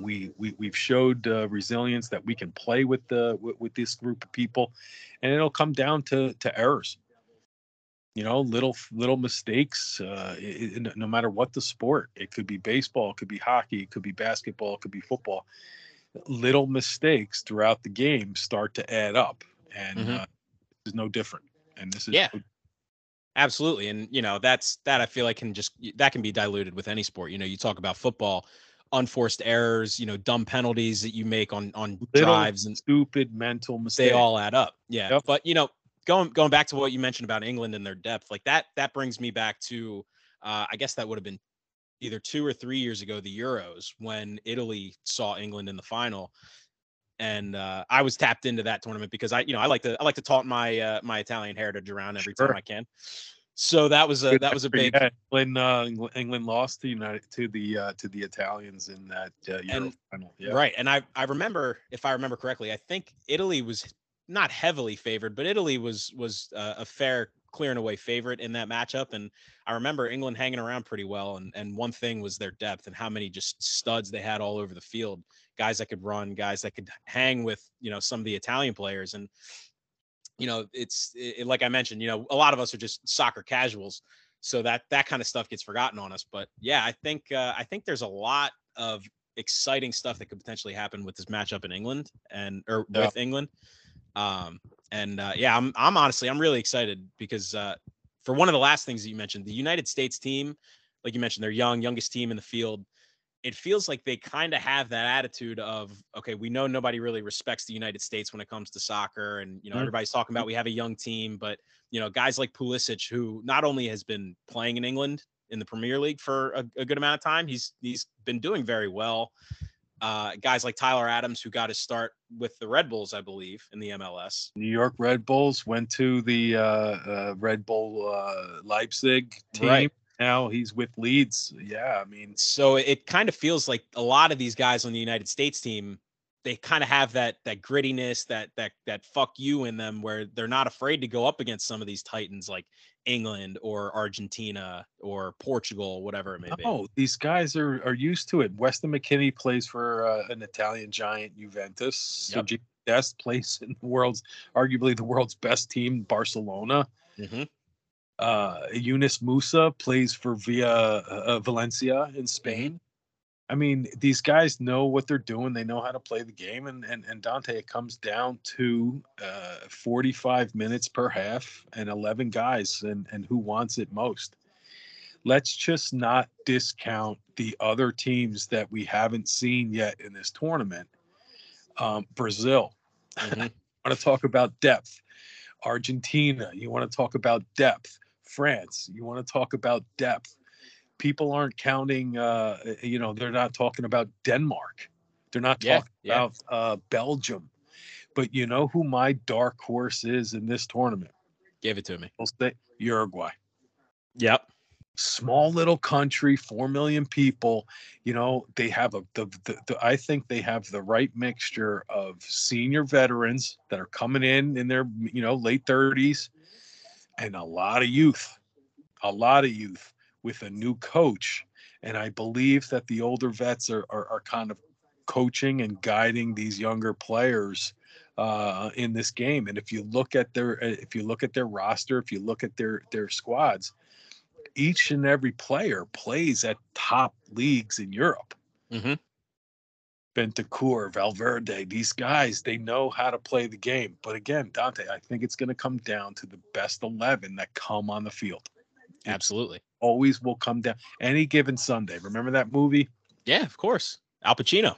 we, 0.00 0.30
we 0.36 0.54
we've 0.58 0.76
showed 0.76 1.26
uh, 1.26 1.48
resilience 1.48 2.08
that 2.08 2.24
we 2.24 2.34
can 2.34 2.50
play 2.52 2.84
with 2.84 3.06
the 3.08 3.36
with, 3.40 3.56
with 3.60 3.74
this 3.74 3.94
group 3.94 4.24
of 4.24 4.32
people 4.32 4.72
and 5.22 5.32
it'll 5.32 5.50
come 5.50 5.72
down 5.72 6.02
to 6.04 6.32
to 6.34 6.58
errors 6.58 6.98
you 8.14 8.24
know 8.24 8.40
little 8.40 8.76
little 8.92 9.16
mistakes 9.16 10.00
uh, 10.00 10.34
i- 10.38 10.72
i- 10.76 10.92
no 10.96 11.06
matter 11.06 11.30
what 11.30 11.52
the 11.52 11.60
sport 11.60 12.10
it 12.16 12.30
could 12.30 12.46
be 12.46 12.56
baseball 12.56 13.10
it 13.10 13.16
could 13.16 13.28
be 13.28 13.38
hockey 13.38 13.82
it 13.82 13.90
could 13.90 14.02
be 14.02 14.12
basketball 14.12 14.74
it 14.74 14.80
could 14.80 14.90
be 14.90 15.00
football 15.00 15.44
little 16.26 16.66
mistakes 16.66 17.42
throughout 17.42 17.82
the 17.82 17.88
game 17.88 18.34
start 18.34 18.74
to 18.74 18.92
add 18.92 19.16
up 19.16 19.44
and 19.74 19.98
Mhm. 19.98 20.16
uh, 20.16 20.26
this 20.84 20.92
is 20.92 20.94
no 20.94 21.08
different 21.08 21.46
and 21.76 21.92
this 21.92 22.08
is 22.08 22.14
Yeah. 22.14 22.28
Absolutely. 23.36 23.88
And 23.88 24.08
you 24.10 24.22
know, 24.22 24.38
that's 24.38 24.78
that 24.84 25.00
I 25.00 25.06
feel 25.06 25.24
like 25.24 25.36
can 25.36 25.54
just 25.54 25.72
that 25.96 26.12
can 26.12 26.20
be 26.22 26.32
diluted 26.32 26.74
with 26.74 26.88
any 26.88 27.02
sport. 27.02 27.30
You 27.30 27.38
know, 27.38 27.44
you 27.46 27.56
talk 27.56 27.78
about 27.78 27.96
football, 27.96 28.46
unforced 28.92 29.40
errors, 29.44 30.00
you 30.00 30.06
know, 30.06 30.16
dumb 30.16 30.44
penalties 30.44 31.00
that 31.02 31.14
you 31.14 31.24
make 31.24 31.52
on 31.52 31.70
on 31.74 32.00
Little 32.12 32.26
drives 32.26 32.66
and 32.66 32.76
Stupid 32.76 33.32
mental 33.32 33.78
mistakes. 33.78 34.08
they 34.08 34.12
all 34.12 34.38
add 34.38 34.54
up. 34.54 34.74
Yeah. 34.88 35.10
Yep. 35.10 35.22
But 35.26 35.46
you 35.46 35.54
know, 35.54 35.68
going 36.06 36.30
going 36.30 36.50
back 36.50 36.66
to 36.68 36.76
what 36.76 36.90
you 36.92 36.98
mentioned 36.98 37.24
about 37.24 37.44
England 37.44 37.74
and 37.74 37.86
their 37.86 37.94
depth, 37.94 38.30
like 38.32 38.42
that 38.44 38.66
that 38.76 38.92
brings 38.92 39.20
me 39.20 39.30
back 39.30 39.60
to 39.60 40.04
uh 40.42 40.66
I 40.70 40.76
guess 40.76 40.94
that 40.94 41.06
would 41.08 41.16
have 41.16 41.24
been 41.24 41.38
either 42.00 42.18
2 42.18 42.44
or 42.44 42.52
3 42.52 42.78
years 42.78 43.02
ago 43.02 43.20
the 43.20 43.38
Euros 43.38 43.94
when 43.98 44.40
Italy 44.44 44.94
saw 45.04 45.36
England 45.38 45.68
in 45.68 45.76
the 45.76 45.82
final. 45.82 46.32
And 47.20 47.54
uh, 47.54 47.84
I 47.90 48.00
was 48.00 48.16
tapped 48.16 48.46
into 48.46 48.62
that 48.62 48.82
tournament 48.82 49.12
because 49.12 49.30
I, 49.30 49.40
you 49.40 49.52
know, 49.52 49.60
I 49.60 49.66
like 49.66 49.82
to 49.82 49.96
I 50.00 50.04
like 50.04 50.14
to 50.14 50.22
taunt 50.22 50.46
my 50.46 50.78
uh, 50.78 51.00
my 51.02 51.18
Italian 51.20 51.54
heritage 51.54 51.90
around 51.90 52.16
every 52.16 52.34
time 52.34 52.56
I 52.56 52.62
can. 52.62 52.86
So 53.54 53.88
that 53.88 54.08
was 54.08 54.24
a 54.24 54.38
that 54.38 54.54
was 54.54 54.64
a 54.64 54.70
big 54.70 54.94
Yeah, 54.94 55.10
England, 55.30 55.58
uh, 55.58 56.08
England 56.16 56.46
lost 56.46 56.80
to 56.80 56.88
United 56.88 57.30
to 57.32 57.46
the 57.46 57.76
uh, 57.76 57.92
to 57.98 58.08
the 58.08 58.22
Italians 58.22 58.88
in 58.88 59.06
that 59.08 59.32
uh, 59.50 59.60
Euro 59.62 59.92
final. 60.10 60.34
Yeah. 60.38 60.52
Right. 60.52 60.72
And 60.78 60.88
I 60.88 61.02
I 61.14 61.24
remember 61.24 61.78
if 61.90 62.06
I 62.06 62.12
remember 62.12 62.36
correctly, 62.36 62.72
I 62.72 62.78
think 62.88 63.12
Italy 63.28 63.60
was 63.60 63.84
not 64.28 64.50
heavily 64.50 64.96
favored, 64.96 65.36
but 65.36 65.44
Italy 65.44 65.76
was 65.76 66.10
was 66.16 66.48
uh, 66.56 66.74
a 66.78 66.86
fair 66.86 67.32
clearing 67.52 67.76
away 67.76 67.96
favorite 67.96 68.40
in 68.40 68.52
that 68.52 68.68
matchup. 68.68 69.12
And 69.12 69.30
I 69.66 69.74
remember 69.74 70.08
England 70.08 70.38
hanging 70.38 70.60
around 70.60 70.86
pretty 70.86 71.04
well. 71.04 71.36
And 71.36 71.52
and 71.54 71.76
one 71.76 71.92
thing 71.92 72.22
was 72.22 72.38
their 72.38 72.52
depth 72.52 72.86
and 72.86 72.96
how 72.96 73.10
many 73.10 73.28
just 73.28 73.62
studs 73.62 74.10
they 74.10 74.22
had 74.22 74.40
all 74.40 74.56
over 74.56 74.72
the 74.72 74.80
field. 74.80 75.22
Guys 75.60 75.76
that 75.78 75.90
could 75.90 76.02
run, 76.02 76.34
guys 76.34 76.62
that 76.62 76.74
could 76.74 76.88
hang 77.04 77.44
with 77.44 77.62
you 77.84 77.90
know 77.90 78.00
some 78.00 78.20
of 78.20 78.24
the 78.24 78.34
Italian 78.34 78.72
players. 78.72 79.12
And 79.12 79.28
you 80.38 80.46
know, 80.46 80.64
it's 80.72 81.12
it, 81.14 81.46
like 81.46 81.62
I 81.62 81.68
mentioned, 81.68 82.00
you 82.00 82.08
know, 82.08 82.24
a 82.30 82.34
lot 82.34 82.54
of 82.54 82.60
us 82.60 82.72
are 82.72 82.78
just 82.78 83.06
soccer 83.06 83.42
casuals. 83.42 84.00
So 84.40 84.62
that 84.62 84.82
that 84.88 85.04
kind 85.04 85.20
of 85.20 85.28
stuff 85.28 85.50
gets 85.50 85.62
forgotten 85.62 85.98
on 85.98 86.12
us. 86.12 86.24
But 86.32 86.48
yeah, 86.60 86.82
I 86.82 86.92
think 87.04 87.24
uh, 87.30 87.52
I 87.60 87.64
think 87.64 87.84
there's 87.84 88.00
a 88.00 88.14
lot 88.28 88.52
of 88.76 89.04
exciting 89.36 89.92
stuff 89.92 90.18
that 90.18 90.30
could 90.30 90.38
potentially 90.38 90.72
happen 90.72 91.04
with 91.04 91.14
this 91.16 91.26
matchup 91.26 91.66
in 91.66 91.72
England 91.72 92.10
and 92.30 92.62
or 92.66 92.86
Yeah. 92.88 93.04
with 93.04 93.16
England. 93.18 93.48
Um, 94.16 94.60
and 94.92 95.20
uh, 95.20 95.32
yeah, 95.36 95.54
I'm 95.54 95.74
I'm 95.76 95.96
honestly 95.98 96.30
I'm 96.30 96.40
really 96.40 96.58
excited 96.58 97.06
because 97.18 97.54
uh, 97.54 97.74
for 98.24 98.34
one 98.34 98.48
of 98.48 98.54
the 98.54 98.64
last 98.70 98.86
things 98.86 99.02
that 99.02 99.10
you 99.10 99.16
mentioned, 99.16 99.44
the 99.44 99.52
United 99.52 99.86
States 99.86 100.18
team, 100.18 100.56
like 101.04 101.12
you 101.14 101.20
mentioned, 101.20 101.44
they're 101.44 101.50
young, 101.64 101.82
youngest 101.82 102.12
team 102.12 102.30
in 102.30 102.36
the 102.36 102.48
field. 102.54 102.80
It 103.42 103.54
feels 103.54 103.88
like 103.88 104.04
they 104.04 104.16
kind 104.16 104.52
of 104.52 104.60
have 104.60 104.90
that 104.90 105.06
attitude 105.06 105.58
of 105.60 105.92
okay, 106.16 106.34
we 106.34 106.50
know 106.50 106.66
nobody 106.66 107.00
really 107.00 107.22
respects 107.22 107.64
the 107.64 107.72
United 107.72 108.02
States 108.02 108.32
when 108.32 108.40
it 108.40 108.48
comes 108.48 108.70
to 108.70 108.80
soccer, 108.80 109.40
and 109.40 109.60
you 109.62 109.70
know 109.70 109.76
Mhm. 109.76 109.80
everybody's 109.80 110.10
talking 110.10 110.34
about 110.36 110.46
we 110.46 110.54
have 110.54 110.66
a 110.66 110.70
young 110.70 110.94
team, 110.94 111.36
but 111.38 111.58
you 111.90 112.00
know 112.00 112.10
guys 112.10 112.38
like 112.38 112.52
Pulisic, 112.52 113.08
who 113.08 113.40
not 113.44 113.64
only 113.64 113.88
has 113.88 114.02
been 114.04 114.36
playing 114.48 114.76
in 114.76 114.84
England 114.84 115.24
in 115.48 115.58
the 115.58 115.64
Premier 115.64 115.98
League 115.98 116.20
for 116.20 116.50
a, 116.52 116.64
a 116.76 116.84
good 116.84 116.98
amount 116.98 117.18
of 117.18 117.24
time, 117.24 117.46
he's 117.46 117.72
he's 117.80 118.06
been 118.24 118.40
doing 118.40 118.64
very 118.64 118.88
well. 118.88 119.32
Uh, 120.02 120.32
guys 120.40 120.64
like 120.64 120.76
Tyler 120.76 121.06
Adams, 121.08 121.42
who 121.42 121.50
got 121.50 121.68
his 121.68 121.78
start 121.78 122.12
with 122.38 122.58
the 122.58 122.66
Red 122.66 122.88
Bulls, 122.88 123.12
I 123.12 123.20
believe, 123.20 123.62
in 123.72 123.80
the 123.80 123.90
MLS. 123.90 124.50
New 124.56 124.66
York 124.70 124.94
Red 124.96 125.26
Bulls 125.26 125.66
went 125.66 125.90
to 125.90 126.22
the 126.22 126.56
uh, 126.56 126.62
uh, 126.62 127.34
Red 127.36 127.66
Bull 127.66 128.10
uh, 128.10 128.62
Leipzig 128.64 129.34
team. 129.52 129.68
Right. 129.68 129.92
Now 130.20 130.48
he's 130.48 130.74
with 130.74 130.90
Leeds. 130.98 131.52
Yeah, 131.58 132.00
I 132.00 132.08
mean, 132.08 132.36
So 132.36 132.76
it 132.76 133.06
kind 133.06 133.28
of 133.28 133.34
feels 133.34 133.66
like 133.68 133.82
a 133.96 134.02
lot 134.02 134.30
of 134.30 134.38
these 134.38 134.54
guys 134.54 134.84
on 134.84 134.92
the 134.92 134.98
United 134.98 135.26
States 135.28 135.60
team, 135.60 135.98
they 136.44 136.56
kind 136.56 136.82
of 136.84 136.88
have 136.90 137.12
that 137.14 137.36
that 137.44 137.62
grittiness, 137.62 138.26
that 138.26 138.50
that 138.56 138.72
that 138.86 139.04
fuck 139.06 139.32
you 139.38 139.64
in 139.64 139.76
them, 139.78 140.02
where 140.02 140.26
they're 140.26 140.46
not 140.46 140.66
afraid 140.66 141.00
to 141.00 141.08
go 141.08 141.26
up 141.26 141.40
against 141.40 141.66
some 141.66 141.80
of 141.80 141.86
these 141.86 142.02
titans 142.02 142.48
like 142.48 142.66
England 143.06 143.58
or 143.62 143.94
Argentina 143.96 144.86
or 145.00 145.32
Portugal, 145.40 146.02
whatever 146.02 146.34
it 146.34 146.42
may 146.42 146.50
be. 146.54 146.64
oh, 146.66 146.86
these 146.96 147.16
guys 147.16 147.56
are 147.56 147.82
are 147.84 147.94
used 147.94 148.28
to 148.28 148.42
it. 148.42 148.52
Weston 148.56 148.92
McKennie 148.92 149.34
plays 149.34 149.66
for 149.66 150.06
uh, 150.06 150.22
an 150.28 150.42
Italian 150.42 150.90
giant, 150.90 151.34
Juventus. 151.38 152.30
Yep. 152.34 152.44
Sergiño 152.46 152.60
Dest 152.86 153.18
plays 153.22 153.58
in 153.62 153.74
the 153.80 153.86
world's 153.86 154.22
arguably 154.54 154.94
the 154.96 155.04
world's 155.04 155.34
best 155.34 155.70
team, 155.70 156.02
Barcelona. 156.02 156.86
Mhm. 157.18 157.48
Uh, 158.20 158.66
Yunus 158.72 159.18
Musah 159.18 159.76
plays 159.78 160.12
for 160.12 160.34
Via 160.34 160.68
uh, 160.68 161.40
Valencia 161.40 162.10
in 162.14 162.26
Spain. 162.26 162.78
I 163.48 163.54
mean, 163.54 163.88
these 163.98 164.20
guys 164.20 164.60
know 164.60 164.84
what 164.84 165.06
they're 165.06 165.18
doing. 165.18 165.54
They 165.54 165.64
know 165.64 165.80
how 165.80 165.90
to 165.90 165.98
play 165.98 166.22
the 166.22 166.30
game. 166.30 166.66
And 166.66 166.84
and, 166.84 167.04
and 167.06 167.22
Dante, 167.22 167.58
it 167.58 167.66
comes 167.66 167.96
down 167.96 168.38
to 168.56 169.02
uh, 169.24 169.56
45 169.70 170.54
minutes 170.54 170.86
per 170.86 171.08
half 171.08 171.64
and 171.72 171.88
11 171.88 172.28
guys, 172.28 172.82
and 172.82 173.06
and 173.10 173.24
who 173.26 173.38
wants 173.38 173.78
it 173.78 173.90
most. 173.90 174.36
Let's 175.24 175.56
just 175.56 175.94
not 175.94 176.28
discount 176.44 177.18
the 177.36 177.56
other 177.58 177.90
teams 177.90 178.46
that 178.48 178.70
we 178.70 178.84
haven't 178.84 179.28
seen 179.28 179.72
yet 179.72 179.98
in 179.98 180.12
this 180.12 180.30
tournament. 180.30 180.88
Um, 181.78 182.06
Brazil. 182.14 182.74
Mhm. 183.16 183.50
want 183.84 183.98
to 183.98 184.04
talk 184.04 184.24
about 184.24 184.58
depth. 184.60 185.00
Argentina, 185.64 186.50
you 186.52 186.70
want 186.70 186.90
to 186.90 186.94
talk 186.94 187.14
about 187.14 187.42
depth. 187.56 187.98
France, 188.30 188.88
you 188.92 189.04
want 189.04 189.24
to 189.24 189.32
talk 189.32 189.52
about 189.52 189.84
depth. 189.96 190.36
People 190.98 191.32
aren't 191.32 191.56
counting, 191.56 192.16
uh, 192.18 192.58
you 192.82 192.98
know, 192.98 193.12
they're 193.14 193.30
not 193.30 193.54
talking 193.54 193.84
about 193.84 194.08
Denmark. 194.24 194.90
They're 195.32 195.42
not 195.42 195.62
Yeah, 195.64 195.78
talking 195.78 195.92
yeah. 196.02 196.12
about 196.14 196.36
uh, 196.48 196.76
Belgium. 196.90 197.48
But 198.14 198.34
you 198.34 198.46
know 198.46 198.66
who 198.68 198.84
my 198.84 199.12
dark 199.12 199.58
horse 199.60 200.04
is 200.04 200.34
in 200.34 200.46
this 200.46 200.66
tournament? 200.66 201.12
Give 201.62 201.78
it 201.78 201.84
to 201.86 201.98
me. 201.98 202.10
Uruguay. 202.78 203.30
Yep. 204.16 204.46
Small 204.96 205.52
little 205.52 205.78
country, 205.78 206.36
four 206.36 206.68
million 206.68 207.06
people. 207.06 207.66
You 208.04 208.14
know 208.14 208.46
they 208.56 208.68
have 208.68 208.94
a 208.94 209.02
the, 209.14 209.26
the, 209.44 209.56
the 209.66 209.78
I 209.82 209.96
think 209.96 210.28
they 210.28 210.40
have 210.42 210.70
the 210.70 210.82
right 210.82 211.10
mixture 211.14 211.84
of 211.88 212.22
senior 212.22 212.84
veterans 212.84 213.58
that 213.70 213.80
are 213.80 213.86
coming 213.86 214.22
in 214.22 214.56
in 214.58 214.68
their 214.68 214.86
you 215.00 215.22
know 215.22 215.34
late 215.34 215.64
thirties, 215.66 216.30
and 217.20 217.36
a 217.36 217.44
lot 217.44 217.82
of 217.82 217.88
youth, 217.90 218.38
a 219.02 219.12
lot 219.12 219.44
of 219.44 219.52
youth 219.52 219.94
with 220.22 220.42
a 220.42 220.50
new 220.50 220.76
coach. 220.76 221.46
And 221.82 221.96
I 221.96 222.10
believe 222.10 222.68
that 222.70 222.86
the 222.88 223.02
older 223.02 223.30
vets 223.30 223.70
are 223.70 223.86
are, 223.90 224.08
are 224.08 224.20
kind 224.22 224.50
of 224.50 224.58
coaching 225.06 225.62
and 225.62 225.80
guiding 225.82 226.34
these 226.34 226.58
younger 226.60 226.94
players 226.94 227.74
uh, 228.18 228.70
in 228.76 228.92
this 228.92 229.10
game. 229.12 229.48
And 229.48 229.58
if 229.58 229.72
you 229.72 229.84
look 229.84 230.16
at 230.16 230.34
their 230.34 230.58
if 230.60 230.94
you 230.94 231.04
look 231.04 231.22
at 231.22 231.34
their 231.34 231.48
roster, 231.48 231.98
if 231.98 232.12
you 232.12 232.20
look 232.20 232.44
at 232.44 232.56
their 232.56 232.82
their 232.92 233.08
squads, 233.08 233.74
each 234.56 234.90
and 234.90 235.06
every 235.06 235.32
player 235.32 235.86
plays 235.92 236.44
at 236.44 236.58
top 236.74 237.14
leagues 237.30 237.78
in 237.78 237.92
Europe. 237.92 238.34
Mhm. 238.70 238.98
Bentancur, 240.20 240.92
Valverde, 240.92 241.64
these 241.64 241.92
guys, 241.94 242.42
they 242.42 242.58
know 242.58 242.90
how 242.90 243.10
to 243.10 243.16
play 243.16 243.46
the 243.46 243.56
game. 243.56 243.96
But 244.02 244.16
again, 244.16 244.50
Dante, 244.52 244.84
I 244.92 244.98
think 244.98 245.22
it's 245.22 245.34
going 245.34 245.48
to 245.48 245.54
come 245.54 245.78
down 245.78 246.12
to 246.14 246.26
the 246.26 246.38
best 246.52 246.82
11 246.82 247.36
that 247.36 247.54
come 247.54 247.88
on 247.88 248.04
the 248.04 248.10
field. 248.10 248.46
Absolutely. 249.06 249.60
Always 249.80 250.20
will 250.20 250.36
come 250.36 250.60
down 250.60 250.74
any 251.00 251.24
given 251.24 251.56
Sunday. 251.56 251.98
Remember 252.00 252.30
that 252.32 252.52
movie? 252.52 252.86
Yeah, 253.24 253.44
of 253.44 253.56
course. 253.56 253.98
Al 254.22 254.34
Pacino. 254.34 254.74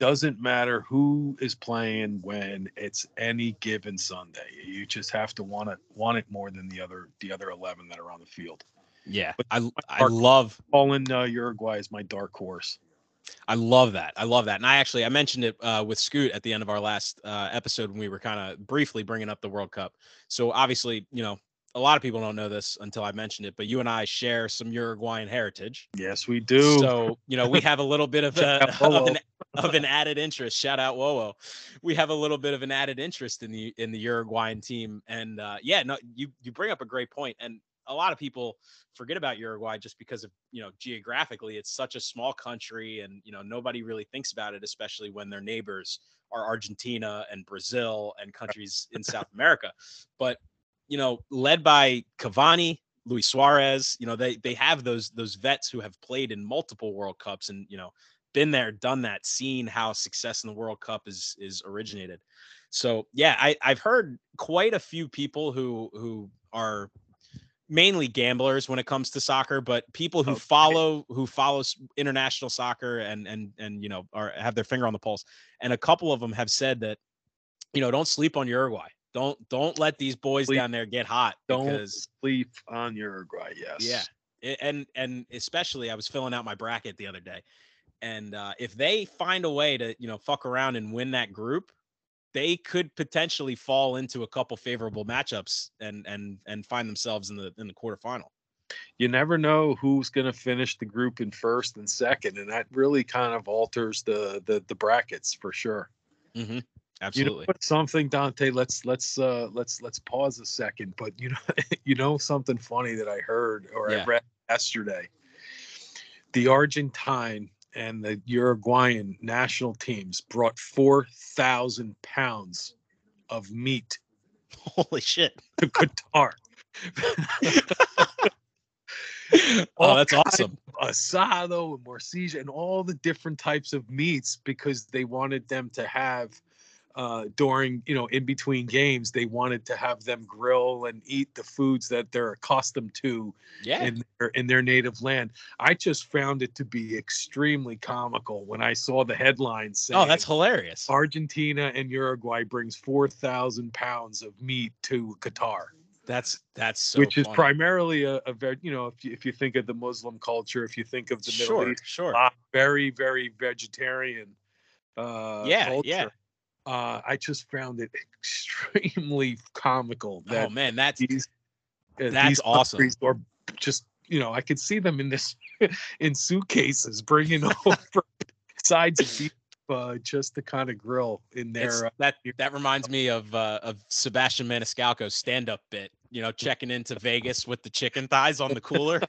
Doesn't 0.00 0.38
matter 0.38 0.82
who 0.82 1.34
is 1.40 1.54
playing 1.54 2.20
when 2.20 2.68
it's 2.76 3.06
any 3.16 3.52
given 3.60 3.96
Sunday. 3.96 4.40
You 4.66 4.84
just 4.84 5.10
have 5.12 5.34
to 5.36 5.44
want 5.44 5.70
it 5.70 5.78
want 5.94 6.18
it 6.18 6.26
more 6.28 6.50
than 6.50 6.68
the 6.68 6.80
other 6.80 7.08
the 7.20 7.32
other 7.32 7.50
11 7.50 7.88
that 7.88 7.98
are 7.98 8.10
on 8.10 8.20
the 8.20 8.26
field. 8.26 8.64
Yeah. 9.06 9.32
But 9.38 9.46
I 9.50 9.70
I 9.88 10.04
love 10.08 10.60
Calling 10.72 11.10
uh, 11.10 11.22
Uruguay 11.22 11.78
is 11.78 11.90
my 11.90 12.02
dark 12.02 12.34
horse. 12.34 12.78
I 13.48 13.54
love 13.54 13.92
that. 13.92 14.12
I 14.16 14.24
love 14.24 14.46
that. 14.46 14.56
And 14.56 14.66
I 14.66 14.76
actually 14.76 15.04
I 15.04 15.08
mentioned 15.08 15.44
it 15.44 15.56
uh, 15.60 15.84
with 15.86 15.98
Scoot 15.98 16.32
at 16.32 16.42
the 16.42 16.52
end 16.52 16.62
of 16.62 16.68
our 16.68 16.80
last 16.80 17.20
uh, 17.24 17.48
episode 17.52 17.90
when 17.90 17.98
we 17.98 18.08
were 18.08 18.18
kind 18.18 18.52
of 18.52 18.66
briefly 18.66 19.02
bringing 19.02 19.28
up 19.28 19.40
the 19.40 19.48
World 19.48 19.70
Cup. 19.70 19.94
So 20.28 20.50
obviously, 20.50 21.06
you 21.12 21.22
know, 21.22 21.38
a 21.74 21.80
lot 21.80 21.96
of 21.96 22.02
people 22.02 22.20
don't 22.20 22.36
know 22.36 22.48
this 22.48 22.78
until 22.80 23.02
I 23.02 23.12
mentioned 23.12 23.46
it, 23.46 23.54
but 23.56 23.66
you 23.66 23.80
and 23.80 23.88
I 23.88 24.04
share 24.04 24.48
some 24.48 24.72
Uruguayan 24.72 25.26
heritage. 25.26 25.88
Yes, 25.96 26.28
we 26.28 26.38
do. 26.38 26.78
So 26.78 27.18
you 27.26 27.36
know, 27.36 27.48
we 27.48 27.60
have 27.62 27.80
a 27.80 27.82
little 27.82 28.06
bit 28.06 28.22
of, 28.22 28.38
a, 28.38 28.72
of, 28.84 29.08
an, 29.08 29.18
of 29.54 29.74
an 29.74 29.84
added 29.84 30.16
interest. 30.16 30.56
Shout 30.56 30.78
out 30.78 30.96
Wowo. 30.96 31.32
We 31.82 31.94
have 31.96 32.10
a 32.10 32.14
little 32.14 32.38
bit 32.38 32.54
of 32.54 32.62
an 32.62 32.70
added 32.70 33.00
interest 33.00 33.42
in 33.42 33.50
the 33.50 33.74
in 33.76 33.90
the 33.90 33.98
Uruguayan 33.98 34.60
team. 34.60 35.02
And 35.08 35.40
uh, 35.40 35.56
yeah, 35.62 35.82
no, 35.82 35.98
you 36.14 36.28
you 36.42 36.52
bring 36.52 36.70
up 36.70 36.80
a 36.80 36.86
great 36.86 37.10
point. 37.10 37.36
And 37.40 37.60
a 37.86 37.94
lot 37.94 38.12
of 38.12 38.18
people 38.18 38.56
forget 38.94 39.16
about 39.16 39.38
Uruguay 39.38 39.78
just 39.78 39.98
because 39.98 40.24
of 40.24 40.30
you 40.52 40.62
know 40.62 40.70
geographically 40.78 41.56
it's 41.56 41.74
such 41.74 41.94
a 41.94 42.00
small 42.00 42.32
country 42.32 43.00
and 43.00 43.20
you 43.24 43.32
know 43.32 43.42
nobody 43.42 43.82
really 43.82 44.06
thinks 44.12 44.32
about 44.32 44.54
it 44.54 44.62
especially 44.62 45.10
when 45.10 45.30
their 45.30 45.40
neighbors 45.40 46.00
are 46.32 46.46
Argentina 46.46 47.24
and 47.30 47.46
Brazil 47.46 48.14
and 48.20 48.32
countries 48.32 48.88
in 48.92 49.02
South 49.02 49.26
America. 49.32 49.72
But 50.18 50.38
you 50.88 50.98
know 50.98 51.18
led 51.30 51.62
by 51.64 52.04
Cavani 52.18 52.80
Luis 53.06 53.26
Suarez 53.26 53.96
you 53.98 54.06
know 54.06 54.16
they 54.16 54.36
they 54.36 54.54
have 54.54 54.84
those 54.84 55.10
those 55.10 55.34
vets 55.34 55.68
who 55.70 55.80
have 55.80 55.98
played 56.00 56.32
in 56.32 56.44
multiple 56.44 56.94
World 56.94 57.18
Cups 57.18 57.48
and 57.48 57.66
you 57.68 57.76
know 57.76 57.90
been 58.32 58.50
there 58.50 58.72
done 58.72 59.00
that 59.02 59.24
seen 59.24 59.66
how 59.66 59.92
success 59.92 60.42
in 60.42 60.48
the 60.48 60.54
World 60.54 60.80
Cup 60.80 61.02
is 61.06 61.36
is 61.38 61.62
originated. 61.64 62.20
So 62.70 63.06
yeah 63.12 63.36
I 63.38 63.56
I've 63.62 63.78
heard 63.78 64.18
quite 64.36 64.74
a 64.74 64.80
few 64.80 65.08
people 65.08 65.52
who 65.52 65.90
who 65.92 66.30
are 66.52 66.90
mainly 67.68 68.08
gamblers 68.08 68.68
when 68.68 68.78
it 68.78 68.86
comes 68.86 69.10
to 69.10 69.20
soccer, 69.20 69.60
but 69.60 69.84
people 69.92 70.22
who 70.22 70.32
Okay. 70.32 70.40
follow 70.40 71.04
who 71.08 71.26
follows 71.26 71.76
international 71.96 72.50
soccer 72.50 72.98
and 73.00 73.26
and 73.26 73.52
and 73.58 73.82
you 73.82 73.88
know 73.88 74.06
are 74.12 74.32
have 74.36 74.54
their 74.54 74.64
finger 74.64 74.86
on 74.86 74.92
the 74.92 74.98
pulse. 74.98 75.24
And 75.60 75.72
a 75.72 75.78
couple 75.78 76.12
of 76.12 76.20
them 76.20 76.32
have 76.32 76.50
said 76.50 76.80
that 76.80 76.98
you 77.72 77.80
know 77.80 77.90
don't 77.90 78.08
sleep 78.08 78.36
on 78.36 78.46
Uruguay. 78.46 78.88
Don't 79.14 79.38
don't 79.48 79.78
let 79.78 79.98
these 79.98 80.16
boys 80.16 80.46
Sleep- 80.46 80.58
down 80.58 80.70
there 80.70 80.86
get 80.86 81.06
hot 81.06 81.36
Don't 81.48 81.64
because 81.64 82.08
sleep 82.20 82.50
on 82.68 82.96
Uruguay. 82.96 83.52
Yes. 83.56 84.08
yeah, 84.42 84.54
and 84.60 84.86
and 84.94 85.26
especially 85.32 85.90
I 85.90 85.94
was 85.94 86.08
filling 86.08 86.34
out 86.34 86.44
my 86.44 86.54
bracket 86.54 86.96
the 86.96 87.06
other 87.06 87.20
day, 87.20 87.42
and 88.02 88.34
uh, 88.34 88.52
if 88.58 88.74
they 88.74 89.04
find 89.04 89.44
a 89.44 89.50
way 89.50 89.76
to 89.78 89.94
you 89.98 90.08
know 90.08 90.18
fuck 90.18 90.44
around 90.46 90.76
and 90.76 90.92
win 90.92 91.12
that 91.12 91.32
group, 91.32 91.70
they 92.34 92.56
could 92.56 92.94
potentially 92.96 93.54
fall 93.54 93.96
into 93.96 94.24
a 94.24 94.26
couple 94.26 94.56
favorable 94.56 95.04
matchups 95.06 95.70
and 95.80 96.06
and 96.06 96.38
and 96.46 96.66
find 96.66 96.88
themselves 96.88 97.30
in 97.30 97.36
the 97.36 97.54
in 97.56 97.66
the 97.66 97.74
quarterfinal. 97.74 98.28
You 98.98 99.08
never 99.08 99.38
know 99.38 99.74
who's 99.76 100.10
going 100.10 100.26
to 100.26 100.32
finish 100.32 100.76
the 100.76 100.84
group 100.84 101.20
in 101.20 101.30
first 101.30 101.76
and 101.76 101.88
second, 101.88 102.38
and 102.38 102.50
that 102.50 102.66
really 102.72 103.04
kind 103.04 103.34
of 103.34 103.48
alters 103.48 104.02
the 104.02 104.42
the, 104.44 104.62
the 104.66 104.74
brackets 104.74 105.32
for 105.34 105.52
sure. 105.52 105.88
Mm-hmm. 106.36 106.52
You 106.52 106.62
Absolutely. 107.00 107.40
know 107.40 107.44
what, 107.46 107.62
something, 107.62 108.08
Dante. 108.08 108.50
Let's 108.50 108.84
let's 108.84 109.18
uh 109.18 109.48
let's 109.52 109.80
let's 109.80 109.98
pause 110.00 110.40
a 110.40 110.46
second. 110.46 110.94
But 110.96 111.12
you 111.18 111.30
know 111.30 111.36
you 111.84 111.94
know 111.94 112.18
something 112.18 112.58
funny 112.58 112.94
that 112.94 113.08
I 113.08 113.18
heard 113.18 113.68
or 113.74 113.90
Yeah. 113.90 114.02
I 114.02 114.04
read 114.04 114.22
yesterday. 114.50 115.08
The 116.32 116.48
Argentine 116.48 117.48
and 117.74 118.04
the 118.04 118.20
Uruguayan 118.26 119.16
national 119.20 119.74
teams 119.74 120.20
brought 120.20 120.58
four 120.58 121.06
thousand 121.36 121.96
pounds 122.02 122.74
of 123.30 123.50
meat 123.50 123.98
Holy 124.64 125.00
shit. 125.00 125.40
to 125.58 125.66
Qatar. 125.68 126.32
oh, 129.78 129.96
that's 129.96 130.12
awesome. 130.12 130.58
asado 130.82 131.74
and 131.74 131.84
morcilla 131.84 132.40
and 132.40 132.50
all 132.50 132.82
the 132.82 132.94
different 132.94 133.38
types 133.38 133.72
of 133.72 133.88
meats 133.90 134.38
because 134.44 134.86
they 134.86 135.04
wanted 135.04 135.46
them 135.48 135.70
to 135.74 135.86
have 135.86 136.30
uh, 136.96 137.24
during 137.36 137.82
you 137.86 137.94
know 137.94 138.06
in 138.06 138.24
between 138.24 138.66
games 138.66 139.10
they 139.10 139.24
wanted 139.26 139.66
to 139.66 139.76
have 139.76 140.04
them 140.04 140.24
grill 140.26 140.84
and 140.84 141.02
eat 141.06 141.34
the 141.34 141.42
foods 141.42 141.88
that 141.88 142.10
they're 142.12 142.32
accustomed 142.32 142.94
to 142.94 143.34
Yeah. 143.64 143.84
in 143.84 144.04
their 144.18 144.28
in 144.28 144.46
their 144.46 144.62
native 144.62 145.02
land. 145.02 145.32
I 145.58 145.74
just 145.74 146.10
found 146.12 146.42
it 146.42 146.54
to 146.56 146.64
be 146.64 146.96
extremely 146.96 147.76
comical 147.76 148.44
when 148.44 148.62
I 148.62 148.72
saw 148.74 149.04
the 149.04 149.14
headlines 149.14 149.80
saying 149.80 150.00
Oh, 150.00 150.06
that's 150.06 150.24
hilarious. 150.24 150.88
Argentina 150.88 151.72
and 151.74 151.90
Uruguay 151.90 152.44
brings 152.44 152.76
four 152.76 153.08
thousand 153.08 153.72
pounds 153.74 154.22
of 154.22 154.40
meat 154.40 154.72
to 154.82 155.16
Qatar 155.20 155.64
That's 156.06 156.40
that's 156.54 156.80
so 156.80 157.00
which 157.00 157.18
is 157.18 157.26
primarily 157.28 158.04
a, 158.04 158.16
a 158.26 158.32
very 158.32 158.58
you 158.62 158.70
know 158.70 158.86
if 158.86 159.04
you, 159.04 159.12
if 159.12 159.24
you 159.24 159.32
think 159.32 159.56
of 159.56 159.66
the 159.66 159.74
muslim 159.74 160.18
culture 160.20 160.62
if 160.64 160.76
you 160.76 160.84
think 160.84 161.10
of 161.10 161.22
the 161.24 161.32
middle 161.32 161.56
sure, 161.56 161.72
east 161.72 161.82
sure. 161.84 162.14
very 162.52 162.90
very 162.90 163.32
vegetarian 163.40 164.28
uh 164.96 165.42
Yeah, 165.46 165.64
culture. 165.64 165.88
yeah. 165.88 166.08
Uh 166.66 167.00
i 167.06 167.16
just 167.16 167.50
found 167.50 167.80
it 167.80 167.90
extremely 167.94 169.38
comical 169.54 170.22
that 170.26 170.46
oh 170.46 170.50
man, 170.50 170.74
that's 170.76 171.00
these 171.00 171.28
uh, 172.00 172.10
that's 172.10 172.28
these 172.28 172.40
awesome. 172.44 172.88
Or 173.00 173.18
just 173.56 173.84
you 174.06 174.18
know 174.18 174.32
i 174.32 174.40
could 174.40 174.58
see 174.58 174.78
them 174.78 175.00
in 175.00 175.08
this 175.08 175.36
in 176.00 176.14
suitcases 176.14 177.02
bringing 177.02 177.44
over 177.66 177.78
sides 178.62 179.00
of 179.00 179.18
beef 179.18 179.32
uh, 179.70 179.96
just 180.02 180.34
to 180.34 180.42
kind 180.42 180.68
of 180.68 180.76
grill 180.76 181.22
in 181.32 181.52
there. 181.52 181.86
uh, 181.86 181.90
that 181.98 182.16
that 182.36 182.52
reminds 182.52 182.88
me 182.90 183.08
of 183.08 183.34
uh, 183.34 183.60
of 183.62 183.82
Sebastian 183.88 184.46
Maniscalco's 184.46 185.14
stand 185.14 185.48
up 185.48 185.62
bit. 185.70 185.90
You 186.10 186.22
know, 186.22 186.32
checking 186.32 186.70
into 186.70 186.98
Vegas 186.98 187.46
with 187.46 187.62
the 187.62 187.70
chicken 187.70 188.06
thighs 188.06 188.40
on 188.40 188.52
the 188.52 188.60
cooler. 188.60 189.00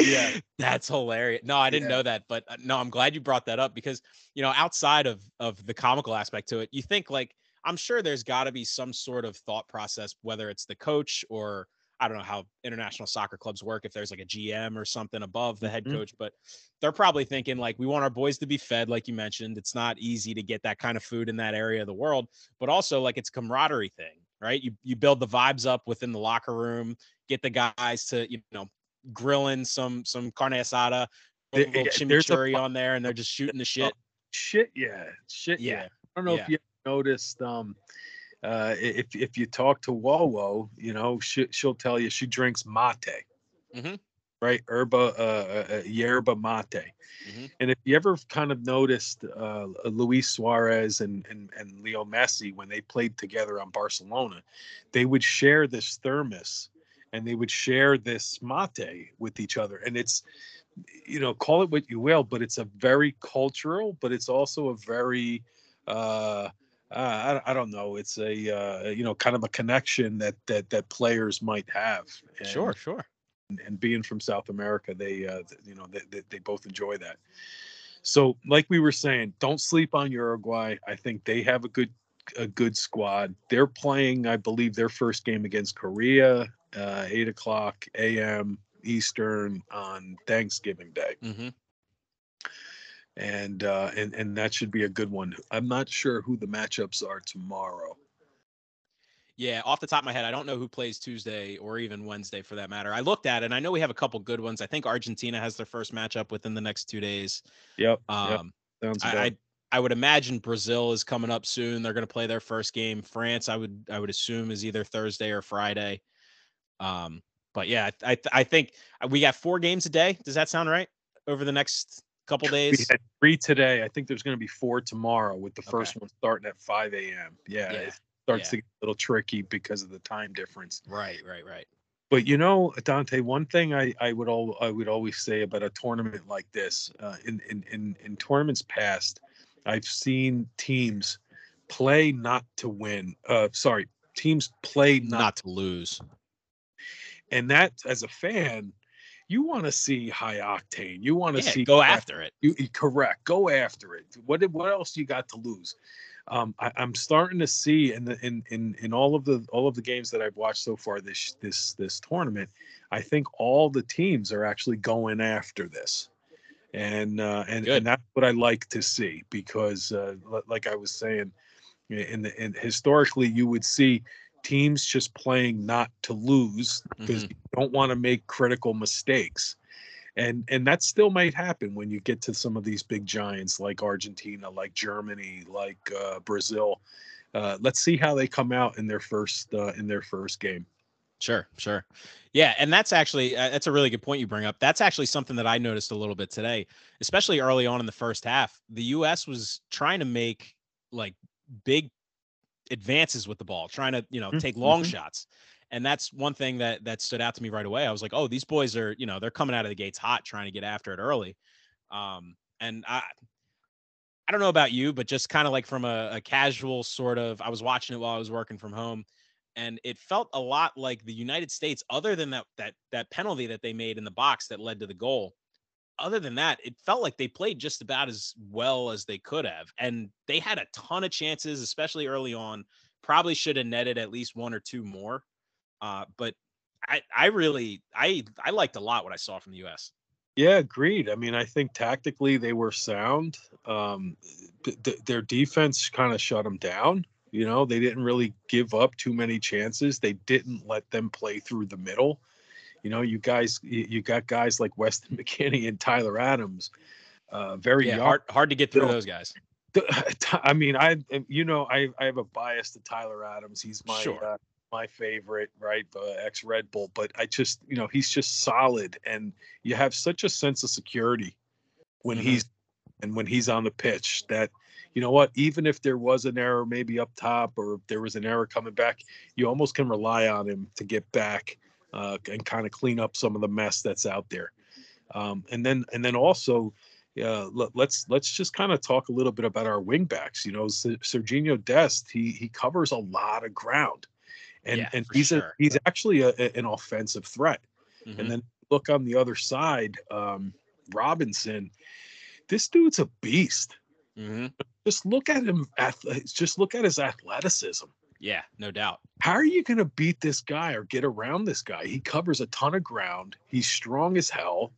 Yeah. 0.00 0.32
that's 0.58 0.88
hilarious. 0.88 1.42
No, 1.44 1.56
I 1.56 1.70
didn't 1.70 1.84
Yeah. 1.84 1.88
know 1.88 2.02
that, 2.02 2.24
but 2.28 2.44
uh, 2.48 2.56
no, 2.62 2.78
I'm 2.78 2.90
glad 2.90 3.14
you 3.14 3.20
brought 3.20 3.46
that 3.46 3.58
up 3.58 3.74
because 3.74 4.02
you 4.34 4.42
know, 4.42 4.52
outside 4.56 5.06
of 5.06 5.22
of 5.40 5.64
the 5.66 5.74
comical 5.74 6.14
aspect 6.14 6.48
to 6.50 6.60
it, 6.60 6.68
you 6.72 6.82
think 6.82 7.10
like 7.10 7.34
I'm 7.64 7.76
sure 7.76 8.02
there's 8.02 8.22
got 8.24 8.44
to 8.44 8.52
be 8.52 8.64
some 8.64 8.92
sort 8.92 9.24
of 9.24 9.36
thought 9.36 9.68
process, 9.68 10.14
whether 10.22 10.50
it's 10.50 10.66
the 10.66 10.76
coach 10.76 11.24
or 11.30 11.68
I 12.00 12.08
don't 12.08 12.18
know 12.18 12.24
how 12.24 12.44
international 12.64 13.06
soccer 13.06 13.36
clubs 13.38 13.62
work, 13.62 13.84
if 13.84 13.92
there's 13.92 14.10
like 14.10 14.20
a 14.20 14.24
GM 14.24 14.76
or 14.76 14.84
something 14.84 15.22
above 15.22 15.60
the 15.60 15.70
head 15.70 15.86
Mhm. 15.86 15.90
coach, 15.92 16.12
but 16.18 16.32
they're 16.80 16.92
probably 16.92 17.24
thinking 17.24 17.56
like 17.56 17.78
we 17.78 17.86
want 17.86 18.02
our 18.02 18.10
boys 18.10 18.36
to 18.38 18.46
be 18.46 18.58
fed, 18.58 18.88
like 18.88 19.08
you 19.08 19.14
mentioned. 19.14 19.56
It's 19.56 19.74
not 19.74 19.98
easy 19.98 20.34
to 20.34 20.42
get 20.42 20.62
that 20.64 20.78
kind 20.78 20.96
of 20.96 21.04
food 21.04 21.28
in 21.28 21.36
that 21.36 21.54
area 21.54 21.80
of 21.80 21.86
the 21.86 21.94
world, 21.94 22.28
but 22.60 22.68
also 22.68 23.00
like 23.00 23.16
it's 23.16 23.28
a 23.28 23.32
camaraderie 23.32 23.92
thing, 23.96 24.20
right? 24.40 24.60
You 24.60 24.72
you 24.82 24.96
build 24.96 25.20
the 25.20 25.26
vibes 25.28 25.66
up 25.66 25.82
within 25.86 26.12
the 26.12 26.18
locker 26.18 26.54
room, 26.54 26.96
get 27.28 27.42
the 27.42 27.50
guys 27.50 28.06
to 28.06 28.30
you 28.30 28.42
know 28.52 28.68
grilling 29.12 29.64
some 29.64 30.04
some 30.04 30.30
carne 30.32 30.52
asada, 30.52 31.06
There- 31.52 31.66
little 31.66 31.84
yeah, 31.84 31.90
there's 32.06 32.30
a 32.30 32.34
chimichurri 32.34 32.58
on 32.58 32.72
there, 32.72 32.94
and 32.94 33.04
they're 33.04 33.12
just 33.12 33.30
shooting 33.30 33.58
the 33.58 33.64
shit. 33.64 33.92
shit 34.32 34.70
yeah 34.74 35.04
shit 35.28 35.60
Yeah, 35.60 35.72
yeah, 35.74 35.82
i 35.84 35.88
don't 36.16 36.24
know 36.24 36.34
yeah. 36.34 36.42
if 36.42 36.48
you 36.48 36.58
noticed 36.84 37.40
um 37.40 37.76
uh 38.42 38.74
if 38.78 39.14
if 39.14 39.38
you 39.38 39.46
talk 39.46 39.80
to 39.82 39.92
Wawo, 39.92 40.68
you 40.76 40.92
know 40.92 41.20
she, 41.20 41.46
she'll 41.52 41.74
tell 41.74 42.00
you 42.00 42.10
she 42.10 42.26
drinks 42.26 42.66
mate 42.66 43.24
Mhm. 43.74 43.96
right 44.42 44.60
herba 44.68 44.96
uh, 45.16 45.64
uh 45.70 45.82
yerba 45.86 46.34
mate 46.34 46.90
Mhm. 47.28 47.48
and 47.60 47.70
if 47.70 47.78
you 47.84 47.94
ever 47.94 48.16
kind 48.28 48.50
of 48.50 48.66
noticed 48.66 49.24
uh 49.24 49.68
luis 49.84 50.28
suarez 50.30 51.00
and, 51.00 51.24
and 51.30 51.50
and 51.56 51.78
leo 51.80 52.04
messi 52.04 52.52
when 52.52 52.68
they 52.68 52.80
played 52.80 53.16
together 53.16 53.60
on 53.60 53.70
barcelona 53.70 54.42
they 54.90 55.04
would 55.04 55.22
share 55.22 55.68
this 55.68 55.98
thermos 55.98 56.70
and 57.14 57.26
they 57.26 57.34
would 57.34 57.50
share 57.50 57.96
this 57.96 58.40
mate 58.42 59.10
with 59.18 59.40
each 59.40 59.56
other 59.56 59.76
and 59.86 59.96
it's 59.96 60.22
you 61.06 61.20
know 61.20 61.32
call 61.32 61.62
it 61.62 61.70
what 61.70 61.88
you 61.88 62.00
will 62.00 62.24
but 62.24 62.42
it's 62.42 62.58
a 62.58 62.64
very 62.76 63.14
cultural 63.20 63.96
but 64.00 64.12
it's 64.12 64.28
also 64.28 64.68
a 64.68 64.76
very 64.76 65.42
uh 65.86 66.48
uh, 66.90 67.40
I, 67.44 67.50
I 67.50 67.54
don't 67.54 67.72
know. 67.72 67.96
It's 67.96 68.18
a 68.18 68.56
uh, 68.56 68.90
you 68.90 69.02
know 69.02 69.14
kind 69.16 69.34
of 69.34 69.42
a 69.42 69.48
connection 69.48 70.18
that 70.18 70.36
that 70.46 70.70
that 70.70 70.88
players 70.90 71.42
might 71.42 71.68
have. 71.70 72.04
And, 72.38 72.46
Sure, 72.46 72.72
sure. 72.72 73.04
And, 73.50 73.60
and 73.66 73.80
being 73.80 74.02
from 74.02 74.20
South 74.20 74.48
America, 74.48 74.94
they 74.94 75.26
uh, 75.26 75.40
you 75.64 75.74
know 75.74 75.86
they, 75.90 76.02
they 76.10 76.22
they 76.30 76.38
both 76.38 76.66
enjoy 76.66 76.98
that. 76.98 77.16
So 78.02 78.36
like 78.46 78.66
we 78.68 78.78
were 78.78 78.92
saying, 78.92 79.32
don't 79.40 79.60
sleep 79.60 79.94
on 79.94 80.12
Uruguay. 80.12 80.76
I 80.86 80.94
think 80.94 81.24
they 81.24 81.42
have 81.42 81.64
a 81.64 81.68
good 81.68 81.90
a 82.38 82.46
good 82.46 82.76
squad. 82.76 83.34
They're 83.50 83.66
playing, 83.66 84.26
I 84.26 84.36
believe, 84.36 84.74
their 84.74 84.88
first 84.88 85.24
game 85.24 85.44
against 85.44 85.74
Korea, 85.74 86.46
uh, 86.76 87.06
eight 87.08 87.28
o'clock 87.28 87.86
a.m. 87.96 88.58
Eastern 88.82 89.62
on 89.70 90.16
Thanksgiving 90.26 90.92
Day 90.92 91.16
hmm 91.22 91.48
and 93.16 93.62
uh, 93.64 93.90
and 93.96 94.14
and 94.14 94.36
that 94.36 94.52
should 94.52 94.70
be 94.70 94.84
a 94.84 94.88
good 94.88 95.10
one. 95.10 95.34
I'm 95.50 95.68
not 95.68 95.88
sure 95.88 96.20
who 96.22 96.36
the 96.36 96.46
matchups 96.46 97.06
are 97.06 97.20
tomorrow. 97.20 97.96
Yeah, 99.36 99.62
off 99.64 99.80
the 99.80 99.86
top 99.86 100.00
of 100.00 100.04
my 100.04 100.12
head, 100.12 100.24
I 100.24 100.30
don't 100.30 100.46
know 100.46 100.56
who 100.56 100.68
plays 100.68 100.98
Tuesday 100.98 101.56
or 101.56 101.78
even 101.78 102.04
Wednesday 102.04 102.40
for 102.40 102.54
that 102.54 102.70
matter. 102.70 102.94
I 102.94 103.00
looked 103.00 103.26
at 103.26 103.42
it 103.42 103.46
and 103.46 103.54
I 103.54 103.58
know 103.58 103.72
we 103.72 103.80
have 103.80 103.90
a 103.90 103.94
couple 103.94 104.20
good 104.20 104.38
ones. 104.38 104.60
I 104.60 104.66
think 104.66 104.86
Argentina 104.86 105.40
has 105.40 105.56
their 105.56 105.66
first 105.66 105.92
matchup 105.92 106.30
within 106.30 106.54
the 106.54 106.60
next 106.60 106.84
two 106.84 107.00
days. 107.00 107.42
Yep, 107.76 108.00
Um, 108.08 108.52
sounds 108.82 109.04
I, 109.04 109.10
about. 109.10 109.22
I 109.24 109.36
I 109.72 109.80
would 109.80 109.90
imagine 109.90 110.38
Brazil 110.38 110.92
is 110.92 111.02
coming 111.02 111.32
up 111.32 111.44
soon. 111.46 111.82
They're 111.82 111.92
going 111.92 112.06
to 112.06 112.12
play 112.12 112.28
their 112.28 112.38
first 112.38 112.72
game. 112.74 113.02
France, 113.02 113.48
I 113.48 113.56
would 113.56 113.84
I 113.90 113.98
would 113.98 114.10
assume 114.10 114.52
is 114.52 114.64
either 114.64 114.84
Thursday 114.84 115.30
or 115.30 115.42
Friday. 115.42 116.00
Um, 116.80 117.22
but 117.52 117.68
yeah, 117.68 117.90
I 118.02 118.12
I, 118.12 118.18
I 118.32 118.44
think 118.44 118.72
uh, 119.00 119.08
we 119.08 119.20
got 119.20 119.34
four 119.34 119.58
games 119.58 119.86
a 119.86 119.90
day. 119.90 120.18
Does 120.24 120.34
that 120.34 120.48
sound 120.48 120.68
right? 120.68 120.88
Over 121.26 121.44
the 121.44 121.52
next 121.52 122.02
couple 122.26 122.48
we 122.48 122.52
days. 122.52 122.88
had 122.90 123.00
three 123.20 123.36
today. 123.36 123.82
I 123.82 123.88
think 123.88 124.08
there's 124.08 124.22
going 124.22 124.36
to 124.36 124.40
be 124.40 124.46
four 124.46 124.80
tomorrow, 124.80 125.36
with 125.36 125.54
the 125.54 125.62
Okay. 125.62 125.70
first 125.70 125.96
one 125.96 126.08
starting 126.18 126.46
at 126.46 126.58
5 126.58 126.94
a.m. 126.94 127.36
Yeah, 127.46 127.72
Yeah, 127.72 127.78
it 127.80 127.94
starts 128.26 128.48
yeah. 128.48 128.50
to 128.50 128.56
get 128.56 128.64
a 128.64 128.78
little 128.82 128.94
tricky 128.94 129.42
because 129.42 129.82
of 129.82 129.90
the 129.90 129.98
time 130.00 130.32
difference. 130.32 130.82
Right, 130.88 131.20
right, 131.26 131.44
right. 131.44 131.66
But 132.10 132.26
you 132.26 132.36
know, 132.38 132.72
Dante, 132.84 133.20
one 133.20 133.46
thing 133.46 133.74
I, 133.74 133.94
I 134.00 134.12
would 134.12 134.28
all 134.28 134.56
I 134.60 134.70
would 134.70 134.88
always 134.88 135.16
say 135.18 135.42
about 135.42 135.62
a 135.62 135.70
tournament 135.70 136.28
like 136.28 136.50
this, 136.52 136.92
uh, 137.00 137.16
in, 137.24 137.40
in 137.48 137.64
in 137.70 137.96
in 138.04 138.16
tournaments 138.16 138.62
past, 138.68 139.20
I've 139.66 139.84
seen 139.84 140.46
teams 140.56 141.18
play 141.68 142.12
not 142.12 142.44
to 142.58 142.68
win. 142.68 143.16
Uh, 143.28 143.48
sorry, 143.52 143.88
teams 144.16 144.52
play 144.62 145.00
not, 145.00 145.18
Not 145.18 145.36
to 145.36 145.48
lose. 145.48 146.00
And 147.34 147.50
that 147.50 147.72
as 147.84 148.02
a 148.02 148.08
fan, 148.08 148.72
you 149.28 149.42
want 149.42 149.64
to 149.64 149.72
see 149.72 150.08
high 150.08 150.36
octane. 150.36 150.98
You 151.00 151.16
want 151.16 151.36
to 151.36 151.42
Yeah, 151.42 151.50
see 151.50 151.64
go 151.64 151.82
after 151.82 152.22
it. 152.22 152.32
You 152.40 152.54
correct. 152.72 153.24
Go 153.24 153.50
after 153.50 153.94
it. 153.96 154.06
What 154.24 154.42
what 154.50 154.70
else 154.70 154.96
you 154.96 155.04
got 155.04 155.28
to 155.30 155.36
lose? 155.38 155.76
Um, 156.28 156.54
I, 156.58 156.72
I'm 156.76 156.94
starting 156.94 157.38
to 157.40 157.46
see 157.46 157.92
in 157.92 158.04
the 158.04 158.18
in, 158.24 158.42
in 158.50 158.76
in 158.80 158.94
all 158.94 159.14
of 159.14 159.24
the 159.24 159.44
all 159.52 159.66
of 159.66 159.74
the 159.74 159.82
games 159.82 160.10
that 160.10 160.22
I've 160.22 160.36
watched 160.36 160.62
so 160.62 160.76
far 160.76 161.00
this 161.00 161.36
this 161.40 161.74
this 161.74 162.00
tournament, 162.00 162.48
I 162.90 163.00
think 163.00 163.26
all 163.38 163.68
the 163.68 163.82
teams 163.82 164.32
are 164.32 164.44
actually 164.44 164.76
going 164.78 165.20
after 165.20 165.68
this, 165.68 166.08
and 166.72 167.20
uh, 167.20 167.44
and 167.48 167.64
Good. 167.66 167.78
and 167.78 167.86
that's 167.86 168.02
what 168.12 168.24
I 168.24 168.30
like 168.30 168.68
to 168.70 168.80
see 168.80 169.24
because 169.28 169.92
uh, 169.92 170.14
like 170.46 170.66
I 170.66 170.76
was 170.76 170.92
saying, 170.92 171.32
in 171.90 172.22
the 172.22 172.42
in 172.42 172.54
historically 172.54 173.28
you 173.28 173.46
would 173.46 173.64
see 173.64 174.02
teams 174.44 174.84
just 174.84 175.12
playing 175.14 175.66
not 175.66 175.90
to 176.02 176.12
lose 176.12 176.82
because 176.98 177.24
Mhm. 177.24 177.30
you 177.30 177.36
don't 177.56 177.72
want 177.72 177.90
to 177.90 177.96
make 177.96 178.26
critical 178.28 178.74
mistakes. 178.74 179.56
And 180.16 180.44
and 180.48 180.64
that 180.68 180.84
still 180.84 181.10
might 181.10 181.34
happen 181.34 181.74
when 181.74 181.90
you 181.90 181.98
get 181.98 182.20
to 182.22 182.34
some 182.34 182.56
of 182.56 182.62
these 182.62 182.84
big 182.84 183.04
giants 183.04 183.58
like 183.58 183.82
Argentina, 183.82 184.48
like 184.48 184.72
Germany, 184.72 185.42
like 185.48 185.78
uh, 185.92 186.20
Brazil. 186.20 186.80
Uh, 187.34 187.58
let's 187.60 187.80
see 187.80 187.96
how 187.96 188.14
they 188.14 188.28
come 188.28 188.52
out 188.52 188.78
in 188.78 188.86
their 188.86 189.00
first 189.00 189.52
uh, 189.52 189.72
in 189.72 189.88
their 189.88 190.02
first 190.02 190.38
game. 190.38 190.66
Sure, 191.18 191.48
sure. 191.56 191.84
Yeah, 192.32 192.54
and 192.58 192.72
that's 192.72 192.92
actually 192.92 193.36
uh, 193.36 193.48
that's 193.48 193.66
a 193.66 193.72
really 193.72 193.90
good 193.90 194.02
point 194.02 194.20
you 194.20 194.26
bring 194.28 194.44
up. 194.44 194.56
That's 194.60 194.80
actually 194.80 195.06
something 195.06 195.34
that 195.34 195.46
I 195.48 195.58
noticed 195.58 195.90
a 195.90 195.96
little 195.96 196.14
bit 196.14 196.30
today, 196.30 196.66
especially 197.00 197.40
early 197.40 197.66
on 197.66 197.80
in 197.80 197.86
the 197.86 197.92
first 197.92 198.24
half. 198.24 198.60
The 198.68 198.84
US 198.84 199.26
was 199.26 199.62
trying 199.70 199.98
to 199.98 200.04
make 200.04 200.54
like 200.92 201.14
big 201.64 201.90
advances 202.70 203.28
with 203.28 203.38
the 203.38 203.44
ball, 203.44 203.68
trying 203.68 203.92
to, 203.92 204.06
you 204.10 204.20
know, 204.20 204.32
Mhm, 204.32 204.40
take 204.40 204.56
long 204.56 204.82
mhm. 204.82 204.84
shots. 204.84 205.26
And 205.70 205.84
that's 205.84 206.12
one 206.12 206.34
thing 206.34 206.58
that 206.58 206.84
that 206.84 207.00
stood 207.02 207.20
out 207.20 207.34
to 207.36 207.42
me 207.42 207.50
right 207.50 207.66
away. 207.66 207.86
I 207.86 207.92
was 207.92 208.02
like, 208.02 208.12
"Oh, 208.14 208.28
these 208.28 208.44
boys 208.44 208.76
are, 208.76 208.92
you 208.98 209.06
know, 209.06 209.18
they're 209.20 209.30
coming 209.30 209.56
out 209.56 209.64
of 209.64 209.70
the 209.70 209.74
gates 209.74 209.98
hot 209.98 210.24
trying 210.24 210.46
to 210.46 210.52
get 210.52 210.64
after 210.64 210.92
it 210.92 210.98
early." 210.98 211.36
Um 211.90 212.36
and 212.60 212.84
I 212.88 213.02
I 214.26 214.32
don't 214.32 214.40
know 214.40 214.48
about 214.48 214.72
you, 214.72 214.92
but 214.92 215.06
just 215.06 215.28
kind 215.28 215.46
of 215.46 215.52
like 215.52 215.66
from 215.66 215.84
a, 215.84 216.10
a 216.14 216.20
casual 216.20 216.82
sort 216.82 217.18
of, 217.18 217.40
I 217.42 217.50
was 217.50 217.62
watching 217.62 217.94
it 217.94 217.98
while 217.98 218.14
I 218.14 218.18
was 218.18 218.30
working 218.30 218.56
from 218.56 218.72
home, 218.72 219.04
and 219.56 219.78
it 219.84 219.98
felt 219.98 220.30
a 220.32 220.40
lot 220.40 220.76
like 220.76 221.04
the 221.04 221.12
United 221.12 221.50
States. 221.50 221.82
Other 221.90 222.16
than 222.16 222.30
that 222.30 222.46
that 222.56 222.74
that 222.90 223.10
penalty 223.10 223.46
that 223.48 223.60
they 223.62 223.72
made 223.74 223.98
in 223.98 224.04
the 224.04 224.10
box 224.10 224.48
that 224.48 224.60
led 224.60 224.80
to 224.80 224.86
the 224.86 224.94
goal, 224.94 225.36
other 225.98 226.20
than 226.20 226.34
that, 226.36 226.58
it 226.64 226.74
felt 226.84 227.02
like 227.02 227.16
they 227.16 227.28
played 227.28 227.58
just 227.58 227.82
about 227.82 228.08
as 228.08 228.34
well 228.50 228.90
as 228.90 229.04
they 229.04 229.18
could 229.18 229.44
have, 229.44 229.72
and 229.78 230.10
they 230.26 230.38
had 230.38 230.58
a 230.58 230.66
ton 230.72 231.04
of 231.04 231.10
chances, 231.10 231.60
especially 231.60 232.06
early 232.06 232.34
on. 232.34 232.64
Probably 233.02 233.34
should 233.34 233.56
have 233.56 233.66
netted 233.66 233.98
at 233.98 234.10
least 234.10 234.34
one 234.34 234.54
or 234.54 234.60
two 234.60 234.82
more, 234.82 235.24
uh, 235.82 236.04
but 236.16 236.34
I 236.88 237.02
I 237.14 237.26
really 237.26 237.82
I 237.94 238.24
I 238.42 238.50
liked 238.50 238.76
a 238.76 238.80
lot 238.80 239.04
what 239.04 239.12
I 239.12 239.16
saw 239.16 239.38
from 239.38 239.52
the 239.52 239.58
U.S. 239.58 239.92
Yeah, 240.36 240.58
agreed. 240.58 241.08
I 241.08 241.14
mean, 241.14 241.34
I 241.34 241.44
think 241.44 241.72
tactically 241.72 242.38
they 242.38 242.52
were 242.52 242.72
sound. 242.72 243.38
Um, 243.66 244.16
th- 244.64 244.82
th- 244.82 245.04
their 245.04 245.22
defense 245.22 245.88
kind 245.88 246.12
of 246.12 246.20
shut 246.20 246.44
them 246.44 246.56
down. 246.56 247.06
You 247.30 247.46
know, 247.46 247.64
they 247.64 247.78
didn't 247.78 248.02
really 248.02 248.34
give 248.48 248.74
up 248.74 248.96
too 248.96 249.12
many 249.12 249.38
chances. 249.38 249.98
They 249.98 250.14
didn't 250.14 250.66
let 250.66 250.90
them 250.90 251.10
play 251.10 251.38
through 251.38 251.66
the 251.66 251.76
middle. 251.76 252.20
You 252.84 252.90
know, 252.90 253.00
you 253.00 253.18
guys, 253.18 253.58
you, 253.62 254.02
got 254.02 254.26
guys 254.26 254.60
like 254.60 254.76
Weston 254.76 255.16
McKennie 255.20 255.66
and 255.68 255.80
Tyler 255.80 256.18
Adams, 256.18 256.70
uh, 257.30 257.56
very 257.56 257.88
Yeah, 257.88 257.96
young. 257.96 258.04
hard 258.04 258.22
hard 258.28 258.50
to 258.50 258.56
get 258.56 258.70
through 258.70 258.88
those 258.88 259.06
guys. 259.06 259.32
I 260.44 260.52
mean, 260.52 260.76
I 260.76 260.98
you 261.26 261.44
know 261.44 261.66
I 261.70 261.88
I 261.98 262.04
have 262.04 262.18
a 262.18 262.24
bias 262.24 262.70
to 262.72 262.80
Tyler 262.80 263.24
Adams. 263.24 263.60
He's 263.60 263.84
my 263.86 264.00
Sure. 264.00 264.22
uh, 264.22 264.36
my 264.70 264.86
favorite, 264.86 265.50
right? 265.58 265.86
Uh, 265.96 266.10
ex 266.24 266.44
Red 266.44 266.70
Bull, 266.70 266.90
but 266.94 267.10
I 267.16 267.26
just 267.26 267.60
you 267.66 267.74
know 267.74 267.88
he's 267.88 268.10
just 268.10 268.42
solid, 268.42 268.98
and 269.06 269.32
you 269.62 269.74
have 269.74 269.94
such 269.94 270.22
a 270.22 270.28
sense 270.28 270.62
of 270.62 270.70
security 270.70 271.34
when 272.02 272.18
Mhm. 272.18 272.22
he's 272.22 272.44
and 273.02 273.16
when 273.16 273.26
he's 273.26 273.48
on 273.48 273.64
the 273.64 273.70
pitch 273.70 274.24
that 274.28 274.50
you 274.92 275.00
know 275.00 275.10
what 275.10 275.30
even 275.34 275.66
if 275.66 275.80
there 275.80 275.98
was 275.98 276.26
an 276.26 276.36
error 276.38 276.64
maybe 276.66 277.00
up 277.00 277.10
top 277.16 277.54
or 277.56 277.74
if 277.74 277.80
there 277.88 278.00
was 278.02 278.14
an 278.14 278.24
error 278.24 278.46
coming 278.46 278.72
back 278.74 279.00
you 279.34 279.48
almost 279.48 279.74
can 279.74 279.88
rely 279.88 280.28
on 280.28 280.48
him 280.48 280.68
to 280.76 280.84
get 280.84 281.10
back 281.10 281.58
uh, 281.94 282.18
and 282.30 282.44
kind 282.44 282.66
of 282.66 282.72
clean 282.72 282.98
up 283.00 283.16
some 283.16 283.34
of 283.34 283.40
the 283.40 283.48
mess 283.48 283.80
that's 283.82 284.04
out 284.06 284.26
there 284.28 284.50
um, 285.14 285.44
and 285.52 285.64
then 285.64 285.84
and 285.92 286.04
then 286.04 286.16
also 286.16 286.72
uh, 287.22 287.46
let, 287.52 287.70
let's 287.74 288.06
let's 288.08 288.30
just 288.30 288.52
kind 288.52 288.72
of 288.72 288.80
talk 288.80 289.08
a 289.08 289.12
little 289.12 289.32
bit 289.32 289.44
about 289.44 289.66
our 289.66 289.80
wingbacks. 289.80 290.44
you 290.44 290.52
know 290.52 290.66
Ser- 290.68 290.98
Sergiño 290.98 291.56
Dest 291.64 292.10
he 292.10 292.32
he 292.32 292.48
covers 292.48 292.90
a 292.92 292.98
lot 292.98 293.44
of 293.46 293.54
ground 293.54 294.06
and 294.64 294.78
Yeah, 294.78 294.88
and 294.92 295.06
he's 295.12 295.28
sure. 295.28 295.38
a, 295.38 295.52
he's 295.58 295.78
actually 295.86 296.22
a, 296.22 296.30
an 296.58 296.64
offensive 296.66 297.24
threat 297.24 297.60
Mhm. 298.06 298.18
and 298.18 298.30
then 298.30 298.42
look 298.70 298.88
on 298.88 299.04
the 299.04 299.14
other 299.14 299.34
side, 299.34 299.96
um, 300.10 300.52
Robinson. 300.94 301.70
This 302.48 302.68
dude's 302.68 302.98
a 302.98 303.06
beast. 303.20 303.76
Mhm. 304.18 304.52
Just 304.86 305.06
look 305.06 305.28
at 305.28 305.44
him. 305.44 305.66
Just 306.26 306.58
look 306.58 306.74
at 306.74 306.84
his 306.84 306.98
athleticism. 306.98 307.86
Yeah, 308.24 308.40
no 308.58 308.70
doubt. 308.70 309.00
How 309.20 309.32
are 309.32 309.44
you 309.44 309.62
going 309.62 309.76
to 309.76 309.84
beat 309.84 310.18
this 310.22 310.40
guy 310.40 310.72
or 310.72 310.84
get 310.84 311.04
around 311.04 311.44
this 311.44 311.60
guy? 311.60 311.84
He 311.84 312.00
covers 312.00 312.40
a 312.40 312.46
ton 312.46 312.74
of 312.74 312.82
ground. 312.82 313.36
He's 313.48 313.66
strong 313.66 314.16
as 314.16 314.30
hell. 314.30 314.72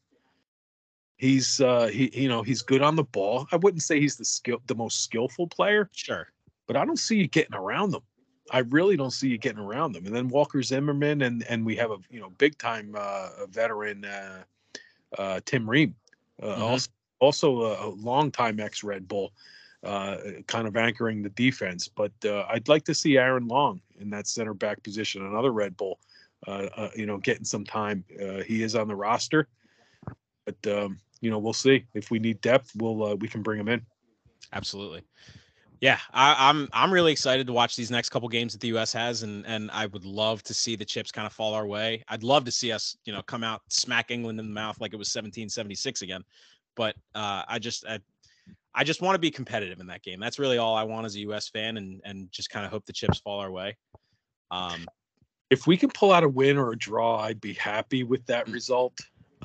He's 1.16 1.60
uh 1.60 1.86
he 1.86 2.10
you 2.12 2.28
know 2.28 2.42
he's 2.42 2.60
good 2.60 2.82
on 2.82 2.96
the 2.96 3.04
ball. 3.04 3.46
I 3.52 3.56
wouldn't 3.56 3.84
say 3.84 4.00
he's 4.00 4.16
the 4.16 4.24
skill 4.24 4.60
the 4.66 4.74
most 4.74 5.04
skillful 5.04 5.46
player, 5.46 5.88
Sure. 5.92 6.26
but 6.66 6.76
I 6.76 6.84
don't 6.84 6.98
see 6.98 7.16
you 7.18 7.28
getting 7.28 7.54
around 7.54 7.92
them. 7.92 8.02
I 8.50 8.58
really 8.58 8.96
don't 8.96 9.12
see 9.12 9.28
you 9.28 9.38
getting 9.38 9.62
around 9.62 9.92
them. 9.92 10.06
And 10.06 10.14
then 10.14 10.26
Walker 10.28 10.60
Zimmerman 10.60 11.22
and 11.22 11.44
and 11.44 11.64
we 11.64 11.76
have 11.76 11.92
a 11.92 11.98
you 12.10 12.18
know 12.18 12.30
big 12.30 12.58
time 12.58 12.96
uh, 12.98 13.46
veteran 13.48 14.04
uh, 14.04 14.42
uh, 15.16 15.40
Tim 15.44 15.70
Ream, 15.70 15.94
uh, 16.42 16.46
Mhm. 16.56 16.60
also 16.62 16.90
also 17.20 17.62
a, 17.62 17.86
a 17.86 17.90
long 17.90 18.32
time 18.32 18.58
ex 18.58 18.82
Red 18.82 19.06
Bull, 19.06 19.32
uh, 19.86 20.16
kind 20.46 20.66
of 20.66 20.76
anchoring 20.76 21.22
the 21.22 21.30
defense. 21.30 21.88
But 21.88 22.12
uh, 22.24 22.44
I'd 22.48 22.68
like 22.68 22.84
to 22.84 22.94
see 22.94 23.16
Aaron 23.16 23.48
Long 23.48 23.80
in 23.98 24.10
that 24.10 24.26
center 24.26 24.54
back 24.54 24.82
position, 24.82 25.24
another 25.24 25.52
Red 25.52 25.76
Bull. 25.76 25.98
Uh, 26.46 26.68
uh, 26.76 26.90
you 26.94 27.06
know, 27.06 27.16
getting 27.16 27.44
some 27.44 27.64
time. 27.64 28.04
Uh, 28.22 28.42
he 28.42 28.62
is 28.62 28.76
on 28.76 28.86
the 28.86 28.94
roster, 28.94 29.48
but 30.44 30.66
um, 30.66 31.00
you 31.20 31.30
know 31.30 31.38
we'll 31.38 31.52
see 31.52 31.86
if 31.94 32.10
we 32.10 32.18
need 32.18 32.40
depth. 32.40 32.72
We'll 32.76 33.16
we 33.16 33.26
can 33.26 33.42
bring 33.42 33.58
him 33.58 33.68
in. 33.68 33.84
Absolutely. 34.52 35.02
Yeah, 35.80 35.98
I, 36.12 36.48
I'm 36.48 36.68
I'm 36.72 36.92
really 36.92 37.12
excited 37.12 37.46
to 37.46 37.52
watch 37.52 37.76
these 37.76 37.90
next 37.90 38.10
couple 38.10 38.28
games 38.28 38.52
that 38.52 38.60
the 38.60 38.68
U.S. 38.68 38.92
has, 38.92 39.22
and 39.22 39.46
and 39.46 39.70
I 39.72 39.86
would 39.86 40.04
love 40.04 40.42
to 40.44 40.54
see 40.54 40.76
the 40.76 40.84
chips 40.84 41.10
kind 41.10 41.26
of 41.26 41.32
fall 41.32 41.54
our 41.54 41.66
way. 41.66 42.04
I'd 42.08 42.22
love 42.22 42.44
to 42.44 42.50
see 42.50 42.72
us, 42.72 42.96
you 43.04 43.12
know, 43.12 43.22
come 43.22 43.44
out 43.44 43.62
smack 43.68 44.10
England 44.10 44.40
in 44.40 44.46
the 44.46 44.54
mouth 44.54 44.80
like 44.80 44.92
it 44.92 44.96
was 44.96 45.08
1776 45.08 46.02
again. 46.02 46.22
But 46.76 46.96
uh, 47.14 47.42
I 47.48 47.58
just 47.58 47.86
I, 47.86 47.98
I 48.76 48.84
just 48.84 49.00
want 49.00 49.14
to 49.14 49.18
be 49.18 49.30
competitive 49.30 49.80
in 49.80 49.86
that 49.86 50.02
game. 50.02 50.20
That's 50.20 50.38
really 50.38 50.58
all 50.58 50.76
I 50.76 50.82
want 50.84 51.06
as 51.06 51.16
a 51.16 51.20
U.S. 51.20 51.48
fan, 51.48 51.78
and 51.78 52.00
and 52.04 52.30
just 52.30 52.50
kind 52.50 52.64
of 52.66 52.70
hope 52.70 52.84
the 52.84 52.92
chips 52.92 53.18
fall 53.18 53.40
our 53.40 53.50
way. 53.50 53.76
Um, 54.50 54.86
if 55.50 55.66
we 55.66 55.76
can 55.76 55.88
pull 55.90 56.12
out 56.12 56.22
a 56.24 56.28
win 56.28 56.58
or 56.58 56.72
a 56.72 56.76
draw, 56.76 57.18
I'd 57.20 57.40
be 57.40 57.54
happy 57.54 58.04
with 58.04 58.24
that 58.26 58.46
Mm. 58.46 58.52
result. 58.52 58.98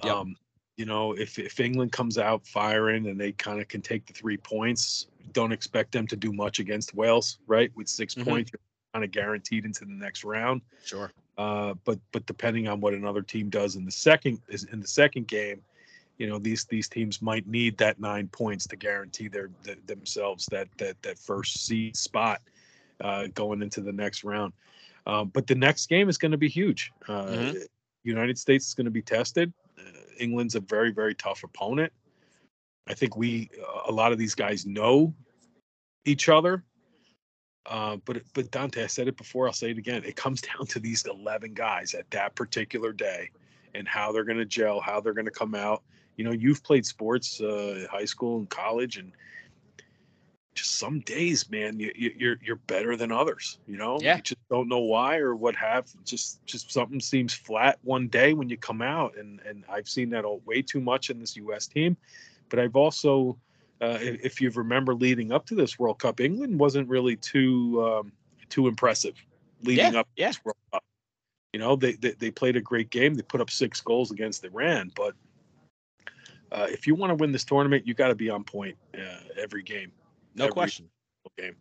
Yep. 0.03 0.14
Um, 0.14 0.36
you 0.78 0.86
know, 0.86 1.14
if 1.14 1.40
if 1.40 1.60
England 1.60 1.91
comes 1.94 2.18
out 2.18 2.45
firing 2.45 3.08
and 3.08 3.20
they 3.20 3.32
kind 3.32 3.62
of 3.62 3.68
can 3.68 3.82
take 3.82 4.06
the 4.06 4.14
three 4.14 4.38
points, 4.38 5.08
don't 5.32 5.52
expect 5.52 5.91
them 5.94 6.08
to 6.08 6.16
do 6.16 6.34
much 6.34 6.60
against 6.60 6.94
Wales, 6.94 7.40
right? 7.48 7.72
With 7.76 7.88
6 7.88 8.16
Mhm. 8.16 8.24
points, 8.26 8.52
you're 8.52 8.60
kind 8.94 9.06
of 9.06 9.12
guaranteed 9.12 9.64
into 9.64 9.86
the 9.86 9.94
next 9.94 10.24
round. 10.24 10.62
sure. 10.84 11.12
Uh, 11.38 11.74
but 11.86 11.99
but 12.12 12.26
depending 12.26 12.68
on 12.68 12.82
what 12.82 12.94
another 12.94 13.22
team 13.22 13.49
does 13.49 13.76
in 13.78 13.86
the 13.86 13.91
second 13.91 14.41
is 14.49 14.66
in 14.66 14.80
the 14.82 14.88
second 14.88 15.28
game, 15.28 15.64
you 16.22 16.27
know 16.27 16.38
these 16.38 16.65
these 16.65 16.88
teams 16.88 17.19
might 17.19 17.48
need 17.48 17.76
that 17.80 17.99
nine 17.99 18.27
points 18.27 18.68
to 18.68 18.76
guarantee 18.76 19.27
their 19.27 19.49
th- 19.64 19.80
themselves 19.88 20.45
that 20.52 20.68
that 20.77 21.02
that 21.02 21.18
first 21.18 21.65
seed 21.65 21.98
spot 21.98 22.41
uh, 23.03 23.26
going 23.34 23.64
into 23.64 23.81
the 23.81 23.91
next 23.91 24.23
round. 24.23 24.53
Um, 25.07 25.30
but 25.30 25.48
the 25.48 25.56
next 25.56 25.89
game 25.89 26.10
is 26.10 26.19
going 26.19 26.31
to 26.31 26.38
be 26.38 26.48
huge. 26.48 26.91
Uh, 27.07 27.26
Mhm. 27.26 27.65
United 28.03 28.38
States 28.38 28.68
is 28.68 28.76
going 28.76 28.85
to 28.85 28.91
be 28.91 29.02
tested. 29.02 29.52
Uh, 29.80 29.81
England's 30.19 30.53
a 30.53 30.60
very 30.60 30.91
very 30.91 31.15
tough 31.15 31.43
opponent. 31.43 31.91
I 32.88 32.93
think 32.93 33.18
we 33.18 33.49
a 33.88 33.91
lot 33.91 34.11
of 34.11 34.19
these 34.19 34.35
guys 34.35 34.68
know 34.68 35.15
each 36.06 36.30
other. 36.30 36.64
Uh, 37.65 37.98
but 38.06 38.22
but 38.35 38.52
Dante, 38.52 38.84
I 38.84 38.88
said 38.88 39.07
it 39.07 39.18
before. 39.18 39.48
I'll 39.48 39.53
say 39.53 39.72
it 39.72 39.80
again. 39.80 40.03
It 40.03 40.15
comes 40.15 40.41
down 40.49 40.68
to 40.68 40.80
these 40.80 41.03
eleven 41.07 41.56
guys 41.56 41.95
at 41.95 42.11
that 42.11 42.35
particular 42.35 42.93
day, 42.93 43.31
and 43.73 43.88
how 43.88 44.11
they're 44.11 44.23
going 44.23 44.38
to 44.38 44.45
gel, 44.45 44.80
how 44.80 45.02
they're 45.02 45.15
going 45.15 45.26
to 45.26 45.31
come 45.31 45.56
out. 45.56 45.81
You 46.17 46.25
know, 46.25 46.31
you've 46.31 46.63
played 46.63 46.85
sports, 46.85 47.41
uh, 47.41 47.88
high 47.89 48.05
school 48.05 48.38
and 48.39 48.49
college, 48.49 48.97
and 48.97 49.11
just 50.53 50.77
some 50.77 50.99
days, 50.99 51.49
man, 51.49 51.79
you, 51.79 51.91
you, 51.95 52.13
you're 52.17 52.38
you're 52.43 52.55
better 52.67 52.95
than 52.95 53.11
others. 53.11 53.57
You 53.67 53.77
know, 53.77 53.99
Yeah. 54.01 54.17
you 54.17 54.21
just 54.21 54.49
don't 54.49 54.67
know 54.67 54.79
why 54.79 55.17
or 55.17 55.35
what 55.35 55.55
have. 55.55 55.88
Just 56.05 56.45
just 56.45 56.71
something 56.71 56.99
seems 56.99 57.33
flat 57.33 57.79
one 57.83 58.07
day 58.07 58.33
when 58.33 58.49
you 58.49 58.57
come 58.57 58.81
out, 58.81 59.17
and 59.17 59.39
and 59.41 59.63
I've 59.69 59.88
seen 59.88 60.09
that 60.11 60.25
all, 60.25 60.41
way 60.45 60.61
too 60.61 60.81
much 60.81 61.09
in 61.09 61.19
this 61.19 61.35
U.S. 61.38 61.67
team. 61.67 61.95
But 62.49 62.59
I've 62.59 62.75
also 62.75 63.38
uh, 63.81 63.97
if 64.01 64.41
you 64.41 64.49
remember 64.51 64.93
leading 64.93 65.31
up 65.31 65.45
to 65.47 65.55
this 65.55 65.79
World 65.79 65.99
Cup, 65.99 66.19
England 66.19 66.59
wasn't 66.59 66.88
really 66.88 67.15
too 67.15 67.83
um, 67.83 68.11
too 68.49 68.67
impressive 68.67 69.15
leading 69.63 69.93
Yeah, 69.93 69.99
up 70.01 70.07
to 70.07 70.21
yeah. 70.21 70.27
this 70.27 70.43
World 70.45 70.57
Cup. 70.71 70.83
You 71.53 71.59
know, 71.59 71.75
they, 71.75 71.93
they 71.93 72.11
they 72.11 72.31
played 72.31 72.55
a 72.55 72.61
great 72.61 72.89
game. 72.89 73.15
They 73.15 73.23
put 73.23 73.41
up 73.41 73.49
six 73.49 73.81
goals 73.81 74.11
against 74.11 74.43
Iran, 74.43 74.91
but 74.95 75.15
uh, 76.52 76.68
if 76.69 76.86
you 76.88 76.95
want 76.95 77.11
to 77.11 77.15
win 77.15 77.32
this 77.32 77.44
tournament, 77.45 77.86
you 77.88 77.94
got 77.94 78.10
to 78.10 78.15
be 78.15 78.30
on 78.30 78.44
point 78.44 78.76
uh, 78.95 78.99
every 79.41 79.64
game. 79.64 79.91
No 80.36 80.45
Every- 80.45 80.53
question. 80.53 80.90
Game. 81.38 81.56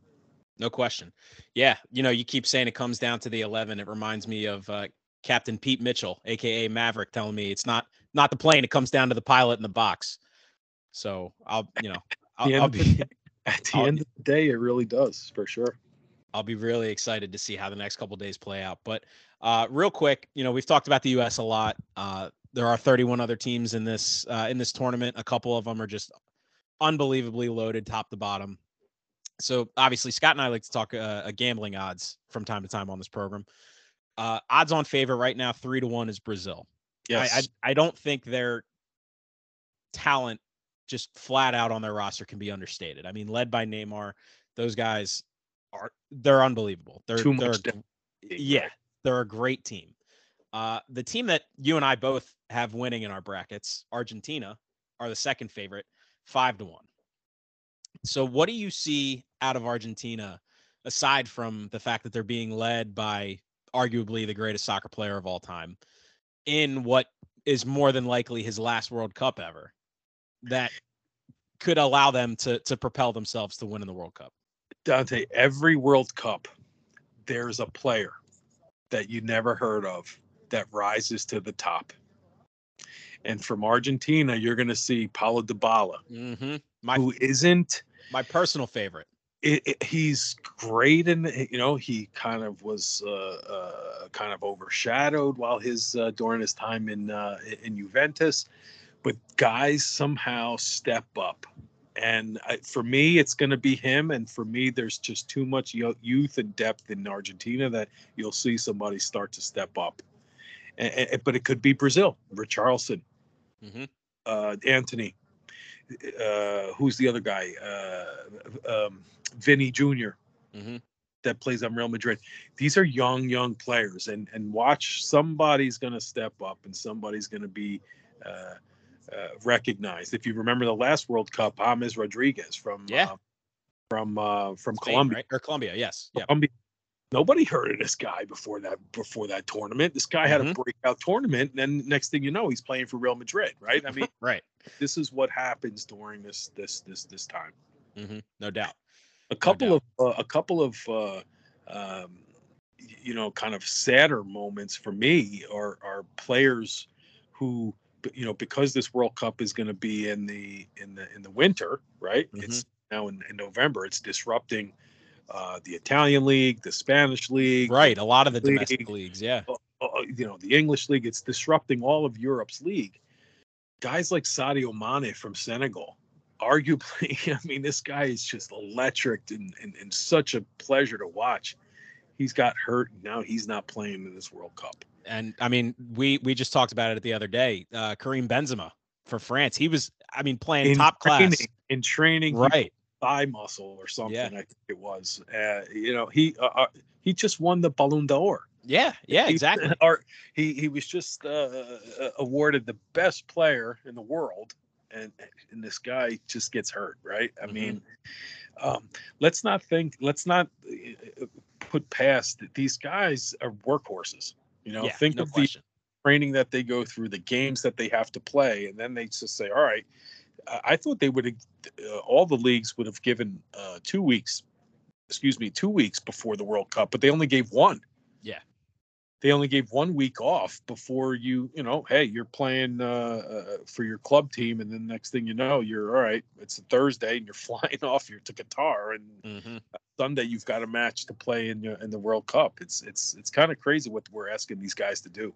No 0.59 0.69
question. 0.71 1.13
Yeah, 1.55 1.77
you 1.91 2.03
know, 2.03 2.11
you 2.11 2.25
keep 2.25 2.47
saying 2.47 2.69
it 2.69 2.75
comes 2.75 2.99
down 2.99 3.19
to 3.21 3.31
the 3.31 3.41
11. 3.41 3.81
It 3.81 3.89
reminds 3.89 4.29
me 4.29 4.45
of 4.47 4.69
uh, 4.69 4.89
Captain 5.23 5.57
Pete 5.59 5.81
Mitchell, 5.81 6.21
aka 6.27 6.69
Maverick, 6.69 7.13
telling 7.13 7.35
me 7.35 7.51
it's 7.51 7.67
not 7.67 7.87
not 8.15 8.31
the 8.31 8.37
plane. 8.37 8.63
It 8.65 8.71
comes 8.71 8.91
down 8.91 9.09
to 9.09 9.15
the 9.15 9.23
pilot 9.23 9.59
in 9.59 9.63
the 9.63 9.69
box. 9.69 10.19
So 10.93 11.33
I'll, 11.47 11.69
you 11.83 11.89
know, 11.91 12.03
I'll, 12.39 12.63
I'll 12.63 12.69
be 12.69 13.03
At 13.47 13.65
the 13.65 13.71
I'll- 13.79 13.87
end 13.87 14.01
of 14.01 14.07
the 14.17 14.23
day, 14.23 14.49
it 14.49 14.55
really 14.57 14.85
does 14.85 15.33
for 15.35 15.47
sure. 15.47 15.77
I'll 16.35 16.43
be 16.45 16.55
really 16.55 16.91
excited 16.91 17.33
to 17.33 17.39
see 17.39 17.57
how 17.57 17.71
the 17.71 17.77
next 17.77 17.97
couple 17.97 18.17
days 18.17 18.39
play 18.39 18.63
out. 18.63 18.79
But 18.85 19.05
uh, 19.41 19.67
real 19.71 19.91
quick, 19.91 20.29
you 20.35 20.45
know, 20.45 20.53
we've 20.53 20.67
talked 20.67 20.87
about 20.87 21.03
the 21.03 21.11
U.S. 21.11 21.39
a 21.39 21.43
lot. 21.43 21.77
Uh, 21.97 22.31
there 22.53 22.67
are 22.67 22.77
31 22.77 23.21
other 23.21 23.37
teams 23.37 23.75
in 23.75 23.85
this 23.85 24.27
uh, 24.29 24.49
in 24.51 24.59
this 24.59 24.73
tournament. 24.73 25.17
A 25.19 25.25
couple 25.25 25.57
of 25.57 25.65
them 25.65 25.81
are 25.81 25.87
just 25.87 26.13
unbelievably 26.81 27.49
loaded, 27.49 27.87
top 27.87 28.11
to 28.11 28.17
bottom. 28.17 28.59
So 29.41 29.69
obviously, 29.77 30.11
Scott 30.11 30.33
and 30.33 30.43
I 30.43 30.49
like 30.49 30.63
to 30.63 30.71
talk 30.71 30.93
uh, 30.95 31.31
gambling 31.33 31.77
odds 31.77 32.19
from 32.31 32.45
time 32.45 32.63
to 32.63 32.69
time 32.69 32.91
on 32.91 32.99
this 32.99 33.09
program. 33.09 33.47
Uh, 34.19 34.41
odds 34.51 34.73
on 34.73 34.85
favor 34.85 35.17
right 35.17 35.37
now, 35.37 35.53
three 35.53 35.81
to 35.81 35.87
one 35.87 36.09
is 36.09 36.19
Brazil. 36.19 36.67
Yes. 37.09 37.35
I, 37.35 37.39
I 37.39 37.71
I 37.71 37.75
don't 37.75 37.97
think 37.97 38.25
their 38.25 38.65
talent 39.93 40.41
just 40.89 41.17
flat 41.17 41.55
out 41.55 41.71
on 41.71 41.83
their 41.83 41.95
roster 41.95 42.25
can 42.25 42.39
be 42.39 42.51
understated. 42.51 43.07
I 43.07 43.13
mean, 43.13 43.29
led 43.29 43.51
by 43.51 43.65
Neymar, 43.65 44.13
those 44.57 44.75
guys 44.75 45.23
are 45.73 45.93
they're 46.11 46.43
unbelievable. 46.43 47.03
They're 47.07 47.19
Too 47.19 47.35
they're 47.37 47.51
much 47.51 47.61
yeah, 48.23 48.69
they're 49.05 49.21
a 49.21 49.27
great 49.27 49.65
team. 49.65 49.95
Uh, 50.53 50.81
the 50.89 51.03
team 51.03 51.27
that 51.27 51.43
you 51.59 51.77
and 51.77 51.85
I 51.85 51.95
both 51.95 52.35
have 52.51 52.75
winning 52.75 53.03
in 53.03 53.11
our 53.11 53.21
brackets, 53.21 53.85
Argentina, 53.93 54.57
are 54.99 55.09
the 55.09 55.17
second 55.17 55.51
favorite, 55.51 55.87
five 56.25 56.59
to 56.59 56.65
one. 56.65 56.85
So, 58.05 58.25
what 58.25 58.49
do 58.49 58.55
you 58.55 58.71
see 58.71 59.25
out 59.43 59.57
of 59.57 59.67
Argentina 59.67 60.41
aside 60.85 61.29
from 61.29 61.69
the 61.73 61.81
fact 61.81 62.03
that 62.03 62.13
they're 62.13 62.23
being 62.23 62.51
led 62.51 62.95
by 62.95 63.39
arguably 63.75 64.27
the 64.27 64.35
greatest 64.35 64.65
soccer 64.65 64.89
player 64.89 65.17
of 65.17 65.27
all 65.27 65.39
time 65.39 65.77
in 66.47 66.83
what 66.83 67.07
is 67.47 67.65
more 67.65 67.93
than 67.93 68.05
likely 68.05 68.43
his 68.43 68.59
last 68.59 68.91
World 68.91 69.15
Cup 69.15 69.39
ever 69.39 69.73
that 70.43 70.71
could 71.61 71.79
allow 71.79 72.11
them 72.11 72.35
to 72.37 72.59
to 72.61 72.77
propel 72.77 73.13
themselves 73.13 73.57
to 73.59 73.67
win 73.67 73.83
in 73.83 73.87
the 73.87 73.95
World 73.95 74.15
Cup? 74.15 74.33
Dante, 74.85 75.27
every 75.33 75.77
World 75.77 76.15
Cup, 76.15 76.49
there's 77.27 77.61
a 77.61 77.67
player 77.67 78.13
that 78.91 79.09
you 79.09 79.21
never 79.21 79.55
heard 79.55 79.85
of 79.85 80.19
that 80.51 80.67
rises 80.73 81.25
to 81.27 81.41
the 81.41 81.53
top. 81.53 81.93
And 83.25 83.45
from 83.45 83.65
Argentina, 83.65 84.35
you're 84.35 84.55
going 84.57 84.69
to 84.69 84.77
see 84.77 85.09
Paulo 85.09 85.43
Dybala, 85.43 85.97
Mm-hmm. 86.11 86.57
My 86.83 86.97
who 86.97 87.13
isn't. 87.21 87.83
my 88.13 88.23
personal 88.23 88.67
favorite. 88.67 89.07
It, 89.43 89.63
it- 89.67 89.83
he's 89.83 90.37
great, 90.59 91.09
and 91.09 91.27
you 91.51 91.59
know 91.59 91.77
he 91.77 92.09
kind 92.15 92.43
of 92.43 92.63
was 92.63 93.03
uh, 93.07 93.11
uh, 93.11 94.09
kind 94.13 94.33
of 94.33 94.43
overshadowed 94.43 95.37
while 95.39 95.59
his 95.59 95.97
uh, 95.97 96.11
during 96.13 96.41
his 96.41 96.53
time 96.55 96.89
in 96.89 97.11
uh, 97.11 97.39
in 97.63 97.77
Juventus. 97.77 98.47
But 99.03 99.17
guys 99.37 99.85
somehow 99.87 100.57
step 100.57 101.07
up, 101.19 101.47
and 101.97 102.39
I, 102.47 102.59
for 102.59 102.83
me, 102.83 103.19
it's 103.19 103.33
going 103.35 103.49
to 103.51 103.57
be 103.57 103.75
him. 103.77 104.11
And 104.11 104.29
for 104.29 104.45
me, 104.45 104.69
there's 104.71 104.99
just 104.99 105.29
too 105.31 105.47
much 105.47 105.75
youth 105.75 106.37
and 106.39 106.55
depth 106.57 106.91
in 106.91 107.07
Argentina 107.07 107.71
that 107.71 107.89
you'll 108.17 108.33
see 108.33 108.59
somebody 108.59 108.99
start 108.99 109.33
to 109.33 109.41
step 109.41 109.77
up. 109.79 110.03
A- 110.81 111.15
a- 111.15 111.19
but 111.19 111.37
it 111.37 111.45
could 111.45 111.61
be 111.63 111.73
Brazil, 111.73 112.17
Richarlison, 112.35 113.03
Mhm. 113.63 113.89
uh, 114.27 114.57
Antony. 114.67 115.15
Uh, 116.21 116.73
who's 116.75 116.97
the 116.97 117.09
other 117.09 117.21
guy? 117.21 117.53
Uh, 117.61 118.87
um, 118.87 119.05
Vini 119.37 119.71
Jr. 119.71 120.11
Mhm. 120.55 120.81
that 121.23 121.39
plays 121.41 121.63
on 121.63 121.75
Real 121.75 121.89
Madrid. 121.89 122.19
These 122.57 122.79
are 122.79 122.85
young, 122.85 123.29
young 123.29 123.55
players, 123.55 124.09
and 124.09 124.29
and 124.33 124.53
watch 124.53 125.05
somebody's 125.05 125.77
going 125.79 125.93
to 125.93 126.01
step 126.01 126.33
up 126.41 126.59
and 126.65 126.75
somebody's 126.75 127.27
going 127.27 127.43
to 127.43 127.49
be 127.49 127.81
uh, 128.25 128.55
uh, 129.13 129.29
recognized. 129.45 130.15
If 130.15 130.25
you 130.27 130.33
remember 130.35 130.65
the 130.65 130.75
last 130.75 131.09
World 131.09 131.31
Cup, 131.33 131.59
James 131.59 131.97
Rodriguez 131.99 132.55
from 132.55 132.87
Yeah. 132.89 133.11
uh, 133.13 133.17
from 133.91 134.17
uh, 134.19 134.55
from 134.57 134.77
Spain, 134.77 134.93
Colombia. 134.95 135.17
right? 135.17 135.27
or 135.33 135.39
Colombia? 135.41 135.75
Yes. 135.75 136.11
Yeah. 136.15 136.25
Colombia. 136.27 136.51
Nobody 137.13 137.43
heard 137.45 137.73
of 137.73 137.79
this 137.79 137.97
guy 137.97 138.25
before 138.25 138.61
that 138.61 138.79
before 138.93 139.27
that 139.29 139.47
tournament. 139.47 139.95
This 139.95 140.07
guy 140.07 140.29
had 140.29 140.41
a 140.41 140.45
Mhm. 140.45 140.55
breakout 140.55 141.01
tournament, 141.01 141.51
and 141.51 141.59
then 141.59 141.89
next 141.89 142.11
thing 142.11 142.23
you 142.23 142.31
know, 142.31 142.49
he's 142.49 142.61
playing 142.61 142.87
for 142.87 142.99
Real 142.99 143.17
Madrid, 143.17 143.55
right? 143.61 143.85
I 143.85 143.91
mean, 143.91 144.09
Right. 144.21 144.43
this 144.79 144.97
is 144.97 145.13
what 145.13 145.29
happens 145.31 145.85
during 145.85 146.23
this 146.23 146.51
this 146.55 146.81
this 146.83 147.05
this 147.05 147.27
time. 147.27 147.53
hmm 147.97 148.19
No 148.39 148.51
doubt. 148.51 148.75
a 149.31 149.37
couple 149.37 149.69
doubt. 149.71 149.83
of 149.99 150.07
uh, 150.07 150.15
a 150.19 150.25
couple 150.25 150.63
of 150.63 150.77
uh, 150.89 151.23
um, 151.67 152.21
you 152.79 153.15
know 153.15 153.33
kind 153.33 153.55
of 153.55 153.65
sadder 153.65 154.23
moments 154.23 154.77
for 154.77 154.93
me 154.93 155.45
are 155.53 155.79
are 155.83 156.05
players 156.17 156.87
who 157.33 157.75
you 158.15 158.25
know 158.25 158.35
because 158.35 158.73
this 158.73 158.95
World 158.95 159.17
Cup 159.17 159.41
is 159.41 159.53
going 159.53 159.67
to 159.67 159.75
be 159.75 160.09
in 160.09 160.27
the 160.27 160.69
in 160.77 160.95
the 160.95 161.13
in 161.13 161.23
the 161.23 161.31
winter, 161.31 161.81
right? 161.99 162.29
It's 162.35 162.65
now 162.93 163.09
in, 163.09 163.21
in 163.29 163.35
November. 163.37 163.85
It's 163.85 164.01
disrupting 164.01 164.73
uh, 165.31 165.61
the 165.65 165.73
Italian 165.73 166.25
league, 166.25 166.63
the 166.63 166.73
Spanish 166.73 167.31
league, 167.31 167.71
Right. 167.71 167.97
A 167.99 168.05
lot 168.05 168.27
of 168.27 168.33
the 168.33 168.41
League. 168.41 168.57
domestic 168.57 168.89
leagues. 168.89 169.23
Yeah. 169.23 169.43
uh, 169.49 169.55
uh, 169.81 169.87
you 170.17 170.27
know 170.27 170.37
the 170.39 170.57
English 170.57 170.89
league. 170.89 171.07
It's 171.07 171.23
disrupting 171.23 171.83
all 171.83 172.05
of 172.05 172.19
Europe's 172.19 172.61
league. 172.63 172.99
Guys 173.81 174.11
like 174.13 174.25
Sadio 174.25 174.73
Mane 174.75 175.15
from 175.15 175.35
Senegal, 175.35 175.97
arguably, 176.41 177.33
I 177.35 177.39
mean, 177.47 177.63
this 177.63 177.81
guy 177.81 178.05
is 178.05 178.25
just 178.25 178.53
electric 178.53 179.23
and, 179.31 179.55
and, 179.63 179.75
and 179.81 179.93
such 179.93 180.35
a 180.35 180.43
pleasure 180.59 180.99
to 180.99 181.07
watch. 181.07 181.57
He's 182.19 182.33
got 182.35 182.55
hurt 182.67 182.91
and 182.93 183.03
now 183.03 183.23
he's 183.23 183.49
not 183.49 183.67
playing 183.67 184.05
in 184.05 184.15
this 184.15 184.31
World 184.31 184.55
Cup. 184.55 184.85
And 185.07 185.33
I 185.41 185.49
mean, 185.49 185.75
we 185.97 186.19
we 186.23 186.35
just 186.35 186.53
talked 186.53 186.73
about 186.73 186.95
it 186.95 187.03
the 187.03 187.15
other 187.15 187.27
day. 187.27 187.67
Uh, 187.73 187.95
Karim 187.95 188.29
Benzema 188.29 188.71
for 189.07 189.19
France. 189.19 189.57
He 189.57 189.67
was, 189.69 189.91
I 190.13 190.23
mean, 190.23 190.37
playing 190.37 190.77
top 190.77 190.99
class. 191.01 191.21
training, 191.21 191.39
in 191.71 191.81
training, 191.83 192.37
Right. 192.37 192.73
Thigh 193.01 193.27
muscle 193.27 193.77
or 193.79 193.89
something. 193.89 194.15
Yeah. 194.15 194.27
I 194.27 194.45
think 194.45 194.57
it 194.69 194.79
was. 194.79 195.23
Uh, 195.35 195.61
you 195.73 195.93
know, 195.95 196.07
he 196.07 196.35
uh, 196.41 196.47
uh, 196.47 196.67
he 197.03 197.13
just 197.13 197.41
won 197.41 197.61
the 197.61 197.71
Ballon 197.71 198.07
d'Or. 198.07 198.47
Yeah. 198.65 198.93
Yeah. 199.07 199.27
He- 199.29 199.33
Exactly. 199.33 199.73
Or 199.81 200.01
he 200.35 200.53
he 200.55 200.69
was 200.69 200.87
just 200.87 201.25
uh, 201.25 201.29
uh, 202.01 202.11
awarded 202.19 202.67
the 202.67 202.77
best 202.93 203.27
player 203.27 203.79
in 203.87 203.95
the 203.95 204.03
world, 204.03 204.55
and 204.91 205.13
and 205.51 205.63
this 205.65 205.79
guy 205.79 206.19
just 206.27 206.53
gets 206.53 206.71
hurt, 206.71 206.99
right? 207.03 207.31
I 207.43 207.47
Mhm. 207.47 207.53
mean, 207.53 207.81
um, 208.61 208.89
let's 209.21 209.43
not 209.45 209.63
think, 209.63 209.97
let's 210.01 210.27
not 210.27 210.49
uh, 210.71 211.27
put 211.61 211.89
past 211.91 212.39
that 212.41 212.55
these 212.55 212.77
guys 212.77 213.35
are 213.41 213.53
workhorses. 213.67 214.35
You 214.65 214.73
know, 214.73 214.85
yeah. 214.85 214.93
think 214.93 215.17
no 215.17 215.23
of 215.23 215.33
the 215.33 215.49
training 216.05 216.33
that 216.33 216.51
they 216.51 216.63
go 216.63 216.85
through, 216.85 217.09
the 217.09 217.19
games 217.19 217.63
that 217.63 217.77
they 217.77 217.89
have 217.89 218.11
to 218.13 218.21
play, 218.21 218.67
and 218.67 218.77
then 218.79 218.95
they 218.95 219.07
just 219.07 219.37
say, 219.37 219.49
"All 219.49 219.63
right." 219.63 219.87
I 220.65 220.77
thought 220.77 221.01
they 221.01 221.09
would 221.09 221.25
have, 221.25 221.35
uh, 221.85 221.99
all 221.99 222.27
the 222.27 222.37
leagues 222.37 222.77
would 222.77 222.87
have 222.87 223.01
given 223.03 223.43
uh, 223.55 223.79
two 223.83 224.03
weeks, 224.03 224.43
excuse 225.09 225.39
me, 225.39 225.51
two 225.51 225.69
weeks 225.69 225.99
before 225.99 226.37
the 226.37 226.45
World 226.45 226.71
Cup, 226.71 226.91
but 226.91 227.01
they 227.01 227.11
only 227.11 227.27
gave 227.27 227.51
one. 227.51 227.81
Yeah. 228.23 228.41
They 229.21 229.33
only 229.33 229.49
gave 229.49 229.71
one 229.71 229.95
week 229.95 230.21
off 230.21 230.61
before 230.67 231.15
you, 231.15 231.51
you 231.55 231.63
know, 231.63 231.85
hey, 231.89 232.05
you're 232.05 232.25
playing 232.25 232.81
uh, 232.81 232.85
uh, 232.85 233.57
for 233.67 233.85
your 233.85 233.99
club 233.99 234.33
team, 234.33 234.61
and 234.61 234.73
then 234.73 234.87
next 234.87 235.11
thing 235.11 235.27
you 235.27 235.35
know, 235.35 235.61
you're 235.61 235.95
all 235.95 236.03
right. 236.03 236.25
It's 236.41 236.59
a 236.59 236.63
Thursday, 236.63 237.19
and 237.19 237.27
you're 237.27 237.35
flying 237.49 237.79
off. 237.83 238.09
You're 238.09 238.21
to 238.21 238.33
Qatar, 238.33 238.95
and 238.95 239.43
hmm 239.43 239.59
Sunday 239.99 240.23
you've 240.23 240.47
got 240.47 240.63
a 240.63 240.67
match 240.67 241.05
to 241.07 241.13
play 241.13 241.51
in 241.51 241.63
your, 241.63 241.75
in 241.75 241.91
the 241.91 241.99
World 241.99 242.27
Cup. 242.27 242.61
It's 242.63 242.81
it's 242.83 243.15
it's 243.19 243.31
kind 243.31 243.53
of 243.53 243.61
crazy 243.61 243.91
what 243.91 244.09
we're 244.11 244.31
asking 244.31 244.59
these 244.59 244.73
guys 244.73 245.03
to 245.03 245.11
do. 245.11 245.35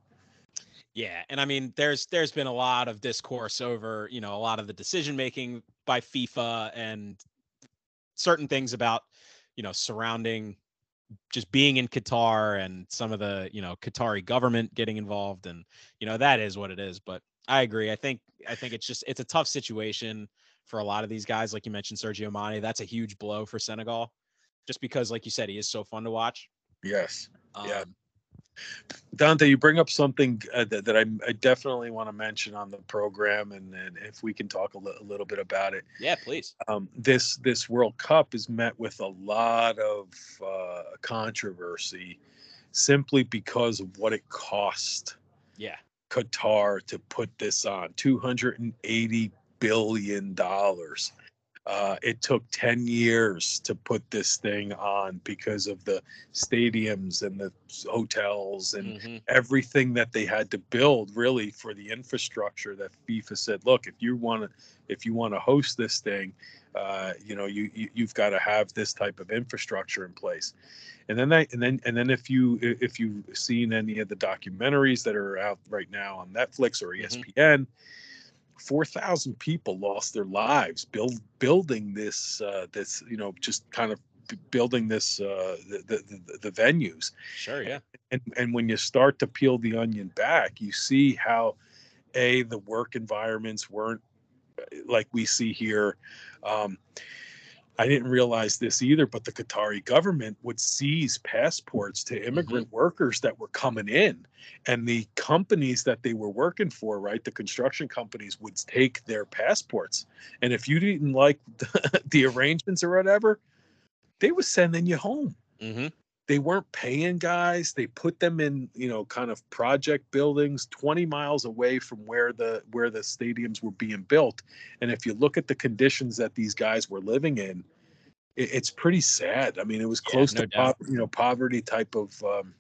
Yeah, 0.95 1.23
and 1.29 1.41
I 1.41 1.45
mean, 1.45 1.73
there's 1.77 2.07
there's 2.07 2.31
been 2.31 2.47
a 2.47 2.53
lot 2.53 2.87
of 2.87 3.01
discourse 3.01 3.61
over 3.61 4.09
you 4.11 4.21
know 4.21 4.37
a 4.37 4.39
lot 4.39 4.61
of 4.61 4.67
the 4.67 4.73
decision 4.73 5.17
making 5.17 5.63
by 5.87 6.01
FIFA 6.01 6.71
and 6.75 7.17
certain 8.15 8.47
things 8.47 8.73
about 8.73 9.03
you 9.57 9.63
know 9.63 9.73
surrounding 9.73 10.57
just 11.33 11.51
being 11.51 11.77
in 11.77 11.89
Qatar 11.89 12.65
and 12.65 12.87
some 12.89 13.13
of 13.13 13.19
the 13.19 13.51
you 13.53 13.61
know 13.61 13.75
Qatari 13.83 14.25
government 14.25 14.73
getting 14.75 14.97
involved 14.97 15.47
and 15.47 15.65
you 15.99 16.07
know 16.07 16.17
that 16.17 16.39
is 16.39 16.57
what 16.57 16.71
it 16.71 16.79
is. 16.79 17.01
But 17.01 17.23
I 17.49 17.63
agree. 17.63 17.91
I 17.91 17.97
think 17.97 18.21
I 18.49 18.55
think 18.55 18.73
it's 18.73 18.87
just 18.87 19.03
it's 19.07 19.21
a 19.21 19.25
tough 19.25 19.49
situation 19.49 20.29
for 20.65 20.79
a 20.79 20.85
lot 20.85 21.03
of 21.03 21.11
these 21.11 21.25
guys. 21.25 21.53
Like 21.53 21.67
you 21.67 21.73
mentioned, 21.73 21.99
Sergio 21.99 22.33
Mane. 22.33 22.63
That's 22.63 22.81
a 22.81 22.85
huge 22.85 23.19
blow 23.19 23.45
for 23.45 23.59
Senegal, 23.59 24.13
just 24.67 24.81
because 24.81 25.11
like 25.11 25.25
you 25.25 25.31
said, 25.31 25.49
he 25.49 25.59
is 25.59 25.69
so 25.69 25.83
fun 25.83 26.05
to 26.05 26.11
watch. 26.11 26.49
Yes. 26.85 27.29
Um, 27.55 27.69
Yeah. 27.69 27.85
Dante, 29.17 29.47
you 29.47 29.57
bring 29.57 29.79
up 29.79 29.89
something 29.89 30.43
uh, 30.53 30.65
that, 30.65 30.85
that 30.85 30.97
I, 30.97 31.05
I 31.27 31.33
definitely 31.33 31.91
want 31.91 32.09
to 32.09 32.13
mention 32.13 32.55
on 32.55 32.71
the 32.71 32.79
program, 32.79 33.53
and, 33.53 33.73
and 33.75 33.97
if 33.99 34.23
we 34.23 34.33
can 34.33 34.49
talk 34.49 34.75
a, 34.75 34.79
li- 34.79 34.97
a 35.01 35.05
little 35.05 35.27
bit 35.27 35.39
about 35.39 35.75
it. 35.75 35.85
Yeah, 36.01 36.17
please. 36.17 36.57
Um, 36.67 36.89
this 36.97 37.37
this 37.37 37.69
World 37.69 37.97
Cup 37.97 38.35
is 38.35 38.49
met 38.49 38.79
with 38.79 39.01
a 39.01 39.07
lot 39.07 39.79
of 39.79 40.09
uh, 40.45 40.83
controversy, 41.01 42.19
simply 42.73 43.23
because 43.23 43.81
of 43.81 43.97
what 43.99 44.13
it 44.13 44.29
cost 44.29 45.17
Yeah. 45.57 45.77
Qatar 46.11 46.85
to 46.87 46.99
put 46.99 47.31
this 47.39 47.65
on 47.65 47.93
two 47.97 48.19
hundred 48.19 48.59
and 48.59 48.73
eighty 48.83 49.31
billion 49.61 50.35
dollars. 50.35 51.13
Uh, 51.67 51.97
it 52.03 52.21
took 52.21 52.45
10 52.51 52.87
years 52.87 53.59
to 53.61 53.75
put 53.75 54.03
this 54.11 54.37
thing 54.37 54.75
on 54.75 55.19
because 55.25 55.67
of 55.67 55.83
the 55.87 56.03
stadiums 56.35 57.23
and 57.23 57.41
the 57.41 57.51
hotels 57.89 58.75
and 58.75 59.01
mm-hmm. 59.01 59.17
everything 59.29 59.95
that 59.95 60.13
they 60.13 60.27
had 60.27 60.51
to 60.51 60.59
build 60.59 61.11
really 61.15 61.51
for 61.51 61.73
the 61.73 61.91
infrastructure 61.91 62.77
that 62.77 62.91
FIFA 63.09 63.39
said, 63.39 63.65
look, 63.65 63.87
if 63.87 63.95
you 63.99 64.15
want 64.15 64.43
to 64.43 64.51
if 64.89 65.07
you 65.07 65.15
want 65.15 65.33
to 65.33 65.41
host 65.41 65.79
this 65.79 66.01
thing, 66.01 66.35
uh, 66.75 67.15
you 67.25 67.35
know, 67.35 67.47
you, 67.47 67.71
you 67.73 68.05
have 68.05 68.13
got 68.13 68.31
to 68.31 68.39
have 68.39 68.71
this 68.75 68.93
type 68.93 69.19
of 69.19 69.31
infrastructure 69.31 70.05
in 70.05 70.13
place. 70.13 70.53
And 71.09 71.19
then 71.19 71.31
that, 71.31 71.55
and 71.55 71.63
then 71.63 71.81
and 71.87 71.97
then 71.97 72.11
if 72.11 72.29
you 72.29 72.59
if 72.61 73.01
you've 73.01 73.25
seen 73.33 73.73
any 73.73 74.01
of 74.01 74.09
the 74.09 74.17
documentaries 74.17 75.03
that 75.05 75.17
are 75.17 75.39
out 75.39 75.59
right 75.71 75.91
now 75.91 76.19
on 76.19 76.29
Netflix 76.29 76.83
or 76.83 76.89
ESPN, 76.89 77.35
mm-hmm 77.35 77.63
4,000 78.59 79.39
people 79.39 79.79
lost 79.79 80.15
their 80.15 80.25
lives 80.25 80.85
build, 80.85 81.21
building 81.39 81.95
this, 81.95 82.41
uh, 82.41 82.67
this, 82.73 83.03
you 83.09 83.17
know, 83.17 83.35
just 83.41 83.69
kind 83.71 83.93
of 83.93 84.01
building 84.51 84.89
this, 84.89 85.21
uh, 85.21 85.57
the, 85.69 86.03
the, 86.29 86.39
the 86.39 86.51
venues. 86.51 87.13
Sure. 87.37 87.63
Yeah. 87.63 87.79
And, 88.11 88.21
and 88.37 88.55
when 88.55 88.69
you 88.69 88.77
start 88.77 89.19
to 89.19 89.27
peel 89.27 89.59
the 89.59 89.77
onion 89.77 90.11
back, 90.15 90.61
you 90.61 90.73
see 90.73 91.15
how, 91.15 91.57
a, 92.15 92.43
the 92.45 92.59
work 92.59 92.95
environments 92.95 93.69
weren't 93.69 94.01
uh, 94.59 94.65
like 94.87 95.09
we 95.13 95.25
see 95.25 95.53
here. 95.53 95.97
Um, 96.43 96.79
i 97.79 97.87
didn't 97.87 98.09
realize 98.09 98.59
this 98.59 98.83
either 98.83 99.07
but 99.07 99.25
the 99.25 99.33
qatari 99.33 99.85
government 99.85 100.37
would 100.43 100.61
seize 100.61 101.19
passports 101.19 102.05
to 102.05 102.27
immigrant 102.27 102.71
workers 102.71 103.21
that 103.21 103.39
were 103.39 103.49
coming 103.49 103.89
in 103.89 104.27
and 104.67 104.87
the 104.87 105.07
companies 105.15 105.83
that 105.85 106.03
they 106.03 106.15
were 106.15 106.31
working 106.31 106.71
for 106.71 106.99
right 107.01 107.25
the 107.25 107.31
construction 107.31 107.89
companies 107.89 108.41
would 108.41 108.57
take 108.57 109.05
their 109.05 109.25
passports. 109.25 110.07
And 110.43 110.53
if 110.53 110.69
you 110.69 110.81
didn't 110.81 111.13
like 111.13 111.39
the, 111.59 112.03
the 112.11 112.27
arrangements 112.27 112.83
or 112.83 112.97
whatever 112.97 113.39
they 114.21 114.33
were 114.33 114.43
sending 114.43 114.87
you 114.87 114.97
home. 114.97 115.35
Hmm 115.61 115.89
they 116.27 116.39
weren't 116.39 116.71
paying 116.73 117.19
guys 117.19 117.73
they 117.73 117.87
put 117.87 118.19
them 118.21 118.41
in 118.41 118.69
you 118.75 118.89
know 118.89 119.05
kind 119.07 119.31
of 119.31 119.49
project 119.51 120.11
buildings 120.11 120.67
20 120.71 121.07
miles 121.07 121.45
away 121.45 121.79
from 121.79 121.99
where 122.07 122.33
the 122.33 122.63
where 122.73 122.91
the 122.91 123.01
stadiums 123.01 123.63
were 123.63 123.73
being 123.73 124.03
built 124.03 124.43
and 124.81 124.91
if 124.91 125.07
you 125.07 125.15
look 125.15 125.37
at 125.37 125.47
the 125.47 125.55
conditions 125.55 126.17
that 126.17 126.35
these 126.35 126.55
guys 126.55 126.91
were 126.91 127.01
living 127.01 127.39
in 127.39 127.65
it, 128.37 128.51
it's 128.53 128.71
pretty 128.71 129.01
sad. 129.01 129.59
I 129.59 129.65
mean 129.65 129.81
it 129.81 129.89
was 129.89 130.01
Yeah, 130.09 130.11
close 130.11 130.33
no 130.33 130.43
to 130.43 130.47
pov- 130.47 130.89
you 130.89 130.97
know 130.97 131.07
poverty 131.07 131.63
type 131.63 131.95
of 131.95 132.23
um 132.25 132.55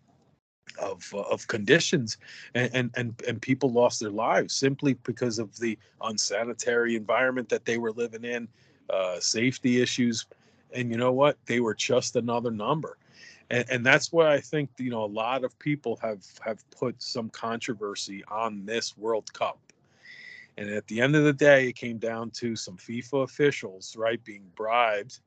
of 0.80 1.08
uh, 1.14 1.20
of 1.22 1.46
conditions 1.46 2.18
and, 2.54 2.70
and 2.74 2.90
and 2.96 3.22
and 3.28 3.42
people 3.42 3.70
lost 3.70 4.00
their 4.00 4.10
lives 4.10 4.54
simply 4.54 4.94
because 5.04 5.38
of 5.38 5.56
the 5.58 5.78
unsanitary 6.02 6.96
environment 6.96 7.48
that 7.48 7.64
they 7.64 7.78
were 7.78 7.92
living 7.92 8.24
in 8.24 8.48
uh 8.90 9.18
safety 9.20 9.80
issues 9.80 10.26
and 10.74 10.90
you 10.90 10.96
know 10.96 11.12
what? 11.12 11.38
They 11.46 11.60
were 11.60 11.74
just 11.74 12.16
another 12.16 12.50
number 12.50 12.96
and, 13.50 13.64
and 13.70 13.86
that's 13.86 14.12
why 14.12 14.32
I 14.34 14.40
think 14.40 14.70
you 14.78 14.90
know 14.90 15.04
a 15.04 15.06
lot 15.06 15.44
of 15.44 15.58
people 15.58 15.98
have 16.02 16.24
have 16.44 16.68
put 16.70 17.02
some 17.02 17.30
controversy 17.30 18.24
on 18.28 18.64
this 18.64 18.96
World 18.96 19.32
Cup. 19.32 19.58
And 20.56 20.70
at 20.70 20.86
the 20.86 21.00
end 21.00 21.16
of 21.16 21.24
the 21.24 21.32
day, 21.32 21.68
it 21.68 21.74
came 21.74 21.98
down 21.98 22.30
to 22.32 22.54
some 22.56 22.76
FIFA 22.76 23.24
officials, 23.24 23.96
right, 23.96 24.22
being 24.24 24.44
bribed 24.54 25.20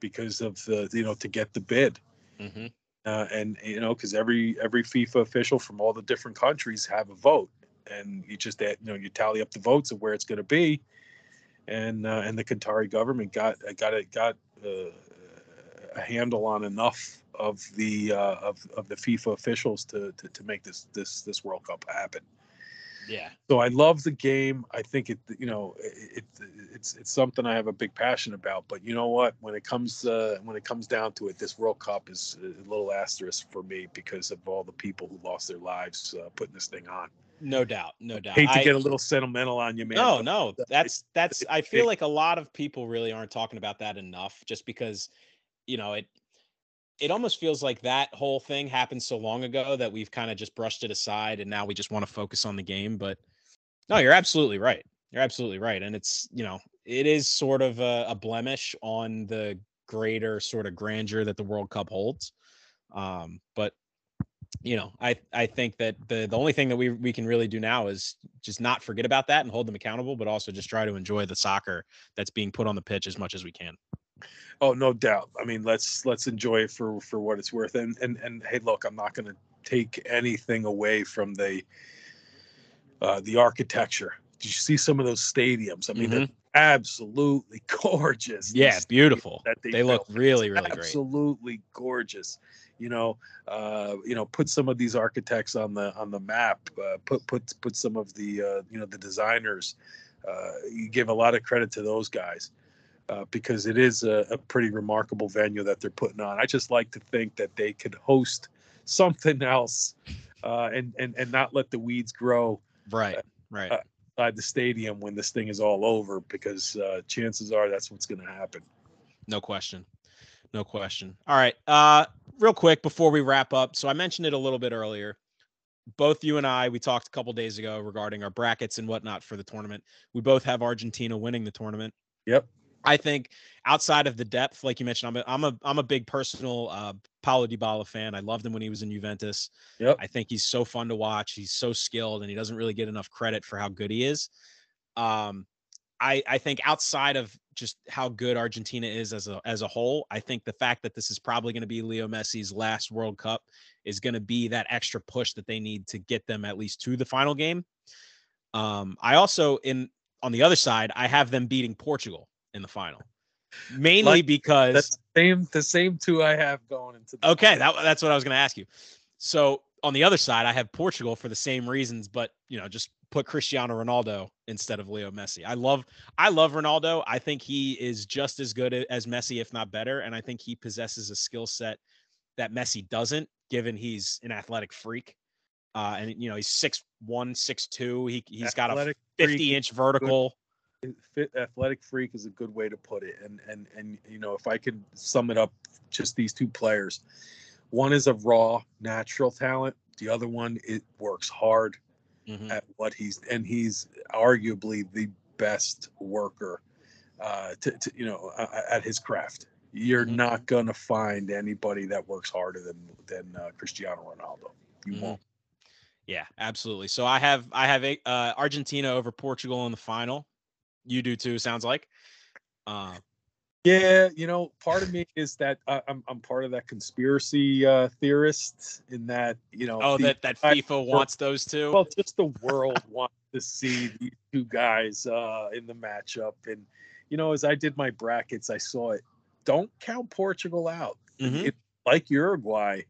because 0.00 0.40
of 0.40 0.56
the 0.64 0.88
you 0.92 1.02
know 1.02 1.14
to 1.14 1.28
get 1.28 1.52
the 1.52 1.60
bid. 1.60 1.98
hmm 2.38 2.66
Uh, 3.06 3.26
and 3.32 3.58
you 3.64 3.80
know 3.80 3.94
because 3.94 4.14
every 4.14 4.56
every 4.60 4.82
FIFA 4.82 5.20
official 5.22 5.58
from 5.58 5.80
all 5.80 5.92
the 5.92 6.02
different 6.02 6.38
countries 6.38 6.86
have 6.86 7.10
a 7.10 7.14
vote, 7.14 7.50
and 7.90 8.24
you 8.26 8.36
just 8.36 8.60
add, 8.62 8.76
you 8.82 8.88
know 8.88 8.94
you 8.94 9.08
tally 9.08 9.40
up 9.42 9.50
the 9.50 9.60
votes 9.60 9.90
of 9.92 10.00
where 10.02 10.14
it's 10.14 10.24
going 10.24 10.38
to 10.38 10.42
be, 10.42 10.80
and 11.68 12.06
uh, 12.06 12.22
and 12.24 12.38
the 12.38 12.44
Qatari 12.44 12.90
government 12.90 13.32
got 13.32 13.56
got 13.76 13.94
it 13.94 14.10
got 14.10 14.36
uh, 14.64 14.90
a 15.94 16.00
handle 16.00 16.46
on 16.46 16.64
enough 16.64 17.23
of 17.38 17.60
the 17.76 18.12
uh, 18.12 18.36
of 18.36 18.58
of 18.76 18.88
the 18.88 18.96
FIFA 18.96 19.34
officials 19.34 19.84
to, 19.86 20.12
to 20.16 20.28
to 20.28 20.42
make 20.44 20.62
this 20.62 20.86
this 20.92 21.22
this 21.22 21.44
World 21.44 21.64
Cup 21.64 21.84
happen. 21.88 22.22
Yeah. 23.08 23.28
So 23.50 23.58
I 23.58 23.68
love 23.68 24.02
the 24.02 24.10
game. 24.10 24.64
I 24.70 24.82
think 24.82 25.10
it 25.10 25.18
you 25.38 25.46
know 25.46 25.74
it, 25.78 26.16
it 26.16 26.24
it's 26.72 26.96
it's 26.96 27.10
something 27.10 27.46
I 27.46 27.54
have 27.54 27.66
a 27.66 27.72
big 27.72 27.94
passion 27.94 28.34
about. 28.34 28.64
But 28.68 28.84
you 28.84 28.94
know 28.94 29.08
what? 29.08 29.34
When 29.40 29.54
it 29.54 29.64
comes 29.64 30.04
uh, 30.06 30.38
when 30.44 30.56
it 30.56 30.64
comes 30.64 30.86
down 30.86 31.12
to 31.12 31.28
it, 31.28 31.38
this 31.38 31.58
World 31.58 31.78
Cup 31.78 32.10
is 32.10 32.38
a 32.42 32.68
little 32.68 32.92
asterisk 32.92 33.50
for 33.50 33.62
me 33.62 33.88
because 33.92 34.30
of 34.30 34.38
all 34.46 34.64
the 34.64 34.72
people 34.72 35.08
who 35.08 35.18
lost 35.28 35.48
their 35.48 35.58
lives 35.58 36.14
uh, 36.18 36.28
putting 36.36 36.54
this 36.54 36.66
thing 36.66 36.88
on. 36.88 37.08
No 37.40 37.64
doubt. 37.64 37.94
No 38.00 38.20
doubt. 38.20 38.36
Hate 38.36 38.48
to 38.50 38.60
I- 38.60 38.64
get 38.64 38.74
a 38.74 38.78
little 38.78 38.98
sentimental 38.98 39.58
on 39.58 39.76
you, 39.76 39.84
man. 39.84 39.96
no, 39.96 40.20
no. 40.22 40.54
That's 40.68 41.04
that's 41.14 41.44
I 41.50 41.60
feel 41.60 41.86
like 41.86 42.00
a 42.00 42.06
lot 42.06 42.38
of 42.38 42.52
people 42.52 42.86
really 42.88 43.12
aren't 43.12 43.30
talking 43.30 43.58
about 43.58 43.78
that 43.80 43.98
enough 43.98 44.42
just 44.46 44.64
because 44.64 45.10
you 45.66 45.76
know, 45.76 45.94
it 45.94 46.06
it 47.00 47.10
almost 47.10 47.40
feels 47.40 47.62
like 47.62 47.80
that 47.80 48.08
whole 48.14 48.40
thing 48.40 48.68
happened 48.68 49.02
so 49.02 49.16
long 49.16 49.44
ago 49.44 49.76
that 49.76 49.92
we've 49.92 50.10
kind 50.10 50.30
of 50.30 50.36
just 50.36 50.54
brushed 50.54 50.84
it 50.84 50.90
aside 50.90 51.40
and 51.40 51.50
now 51.50 51.64
we 51.64 51.74
just 51.74 51.90
want 51.90 52.06
to 52.06 52.12
focus 52.12 52.46
on 52.46 52.56
the 52.56 52.62
game, 52.62 52.96
but 52.96 53.18
no, 53.88 53.98
you're 53.98 54.12
absolutely 54.12 54.58
right. 54.58 54.84
You're 55.10 55.22
absolutely 55.22 55.58
right. 55.58 55.82
And 55.82 55.94
it's, 55.94 56.28
you 56.32 56.44
know, 56.44 56.58
it 56.84 57.06
is 57.06 57.28
sort 57.28 57.62
of 57.62 57.80
a, 57.80 58.06
a 58.08 58.14
blemish 58.14 58.74
on 58.82 59.26
the 59.26 59.58
greater 59.86 60.40
sort 60.40 60.66
of 60.66 60.74
grandeur 60.74 61.24
that 61.24 61.36
the 61.36 61.44
World 61.44 61.70
Cup 61.70 61.88
holds. 61.88 62.32
Um, 62.92 63.40
but 63.56 63.72
you 64.62 64.76
know, 64.76 64.92
I 65.00 65.16
I 65.32 65.46
think 65.46 65.76
that 65.78 65.96
the 66.08 66.26
the 66.26 66.38
only 66.38 66.52
thing 66.52 66.68
that 66.68 66.76
we 66.76 66.90
we 66.90 67.12
can 67.12 67.26
really 67.26 67.48
do 67.48 67.58
now 67.58 67.88
is 67.88 68.16
just 68.42 68.60
not 68.60 68.82
forget 68.82 69.04
about 69.04 69.26
that 69.26 69.40
and 69.40 69.50
hold 69.50 69.66
them 69.66 69.74
accountable, 69.74 70.16
but 70.16 70.28
also 70.28 70.52
just 70.52 70.68
try 70.68 70.84
to 70.84 70.94
enjoy 70.94 71.26
the 71.26 71.34
soccer 71.34 71.84
that's 72.16 72.30
being 72.30 72.52
put 72.52 72.66
on 72.66 72.76
the 72.76 72.82
pitch 72.82 73.06
as 73.06 73.18
much 73.18 73.34
as 73.34 73.44
we 73.44 73.50
can. 73.50 73.74
Oh, 74.60 74.72
no 74.72 74.92
doubt. 74.92 75.30
I 75.40 75.44
mean, 75.44 75.62
let's 75.62 76.06
let's 76.06 76.26
enjoy 76.26 76.60
it 76.60 76.70
for 76.70 77.00
for 77.00 77.20
what 77.20 77.38
it's 77.38 77.52
worth. 77.52 77.74
And 77.74 77.96
and 78.00 78.16
and 78.18 78.42
hey, 78.48 78.60
look, 78.60 78.84
I'm 78.84 78.96
not 78.96 79.14
going 79.14 79.26
to 79.26 79.36
take 79.64 80.00
anything 80.08 80.64
away 80.64 81.04
from 81.04 81.34
the 81.34 81.62
uh, 83.02 83.20
the 83.20 83.36
architecture. 83.36 84.14
Did 84.38 84.46
you 84.46 84.52
see 84.52 84.76
some 84.76 85.00
of 85.00 85.06
those 85.06 85.20
stadiums? 85.20 85.90
I 85.90 85.94
mean, 85.94 86.10
they're 86.10 86.28
absolutely 86.54 87.62
gorgeous. 87.82 88.50
Mm-hmm. 88.50 88.58
Yeah, 88.58 88.80
beautiful. 88.88 89.42
that 89.44 89.58
They 89.62 89.82
look 89.82 90.06
built. 90.06 90.18
really, 90.18 90.50
really 90.50 90.70
great. 90.70 90.78
absolutely 90.78 91.60
gorgeous. 91.72 92.38
You 92.78 92.88
know, 92.88 93.16
uh, 93.46 93.96
you 94.04 94.14
know, 94.14 94.26
put 94.26 94.48
some 94.48 94.68
of 94.68 94.78
these 94.78 94.96
architects 94.96 95.56
on 95.56 95.74
the 95.74 95.94
on 95.94 96.10
the 96.10 96.20
map. 96.20 96.60
Uh, 96.78 96.96
put 97.04 97.26
put 97.26 97.52
put 97.60 97.76
some 97.76 97.96
of 97.96 98.12
the 98.14 98.42
uh, 98.42 98.62
you 98.70 98.78
know 98.78 98.86
the 98.86 98.98
designers. 98.98 99.76
Uh, 100.26 100.52
you 100.72 100.88
give 100.88 101.08
a 101.08 101.12
lot 101.12 101.34
of 101.34 101.42
credit 101.42 101.70
to 101.70 101.82
those 101.82 102.08
guys 102.08 102.50
uh, 103.08 103.24
because 103.30 103.66
it 103.66 103.78
is 103.78 104.02
a, 104.02 104.26
a 104.30 104.38
pretty 104.38 104.70
remarkable 104.70 105.28
venue 105.28 105.62
that 105.62 105.80
they're 105.80 105.90
putting 105.90 106.20
on. 106.20 106.38
I 106.38 106.46
just 106.46 106.70
like 106.70 106.90
to 106.92 107.00
think 107.00 107.36
that 107.36 107.54
they 107.56 107.72
could 107.72 107.94
host 107.96 108.48
something 108.84 109.42
else 109.42 109.94
uh, 110.42 110.70
and 110.72 110.92
and 110.98 111.14
and 111.16 111.30
not 111.32 111.54
let 111.54 111.70
the 111.70 111.78
weeds 111.78 112.12
grow 112.12 112.60
Right, 112.90 113.18
right. 113.50 113.72
uh, 114.18 114.30
the 114.30 114.42
stadium 114.42 115.00
when 115.00 115.14
this 115.14 115.30
thing 115.30 115.48
is 115.48 115.60
all 115.60 115.84
over 115.84 116.20
because 116.20 116.76
uh, 116.76 117.00
chances 117.06 117.50
are 117.52 117.68
that's 117.68 117.90
what's 117.90 118.06
going 118.06 118.20
to 118.20 118.32
happen. 118.32 118.62
No 119.26 119.40
question. 119.40 119.84
No 120.52 120.64
question. 120.64 121.16
All 121.26 121.36
right. 121.36 121.54
Uh 121.66 122.06
real 122.38 122.54
quick 122.54 122.82
before 122.82 123.10
we 123.10 123.20
wrap 123.20 123.52
up. 123.52 123.76
So 123.76 123.88
I 123.88 123.92
mentioned 123.92 124.26
it 124.26 124.32
a 124.32 124.38
little 124.38 124.58
bit 124.58 124.72
earlier. 124.72 125.16
Both 125.96 126.24
you 126.24 126.38
and 126.38 126.46
I, 126.46 126.68
we 126.68 126.78
talked 126.78 127.08
a 127.08 127.10
couple 127.10 127.32
days 127.32 127.58
ago 127.58 127.78
regarding 127.78 128.22
our 128.22 128.30
brackets 128.30 128.78
and 128.78 128.88
whatnot 128.88 129.22
for 129.22 129.36
the 129.36 129.44
tournament. 129.44 129.82
We 130.14 130.20
both 130.20 130.42
have 130.44 130.62
Argentina 130.62 131.16
winning 131.16 131.44
the 131.44 131.50
tournament. 131.50 131.92
Yep. 132.26 132.46
I 132.84 132.96
think 132.96 133.30
outside 133.66 134.06
of 134.06 134.16
the 134.16 134.24
depth, 134.24 134.62
like 134.62 134.78
you 134.78 134.86
mentioned, 134.86 135.08
I'm 135.08 135.16
a 135.16 135.24
I'm 135.26 135.44
a 135.44 135.58
I'm 135.64 135.78
a 135.78 135.82
big 135.82 136.06
personal 136.06 136.68
uh 136.70 136.92
Paulo 137.22 137.46
Dybala 137.46 137.86
fan. 137.86 138.14
I 138.14 138.20
loved 138.20 138.44
him 138.44 138.52
when 138.52 138.62
he 138.62 138.70
was 138.70 138.82
in 138.82 138.90
Juventus. 138.90 139.50
Yep. 139.78 139.96
I 139.98 140.06
think 140.06 140.28
he's 140.28 140.44
so 140.44 140.64
fun 140.64 140.88
to 140.88 140.96
watch. 140.96 141.32
He's 141.32 141.52
so 141.52 141.72
skilled 141.72 142.22
and 142.22 142.30
he 142.30 142.36
doesn't 142.36 142.56
really 142.56 142.74
get 142.74 142.88
enough 142.88 143.10
credit 143.10 143.44
for 143.44 143.58
how 143.58 143.68
good 143.68 143.90
he 143.90 144.04
is. 144.04 144.28
Um 144.96 145.46
I 146.00 146.22
I 146.28 146.38
think 146.38 146.60
outside 146.64 147.16
of 147.16 147.34
just 147.54 147.78
how 147.88 148.08
good 148.08 148.36
Argentina 148.36 148.86
is 148.86 149.12
as 149.12 149.28
a 149.28 149.40
as 149.44 149.62
a 149.62 149.68
whole, 149.68 150.06
I 150.10 150.20
think 150.20 150.44
the 150.44 150.52
fact 150.52 150.82
that 150.82 150.94
this 150.94 151.10
is 151.10 151.18
probably 151.18 151.52
going 151.52 151.62
to 151.62 151.68
be 151.68 151.82
Leo 151.82 152.08
Messi's 152.08 152.52
last 152.52 152.90
World 152.90 153.16
Cup 153.16 153.42
is 153.84 154.00
going 154.00 154.14
to 154.14 154.20
be 154.20 154.48
that 154.48 154.66
extra 154.70 155.00
push 155.00 155.32
that 155.34 155.46
they 155.46 155.60
need 155.60 155.86
to 155.88 155.98
get 155.98 156.26
them 156.26 156.44
at 156.44 156.58
least 156.58 156.82
to 156.82 156.96
the 156.96 157.04
final 157.06 157.34
game. 157.34 157.64
Um 158.52 158.96
I 159.00 159.14
also 159.14 159.56
in 159.58 159.88
on 160.22 160.32
the 160.32 160.42
other 160.42 160.56
side, 160.56 160.90
I 160.96 161.06
have 161.06 161.30
them 161.30 161.46
beating 161.46 161.74
Portugal 161.74 162.28
in 162.54 162.62
the 162.62 162.68
final. 162.68 163.00
Mainly 163.70 164.02
Like- 164.02 164.26
because 164.26 164.74
That's 164.74 164.96
the 164.96 165.02
same 165.16 165.48
the 165.52 165.62
same 165.62 165.98
two 165.98 166.22
I 166.22 166.36
have 166.36 166.66
going 166.68 166.96
into. 166.96 167.16
The 167.16 167.30
Okay, 167.30 167.56
that, 167.56 167.74
that's 167.82 168.02
what 168.02 168.10
I 168.10 168.14
was 168.14 168.24
going 168.24 168.34
to 168.34 168.38
ask 168.38 168.56
you. 168.56 168.64
So 169.18 169.62
on 169.82 169.92
the 169.92 170.02
other 170.02 170.16
side, 170.16 170.46
I 170.46 170.52
have 170.52 170.72
Portugal 170.72 171.14
for 171.14 171.28
the 171.28 171.36
same 171.36 171.68
reasons, 171.68 172.08
but 172.08 172.30
you 172.48 172.58
know, 172.58 172.68
just 172.68 172.90
put 173.10 173.26
Cristiano 173.26 173.80
Ronaldo 173.80 174.28
instead 174.48 174.80
of 174.80 174.88
Leo 174.88 175.10
Messi. 175.10 175.44
I 175.46 175.54
love, 175.54 175.84
I 176.18 176.30
love 176.30 176.52
Ronaldo. 176.52 177.04
I 177.06 177.18
think 177.18 177.42
he 177.42 177.74
is 177.74 178.06
just 178.06 178.40
as 178.40 178.52
good 178.52 178.72
as 178.90 179.06
Messi, 179.06 179.40
if 179.40 179.52
not 179.52 179.70
better, 179.70 180.00
and 180.00 180.14
I 180.14 180.20
think 180.20 180.40
he 180.40 180.56
possesses 180.56 181.10
a 181.10 181.16
skill 181.16 181.46
set 181.46 181.78
that 182.36 182.52
Messi 182.52 182.88
doesn't, 182.88 183.28
given 183.50 183.76
he's 183.76 184.18
an 184.24 184.32
athletic 184.32 184.72
freak. 184.72 185.14
Uh, 185.76 185.96
and 185.98 186.14
you 186.20 186.28
know, 186.28 186.36
he's 186.36 186.48
six 186.48 186.82
one, 187.04 187.34
six 187.34 187.66
two. 187.66 188.06
He 188.06 188.24
he's 188.26 188.54
got 188.54 188.70
a 188.70 188.72
Athletic 188.72 188.96
freak, 189.18 189.28
fifty 189.30 189.54
inch 189.54 189.70
vertical. 189.70 190.34
Fit 191.14 191.30
athletic 191.36 191.82
freak 191.82 192.14
is 192.14 192.26
a 192.26 192.30
good 192.30 192.54
way 192.54 192.68
to 192.68 192.76
put 192.76 193.02
it. 193.02 193.16
And 193.22 193.40
and 193.48 193.66
and 193.76 193.98
you 194.08 194.18
know, 194.18 194.34
if 194.34 194.46
I 194.46 194.58
could 194.58 194.82
sum 194.94 195.30
it 195.30 195.38
up, 195.38 195.52
just 195.90 196.16
these 196.16 196.32
two 196.32 196.48
players. 196.48 197.00
One 197.70 197.92
is 197.92 198.06
a 198.06 198.14
raw, 198.14 198.62
natural 198.80 199.30
talent. 199.30 199.76
The 199.98 200.08
other 200.08 200.28
one 200.28 200.58
it 200.64 200.82
works 200.98 201.28
hard 201.28 201.76
Mhm. 202.28 202.50
at 202.50 202.64
what 202.76 202.94
he's 202.94 203.20
and 203.30 203.46
he's 203.46 203.88
arguably 204.12 204.90
the 204.92 205.08
best 205.36 205.88
worker 206.00 206.60
uh 207.20 207.54
to, 207.60 207.70
to 207.72 207.92
you 207.94 208.06
know 208.06 208.32
uh, 208.36 208.46
at 208.70 208.82
his 208.82 208.98
craft 208.98 209.46
you're 209.72 210.06
Mhm. 210.06 210.16
not 210.16 210.46
gonna 210.46 210.74
find 210.74 211.30
anybody 211.30 211.86
that 211.86 212.06
works 212.08 212.30
harder 212.30 212.60
than 212.62 212.76
than 213.06 213.36
uh, 213.36 213.50
cristiano 213.56 214.02
ronaldo 214.02 214.50
you 214.86 214.94
Mhm. 214.94 215.00
won't 215.00 215.20
Yeah, 216.06 216.26
absolutely. 216.38 216.88
So 216.88 217.06
I 217.06 217.18
have 217.18 217.46
I 217.52 217.66
have 217.66 217.84
a, 217.84 217.98
uh, 218.04 218.34
Argentina 218.36 218.88
over 218.88 219.10
Portugal 219.12 219.64
in 219.66 219.70
the 219.70 219.78
final. 219.78 220.26
You 220.86 221.02
do 221.02 221.16
too. 221.16 221.38
Sounds 221.38 221.64
like. 221.64 221.88
Uh, 222.66 222.94
yeah 223.64 224.10
you 224.14 224.26
know 224.26 224.52
part 224.62 224.82
of 224.82 224.92
me 224.92 225.06
is 225.16 225.36
that 225.36 225.58
uh, 225.66 225.80
i'm 225.88 226.04
i'm 226.08 226.20
part 226.20 226.44
of 226.44 226.50
that 226.50 226.66
conspiracy 226.68 227.64
uh 227.64 227.88
theorist 228.00 228.82
in 228.90 229.06
that 229.06 229.36
you 229.52 229.66
know 229.66 229.80
oh, 229.82 229.96
the- 229.96 230.04
that 230.04 230.20
that 230.22 230.36
I- 230.42 230.56
FIFA 230.56 230.86
wants 230.86 231.16
those 231.16 231.44
two. 231.46 231.72
well 231.72 231.86
just 231.96 232.16
the 232.18 232.26
world 232.42 232.82
wants 232.90 233.14
to 233.32 233.40
see 233.40 233.88
these 234.00 234.12
two 234.32 234.44
guys 234.44 235.06
uh 235.06 235.48
in 235.54 235.66
the 235.66 235.74
matchup 235.74 236.34
and 236.46 236.64
you 237.08 237.16
know 237.16 237.32
as 237.32 237.42
i 237.44 237.54
did 237.54 237.74
my 237.78 237.88
brackets 237.90 238.50
i 238.50 238.58
saw 238.58 238.90
it 238.92 239.00
don't 239.46 239.70
count 239.80 240.10
portugal 240.10 240.68
out 240.68 240.98
Mhm. 241.18 241.46
It- 241.46 241.54
like 241.86 242.08
uruguay 242.10 242.82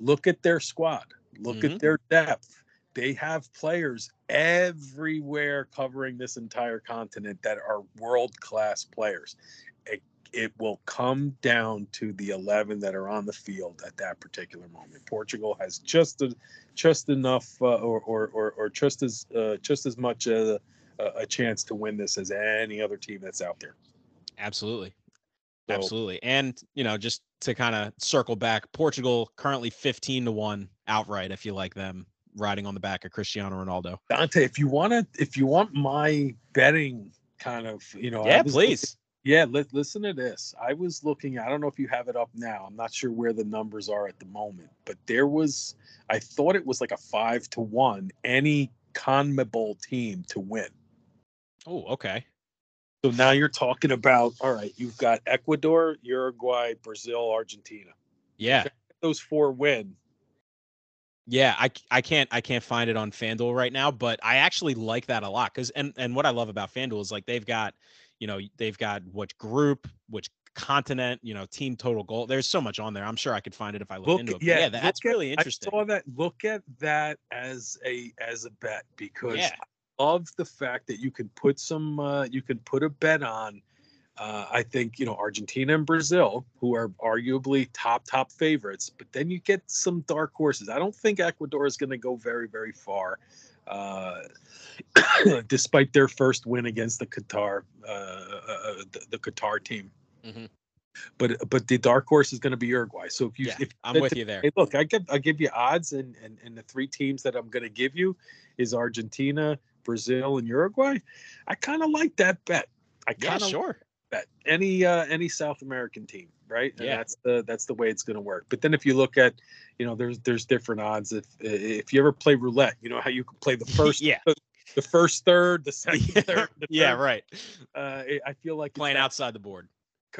look 0.00 0.26
at 0.28 0.42
their 0.42 0.58
squad 0.60 1.04
look 1.40 1.58
Mhm. 1.58 1.74
at 1.74 1.78
their 1.80 1.98
depth 2.10 2.63
they 2.94 3.12
have 3.14 3.52
players 3.54 4.10
everywhere 4.28 5.68
covering 5.74 6.16
this 6.16 6.36
entire 6.36 6.78
continent 6.78 7.38
that 7.42 7.58
are 7.58 7.82
world 7.98 8.38
class 8.40 8.84
players 8.84 9.36
it, 9.86 10.02
it 10.32 10.52
will 10.58 10.80
come 10.86 11.36
down 11.42 11.86
to 11.92 12.12
the 12.14 12.30
11 12.30 12.80
that 12.80 12.94
are 12.94 13.08
on 13.08 13.26
the 13.26 13.32
field 13.32 13.82
at 13.86 13.96
that 13.96 14.18
particular 14.20 14.68
moment 14.68 15.04
portugal 15.06 15.56
has 15.60 15.78
just 15.78 16.22
a, 16.22 16.34
just 16.74 17.08
enough 17.08 17.50
uh, 17.60 17.66
or, 17.66 18.00
or, 18.00 18.28
or, 18.28 18.50
or 18.52 18.68
just 18.70 19.02
as 19.02 19.26
uh, 19.36 19.56
just 19.62 19.86
as 19.86 19.98
much 19.98 20.26
a, 20.26 20.58
a 21.16 21.26
chance 21.26 21.64
to 21.64 21.74
win 21.74 21.96
this 21.96 22.16
as 22.18 22.30
any 22.30 22.80
other 22.80 22.96
team 22.96 23.18
that's 23.20 23.42
out 23.42 23.58
there 23.60 23.74
Absolutely. 24.38 24.94
So- 25.68 25.74
Absolutely. 25.74 26.22
And, 26.22 26.60
you 26.74 26.84
know, 26.84 26.98
just 26.98 27.22
to 27.42 27.54
kind 27.54 27.74
of 27.74 27.92
circle 27.98 28.36
back, 28.36 28.70
Portugal 28.72 29.30
currently 29.36 29.70
15 29.70 30.26
to 30.26 30.32
1 30.32 30.68
outright 30.88 31.30
if 31.30 31.46
you 31.46 31.54
like 31.54 31.74
them 31.74 32.06
riding 32.36 32.66
on 32.66 32.74
the 32.74 32.80
back 32.80 33.04
of 33.04 33.12
Cristiano 33.12 33.62
Ronaldo. 33.64 33.98
dante 34.10 34.44
if 34.44 34.58
you 34.58 34.66
want 34.68 34.92
to 34.92 35.06
if 35.22 35.36
you 35.36 35.46
want 35.46 35.72
my 35.74 36.34
betting 36.52 37.10
kind 37.38 37.66
of 37.66 37.82
you 37.94 38.10
know 38.10 38.24
Yeah, 38.26 38.42
was 38.42 38.54
looking- 38.54 38.70
please. 38.70 38.96
Yeah, 39.26 39.46
li- 39.46 39.64
listen 39.72 40.02
to 40.02 40.12
this. 40.12 40.54
I 40.60 40.74
was 40.74 41.02
looking, 41.02 41.38
I 41.38 41.48
don't 41.48 41.62
know 41.62 41.66
if 41.66 41.78
you 41.78 41.88
have 41.88 42.08
it 42.08 42.14
up 42.16 42.28
now. 42.34 42.66
I'm 42.68 42.76
not 42.76 42.92
sure 42.92 43.10
where 43.10 43.32
the 43.32 43.44
numbers 43.44 43.88
are 43.88 44.06
at 44.06 44.18
the 44.18 44.26
moment, 44.26 44.68
but 44.84 44.98
there 45.06 45.26
was, 45.26 45.76
I 46.10 46.18
thought 46.18 46.56
it 46.56 46.66
was 46.66 46.82
like 46.82 46.92
a 46.92 46.98
five 46.98 47.48
to 47.50 47.62
one, 47.62 48.10
any 48.22 48.70
CONMEBOL 48.92 49.80
team 49.80 50.24
to 50.28 50.40
win. 50.40 50.68
Oh, 51.66 51.84
okay. 51.84 52.26
So 53.02 53.12
now 53.12 53.30
you're 53.30 53.48
talking 53.48 53.92
about, 53.92 54.34
all 54.42 54.52
right, 54.52 54.74
you've 54.76 54.98
got 54.98 55.20
Ecuador, 55.26 55.96
Uruguay, 56.02 56.74
Brazil, 56.82 57.30
Argentina. 57.30 57.92
Yeah. 58.36 58.64
Those 59.00 59.20
four 59.20 59.52
win. 59.52 59.96
Yeah, 61.26 61.54
I, 61.58 61.70
I 61.90 62.00
can't 62.02 62.28
I 62.32 62.40
can't 62.40 62.62
find 62.62 62.90
it 62.90 62.96
on 62.96 63.10
FanDuel 63.10 63.54
right 63.54 63.72
now, 63.72 63.90
but 63.90 64.20
I 64.22 64.36
actually 64.36 64.74
like 64.74 65.06
that 65.06 65.22
a 65.22 65.28
lot 65.28 65.54
because 65.54 65.70
and 65.70 65.94
and 65.96 66.14
what 66.14 66.26
I 66.26 66.30
love 66.30 66.48
about 66.48 66.72
FanDuel 66.72 67.00
is 67.00 67.10
like 67.10 67.24
they've 67.24 67.44
got, 67.46 67.74
you 68.18 68.26
know, 68.26 68.40
they've 68.58 68.76
got 68.76 69.02
which 69.10 69.36
group, 69.38 69.88
which 70.10 70.28
continent, 70.54 71.20
you 71.22 71.34
know, 71.34 71.46
team 71.46 71.76
total 71.76 72.04
goal. 72.04 72.26
There's 72.26 72.46
so 72.46 72.60
much 72.60 72.78
on 72.78 72.92
there. 72.94 73.04
I'm 73.04 73.16
sure 73.16 73.34
I 73.34 73.40
could 73.40 73.54
find 73.54 73.74
it 73.74 73.82
if 73.82 73.90
I 73.90 73.96
look, 73.96 74.06
Look, 74.06 74.20
into 74.20 74.36
it. 74.36 74.42
Yeah, 74.42 74.58
yeah, 74.60 74.68
that's 74.68 75.00
at- 75.04 75.08
really 75.08 75.32
interesting. 75.32 75.70
I 75.72 75.78
saw 75.78 75.84
that. 75.86 76.04
Look 76.14 76.44
at 76.44 76.62
that 76.78 77.18
as 77.30 77.78
a 77.84 78.12
as 78.18 78.44
a 78.44 78.50
bet 78.50 78.84
because 78.96 79.38
Yeah. 79.38 79.50
of 79.98 80.28
the 80.36 80.44
fact 80.44 80.88
that 80.88 80.98
you 81.00 81.10
can 81.10 81.28
put 81.30 81.58
some 81.58 81.98
uh, 82.00 82.24
you 82.24 82.42
can 82.42 82.58
put 82.58 82.82
a 82.82 82.90
bet 82.90 83.22
on 83.22 83.62
uh, 84.18 84.46
i 84.50 84.62
think 84.62 84.98
you 84.98 85.06
know 85.06 85.14
argentina 85.16 85.74
and 85.74 85.86
brazil 85.86 86.44
who 86.60 86.74
are 86.74 86.88
arguably 87.02 87.68
top 87.72 88.04
top 88.04 88.30
favorites 88.30 88.90
but 88.96 89.10
then 89.12 89.30
you 89.30 89.38
get 89.40 89.62
some 89.66 90.00
dark 90.02 90.32
horses 90.34 90.68
i 90.68 90.78
don't 90.78 90.94
think 90.94 91.20
ecuador 91.20 91.66
is 91.66 91.76
going 91.76 91.90
to 91.90 91.98
go 91.98 92.16
very 92.16 92.46
very 92.48 92.72
far 92.72 93.18
uh, 93.68 94.20
despite 95.48 95.92
their 95.92 96.08
first 96.08 96.46
win 96.46 96.66
against 96.66 96.98
the 96.98 97.06
qatar 97.06 97.62
uh, 97.88 97.90
uh, 97.90 98.74
the, 98.92 99.00
the 99.10 99.18
qatar 99.18 99.62
team 99.62 99.90
Mhm. 100.24 100.48
but 101.18 101.36
but 101.50 101.68
the 101.68 101.76
dark 101.76 102.06
horse 102.06 102.32
is 102.32 102.38
going 102.38 102.52
to 102.52 102.56
be 102.56 102.66
uruguay 102.68 103.08
so 103.08 103.26
if 103.26 103.38
you 103.38 103.46
Yeah, 103.46 103.56
if 103.60 103.68
I'm 103.82 104.00
with 104.00 104.16
you 104.16 104.24
there. 104.24 104.40
Hey, 104.42 104.50
look, 104.56 104.74
I 104.74 104.84
give 104.84 105.04
I 105.10 105.18
give 105.18 105.40
you 105.40 105.50
odds, 105.54 105.92
and 105.92 106.16
and, 106.22 106.38
and 106.44 106.56
the 106.56 106.62
three 106.62 106.86
teams 106.86 107.22
that 107.22 107.36
I'm 107.36 107.48
going 107.48 107.62
to 107.62 107.68
give 107.68 107.94
you 107.94 108.16
is 108.58 108.72
Argentina, 108.74 109.58
Brazil, 109.84 110.38
and 110.38 110.48
Uruguay. 110.48 110.98
I 111.46 111.54
kind 111.54 111.82
of 111.82 111.90
like 111.90 112.16
that 112.16 112.44
bet. 112.44 112.68
I 113.06 113.14
Yeah, 113.18 113.30
kind 113.30 113.42
of 113.42 113.48
sure. 113.48 113.78
Bet 114.10 114.26
any 114.46 114.84
uh, 114.84 115.04
any 115.06 115.28
South 115.28 115.62
American 115.62 116.06
team, 116.06 116.28
right? 116.48 116.72
And 116.76 116.86
Yeah. 116.86 116.96
that's 116.98 117.16
the 117.24 117.42
that's 117.46 117.64
the 117.66 117.74
way 117.74 117.88
it's 117.90 118.02
going 118.02 118.14
to 118.16 118.20
work. 118.20 118.46
But 118.48 118.60
then 118.60 118.74
if 118.74 118.84
you 118.86 118.94
look 118.94 119.16
at, 119.16 119.34
you 119.78 119.86
know, 119.86 119.94
there's 119.94 120.18
there's 120.20 120.44
different 120.44 120.80
odds. 120.80 121.12
If 121.12 121.24
if 121.40 121.92
you 121.92 122.00
ever 122.00 122.12
play 122.12 122.34
roulette, 122.34 122.76
you 122.82 122.88
know 122.90 123.00
how 123.00 123.10
you 123.10 123.24
can 123.24 123.36
play 123.40 123.56
the 123.56 123.64
first 123.76 124.00
yeah. 124.02 124.18
the 124.74 124.82
first 124.82 125.24
third, 125.24 125.64
the 125.64 125.72
second 125.84 126.06
Yeah, 126.14 126.20
third, 126.22 126.48
the 126.58 126.66
yeah, 126.70 126.90
third. 126.96 127.00
right. 127.02 127.24
Uh, 127.74 127.78
I- 128.06 128.20
I 128.26 128.32
feel 128.34 128.56
like 128.56 128.74
Playing 128.74 128.96
outside 128.96 129.34
the 129.34 129.38
board. 129.40 129.68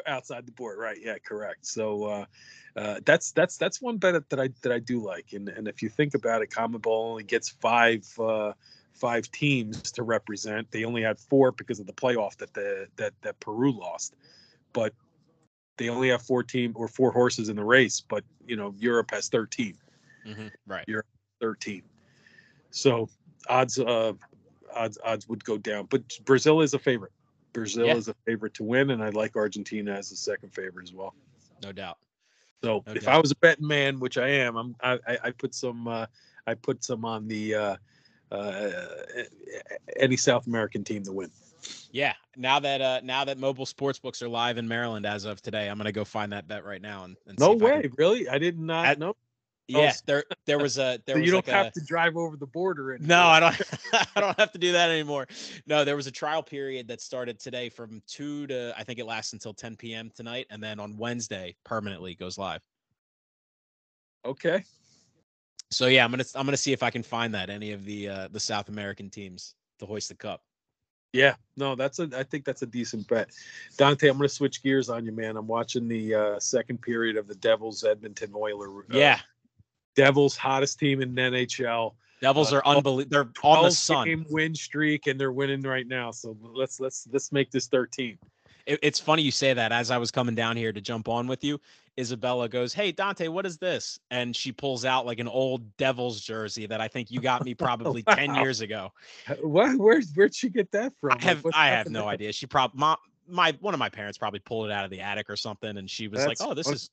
outside 0.07 0.45
the 0.45 0.51
board 0.51 0.77
right 0.77 0.99
yeah 1.01 1.19
correct 1.25 1.65
so 1.65 2.03
uh 2.03 2.25
uh 2.75 2.99
that's 3.05 3.31
that's 3.31 3.57
that's 3.57 3.81
one 3.81 3.97
bet 3.97 4.29
that 4.29 4.41
i 4.41 4.49
that 4.63 4.73
i 4.73 4.79
do 4.81 4.99
like 5.01 5.33
and 5.35 5.49
and 5.49 5.69
if 5.69 5.83
you 5.85 5.89
think 5.89 6.15
about 6.15 6.43
it 6.43 6.51
CONMEBOL 6.51 6.87
only 7.11 7.23
gets 7.23 7.49
five 7.49 8.05
uh 8.19 8.53
five 8.95 9.31
teams 9.33 9.83
to 9.93 10.03
represent 10.03 10.71
they 10.71 10.85
only 10.85 11.03
had 11.03 11.19
four 11.19 11.53
because 11.53 11.81
of 11.81 11.87
the 11.87 11.93
playoff 11.93 12.37
that 12.37 12.53
the 12.55 12.87
that 12.97 13.13
that 13.23 13.39
peru 13.41 13.73
lost 13.73 14.15
but 14.73 14.93
they 15.77 15.89
only 15.89 16.09
have 16.09 16.23
four 16.23 16.43
team 16.43 16.73
or 16.77 16.87
four 16.87 17.11
horses 17.11 17.49
in 17.49 17.57
the 17.57 17.65
race 17.65 18.01
but 18.01 18.25
you 18.47 18.57
know 18.57 18.73
europe 18.79 19.11
has 19.11 19.29
13 19.29 19.77
Mhm, 20.27 20.51
Right. 20.67 20.87
13 21.41 21.83
so 22.71 23.09
odds 23.49 23.79
uh 23.79 24.13
odds 24.75 24.99
odds 25.05 25.29
would 25.29 25.45
go 25.45 25.59
down 25.59 25.87
but 25.91 26.03
brazil 26.25 26.61
is 26.61 26.73
a 26.73 26.79
favorite 26.79 27.13
brazil 27.53 27.89
Yeah. 27.89 27.97
is 27.97 28.09
a 28.09 28.15
favorite 28.25 28.55
to 28.55 28.63
win 28.65 28.91
and 28.91 29.03
i 29.03 29.11
like 29.11 29.37
argentina 29.37 29.93
as 29.93 30.13
a 30.13 30.17
second 30.17 30.55
favorite 30.55 30.85
as 30.85 30.95
well 30.95 31.15
No 31.63 31.73
doubt. 31.73 31.99
so 32.63 32.83
No 32.87 32.95
if 32.95 33.03
doubt. 33.03 33.15
i 33.17 33.19
was 33.21 33.33
a 33.33 33.37
betting 33.37 33.67
man 33.67 33.99
which 34.01 34.17
i 34.19 34.29
am 34.29 34.57
i'm 34.57 34.77
i 34.83 34.99
i, 35.07 35.19
I 35.25 35.31
put 35.33 35.55
some 35.55 35.87
uh 35.89 36.07
i 36.47 36.55
put 36.55 36.83
some 36.85 37.05
on 37.05 37.29
the 37.29 37.55
uh 37.55 37.77
uh 38.33 38.71
any 39.97 40.17
south 40.17 40.47
american 40.47 40.83
team 40.85 41.03
to 41.05 41.13
win 41.13 41.31
Yeah. 41.93 42.13
Now 42.37 42.59
that 42.61 42.81
uh 42.83 43.01
now 43.05 43.25
that 43.25 43.39
mobile 43.39 43.65
sports 43.67 43.99
books 43.99 44.21
are 44.23 44.29
live 44.29 44.59
in 44.59 44.67
Maryland 44.69 45.07
as 45.07 45.25
of 45.25 45.41
today, 45.41 45.69
I'm 45.69 45.79
gonna 45.79 45.93
go 45.93 46.05
find 46.05 46.33
that 46.33 46.47
bet 46.49 46.65
right 46.65 46.83
now 46.83 47.05
and, 47.05 47.17
and 47.27 47.39
see 47.39 47.45
no 47.45 47.53
I 47.53 47.57
can- 47.57 47.65
way 47.65 47.91
really 47.97 48.29
i 48.29 48.37
did 48.39 48.59
not 48.59 48.85
At- 48.87 48.99
know 48.99 49.15
Yeah, 49.69 49.81
s- 49.85 50.03
there 50.03 50.25
there 50.45 50.59
was 50.59 50.77
a 50.77 50.99
there 51.07 51.15
so 51.17 51.21
was 51.21 51.27
you 51.27 51.33
don't 51.33 51.47
have 51.47 51.67
a, 51.67 51.71
to 51.71 51.81
drive 51.87 52.17
over 52.19 52.37
the 52.37 52.47
border 52.47 52.93
and 52.93 53.07
No, 53.09 53.23
I 53.23 53.41
don't. 53.41 53.61
I 54.17 54.21
don't 54.21 54.39
have 54.39 54.53
to 54.53 54.59
do 54.59 54.73
that 54.73 54.91
anymore. 54.91 55.27
No, 55.67 55.85
there 55.87 55.97
was 55.97 56.07
a 56.07 56.11
trial 56.11 56.43
period 56.43 56.87
that 56.89 57.01
started 57.01 57.39
today 57.41 57.71
from 57.71 58.03
two 58.07 58.47
to 58.49 58.75
I 58.77 58.85
think 58.85 58.99
it 58.99 59.07
lasts 59.07 59.33
until 59.33 59.55
10 59.55 59.77
p.m. 59.77 60.11
tonight, 60.15 60.47
and 60.51 60.63
then 60.63 60.79
on 60.81 60.99
Wednesday 60.99 61.57
permanently 61.65 62.15
goes 62.15 62.37
live. 62.37 62.61
okay 64.27 64.65
So 65.71 65.87
yeah, 65.87 66.05
I'm 66.05 66.11
gonna 66.11 66.25
I'm 66.35 66.47
gonna 66.47 66.57
see 66.57 66.73
if 66.73 66.83
I 66.83 66.91
can 66.91 67.03
find 67.03 67.35
that 67.35 67.51
any 67.51 67.73
of 67.73 67.85
the 67.85 68.09
uh, 68.09 68.29
the 68.31 68.41
South 68.41 68.69
American 68.69 69.11
teams 69.11 69.55
to 69.79 69.87
hoist 69.87 70.09
the 70.09 70.15
cup. 70.15 70.43
Yeah, 71.15 71.37
no, 71.57 71.77
that's 71.77 72.01
a. 72.01 72.09
I 72.17 72.25
think 72.25 72.45
that's 72.45 72.63
a 72.63 72.67
decent 72.67 73.07
bet, 73.07 73.31
Dante. 73.77 74.09
I'm 74.09 74.19
going 74.19 74.29
to 74.29 74.35
switch 74.35 74.65
gears 74.65 74.89
on 74.89 75.07
you, 75.07 75.13
man. 75.13 75.37
I'm 75.37 75.47
watching 75.47 75.87
the 75.87 76.13
uh, 76.13 76.41
second 76.41 76.83
period 76.83 77.17
of 77.17 77.29
the 77.29 77.37
Devils 77.37 77.85
Edmonton 77.85 78.33
Oiler. 78.35 78.81
uh, 78.81 78.83
Yeah, 78.91 79.21
Devils 79.95 80.37
hottest 80.37 80.81
team 80.81 81.01
in 81.01 81.15
NHL. 81.15 81.95
Devils 82.21 82.53
uh, 82.53 82.57
are 82.57 82.67
unbelievable. 82.67 83.11
They're 83.11 83.21
on 83.45 83.63
the 83.63 83.71
12 83.71 83.73
sun. 83.75 84.07
game 84.07 84.27
win 84.29 84.57
streak, 84.57 85.07
and 85.07 85.19
they're 85.21 85.31
winning 85.31 85.63
right 85.63 85.87
now. 85.87 86.11
So 86.11 86.37
let's 86.41 86.81
let's 86.81 87.07
let's 87.13 87.31
make 87.31 87.53
this 87.53 87.69
13. 87.69 88.19
It, 88.67 88.81
it's 88.83 88.99
funny 88.99 89.23
you 89.23 89.31
say 89.31 89.55
that. 89.55 89.71
As 89.71 89.93
I 89.93 89.99
was 89.99 90.11
coming 90.11 90.35
down 90.35 90.57
here 90.57 90.73
to 90.73 90.81
jump 90.81 91.09
on 91.09 91.29
with 91.29 91.45
you, 91.45 91.61
Isabella 91.99 92.49
goes, 92.49 92.75
"Hey 92.75 92.93
Dante, 92.93 93.29
what 93.29 93.47
is 93.47 93.59
this?" 93.59 93.99
And 94.11 94.35
she 94.35 94.53
pulls 94.53 94.85
out 94.85 95.07
like 95.07 95.21
an 95.21 95.29
old 95.29 95.77
Devils 95.77 96.21
jersey 96.21 96.67
that 96.67 96.81
I 96.81 96.89
think 96.89 97.11
you 97.11 97.21
got 97.21 97.45
me 97.45 97.55
probably 97.55 98.03
ten 98.03 98.31
Wow. 98.31 98.41
years 98.41 98.61
ago. 98.61 98.93
What? 99.41 99.77
Where? 99.79 100.01
Where'd 100.15 100.35
she 100.35 100.49
get 100.49 100.71
that 100.73 100.93
from? 101.01 101.19
I 101.19 101.23
have 101.23 101.45
I 101.53 101.69
have 101.69 101.91
no 101.91 102.09
idea. 102.09 102.33
She 102.33 102.47
probably 102.47 102.79
my, 102.79 102.97
my 103.29 103.57
one 103.61 103.75
of 103.75 103.79
my 103.79 103.89
parents 103.89 104.19
probably 104.19 104.41
pulled 104.41 104.67
it 104.67 104.73
out 104.73 104.85
of 104.85 104.91
the 104.91 105.01
attic 105.01 105.31
or 105.31 105.37
something, 105.37 105.77
and 105.77 105.89
she 105.89 106.09
was 106.09 106.27
like, 106.27 106.39
"Oh, 106.41 106.55
this 106.55 106.69
is." 106.69 106.91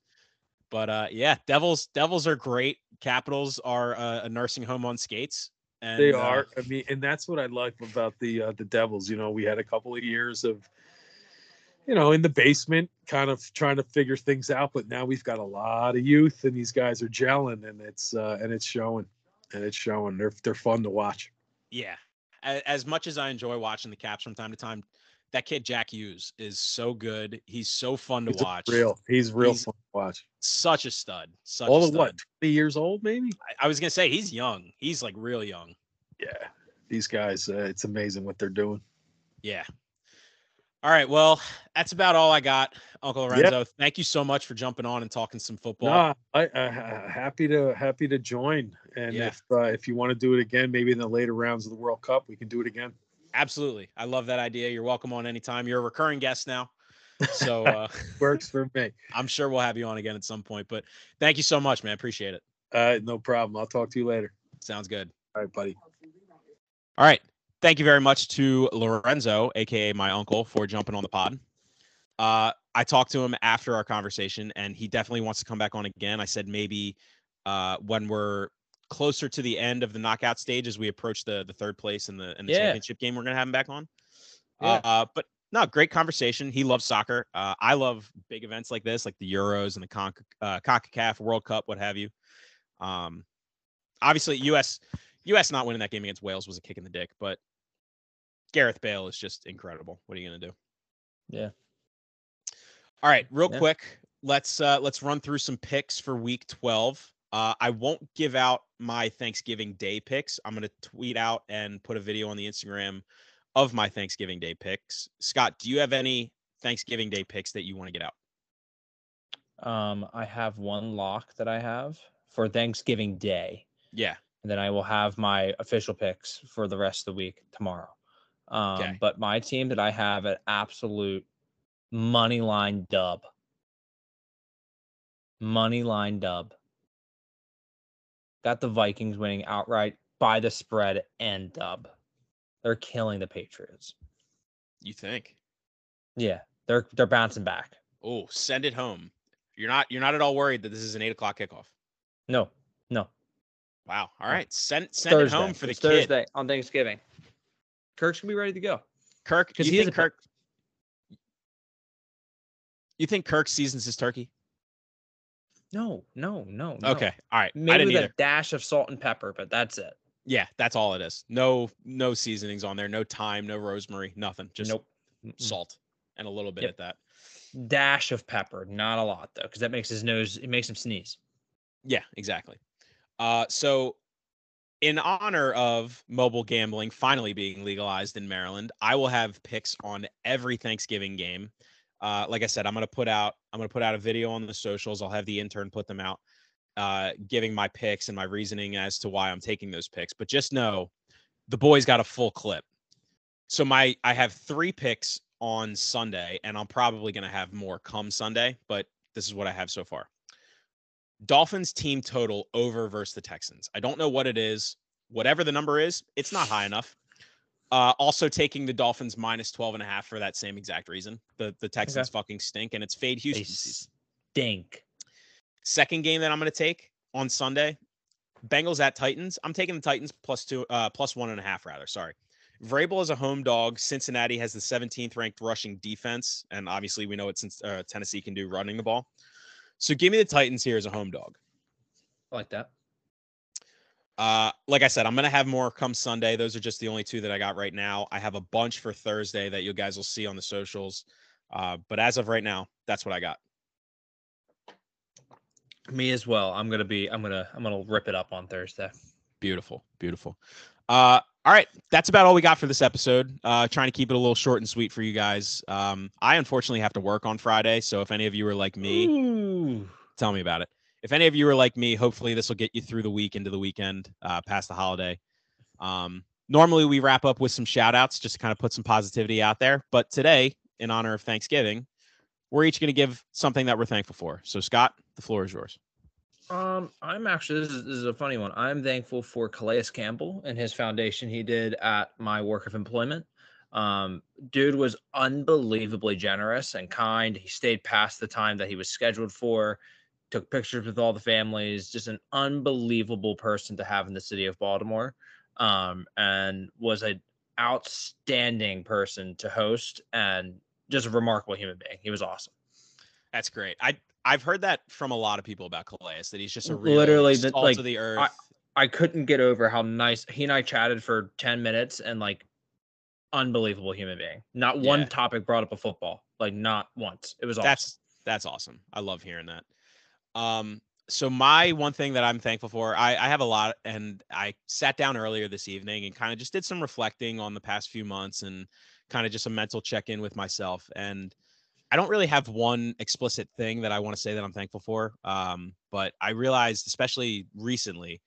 But 0.70 0.90
uh, 0.90 1.08
yeah, 1.12 1.36
Devils 1.48 1.88
Devils 1.88 2.28
are 2.28 2.36
great. 2.36 2.78
Capitals 3.02 3.60
are 3.60 3.98
uh, 3.98 4.22
a 4.24 4.30
nursing 4.30 4.64
home 4.64 4.86
on 4.86 4.98
skates. 4.98 5.52
And, 5.82 6.00
They 6.00 6.14
uh, 6.14 6.20
are. 6.20 6.48
I 6.58 6.62
mean, 6.62 6.84
and 6.90 7.02
that's 7.02 7.28
what 7.28 7.40
I 7.40 7.48
like 7.48 7.74
about 7.82 8.14
the 8.20 8.42
uh, 8.42 8.52
the 8.54 8.66
Devils. 8.66 9.10
You 9.10 9.18
know, 9.18 9.32
we 9.32 9.44
had 9.44 9.60
a 9.60 9.64
couple 9.64 9.96
of 9.96 10.04
years 10.04 10.44
of, 10.44 10.70
you 11.88 11.96
know, 11.96 12.12
in 12.12 12.22
the 12.22 12.30
basement, 12.30 12.90
kind 13.08 13.30
of 13.30 13.42
trying 13.54 13.76
to 13.78 13.84
figure 13.84 14.16
things 14.18 14.50
out. 14.50 14.72
But 14.74 14.88
now 14.88 15.06
we've 15.06 15.24
got 15.24 15.40
a 15.40 15.44
lot 15.44 15.96
of 15.96 16.06
youth, 16.06 16.44
and 16.44 16.56
these 16.56 16.72
guys 16.72 17.02
are 17.02 17.10
gelling, 17.10 17.68
and 17.68 17.82
it's 17.82 18.14
uh, 18.14 18.38
and 18.42 18.52
it's 18.54 18.66
showing, 18.66 19.06
and 19.54 19.64
it's 19.64 19.78
showing. 19.78 20.18
They're 20.18 20.32
they're 20.44 20.54
fun 20.56 20.84
to 20.84 20.90
watch. 20.90 21.32
Yeah. 21.70 21.96
As 22.44 22.88
much 22.88 23.06
as 23.06 23.18
I 23.20 23.30
enjoy 23.30 23.58
watching 23.60 23.92
the 23.92 23.96
Caps 23.98 24.24
from 24.24 24.34
time 24.34 24.50
to 24.50 24.58
time, 24.58 24.84
that 25.32 25.46
kid 25.46 25.64
Jack 25.64 25.92
Hughes 25.92 26.34
is 26.40 26.60
so 26.60 26.92
good. 26.94 27.40
He's 27.46 27.70
so 27.70 27.96
fun 27.96 28.26
to 28.26 28.32
He's 28.32 28.42
watch. 28.42 28.68
real. 28.68 28.98
He's 29.08 29.32
real 29.32 29.52
He's 29.52 29.64
fun 29.64 29.74
to 29.76 29.80
watch. 29.94 30.26
Such 30.40 30.86
a 30.86 30.92
stud. 30.92 31.30
Such 31.44 31.68
a 31.68 31.72
All 31.72 31.84
of 31.84 31.90
stud. 31.90 31.98
what? 31.98 32.16
Twenty 32.40 32.54
years 32.54 32.76
old, 32.78 33.04
maybe. 33.04 33.32
I, 33.42 33.66
I 33.66 33.68
was 33.68 33.80
gonna 33.80 33.92
say 33.92 34.10
he's 34.10 34.34
young. 34.34 34.72
He's 34.78 35.04
like 35.04 35.14
real 35.16 35.44
young. 35.44 35.76
Yeah. 36.20 36.34
These 36.90 37.08
guys, 37.08 37.48
uh, 37.48 37.58
it's 37.58 37.84
amazing 37.84 38.26
what 38.26 38.38
they're 38.40 38.50
doing. 38.50 38.82
Yeah. 39.44 39.64
All 40.84 40.90
right. 40.90 41.08
Well, 41.08 41.40
that's 41.76 41.92
about 41.92 42.16
all 42.16 42.32
I 42.32 42.40
got, 42.40 42.74
Uncle 43.04 43.24
Lorenzo. 43.24 43.64
Thank 43.78 44.00
you 44.00 44.04
so 44.04 44.24
much 44.24 44.48
for 44.48 44.56
jumping 44.56 44.86
on 44.86 45.04
and 45.04 45.12
talking 45.12 45.40
some 45.40 45.58
football. 45.58 45.90
Nah, 45.90 46.14
I, 46.34 46.50
ha- 46.56 47.08
happy 47.08 47.48
to 47.50 47.74
happy 47.76 48.08
to 48.08 48.18
join. 48.18 48.76
And 48.96 49.14
Yeah. 49.14 49.28
if 49.28 49.42
uh, 49.52 49.62
if 49.64 49.88
you 49.88 49.96
want 49.96 50.10
to 50.10 50.16
do 50.16 50.34
it 50.34 50.40
again, 50.40 50.72
maybe 50.72 50.92
in 50.92 50.98
the 50.98 51.08
later 51.08 51.36
rounds 51.36 51.66
of 51.66 51.72
the 51.72 51.78
World 51.78 52.02
Cup, 52.02 52.24
we 52.28 52.36
can 52.36 52.48
do 52.48 52.62
it 52.62 52.68
again. 52.68 52.94
Absolutely. 53.34 53.90
I 53.96 54.06
love 54.06 54.26
that 54.26 54.40
idea. 54.40 54.70
You're 54.70 54.84
welcome 54.84 55.14
on 55.14 55.28
anytime. 55.28 55.68
You're 55.68 55.80
a 55.80 55.84
recurring 55.84 56.20
guest 56.20 56.48
now. 56.48 56.72
So 57.32 57.66
uh, 57.66 57.88
Works 58.20 58.50
for 58.50 58.70
me. 58.74 58.92
I'm 59.14 59.28
sure 59.28 59.50
we'll 59.50 59.60
have 59.62 59.78
you 59.78 59.86
on 59.86 59.98
again 59.98 60.16
at 60.16 60.24
some 60.24 60.42
point. 60.42 60.68
But 60.68 60.84
thank 61.20 61.38
you 61.38 61.44
so 61.44 61.60
much, 61.62 61.84
man. 61.84 61.94
Appreciate 61.94 62.34
it. 62.34 62.42
Uh, 62.74 63.00
no 63.04 63.20
problem. 63.20 63.56
I'll 63.58 63.68
talk 63.68 63.92
to 63.92 64.00
you 64.00 64.06
later. 64.06 64.34
Sounds 64.62 64.88
good. 64.88 65.12
All 65.36 65.44
right, 65.44 65.54
buddy. 65.54 65.78
All 66.98 67.06
right. 67.06 67.22
Thank 67.62 67.78
you 67.78 67.86
very 67.86 68.02
much 68.02 68.28
to 68.30 68.68
Lorenzo, 68.74 69.52
aka 69.56 69.94
my 69.94 70.10
uncle, 70.12 70.44
for 70.44 70.66
jumping 70.66 70.96
on 70.96 71.04
the 71.04 71.10
pod. 71.10 71.40
Uh, 72.18 72.52
I 72.74 72.84
talked 72.84 73.12
to 73.12 73.20
him 73.20 73.36
after 73.42 73.76
our 73.76 73.84
conversation, 73.84 74.52
and 74.56 74.76
he 74.76 74.88
definitely 74.88 75.22
wants 75.22 75.40
to 75.40 75.46
come 75.46 75.60
back 75.60 75.76
on 75.76 75.86
again. 75.86 76.20
I 76.20 76.26
said 76.26 76.48
maybe 76.48 76.96
uh, 77.46 77.78
when 77.86 78.08
we're 78.08 78.48
closer 78.90 79.30
to 79.30 79.42
the 79.42 79.58
end 79.60 79.84
of 79.84 79.94
the 79.94 80.00
knockout 80.00 80.40
stage, 80.40 80.68
as 80.68 80.80
we 80.80 80.88
approach 80.88 81.24
the 81.24 81.44
the 81.48 81.54
third 81.54 81.78
place 81.78 82.10
in 82.10 82.18
the 82.18 82.38
in 82.40 82.46
the 82.48 82.54
Yeah. 82.54 82.60
championship 82.60 82.98
game, 83.00 83.16
we're 83.16 83.24
gonna 83.24 83.36
have 83.36 83.48
him 83.48 83.52
back 83.52 83.70
on. 83.70 83.88
Yeah. 84.62 84.82
Uh, 84.84 85.06
but 85.14 85.26
no, 85.52 85.66
great 85.68 85.92
conversation. 85.92 86.52
He 86.52 86.64
loves 86.64 86.86
soccer. 86.86 87.28
Uh, 87.34 87.54
I 87.60 87.74
love 87.76 88.10
big 88.30 88.44
events 88.44 88.72
like 88.72 88.84
this, 88.84 89.06
like 89.06 89.16
the 89.20 89.32
Euros 89.32 89.76
and 89.76 89.84
the 89.84 89.88
Con- 89.88 90.14
uh, 90.42 90.60
Concacaf 90.62 91.20
World 91.20 91.44
Cup, 91.44 91.66
what 91.68 91.78
have 91.78 91.98
you. 91.98 92.10
Um, 92.80 93.24
obviously, 94.02 94.38
U.S. 94.38 94.80
U.S. 95.26 95.52
not 95.52 95.66
winning 95.68 95.80
that 95.82 95.92
game 95.92 96.04
against 96.04 96.24
Wales 96.24 96.48
was 96.48 96.58
a 96.58 96.62
kick 96.62 96.78
in 96.78 96.84
the 96.84 96.90
dick, 96.90 97.10
but 97.20 97.38
Gareth 98.52 98.82
Bale 98.82 99.08
is 99.08 99.18
just 99.18 99.46
incredible. 99.46 100.02
What 100.06 100.18
are 100.18 100.22
you 100.22 100.28
gonna 100.30 100.40
do? 100.40 100.54
Yeah. 101.30 101.50
All 103.04 103.10
right, 103.10 103.26
real 103.32 103.50
Yeah. 103.52 103.58
quick, 103.60 104.00
let's 104.24 104.60
uh 104.62 104.80
let's 104.80 105.02
run 105.02 105.20
through 105.20 105.40
some 105.40 105.58
picks 105.58 106.00
for 106.00 106.16
week 106.16 106.46
12. 106.48 107.12
Uh 107.32 107.54
I 107.60 107.70
won't 107.70 108.08
give 108.16 108.36
out 108.36 108.64
my 108.80 109.10
Thanksgiving 109.10 109.74
Day 109.74 110.00
picks. 110.00 110.40
I'm 110.44 110.54
going 110.54 110.64
to 110.64 110.72
tweet 110.90 111.16
out 111.16 111.44
and 111.50 111.82
put 111.84 111.98
a 111.98 112.00
video 112.00 112.28
on 112.30 112.36
the 112.36 112.48
Instagram 112.48 113.04
of 113.56 113.74
my 113.76 113.88
Thanksgiving 113.90 114.40
Day 114.40 114.56
picks. 114.56 115.08
Scott, 115.20 115.54
do 115.60 115.70
you 115.70 115.80
have 115.80 115.94
any 115.94 116.32
Thanksgiving 116.62 117.10
Day 117.12 117.24
picks 117.24 117.52
that 117.52 117.64
you 117.64 117.76
want 117.78 117.90
to 117.90 117.92
get 117.92 118.02
out? 118.02 118.16
Um, 119.72 120.08
I 120.14 120.26
have 120.26 120.58
one 120.58 120.96
lock 120.96 121.36
that 121.36 121.48
I 121.48 121.60
have 121.60 122.00
for 122.30 122.50
Thanksgiving 122.50 123.18
Day, 123.20 123.68
Yeah. 123.92 124.16
and 124.42 124.50
then 124.52 124.58
I 124.58 124.72
will 124.72 124.82
have 124.84 125.16
my 125.20 125.54
official 125.60 125.94
picks 125.94 126.40
for 126.48 126.68
the 126.68 126.78
rest 126.78 127.02
of 127.08 127.14
the 127.14 127.18
week 127.18 127.44
tomorrow. 127.52 127.90
Um, 128.52 128.82
Okay. 128.82 128.98
but 129.00 129.18
my 129.18 129.40
team 129.40 129.70
that 129.70 129.80
I 129.80 129.90
have 129.92 130.26
at 130.26 130.42
absolute 130.46 131.26
money 131.92 132.42
line 132.42 132.86
dub. 132.90 133.22
Money 135.40 135.84
line 135.84 136.20
dub. 136.20 136.54
Got 138.44 138.62
the 138.62 138.68
Vikings 138.68 139.18
winning 139.18 139.46
outright 139.46 139.98
by 140.20 140.40
the 140.40 140.52
spread 140.52 141.04
and 141.20 141.52
dub. 141.54 141.88
They're 142.64 142.76
killing 142.76 143.20
the 143.20 143.28
Patriots. 143.28 143.96
You 144.82 144.94
think? 144.94 145.36
Yeah, 146.16 146.42
they're 146.68 146.88
they're 146.94 147.08
bouncing 147.08 147.44
back. 147.44 147.76
Oh, 148.04 148.28
send 148.30 148.66
it 148.66 148.74
home. 148.74 149.12
You're 149.56 149.70
not 149.70 149.88
you're 149.90 150.02
not 150.02 150.16
at 150.16 150.22
all 150.22 150.36
worried 150.36 150.62
that 150.64 150.70
this 150.70 150.80
is 150.80 150.96
an 150.96 151.02
eight 151.02 151.12
o'clock 151.12 151.40
kickoff. 151.40 151.66
No, 152.28 152.50
no. 152.90 153.08
Wow. 153.88 154.10
All 154.20 154.30
right, 154.30 154.52
Send 154.52 154.90
send 154.92 155.14
Thursday. 155.16 155.38
it 155.38 155.40
home 155.40 155.54
for 155.54 155.66
the 155.68 155.72
It's 155.72 155.80
kid. 155.80 155.90
Thursday 155.90 156.26
on 156.36 156.48
Thanksgiving. 156.48 157.00
Kirk's 157.98 158.20
gonna 158.22 158.32
be 158.32 158.36
ready 158.36 158.54
to 158.54 158.60
go. 158.60 158.82
Kirk, 159.24 159.54
'Cause 159.56 159.68
you 159.68 159.74
he 159.74 159.80
is 159.80 159.88
a- 159.88 159.92
Kirk 159.92 160.18
You 162.98 163.08
think 163.08 163.26
Kirk 163.26 163.48
seasons 163.48 163.84
his 163.84 163.96
turkey? 163.96 164.30
No, 165.74 166.06
no, 166.14 166.44
no. 166.48 166.78
no. 166.82 166.90
Okay. 166.90 167.12
All 167.32 167.40
right. 167.40 167.52
Maybe 167.56 167.86
with 167.86 167.96
either. 167.96 168.06
a 168.08 168.14
dash 168.18 168.54
of 168.54 168.64
salt 168.64 168.90
and 168.90 169.00
pepper, 169.00 169.34
but 169.36 169.50
that's 169.50 169.78
it. 169.80 169.94
Yeah, 170.26 170.46
that's 170.58 170.76
all 170.76 170.94
it 170.94 171.02
is. 171.02 171.26
No, 171.30 171.70
no 171.84 172.14
seasonings 172.14 172.64
on 172.64 172.78
there. 172.78 172.88
No 172.88 173.04
thyme, 173.04 173.48
no 173.48 173.58
rosemary, 173.58 174.14
nothing. 174.16 174.52
Just 174.54 174.70
nope. 174.70 174.86
Salt 175.38 175.78
and 176.18 176.28
a 176.28 176.30
little 176.30 176.52
bit 176.52 176.64
Yep. 176.64 176.70
at 176.72 176.78
that. 176.78 176.98
Dash 177.68 178.12
of 178.12 178.28
pepper, 178.28 178.66
not 178.66 179.00
a 179.00 179.04
lot 179.04 179.32
though, 179.34 179.44
because 179.44 179.62
that 179.62 179.72
makes 179.72 179.90
his 179.90 180.04
nose. 180.04 180.38
It 180.38 180.48
makes 180.50 180.70
him 180.70 180.76
sneeze. 180.76 181.18
Yeah, 181.84 182.04
exactly. 182.18 182.58
Uh, 183.18 183.46
so, 183.50 183.98
in 184.82 184.98
honor 184.98 185.54
of 185.54 186.04
mobile 186.10 186.44
gambling 186.44 186.90
finally 186.90 187.34
being 187.34 187.64
legalized 187.64 188.18
in 188.18 188.28
Maryland, 188.28 188.72
I 188.82 188.96
will 188.96 189.08
have 189.08 189.42
picks 189.44 189.76
on 189.84 190.08
every 190.26 190.58
Thanksgiving 190.58 191.16
game. 191.16 191.50
Uh, 192.02 192.26
like 192.28 192.42
I 192.42 192.48
said, 192.48 192.66
I'm 192.66 192.74
gonna 192.74 192.88
put 192.88 193.08
out 193.08 193.36
I'm 193.54 193.60
gonna 193.60 193.70
put 193.70 193.84
out 193.84 193.94
a 193.94 194.00
video 194.00 194.32
on 194.32 194.48
the 194.48 194.54
socials. 194.54 195.02
I'll 195.02 195.10
have 195.10 195.26
the 195.26 195.40
intern 195.40 195.70
put 195.70 195.88
them 195.88 196.00
out, 196.00 196.20
uh, 196.78 197.12
giving 197.28 197.54
my 197.54 197.68
picks 197.68 198.10
and 198.10 198.16
my 198.16 198.24
reasoning 198.24 198.76
as 198.76 198.98
to 199.00 199.10
why 199.10 199.30
I'm 199.30 199.40
taking 199.40 199.70
those 199.70 199.88
picks. 199.88 200.14
But 200.14 200.28
just 200.28 200.52
know, 200.52 200.90
the 201.48 201.58
boys 201.58 201.86
got 201.86 202.00
a 202.00 202.04
full 202.04 202.32
clip. 202.32 202.66
So 203.48 203.64
my 203.64 203.96
I 204.04 204.14
have 204.14 204.34
three 204.34 204.72
picks 204.72 205.20
on 205.40 205.76
Sunday, 205.76 206.40
and 206.44 206.58
I'm 206.58 206.68
probably 206.68 207.12
gonna 207.12 207.30
have 207.30 207.54
more 207.54 207.78
come 207.78 208.10
Sunday. 208.10 208.58
But 208.68 208.88
this 209.14 209.28
is 209.28 209.36
what 209.36 209.46
I 209.46 209.52
have 209.52 209.70
so 209.70 209.84
far. 209.84 210.08
Dolphins 211.26 211.74
team 211.74 212.02
total 212.02 212.48
over 212.54 212.88
versus 212.90 213.14
the 213.14 213.22
Texans. 213.22 213.70
I 213.76 213.80
don't 213.80 213.98
know 213.98 214.10
what 214.10 214.28
it 214.28 214.38
is. 214.38 214.78
Whatever 215.10 215.44
the 215.44 215.52
number 215.52 215.80
is, 215.80 216.04
it's 216.16 216.32
not 216.32 216.48
high 216.48 216.66
enough. 216.66 216.96
Uh, 217.72 217.94
also 218.00 218.28
taking 218.28 218.66
the 218.66 218.74
Dolphins 218.74 219.18
minus 219.18 219.52
12 219.52 219.76
and 219.76 219.84
a 219.84 219.86
half 219.86 220.06
for 220.06 220.20
that 220.20 220.36
same 220.36 220.58
exact 220.58 220.90
reason. 220.90 221.20
The 221.38 221.56
the 221.60 221.70
Texans 221.70 222.10
fucking 222.10 222.40
stink 222.40 222.74
and 222.74 222.84
it's 222.84 222.96
fade 222.96 223.20
Houston 223.20 223.46
season. 223.46 223.92
stink. 224.34 224.84
Second 225.64 226.02
game 226.02 226.22
that 226.22 226.32
I'm 226.32 226.40
going 226.40 226.52
to 226.52 226.58
take 226.58 226.90
on 227.14 227.30
Sunday, 227.30 227.78
Bengals 228.48 228.80
at 228.80 228.96
Titans. 228.96 229.38
I'm 229.44 229.54
taking 229.54 229.76
the 229.76 229.82
Titans 229.82 230.12
plus 230.24 230.44
two, 230.44 230.66
uh, 230.70 230.90
plus 230.90 231.16
one 231.16 231.30
and 231.30 231.40
a 231.40 231.44
half 231.44 231.66
rather. 231.66 231.88
Sorry. 231.88 232.14
Vrabel 232.66 233.02
is 233.02 233.10
a 233.10 233.16
home 233.16 233.42
dog. 233.42 233.80
Cincinnati 233.80 234.38
has 234.38 234.54
the 234.54 234.60
17th 234.60 235.18
ranked 235.18 235.42
rushing 235.42 235.78
defense, 235.78 236.46
and 236.52 236.70
obviously 236.70 237.08
we 237.08 237.16
know 237.16 237.26
what 237.26 237.38
since 237.38 237.62
uh, 237.64 237.82
Tennessee 237.88 238.22
can 238.22 238.34
do 238.34 238.48
running 238.48 238.78
the 238.78 238.84
ball. 238.84 239.08
So 239.82 239.96
give 239.96 240.12
me 240.12 240.20
the 240.20 240.26
Titans 240.26 240.64
here 240.64 240.78
as 240.78 240.86
a 240.86 240.92
home 240.92 241.10
dog. 241.10 241.36
I 242.32 242.36
like 242.36 242.50
that. 242.50 242.70
Uh, 244.18 244.52
like 244.68 244.84
I 244.84 244.88
said, 244.88 245.08
I'm 245.08 245.16
gonna 245.16 245.30
have 245.30 245.48
more 245.48 245.72
come 245.72 245.96
Sunday. 245.96 246.36
Those 246.36 246.56
are 246.56 246.60
just 246.60 246.80
the 246.80 246.88
only 246.88 247.04
two 247.04 247.20
that 247.22 247.32
I 247.32 247.40
got 247.40 247.56
right 247.56 247.74
now. 247.74 248.08
I 248.12 248.20
have 248.20 248.36
a 248.36 248.42
bunch 248.42 248.80
for 248.80 248.94
Thursday 248.94 249.50
that 249.50 249.64
you 249.64 249.74
guys 249.74 249.98
will 249.98 250.04
see 250.04 250.28
on 250.28 250.36
the 250.36 250.42
socials. 250.42 251.06
Uh, 251.52 251.78
but 251.90 252.00
as 252.00 252.18
of 252.18 252.28
right 252.28 252.44
now, 252.44 252.68
that's 252.86 253.06
what 253.06 253.14
I 253.14 253.20
got. 253.20 253.40
Me 255.92 256.12
as 256.12 256.28
well. 256.28 256.54
I'm 256.54 256.70
gonna 256.70 256.86
be. 256.86 257.08
I'm 257.08 257.24
gonna. 257.24 257.48
I'm 257.56 257.64
gonna 257.64 257.84
rip 257.88 258.08
it 258.08 258.14
up 258.14 258.32
on 258.32 258.46
Thursday. 258.46 258.92
Beautiful, 259.40 259.84
beautiful. 259.98 260.38
Uh, 260.88 261.22
all 261.46 261.54
right, 261.54 261.68
that's 261.90 262.10
about 262.10 262.26
all 262.26 262.34
we 262.34 262.42
got 262.42 262.58
for 262.58 262.68
this 262.68 262.82
episode. 262.82 263.40
Uh, 263.44 263.68
trying 263.68 263.88
to 263.88 263.92
keep 263.92 264.12
it 264.12 264.14
a 264.14 264.18
little 264.18 264.36
short 264.36 264.60
and 264.60 264.70
sweet 264.70 264.92
for 264.92 265.02
you 265.02 265.12
guys. 265.12 265.64
Um, 265.68 266.12
I 266.22 266.36
unfortunately 266.36 266.82
have 266.82 266.94
to 266.94 267.00
work 267.00 267.26
on 267.26 267.38
Friday, 267.38 267.82
so 267.82 268.02
if 268.02 268.12
any 268.12 268.28
of 268.28 268.36
you 268.36 268.48
are 268.48 268.54
like 268.54 268.78
me, 268.78 269.08
Ooh. 269.08 269.90
tell 270.18 270.34
me 270.34 270.40
about 270.40 270.62
it. 270.62 270.70
If 271.02 271.12
any 271.12 271.26
of 271.26 271.34
you 271.34 271.48
are 271.48 271.56
like 271.56 271.76
me, 271.76 271.96
hopefully 271.96 272.36
this 272.36 272.50
will 272.50 272.58
get 272.58 272.70
you 272.74 272.82
through 272.82 273.02
the 273.02 273.10
week 273.10 273.36
into 273.36 273.50
the 273.50 273.58
weekend, 273.58 274.12
uh, 274.22 274.42
past 274.46 274.68
the 274.68 274.76
holiday. 274.76 275.20
Um, 275.80 276.24
normally 276.48 276.86
we 276.86 277.00
wrap 277.00 277.26
up 277.26 277.40
with 277.40 277.52
some 277.52 277.66
shout 277.66 277.96
outs 277.96 278.20
just 278.20 278.36
to 278.36 278.40
kind 278.40 278.52
of 278.52 278.60
put 278.60 278.72
some 278.72 278.84
positivity 278.84 279.42
out 279.42 279.60
there. 279.60 279.84
But 279.92 280.12
today, 280.12 280.56
in 280.80 280.92
honor 280.92 281.16
of 281.16 281.22
Thanksgiving, 281.22 281.88
we're 282.52 282.66
each 282.66 282.80
going 282.80 282.90
to 282.90 282.94
give 282.94 283.24
something 283.32 283.66
that 283.66 283.80
we're 283.80 283.86
thankful 283.86 284.14
for. 284.14 284.42
So, 284.44 284.60
Scott, 284.60 284.94
the 285.16 285.24
floor 285.24 285.44
is 285.44 285.54
yours. 285.54 285.80
Um, 286.52 286.92
I'm 287.02 287.28
actually 287.28 287.62
this 287.62 287.72
is, 287.72 287.86
this 287.86 287.98
is 287.98 288.06
a 288.06 288.14
funny 288.14 288.38
one. 288.38 288.52
I'm 288.56 288.84
thankful 288.84 289.24
for 289.24 289.50
Calais 289.50 289.86
Campbell 289.94 290.44
and 290.46 290.58
his 290.58 290.74
foundation 290.74 291.30
he 291.30 291.44
did 291.44 291.76
at 291.76 292.12
my 292.20 292.42
work 292.42 292.68
of 292.68 292.76
employment. 292.76 293.26
Um, 293.74 294.24
dude 294.52 294.76
was 294.76 294.98
unbelievably 295.14 296.18
generous 296.18 296.76
and 296.76 296.90
kind. 296.90 297.38
He 297.38 297.50
stayed 297.50 297.84
past 297.84 298.20
the 298.20 298.28
time 298.28 298.58
that 298.60 298.70
he 298.70 298.76
was 298.76 298.90
scheduled 298.90 299.34
for, 299.34 299.80
took 300.32 300.52
pictures 300.52 300.86
with 300.86 301.00
all 301.00 301.14
the 301.14 301.22
families, 301.22 301.90
just 301.90 302.10
an 302.10 302.20
unbelievable 302.34 303.36
person 303.38 303.78
to 303.78 303.86
have 303.86 304.08
in 304.08 304.14
the 304.14 304.22
city 304.22 304.46
of 304.48 304.60
Baltimore. 304.60 305.16
um, 305.58 306.06
and 306.18 306.70
was 306.80 307.04
an 307.04 307.22
outstanding 307.60 308.84
person 308.84 309.36
to 309.38 309.50
host 309.50 310.02
and 310.14 310.62
just 310.90 311.08
a 311.08 311.12
remarkable 311.12 311.56
human 311.56 311.78
being. 311.78 312.00
He 312.02 312.12
was 312.12 312.22
awesome. 312.22 312.54
That's 313.34 313.50
great. 313.50 313.78
I 313.82 313.98
I've 314.24 314.44
heard 314.44 314.62
that 314.62 314.82
from 314.88 315.12
a 315.12 315.18
lot 315.18 315.40
of 315.40 315.46
people 315.46 315.66
about 315.66 315.86
Calais 315.86 316.22
that 316.32 316.40
he's 316.40 316.54
just 316.54 316.70
a 316.70 316.76
real 316.76 316.96
Literally, 316.96 317.36
salt 317.36 317.54
the- 317.54 317.60
like, 317.60 317.78
of 317.78 317.84
the 317.86 317.98
earth. 317.98 318.30
I 318.76 318.88
couldn't 318.88 319.26
get 319.26 319.42
over 319.42 319.68
how 319.68 319.82
nice 319.82 320.26
he 320.30 320.44
and 320.44 320.52
I 320.54 320.62
chatted 320.62 321.04
for 321.04 321.34
10 321.38 321.62
minutes 321.62 322.00
and 322.00 322.20
like 322.22 322.46
unbelievable 323.34 323.92
human 323.92 324.18
being. 324.18 324.44
Not 324.54 324.80
one 324.80 325.02
Yeah. 325.02 325.06
topic 325.08 325.46
brought 325.46 325.64
up 325.64 325.72
a 325.74 325.78
football, 325.78 326.24
like 326.40 326.54
not 326.54 326.88
once. 326.96 327.36
It 327.40 327.46
was 327.46 327.58
awesome. 327.58 327.68
That's 327.68 328.00
that's 328.24 328.46
awesome. 328.46 328.80
I 328.94 329.00
love 329.00 329.24
hearing 329.24 329.48
that. 329.48 329.66
Um, 330.36 330.82
so 331.10 331.30
my 331.30 331.72
one 331.74 331.92
thing 331.92 332.14
that 332.14 332.24
I'm 332.24 332.40
thankful 332.40 332.70
for, 332.70 332.96
I, 332.96 333.12
I 333.16 333.28
have 333.28 333.42
a 333.42 333.46
lot, 333.46 333.76
and 333.84 334.24
I 334.32 334.54
sat 334.68 334.96
down 334.96 335.18
earlier 335.18 335.48
this 335.50 335.68
evening 335.68 336.06
and 336.06 336.16
kind 336.16 336.32
of 336.32 336.40
just 336.40 336.54
did 336.54 336.64
some 336.64 336.80
reflecting 336.82 337.40
on 337.40 337.54
the 337.54 337.60
past 337.60 337.90
few 337.90 338.06
months 338.06 338.44
and 338.44 338.68
kind 339.10 339.26
of 339.26 339.32
just 339.32 339.48
a 339.48 339.50
mental 339.50 339.82
check 339.82 340.08
in 340.10 340.22
with 340.22 340.36
myself. 340.36 340.90
And 340.96 341.36
I 341.92 341.98
don't 341.98 342.10
really 342.10 342.28
have 342.28 342.48
one 342.48 342.96
explicit 343.00 343.50
thing 343.58 343.82
that 343.82 343.92
I 343.92 344.00
want 344.00 344.16
to 344.16 344.22
say 344.22 344.34
that 344.34 344.44
I'm 344.44 344.54
thankful 344.54 344.80
for. 344.80 345.14
Um, 345.26 345.74
but 345.92 346.14
I 346.22 346.30
realized, 346.32 346.88
especially 346.88 347.46
recently, 347.56 348.22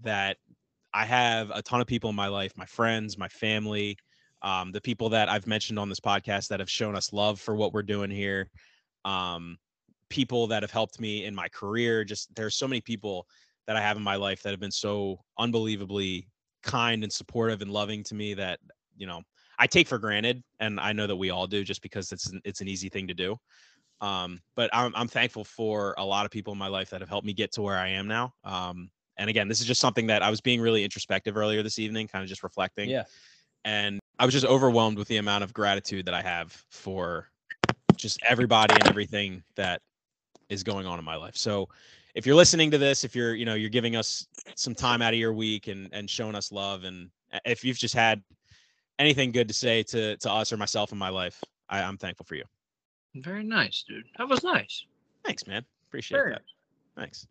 that 0.00 0.38
I 0.94 1.04
have 1.04 1.50
a 1.50 1.62
ton 1.62 1.80
of 1.80 1.86
people 1.86 2.10
in 2.10 2.16
my 2.16 2.28
life, 2.28 2.52
my 2.56 2.64
friends, 2.64 3.18
my 3.18 3.28
family, 3.28 3.96
um, 4.42 4.72
the 4.72 4.80
people 4.80 5.10
that 5.10 5.28
I've 5.28 5.46
mentioned 5.46 5.78
on 5.78 5.88
this 5.88 6.00
podcast 6.00 6.48
that 6.48 6.60
have 6.60 6.70
shown 6.70 6.96
us 6.96 7.12
love 7.12 7.38
for 7.38 7.54
what 7.54 7.74
we're 7.74 7.82
doing 7.82 8.10
here. 8.10 8.50
Um, 9.04 9.58
people 10.08 10.46
that 10.48 10.62
have 10.62 10.70
helped 10.70 10.98
me 10.98 11.24
in 11.24 11.34
my 11.34 11.48
career. 11.48 12.04
Just 12.04 12.34
there's 12.34 12.56
so 12.56 12.66
many 12.66 12.80
people 12.80 13.26
that 13.66 13.76
I 13.76 13.80
have 13.80 13.96
in 13.96 14.02
my 14.02 14.16
life 14.16 14.42
that 14.42 14.50
have 14.50 14.60
been 14.60 14.70
so 14.70 15.20
unbelievably 15.38 16.26
kind 16.62 17.02
and 17.02 17.12
supportive 17.12 17.62
and 17.62 17.70
loving 17.70 18.02
to 18.04 18.14
me 18.14 18.34
that 18.34 18.58
you 18.96 19.06
know 19.06 19.22
I 19.60 19.66
take 19.66 19.86
for 19.86 19.98
granted, 19.98 20.42
and 20.58 20.80
I 20.80 20.94
know 20.94 21.06
that 21.06 21.14
we 21.14 21.28
all 21.28 21.46
do, 21.46 21.62
just 21.62 21.82
because 21.82 22.10
it's 22.12 22.30
an, 22.30 22.40
it's 22.44 22.62
an 22.62 22.68
easy 22.68 22.88
thing 22.88 23.06
to 23.08 23.14
do. 23.14 23.36
Um, 24.00 24.40
but 24.56 24.70
I'm 24.72 24.92
I'm 24.96 25.06
thankful 25.06 25.44
for 25.44 25.94
a 25.98 26.04
lot 26.04 26.24
of 26.24 26.32
people 26.32 26.54
in 26.54 26.58
my 26.58 26.66
life 26.68 26.88
that 26.90 27.00
have 27.02 27.10
helped 27.10 27.26
me 27.26 27.34
get 27.34 27.52
to 27.52 27.62
where 27.62 27.76
I 27.76 27.88
am 27.88 28.08
now. 28.08 28.32
Um, 28.42 28.90
and 29.18 29.28
again, 29.28 29.48
this 29.48 29.60
is 29.60 29.66
just 29.66 29.82
something 29.82 30.06
that 30.06 30.22
I 30.22 30.30
was 30.30 30.40
being 30.40 30.62
really 30.62 30.82
introspective 30.82 31.36
earlier 31.36 31.62
this 31.62 31.78
evening, 31.78 32.08
kind 32.08 32.22
of 32.22 32.28
just 32.28 32.42
reflecting. 32.42 32.88
Yeah. 32.88 33.04
And 33.66 34.00
I 34.18 34.24
was 34.24 34.32
just 34.32 34.46
overwhelmed 34.46 34.96
with 34.96 35.08
the 35.08 35.18
amount 35.18 35.44
of 35.44 35.52
gratitude 35.52 36.06
that 36.06 36.14
I 36.14 36.22
have 36.22 36.52
for 36.70 37.28
just 37.96 38.18
everybody 38.26 38.74
and 38.74 38.88
everything 38.88 39.42
that 39.56 39.82
is 40.48 40.62
going 40.62 40.86
on 40.86 40.98
in 40.98 41.04
my 41.04 41.16
life. 41.16 41.36
So 41.36 41.68
if 42.14 42.24
you're 42.24 42.34
listening 42.34 42.70
to 42.70 42.78
this, 42.78 43.04
if 43.04 43.14
you're, 43.14 43.34
you 43.34 43.44
know, 43.44 43.54
you're 43.54 43.68
giving 43.68 43.94
us 43.94 44.26
some 44.54 44.74
time 44.74 45.02
out 45.02 45.12
of 45.12 45.18
your 45.18 45.34
week 45.34 45.68
and 45.68 45.90
and 45.92 46.08
showing 46.08 46.34
us 46.34 46.50
love 46.50 46.84
and 46.84 47.10
if 47.44 47.62
you've 47.62 47.78
just 47.78 47.94
had 47.94 48.22
anything 49.00 49.32
good 49.32 49.48
to 49.48 49.54
say 49.54 49.82
to 49.84 50.16
to 50.18 50.30
us 50.30 50.52
or 50.52 50.56
myself 50.56 50.92
in 50.92 50.98
my 50.98 51.08
life, 51.08 51.42
I, 51.68 51.82
I'm 51.82 51.96
thankful 51.98 52.24
for 52.26 52.36
you. 52.36 52.44
very 53.16 53.42
nice, 53.42 53.84
dude. 53.88 54.04
That 54.18 54.28
was 54.28 54.44
nice. 54.44 54.84
Thanks, 55.24 55.46
man. 55.46 55.64
Appreciate 55.88 56.18
Very 56.18 56.32
that. 56.32 56.42
Thanks. 56.96 57.26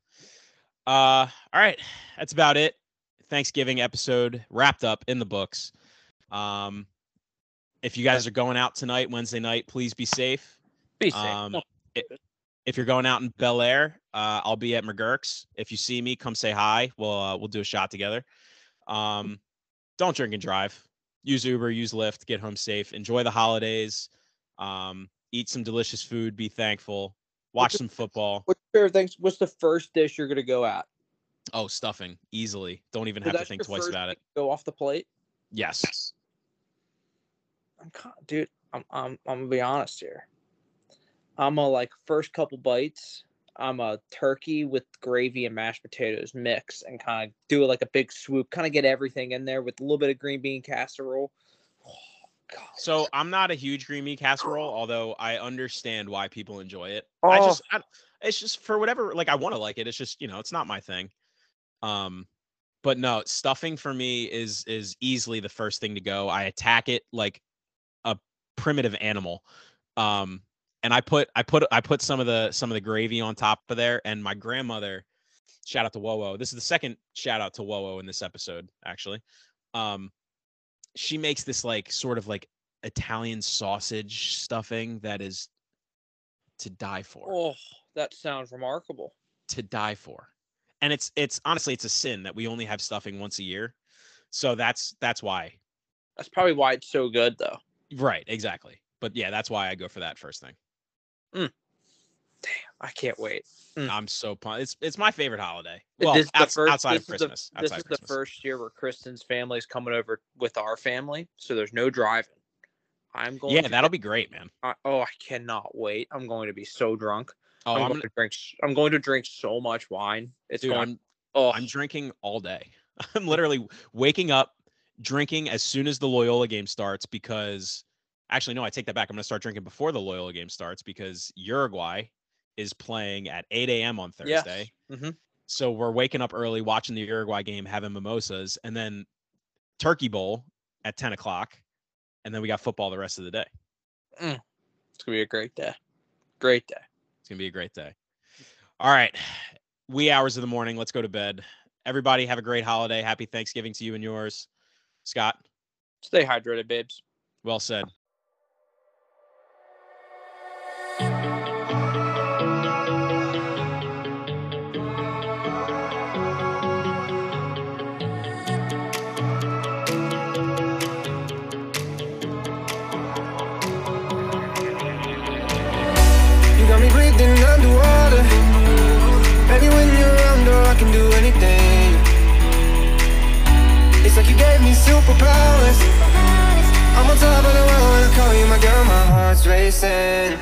Uh 0.87 1.27
all 1.53 1.61
right. 1.61 1.79
That's 2.17 2.33
about 2.33 2.57
it. 2.57 2.75
Thanksgiving 3.29 3.79
episode 3.79 4.43
wrapped 4.49 4.83
up 4.83 5.05
in 5.07 5.19
the 5.19 5.25
books. 5.25 5.71
Um 6.31 6.85
if 7.81 7.95
you 7.97 8.03
guys 8.03 8.27
are 8.27 8.31
going 8.31 8.57
out 8.57 8.75
tonight, 8.75 9.09
Wednesday 9.09 9.39
night, 9.39 9.65
please 9.67 9.93
be 9.93 10.03
safe. 10.05 10.57
Be 10.99 11.11
safe. 11.11 11.23
Um, 11.23 11.55
i- 11.95 12.03
if 12.65 12.75
you're 12.75 12.85
going 12.85 13.05
out 13.05 13.21
in 13.21 13.29
Bel 13.37 13.61
Air, 13.61 13.99
uh, 14.13 14.41
I'll 14.43 14.57
be 14.57 14.75
at 14.75 14.83
McGurk's. 14.83 15.47
If 15.55 15.71
you 15.71 15.77
see 15.77 16.01
me, 16.01 16.15
come 16.17 16.35
say 16.35 16.51
hi. 16.51 16.91
We'll 16.97 17.17
uh, 17.19 17.37
we'll 17.37 17.47
do 17.47 17.61
a 17.61 17.63
shot 17.63 17.89
together. 17.89 18.25
Um, 18.85 19.39
don't 19.97 20.15
drink 20.15 20.33
and 20.33 20.41
drive. 20.41 20.77
Use 21.23 21.45
Uber, 21.45 21.71
use 21.71 21.93
Lyft. 21.93 22.25
Get 22.25 22.39
home 22.39 22.55
safe. 22.55 22.93
Enjoy 22.93 23.23
the 23.23 23.31
holidays. 23.31 24.09
Um, 24.57 25.09
eat 25.31 25.49
some 25.49 25.63
delicious 25.63 26.01
food. 26.01 26.35
Be 26.35 26.47
thankful. 26.47 27.15
Watch 27.53 27.73
some 27.73 27.89
football. 27.89 28.43
What's 28.45 28.59
your 28.73 28.89
favorite? 28.89 29.15
What's 29.19 29.37
the 29.37 29.47
first 29.47 29.93
dish 29.93 30.17
you're 30.17 30.27
gonna 30.27 30.43
go 30.43 30.65
at? 30.65 30.85
Oh, 31.53 31.67
stuffing 31.67 32.17
easily. 32.31 32.83
Don't 32.91 33.07
even 33.07 33.23
So 33.23 33.31
have 33.31 33.39
to 33.39 33.45
think 33.45 33.65
twice 33.65 33.87
about 33.87 34.09
it. 34.09 34.19
Go 34.35 34.51
off 34.51 34.63
the 34.63 34.71
plate. 34.71 35.07
Yes. 35.51 36.13
I'm 37.81 37.91
dude. 38.27 38.49
I'm 38.73 38.83
I'm 38.91 39.19
I'm 39.27 39.39
gonna 39.39 39.47
be 39.47 39.61
honest 39.61 39.99
here. 39.99 40.27
I'm 41.37 41.57
a 41.57 41.67
like 41.67 41.91
first 42.05 42.33
couple 42.33 42.57
bites. 42.57 43.23
I'm 43.59 43.79
a 43.79 43.99
turkey 44.11 44.65
with 44.65 44.85
gravy 45.01 45.45
and 45.45 45.53
mashed 45.53 45.83
potatoes 45.83 46.33
mix 46.33 46.81
and 46.81 46.99
kind 46.99 47.29
of 47.29 47.35
do 47.49 47.63
it 47.63 47.67
like 47.67 47.81
a 47.81 47.89
big 47.93 48.11
swoop. 48.11 48.49
Kind 48.49 48.65
of 48.65 48.73
get 48.73 48.85
everything 48.85 49.31
in 49.33 49.45
there 49.45 49.61
with 49.61 49.79
a 49.79 49.83
little 49.83 49.97
bit 49.97 50.09
of 50.09 50.17
green 50.17 50.41
bean 50.41 50.61
casserole. 50.61 51.31
Oh, 51.85 51.91
God. 52.55 52.67
So 52.77 53.07
I'm 53.13 53.29
not 53.29 53.51
a 53.51 53.55
huge 53.55 53.85
green 53.85 54.03
meat 54.05 54.19
casserole, 54.19 54.73
although 54.73 55.13
I 55.19 55.37
understand 55.37 56.09
why 56.09 56.27
people 56.29 56.59
enjoy 56.59 56.89
it. 56.89 57.07
I 57.23 57.39
Oh. 57.39 57.45
just, 57.45 57.61
I, 57.71 57.81
it's 58.21 58.39
just 58.39 58.63
for 58.63 58.79
whatever. 58.79 59.13
Like 59.13 59.29
I 59.29 59.35
want 59.35 59.53
to 59.53 59.59
like 59.59 59.77
it. 59.77 59.87
It's 59.87 59.97
just 59.97 60.21
you 60.21 60.27
know, 60.27 60.39
it's 60.39 60.51
not 60.51 60.65
my 60.65 60.79
thing. 60.79 61.09
Um, 61.81 62.27
but 62.81 62.97
no, 62.97 63.23
stuffing 63.25 63.77
for 63.77 63.93
me 63.93 64.23
is 64.25 64.63
is 64.65 64.95
easily 65.01 65.39
the 65.39 65.49
first 65.49 65.81
thing 65.81 65.95
to 65.95 66.01
go. 66.01 66.27
I 66.29 66.43
attack 66.43 66.89
it 66.89 67.03
like 67.11 67.41
a 68.05 68.17
primitive 68.55 68.95
animal. 68.99 69.43
Um, 69.97 70.41
and 70.83 70.93
I 70.93 71.01
put 71.01 71.29
I 71.35 71.43
put 71.43 71.63
I 71.71 71.81
put 71.81 72.01
some 72.01 72.19
of 72.19 72.25
the 72.25 72.51
some 72.51 72.71
of 72.71 72.75
the 72.75 72.81
gravy 72.81 73.21
on 73.21 73.35
top 73.35 73.59
of 73.69 73.77
there. 73.77 74.01
And 74.05 74.23
my 74.23 74.33
grandmother, 74.33 75.05
shout 75.65 75.85
out 75.85 75.93
to 75.93 75.99
Wowo. 75.99 76.37
This 76.37 76.49
is 76.49 76.55
the 76.55 76.61
second 76.61 76.97
shout 77.13 77.41
out 77.41 77.53
to 77.55 77.61
Wowo 77.61 77.99
in 77.99 78.05
this 78.05 78.21
episode, 78.21 78.69
actually. 78.85 79.21
Um, 79.73 80.11
she 80.95 81.17
makes 81.17 81.43
this 81.43 81.63
like 81.63 81.91
sort 81.91 82.17
of 82.17 82.27
like 82.27 82.47
Italian 82.83 83.41
sausage 83.41 84.35
stuffing 84.35 84.99
that 84.99 85.21
is 85.21 85.49
to 86.59 86.69
die 86.69 87.03
for. 87.03 87.27
oh, 87.31 87.53
that 87.95 88.13
sounds 88.13 88.51
remarkable. 88.51 89.13
To 89.49 89.63
die 89.63 89.95
for. 89.95 90.29
And 90.81 90.93
it's 90.93 91.11
it's 91.15 91.41
honestly 91.43 91.73
it's 91.73 91.85
a 91.85 91.89
sin 91.89 92.23
that 92.23 92.35
we 92.35 92.47
only 92.47 92.65
have 92.65 92.81
stuffing 92.81 93.19
once 93.19 93.39
a 93.39 93.43
year. 93.43 93.73
So 94.29 94.55
that's 94.55 94.95
that's 95.01 95.21
why. 95.21 95.53
That's 96.15 96.29
probably 96.29 96.53
why 96.53 96.73
it's 96.73 96.89
so 96.89 97.09
good 97.09 97.35
though. 97.37 97.57
Right, 97.95 98.23
exactly. 98.27 98.81
But 99.01 99.15
yeah, 99.15 99.29
that's 99.29 99.49
why 99.49 99.69
I 99.69 99.75
go 99.75 99.87
for 99.87 100.01
that 100.01 100.17
first 100.17 100.41
thing. 100.41 100.53
I 102.81 102.91
can't 102.95 103.19
wait. 103.19 103.43
Mm. 103.75 103.89
I'm 103.89 104.07
so 104.07 104.35
pumped. 104.35 104.61
It's 104.61 104.77
it's 104.81 104.97
my 104.97 105.11
favorite 105.11 105.41
holiday. 105.41 105.81
This 105.97 106.05
Well, 106.05 106.15
is 106.17 106.29
the 106.31 106.45
first- 106.47 106.71
outside 106.71 106.95
this 106.99 107.09
of 107.09 107.15
is 107.15 107.19
the- 107.19 107.27
Christmas. 107.27 107.51
This 107.59 107.71
is 107.71 107.77
of 107.77 107.83
the 107.89 108.07
first 108.07 108.43
year 108.43 108.57
where 108.57 108.69
Kristen's 108.69 109.21
family 109.23 109.57
is 109.57 109.65
coming 109.65 109.93
over 109.93 110.21
with 110.37 110.57
our 110.57 110.77
family, 110.77 111.27
so 111.37 111.55
there's 111.55 111.73
no 111.73 111.89
driving. 111.89 112.31
I'm 113.13 113.37
going. 113.37 113.55
Yeah, 113.55 113.61
to 113.63 113.69
that'll 113.69 113.89
get- 113.89 113.93
be 114.01 114.07
great, 114.07 114.31
man. 114.31 114.49
I- 114.63 114.75
oh, 114.85 115.01
I 115.01 115.07
cannot 115.19 115.77
wait. 115.77 116.07
I'm 116.11 116.27
going 116.27 116.47
to 116.47 116.53
be 116.53 116.65
so 116.65 116.95
drunk. 116.95 117.31
Oh, 117.65 117.73
I'm, 117.75 117.81
I'm 117.83 117.89
going 117.89 118.01
to 118.01 118.09
drink. 118.15 118.33
I'm 118.63 118.73
going 118.73 118.91
to 118.93 118.99
drink 118.99 119.25
so 119.25 119.59
much 119.59 119.89
wine. 119.89 120.31
It's 120.49 120.61
dude, 120.61 120.71
going. 120.71 120.89
I'm 120.91 120.99
oh, 121.35 121.51
I'm 121.51 121.65
drinking 121.65 122.11
all 122.21 122.39
day. 122.39 122.71
I'm 123.15 123.27
literally 123.27 123.67
waking 123.93 124.31
up, 124.31 124.55
drinking 125.01 125.49
as 125.49 125.63
soon 125.63 125.85
as 125.87 125.99
the 125.99 126.07
Loyola 126.07 126.47
game 126.47 126.65
starts 126.67 127.05
because 127.05 127.83
actually 128.29 128.53
no, 128.53 128.63
I 128.63 128.69
take 128.69 128.85
that 128.87 128.95
back. 128.95 129.09
I'm 129.09 129.15
gonna 129.15 129.23
start 129.23 129.41
drinking 129.41 129.63
before 129.63 129.91
the 129.91 129.99
Loyola 129.99 130.33
game 130.33 130.49
starts 130.49 130.81
because 130.83 131.31
Uruguay 131.35 132.03
is 132.57 132.73
playing 132.73 133.29
at 133.29 133.45
8 133.51 133.69
a.m. 133.69 133.99
on. 133.99 134.11
Thursday. 134.11 134.71
Mhm. 134.91 135.15
So 135.45 135.71
we're 135.71 135.91
waking 135.91 136.21
up 136.21 136.31
early, 136.33 136.61
watching 136.61 136.93
the 136.95 137.01
Uruguay 137.01 137.41
game, 137.41 137.65
having 137.65 137.91
mimosas, 137.93 138.57
and 138.63 138.75
then 138.75 139.05
Turkey 139.79 140.07
Bowl 140.07 140.43
at 140.85 140.95
10 140.97 141.13
o'clock, 141.13 141.57
and 142.25 142.33
then 142.35 142.41
we 142.41 142.47
got 142.47 142.59
football 142.59 142.89
the 142.89 142.97
rest 142.97 143.17
of 143.17 143.23
the 143.25 143.31
day. 143.31 143.45
it's 144.19 145.03
gonna 145.05 145.15
be 145.15 145.21
a 145.21 145.25
great 145.25 145.55
day. 145.55 145.73
Great 146.39 146.67
day. 146.67 146.75
It's 147.21 147.29
gonna 147.29 147.39
be 147.39 147.47
a 147.47 147.51
great 147.51 147.73
day. 147.73 147.93
All 148.79 148.91
right, 148.91 149.15
wee 149.87 150.11
hours 150.11 150.37
of 150.37 150.41
the 150.41 150.47
morning. 150.47 150.75
Let's 150.77 150.91
go 150.91 151.01
to 151.01 151.09
bed. 151.09 151.43
Everybody 151.85 152.25
have 152.25 152.37
a 152.37 152.41
great 152.41 152.63
holiday. 152.63 153.01
Happy 153.01 153.25
Thanksgiving 153.25 153.73
to 153.73 153.83
you 153.85 153.95
and 153.95 154.03
yours. 154.03 154.47
Scott, 155.05 155.37
Stay 156.01 156.23
hydrated, 156.25 156.67
babes. 156.67 157.01
well 157.43 157.59
said. 157.59 157.85
Got 176.69 176.79
me 176.81 176.89
breathing 176.89 177.43
underwater. 177.43 178.23
Baby, 179.49 179.67
when 179.73 179.87
you're 179.97 180.15
around, 180.15 180.45
girl, 180.45 180.65
I 180.65 180.75
can 180.75 180.91
do 180.91 181.11
anything. 181.13 181.95
It's 184.05 184.15
like 184.15 184.29
you 184.29 184.37
gave 184.37 184.61
me 184.61 184.71
superpowers. 184.71 185.79
I'm 186.95 187.09
on 187.09 187.17
top 187.17 187.45
of 187.45 187.53
the 187.53 187.63
world 187.69 187.89
when 187.91 188.03
I 188.07 188.11
call 188.15 188.33
you 188.33 188.45
my 188.45 188.59
girl. 188.59 188.83
My 188.85 189.05
heart's 189.07 189.45
racing. 189.45 190.38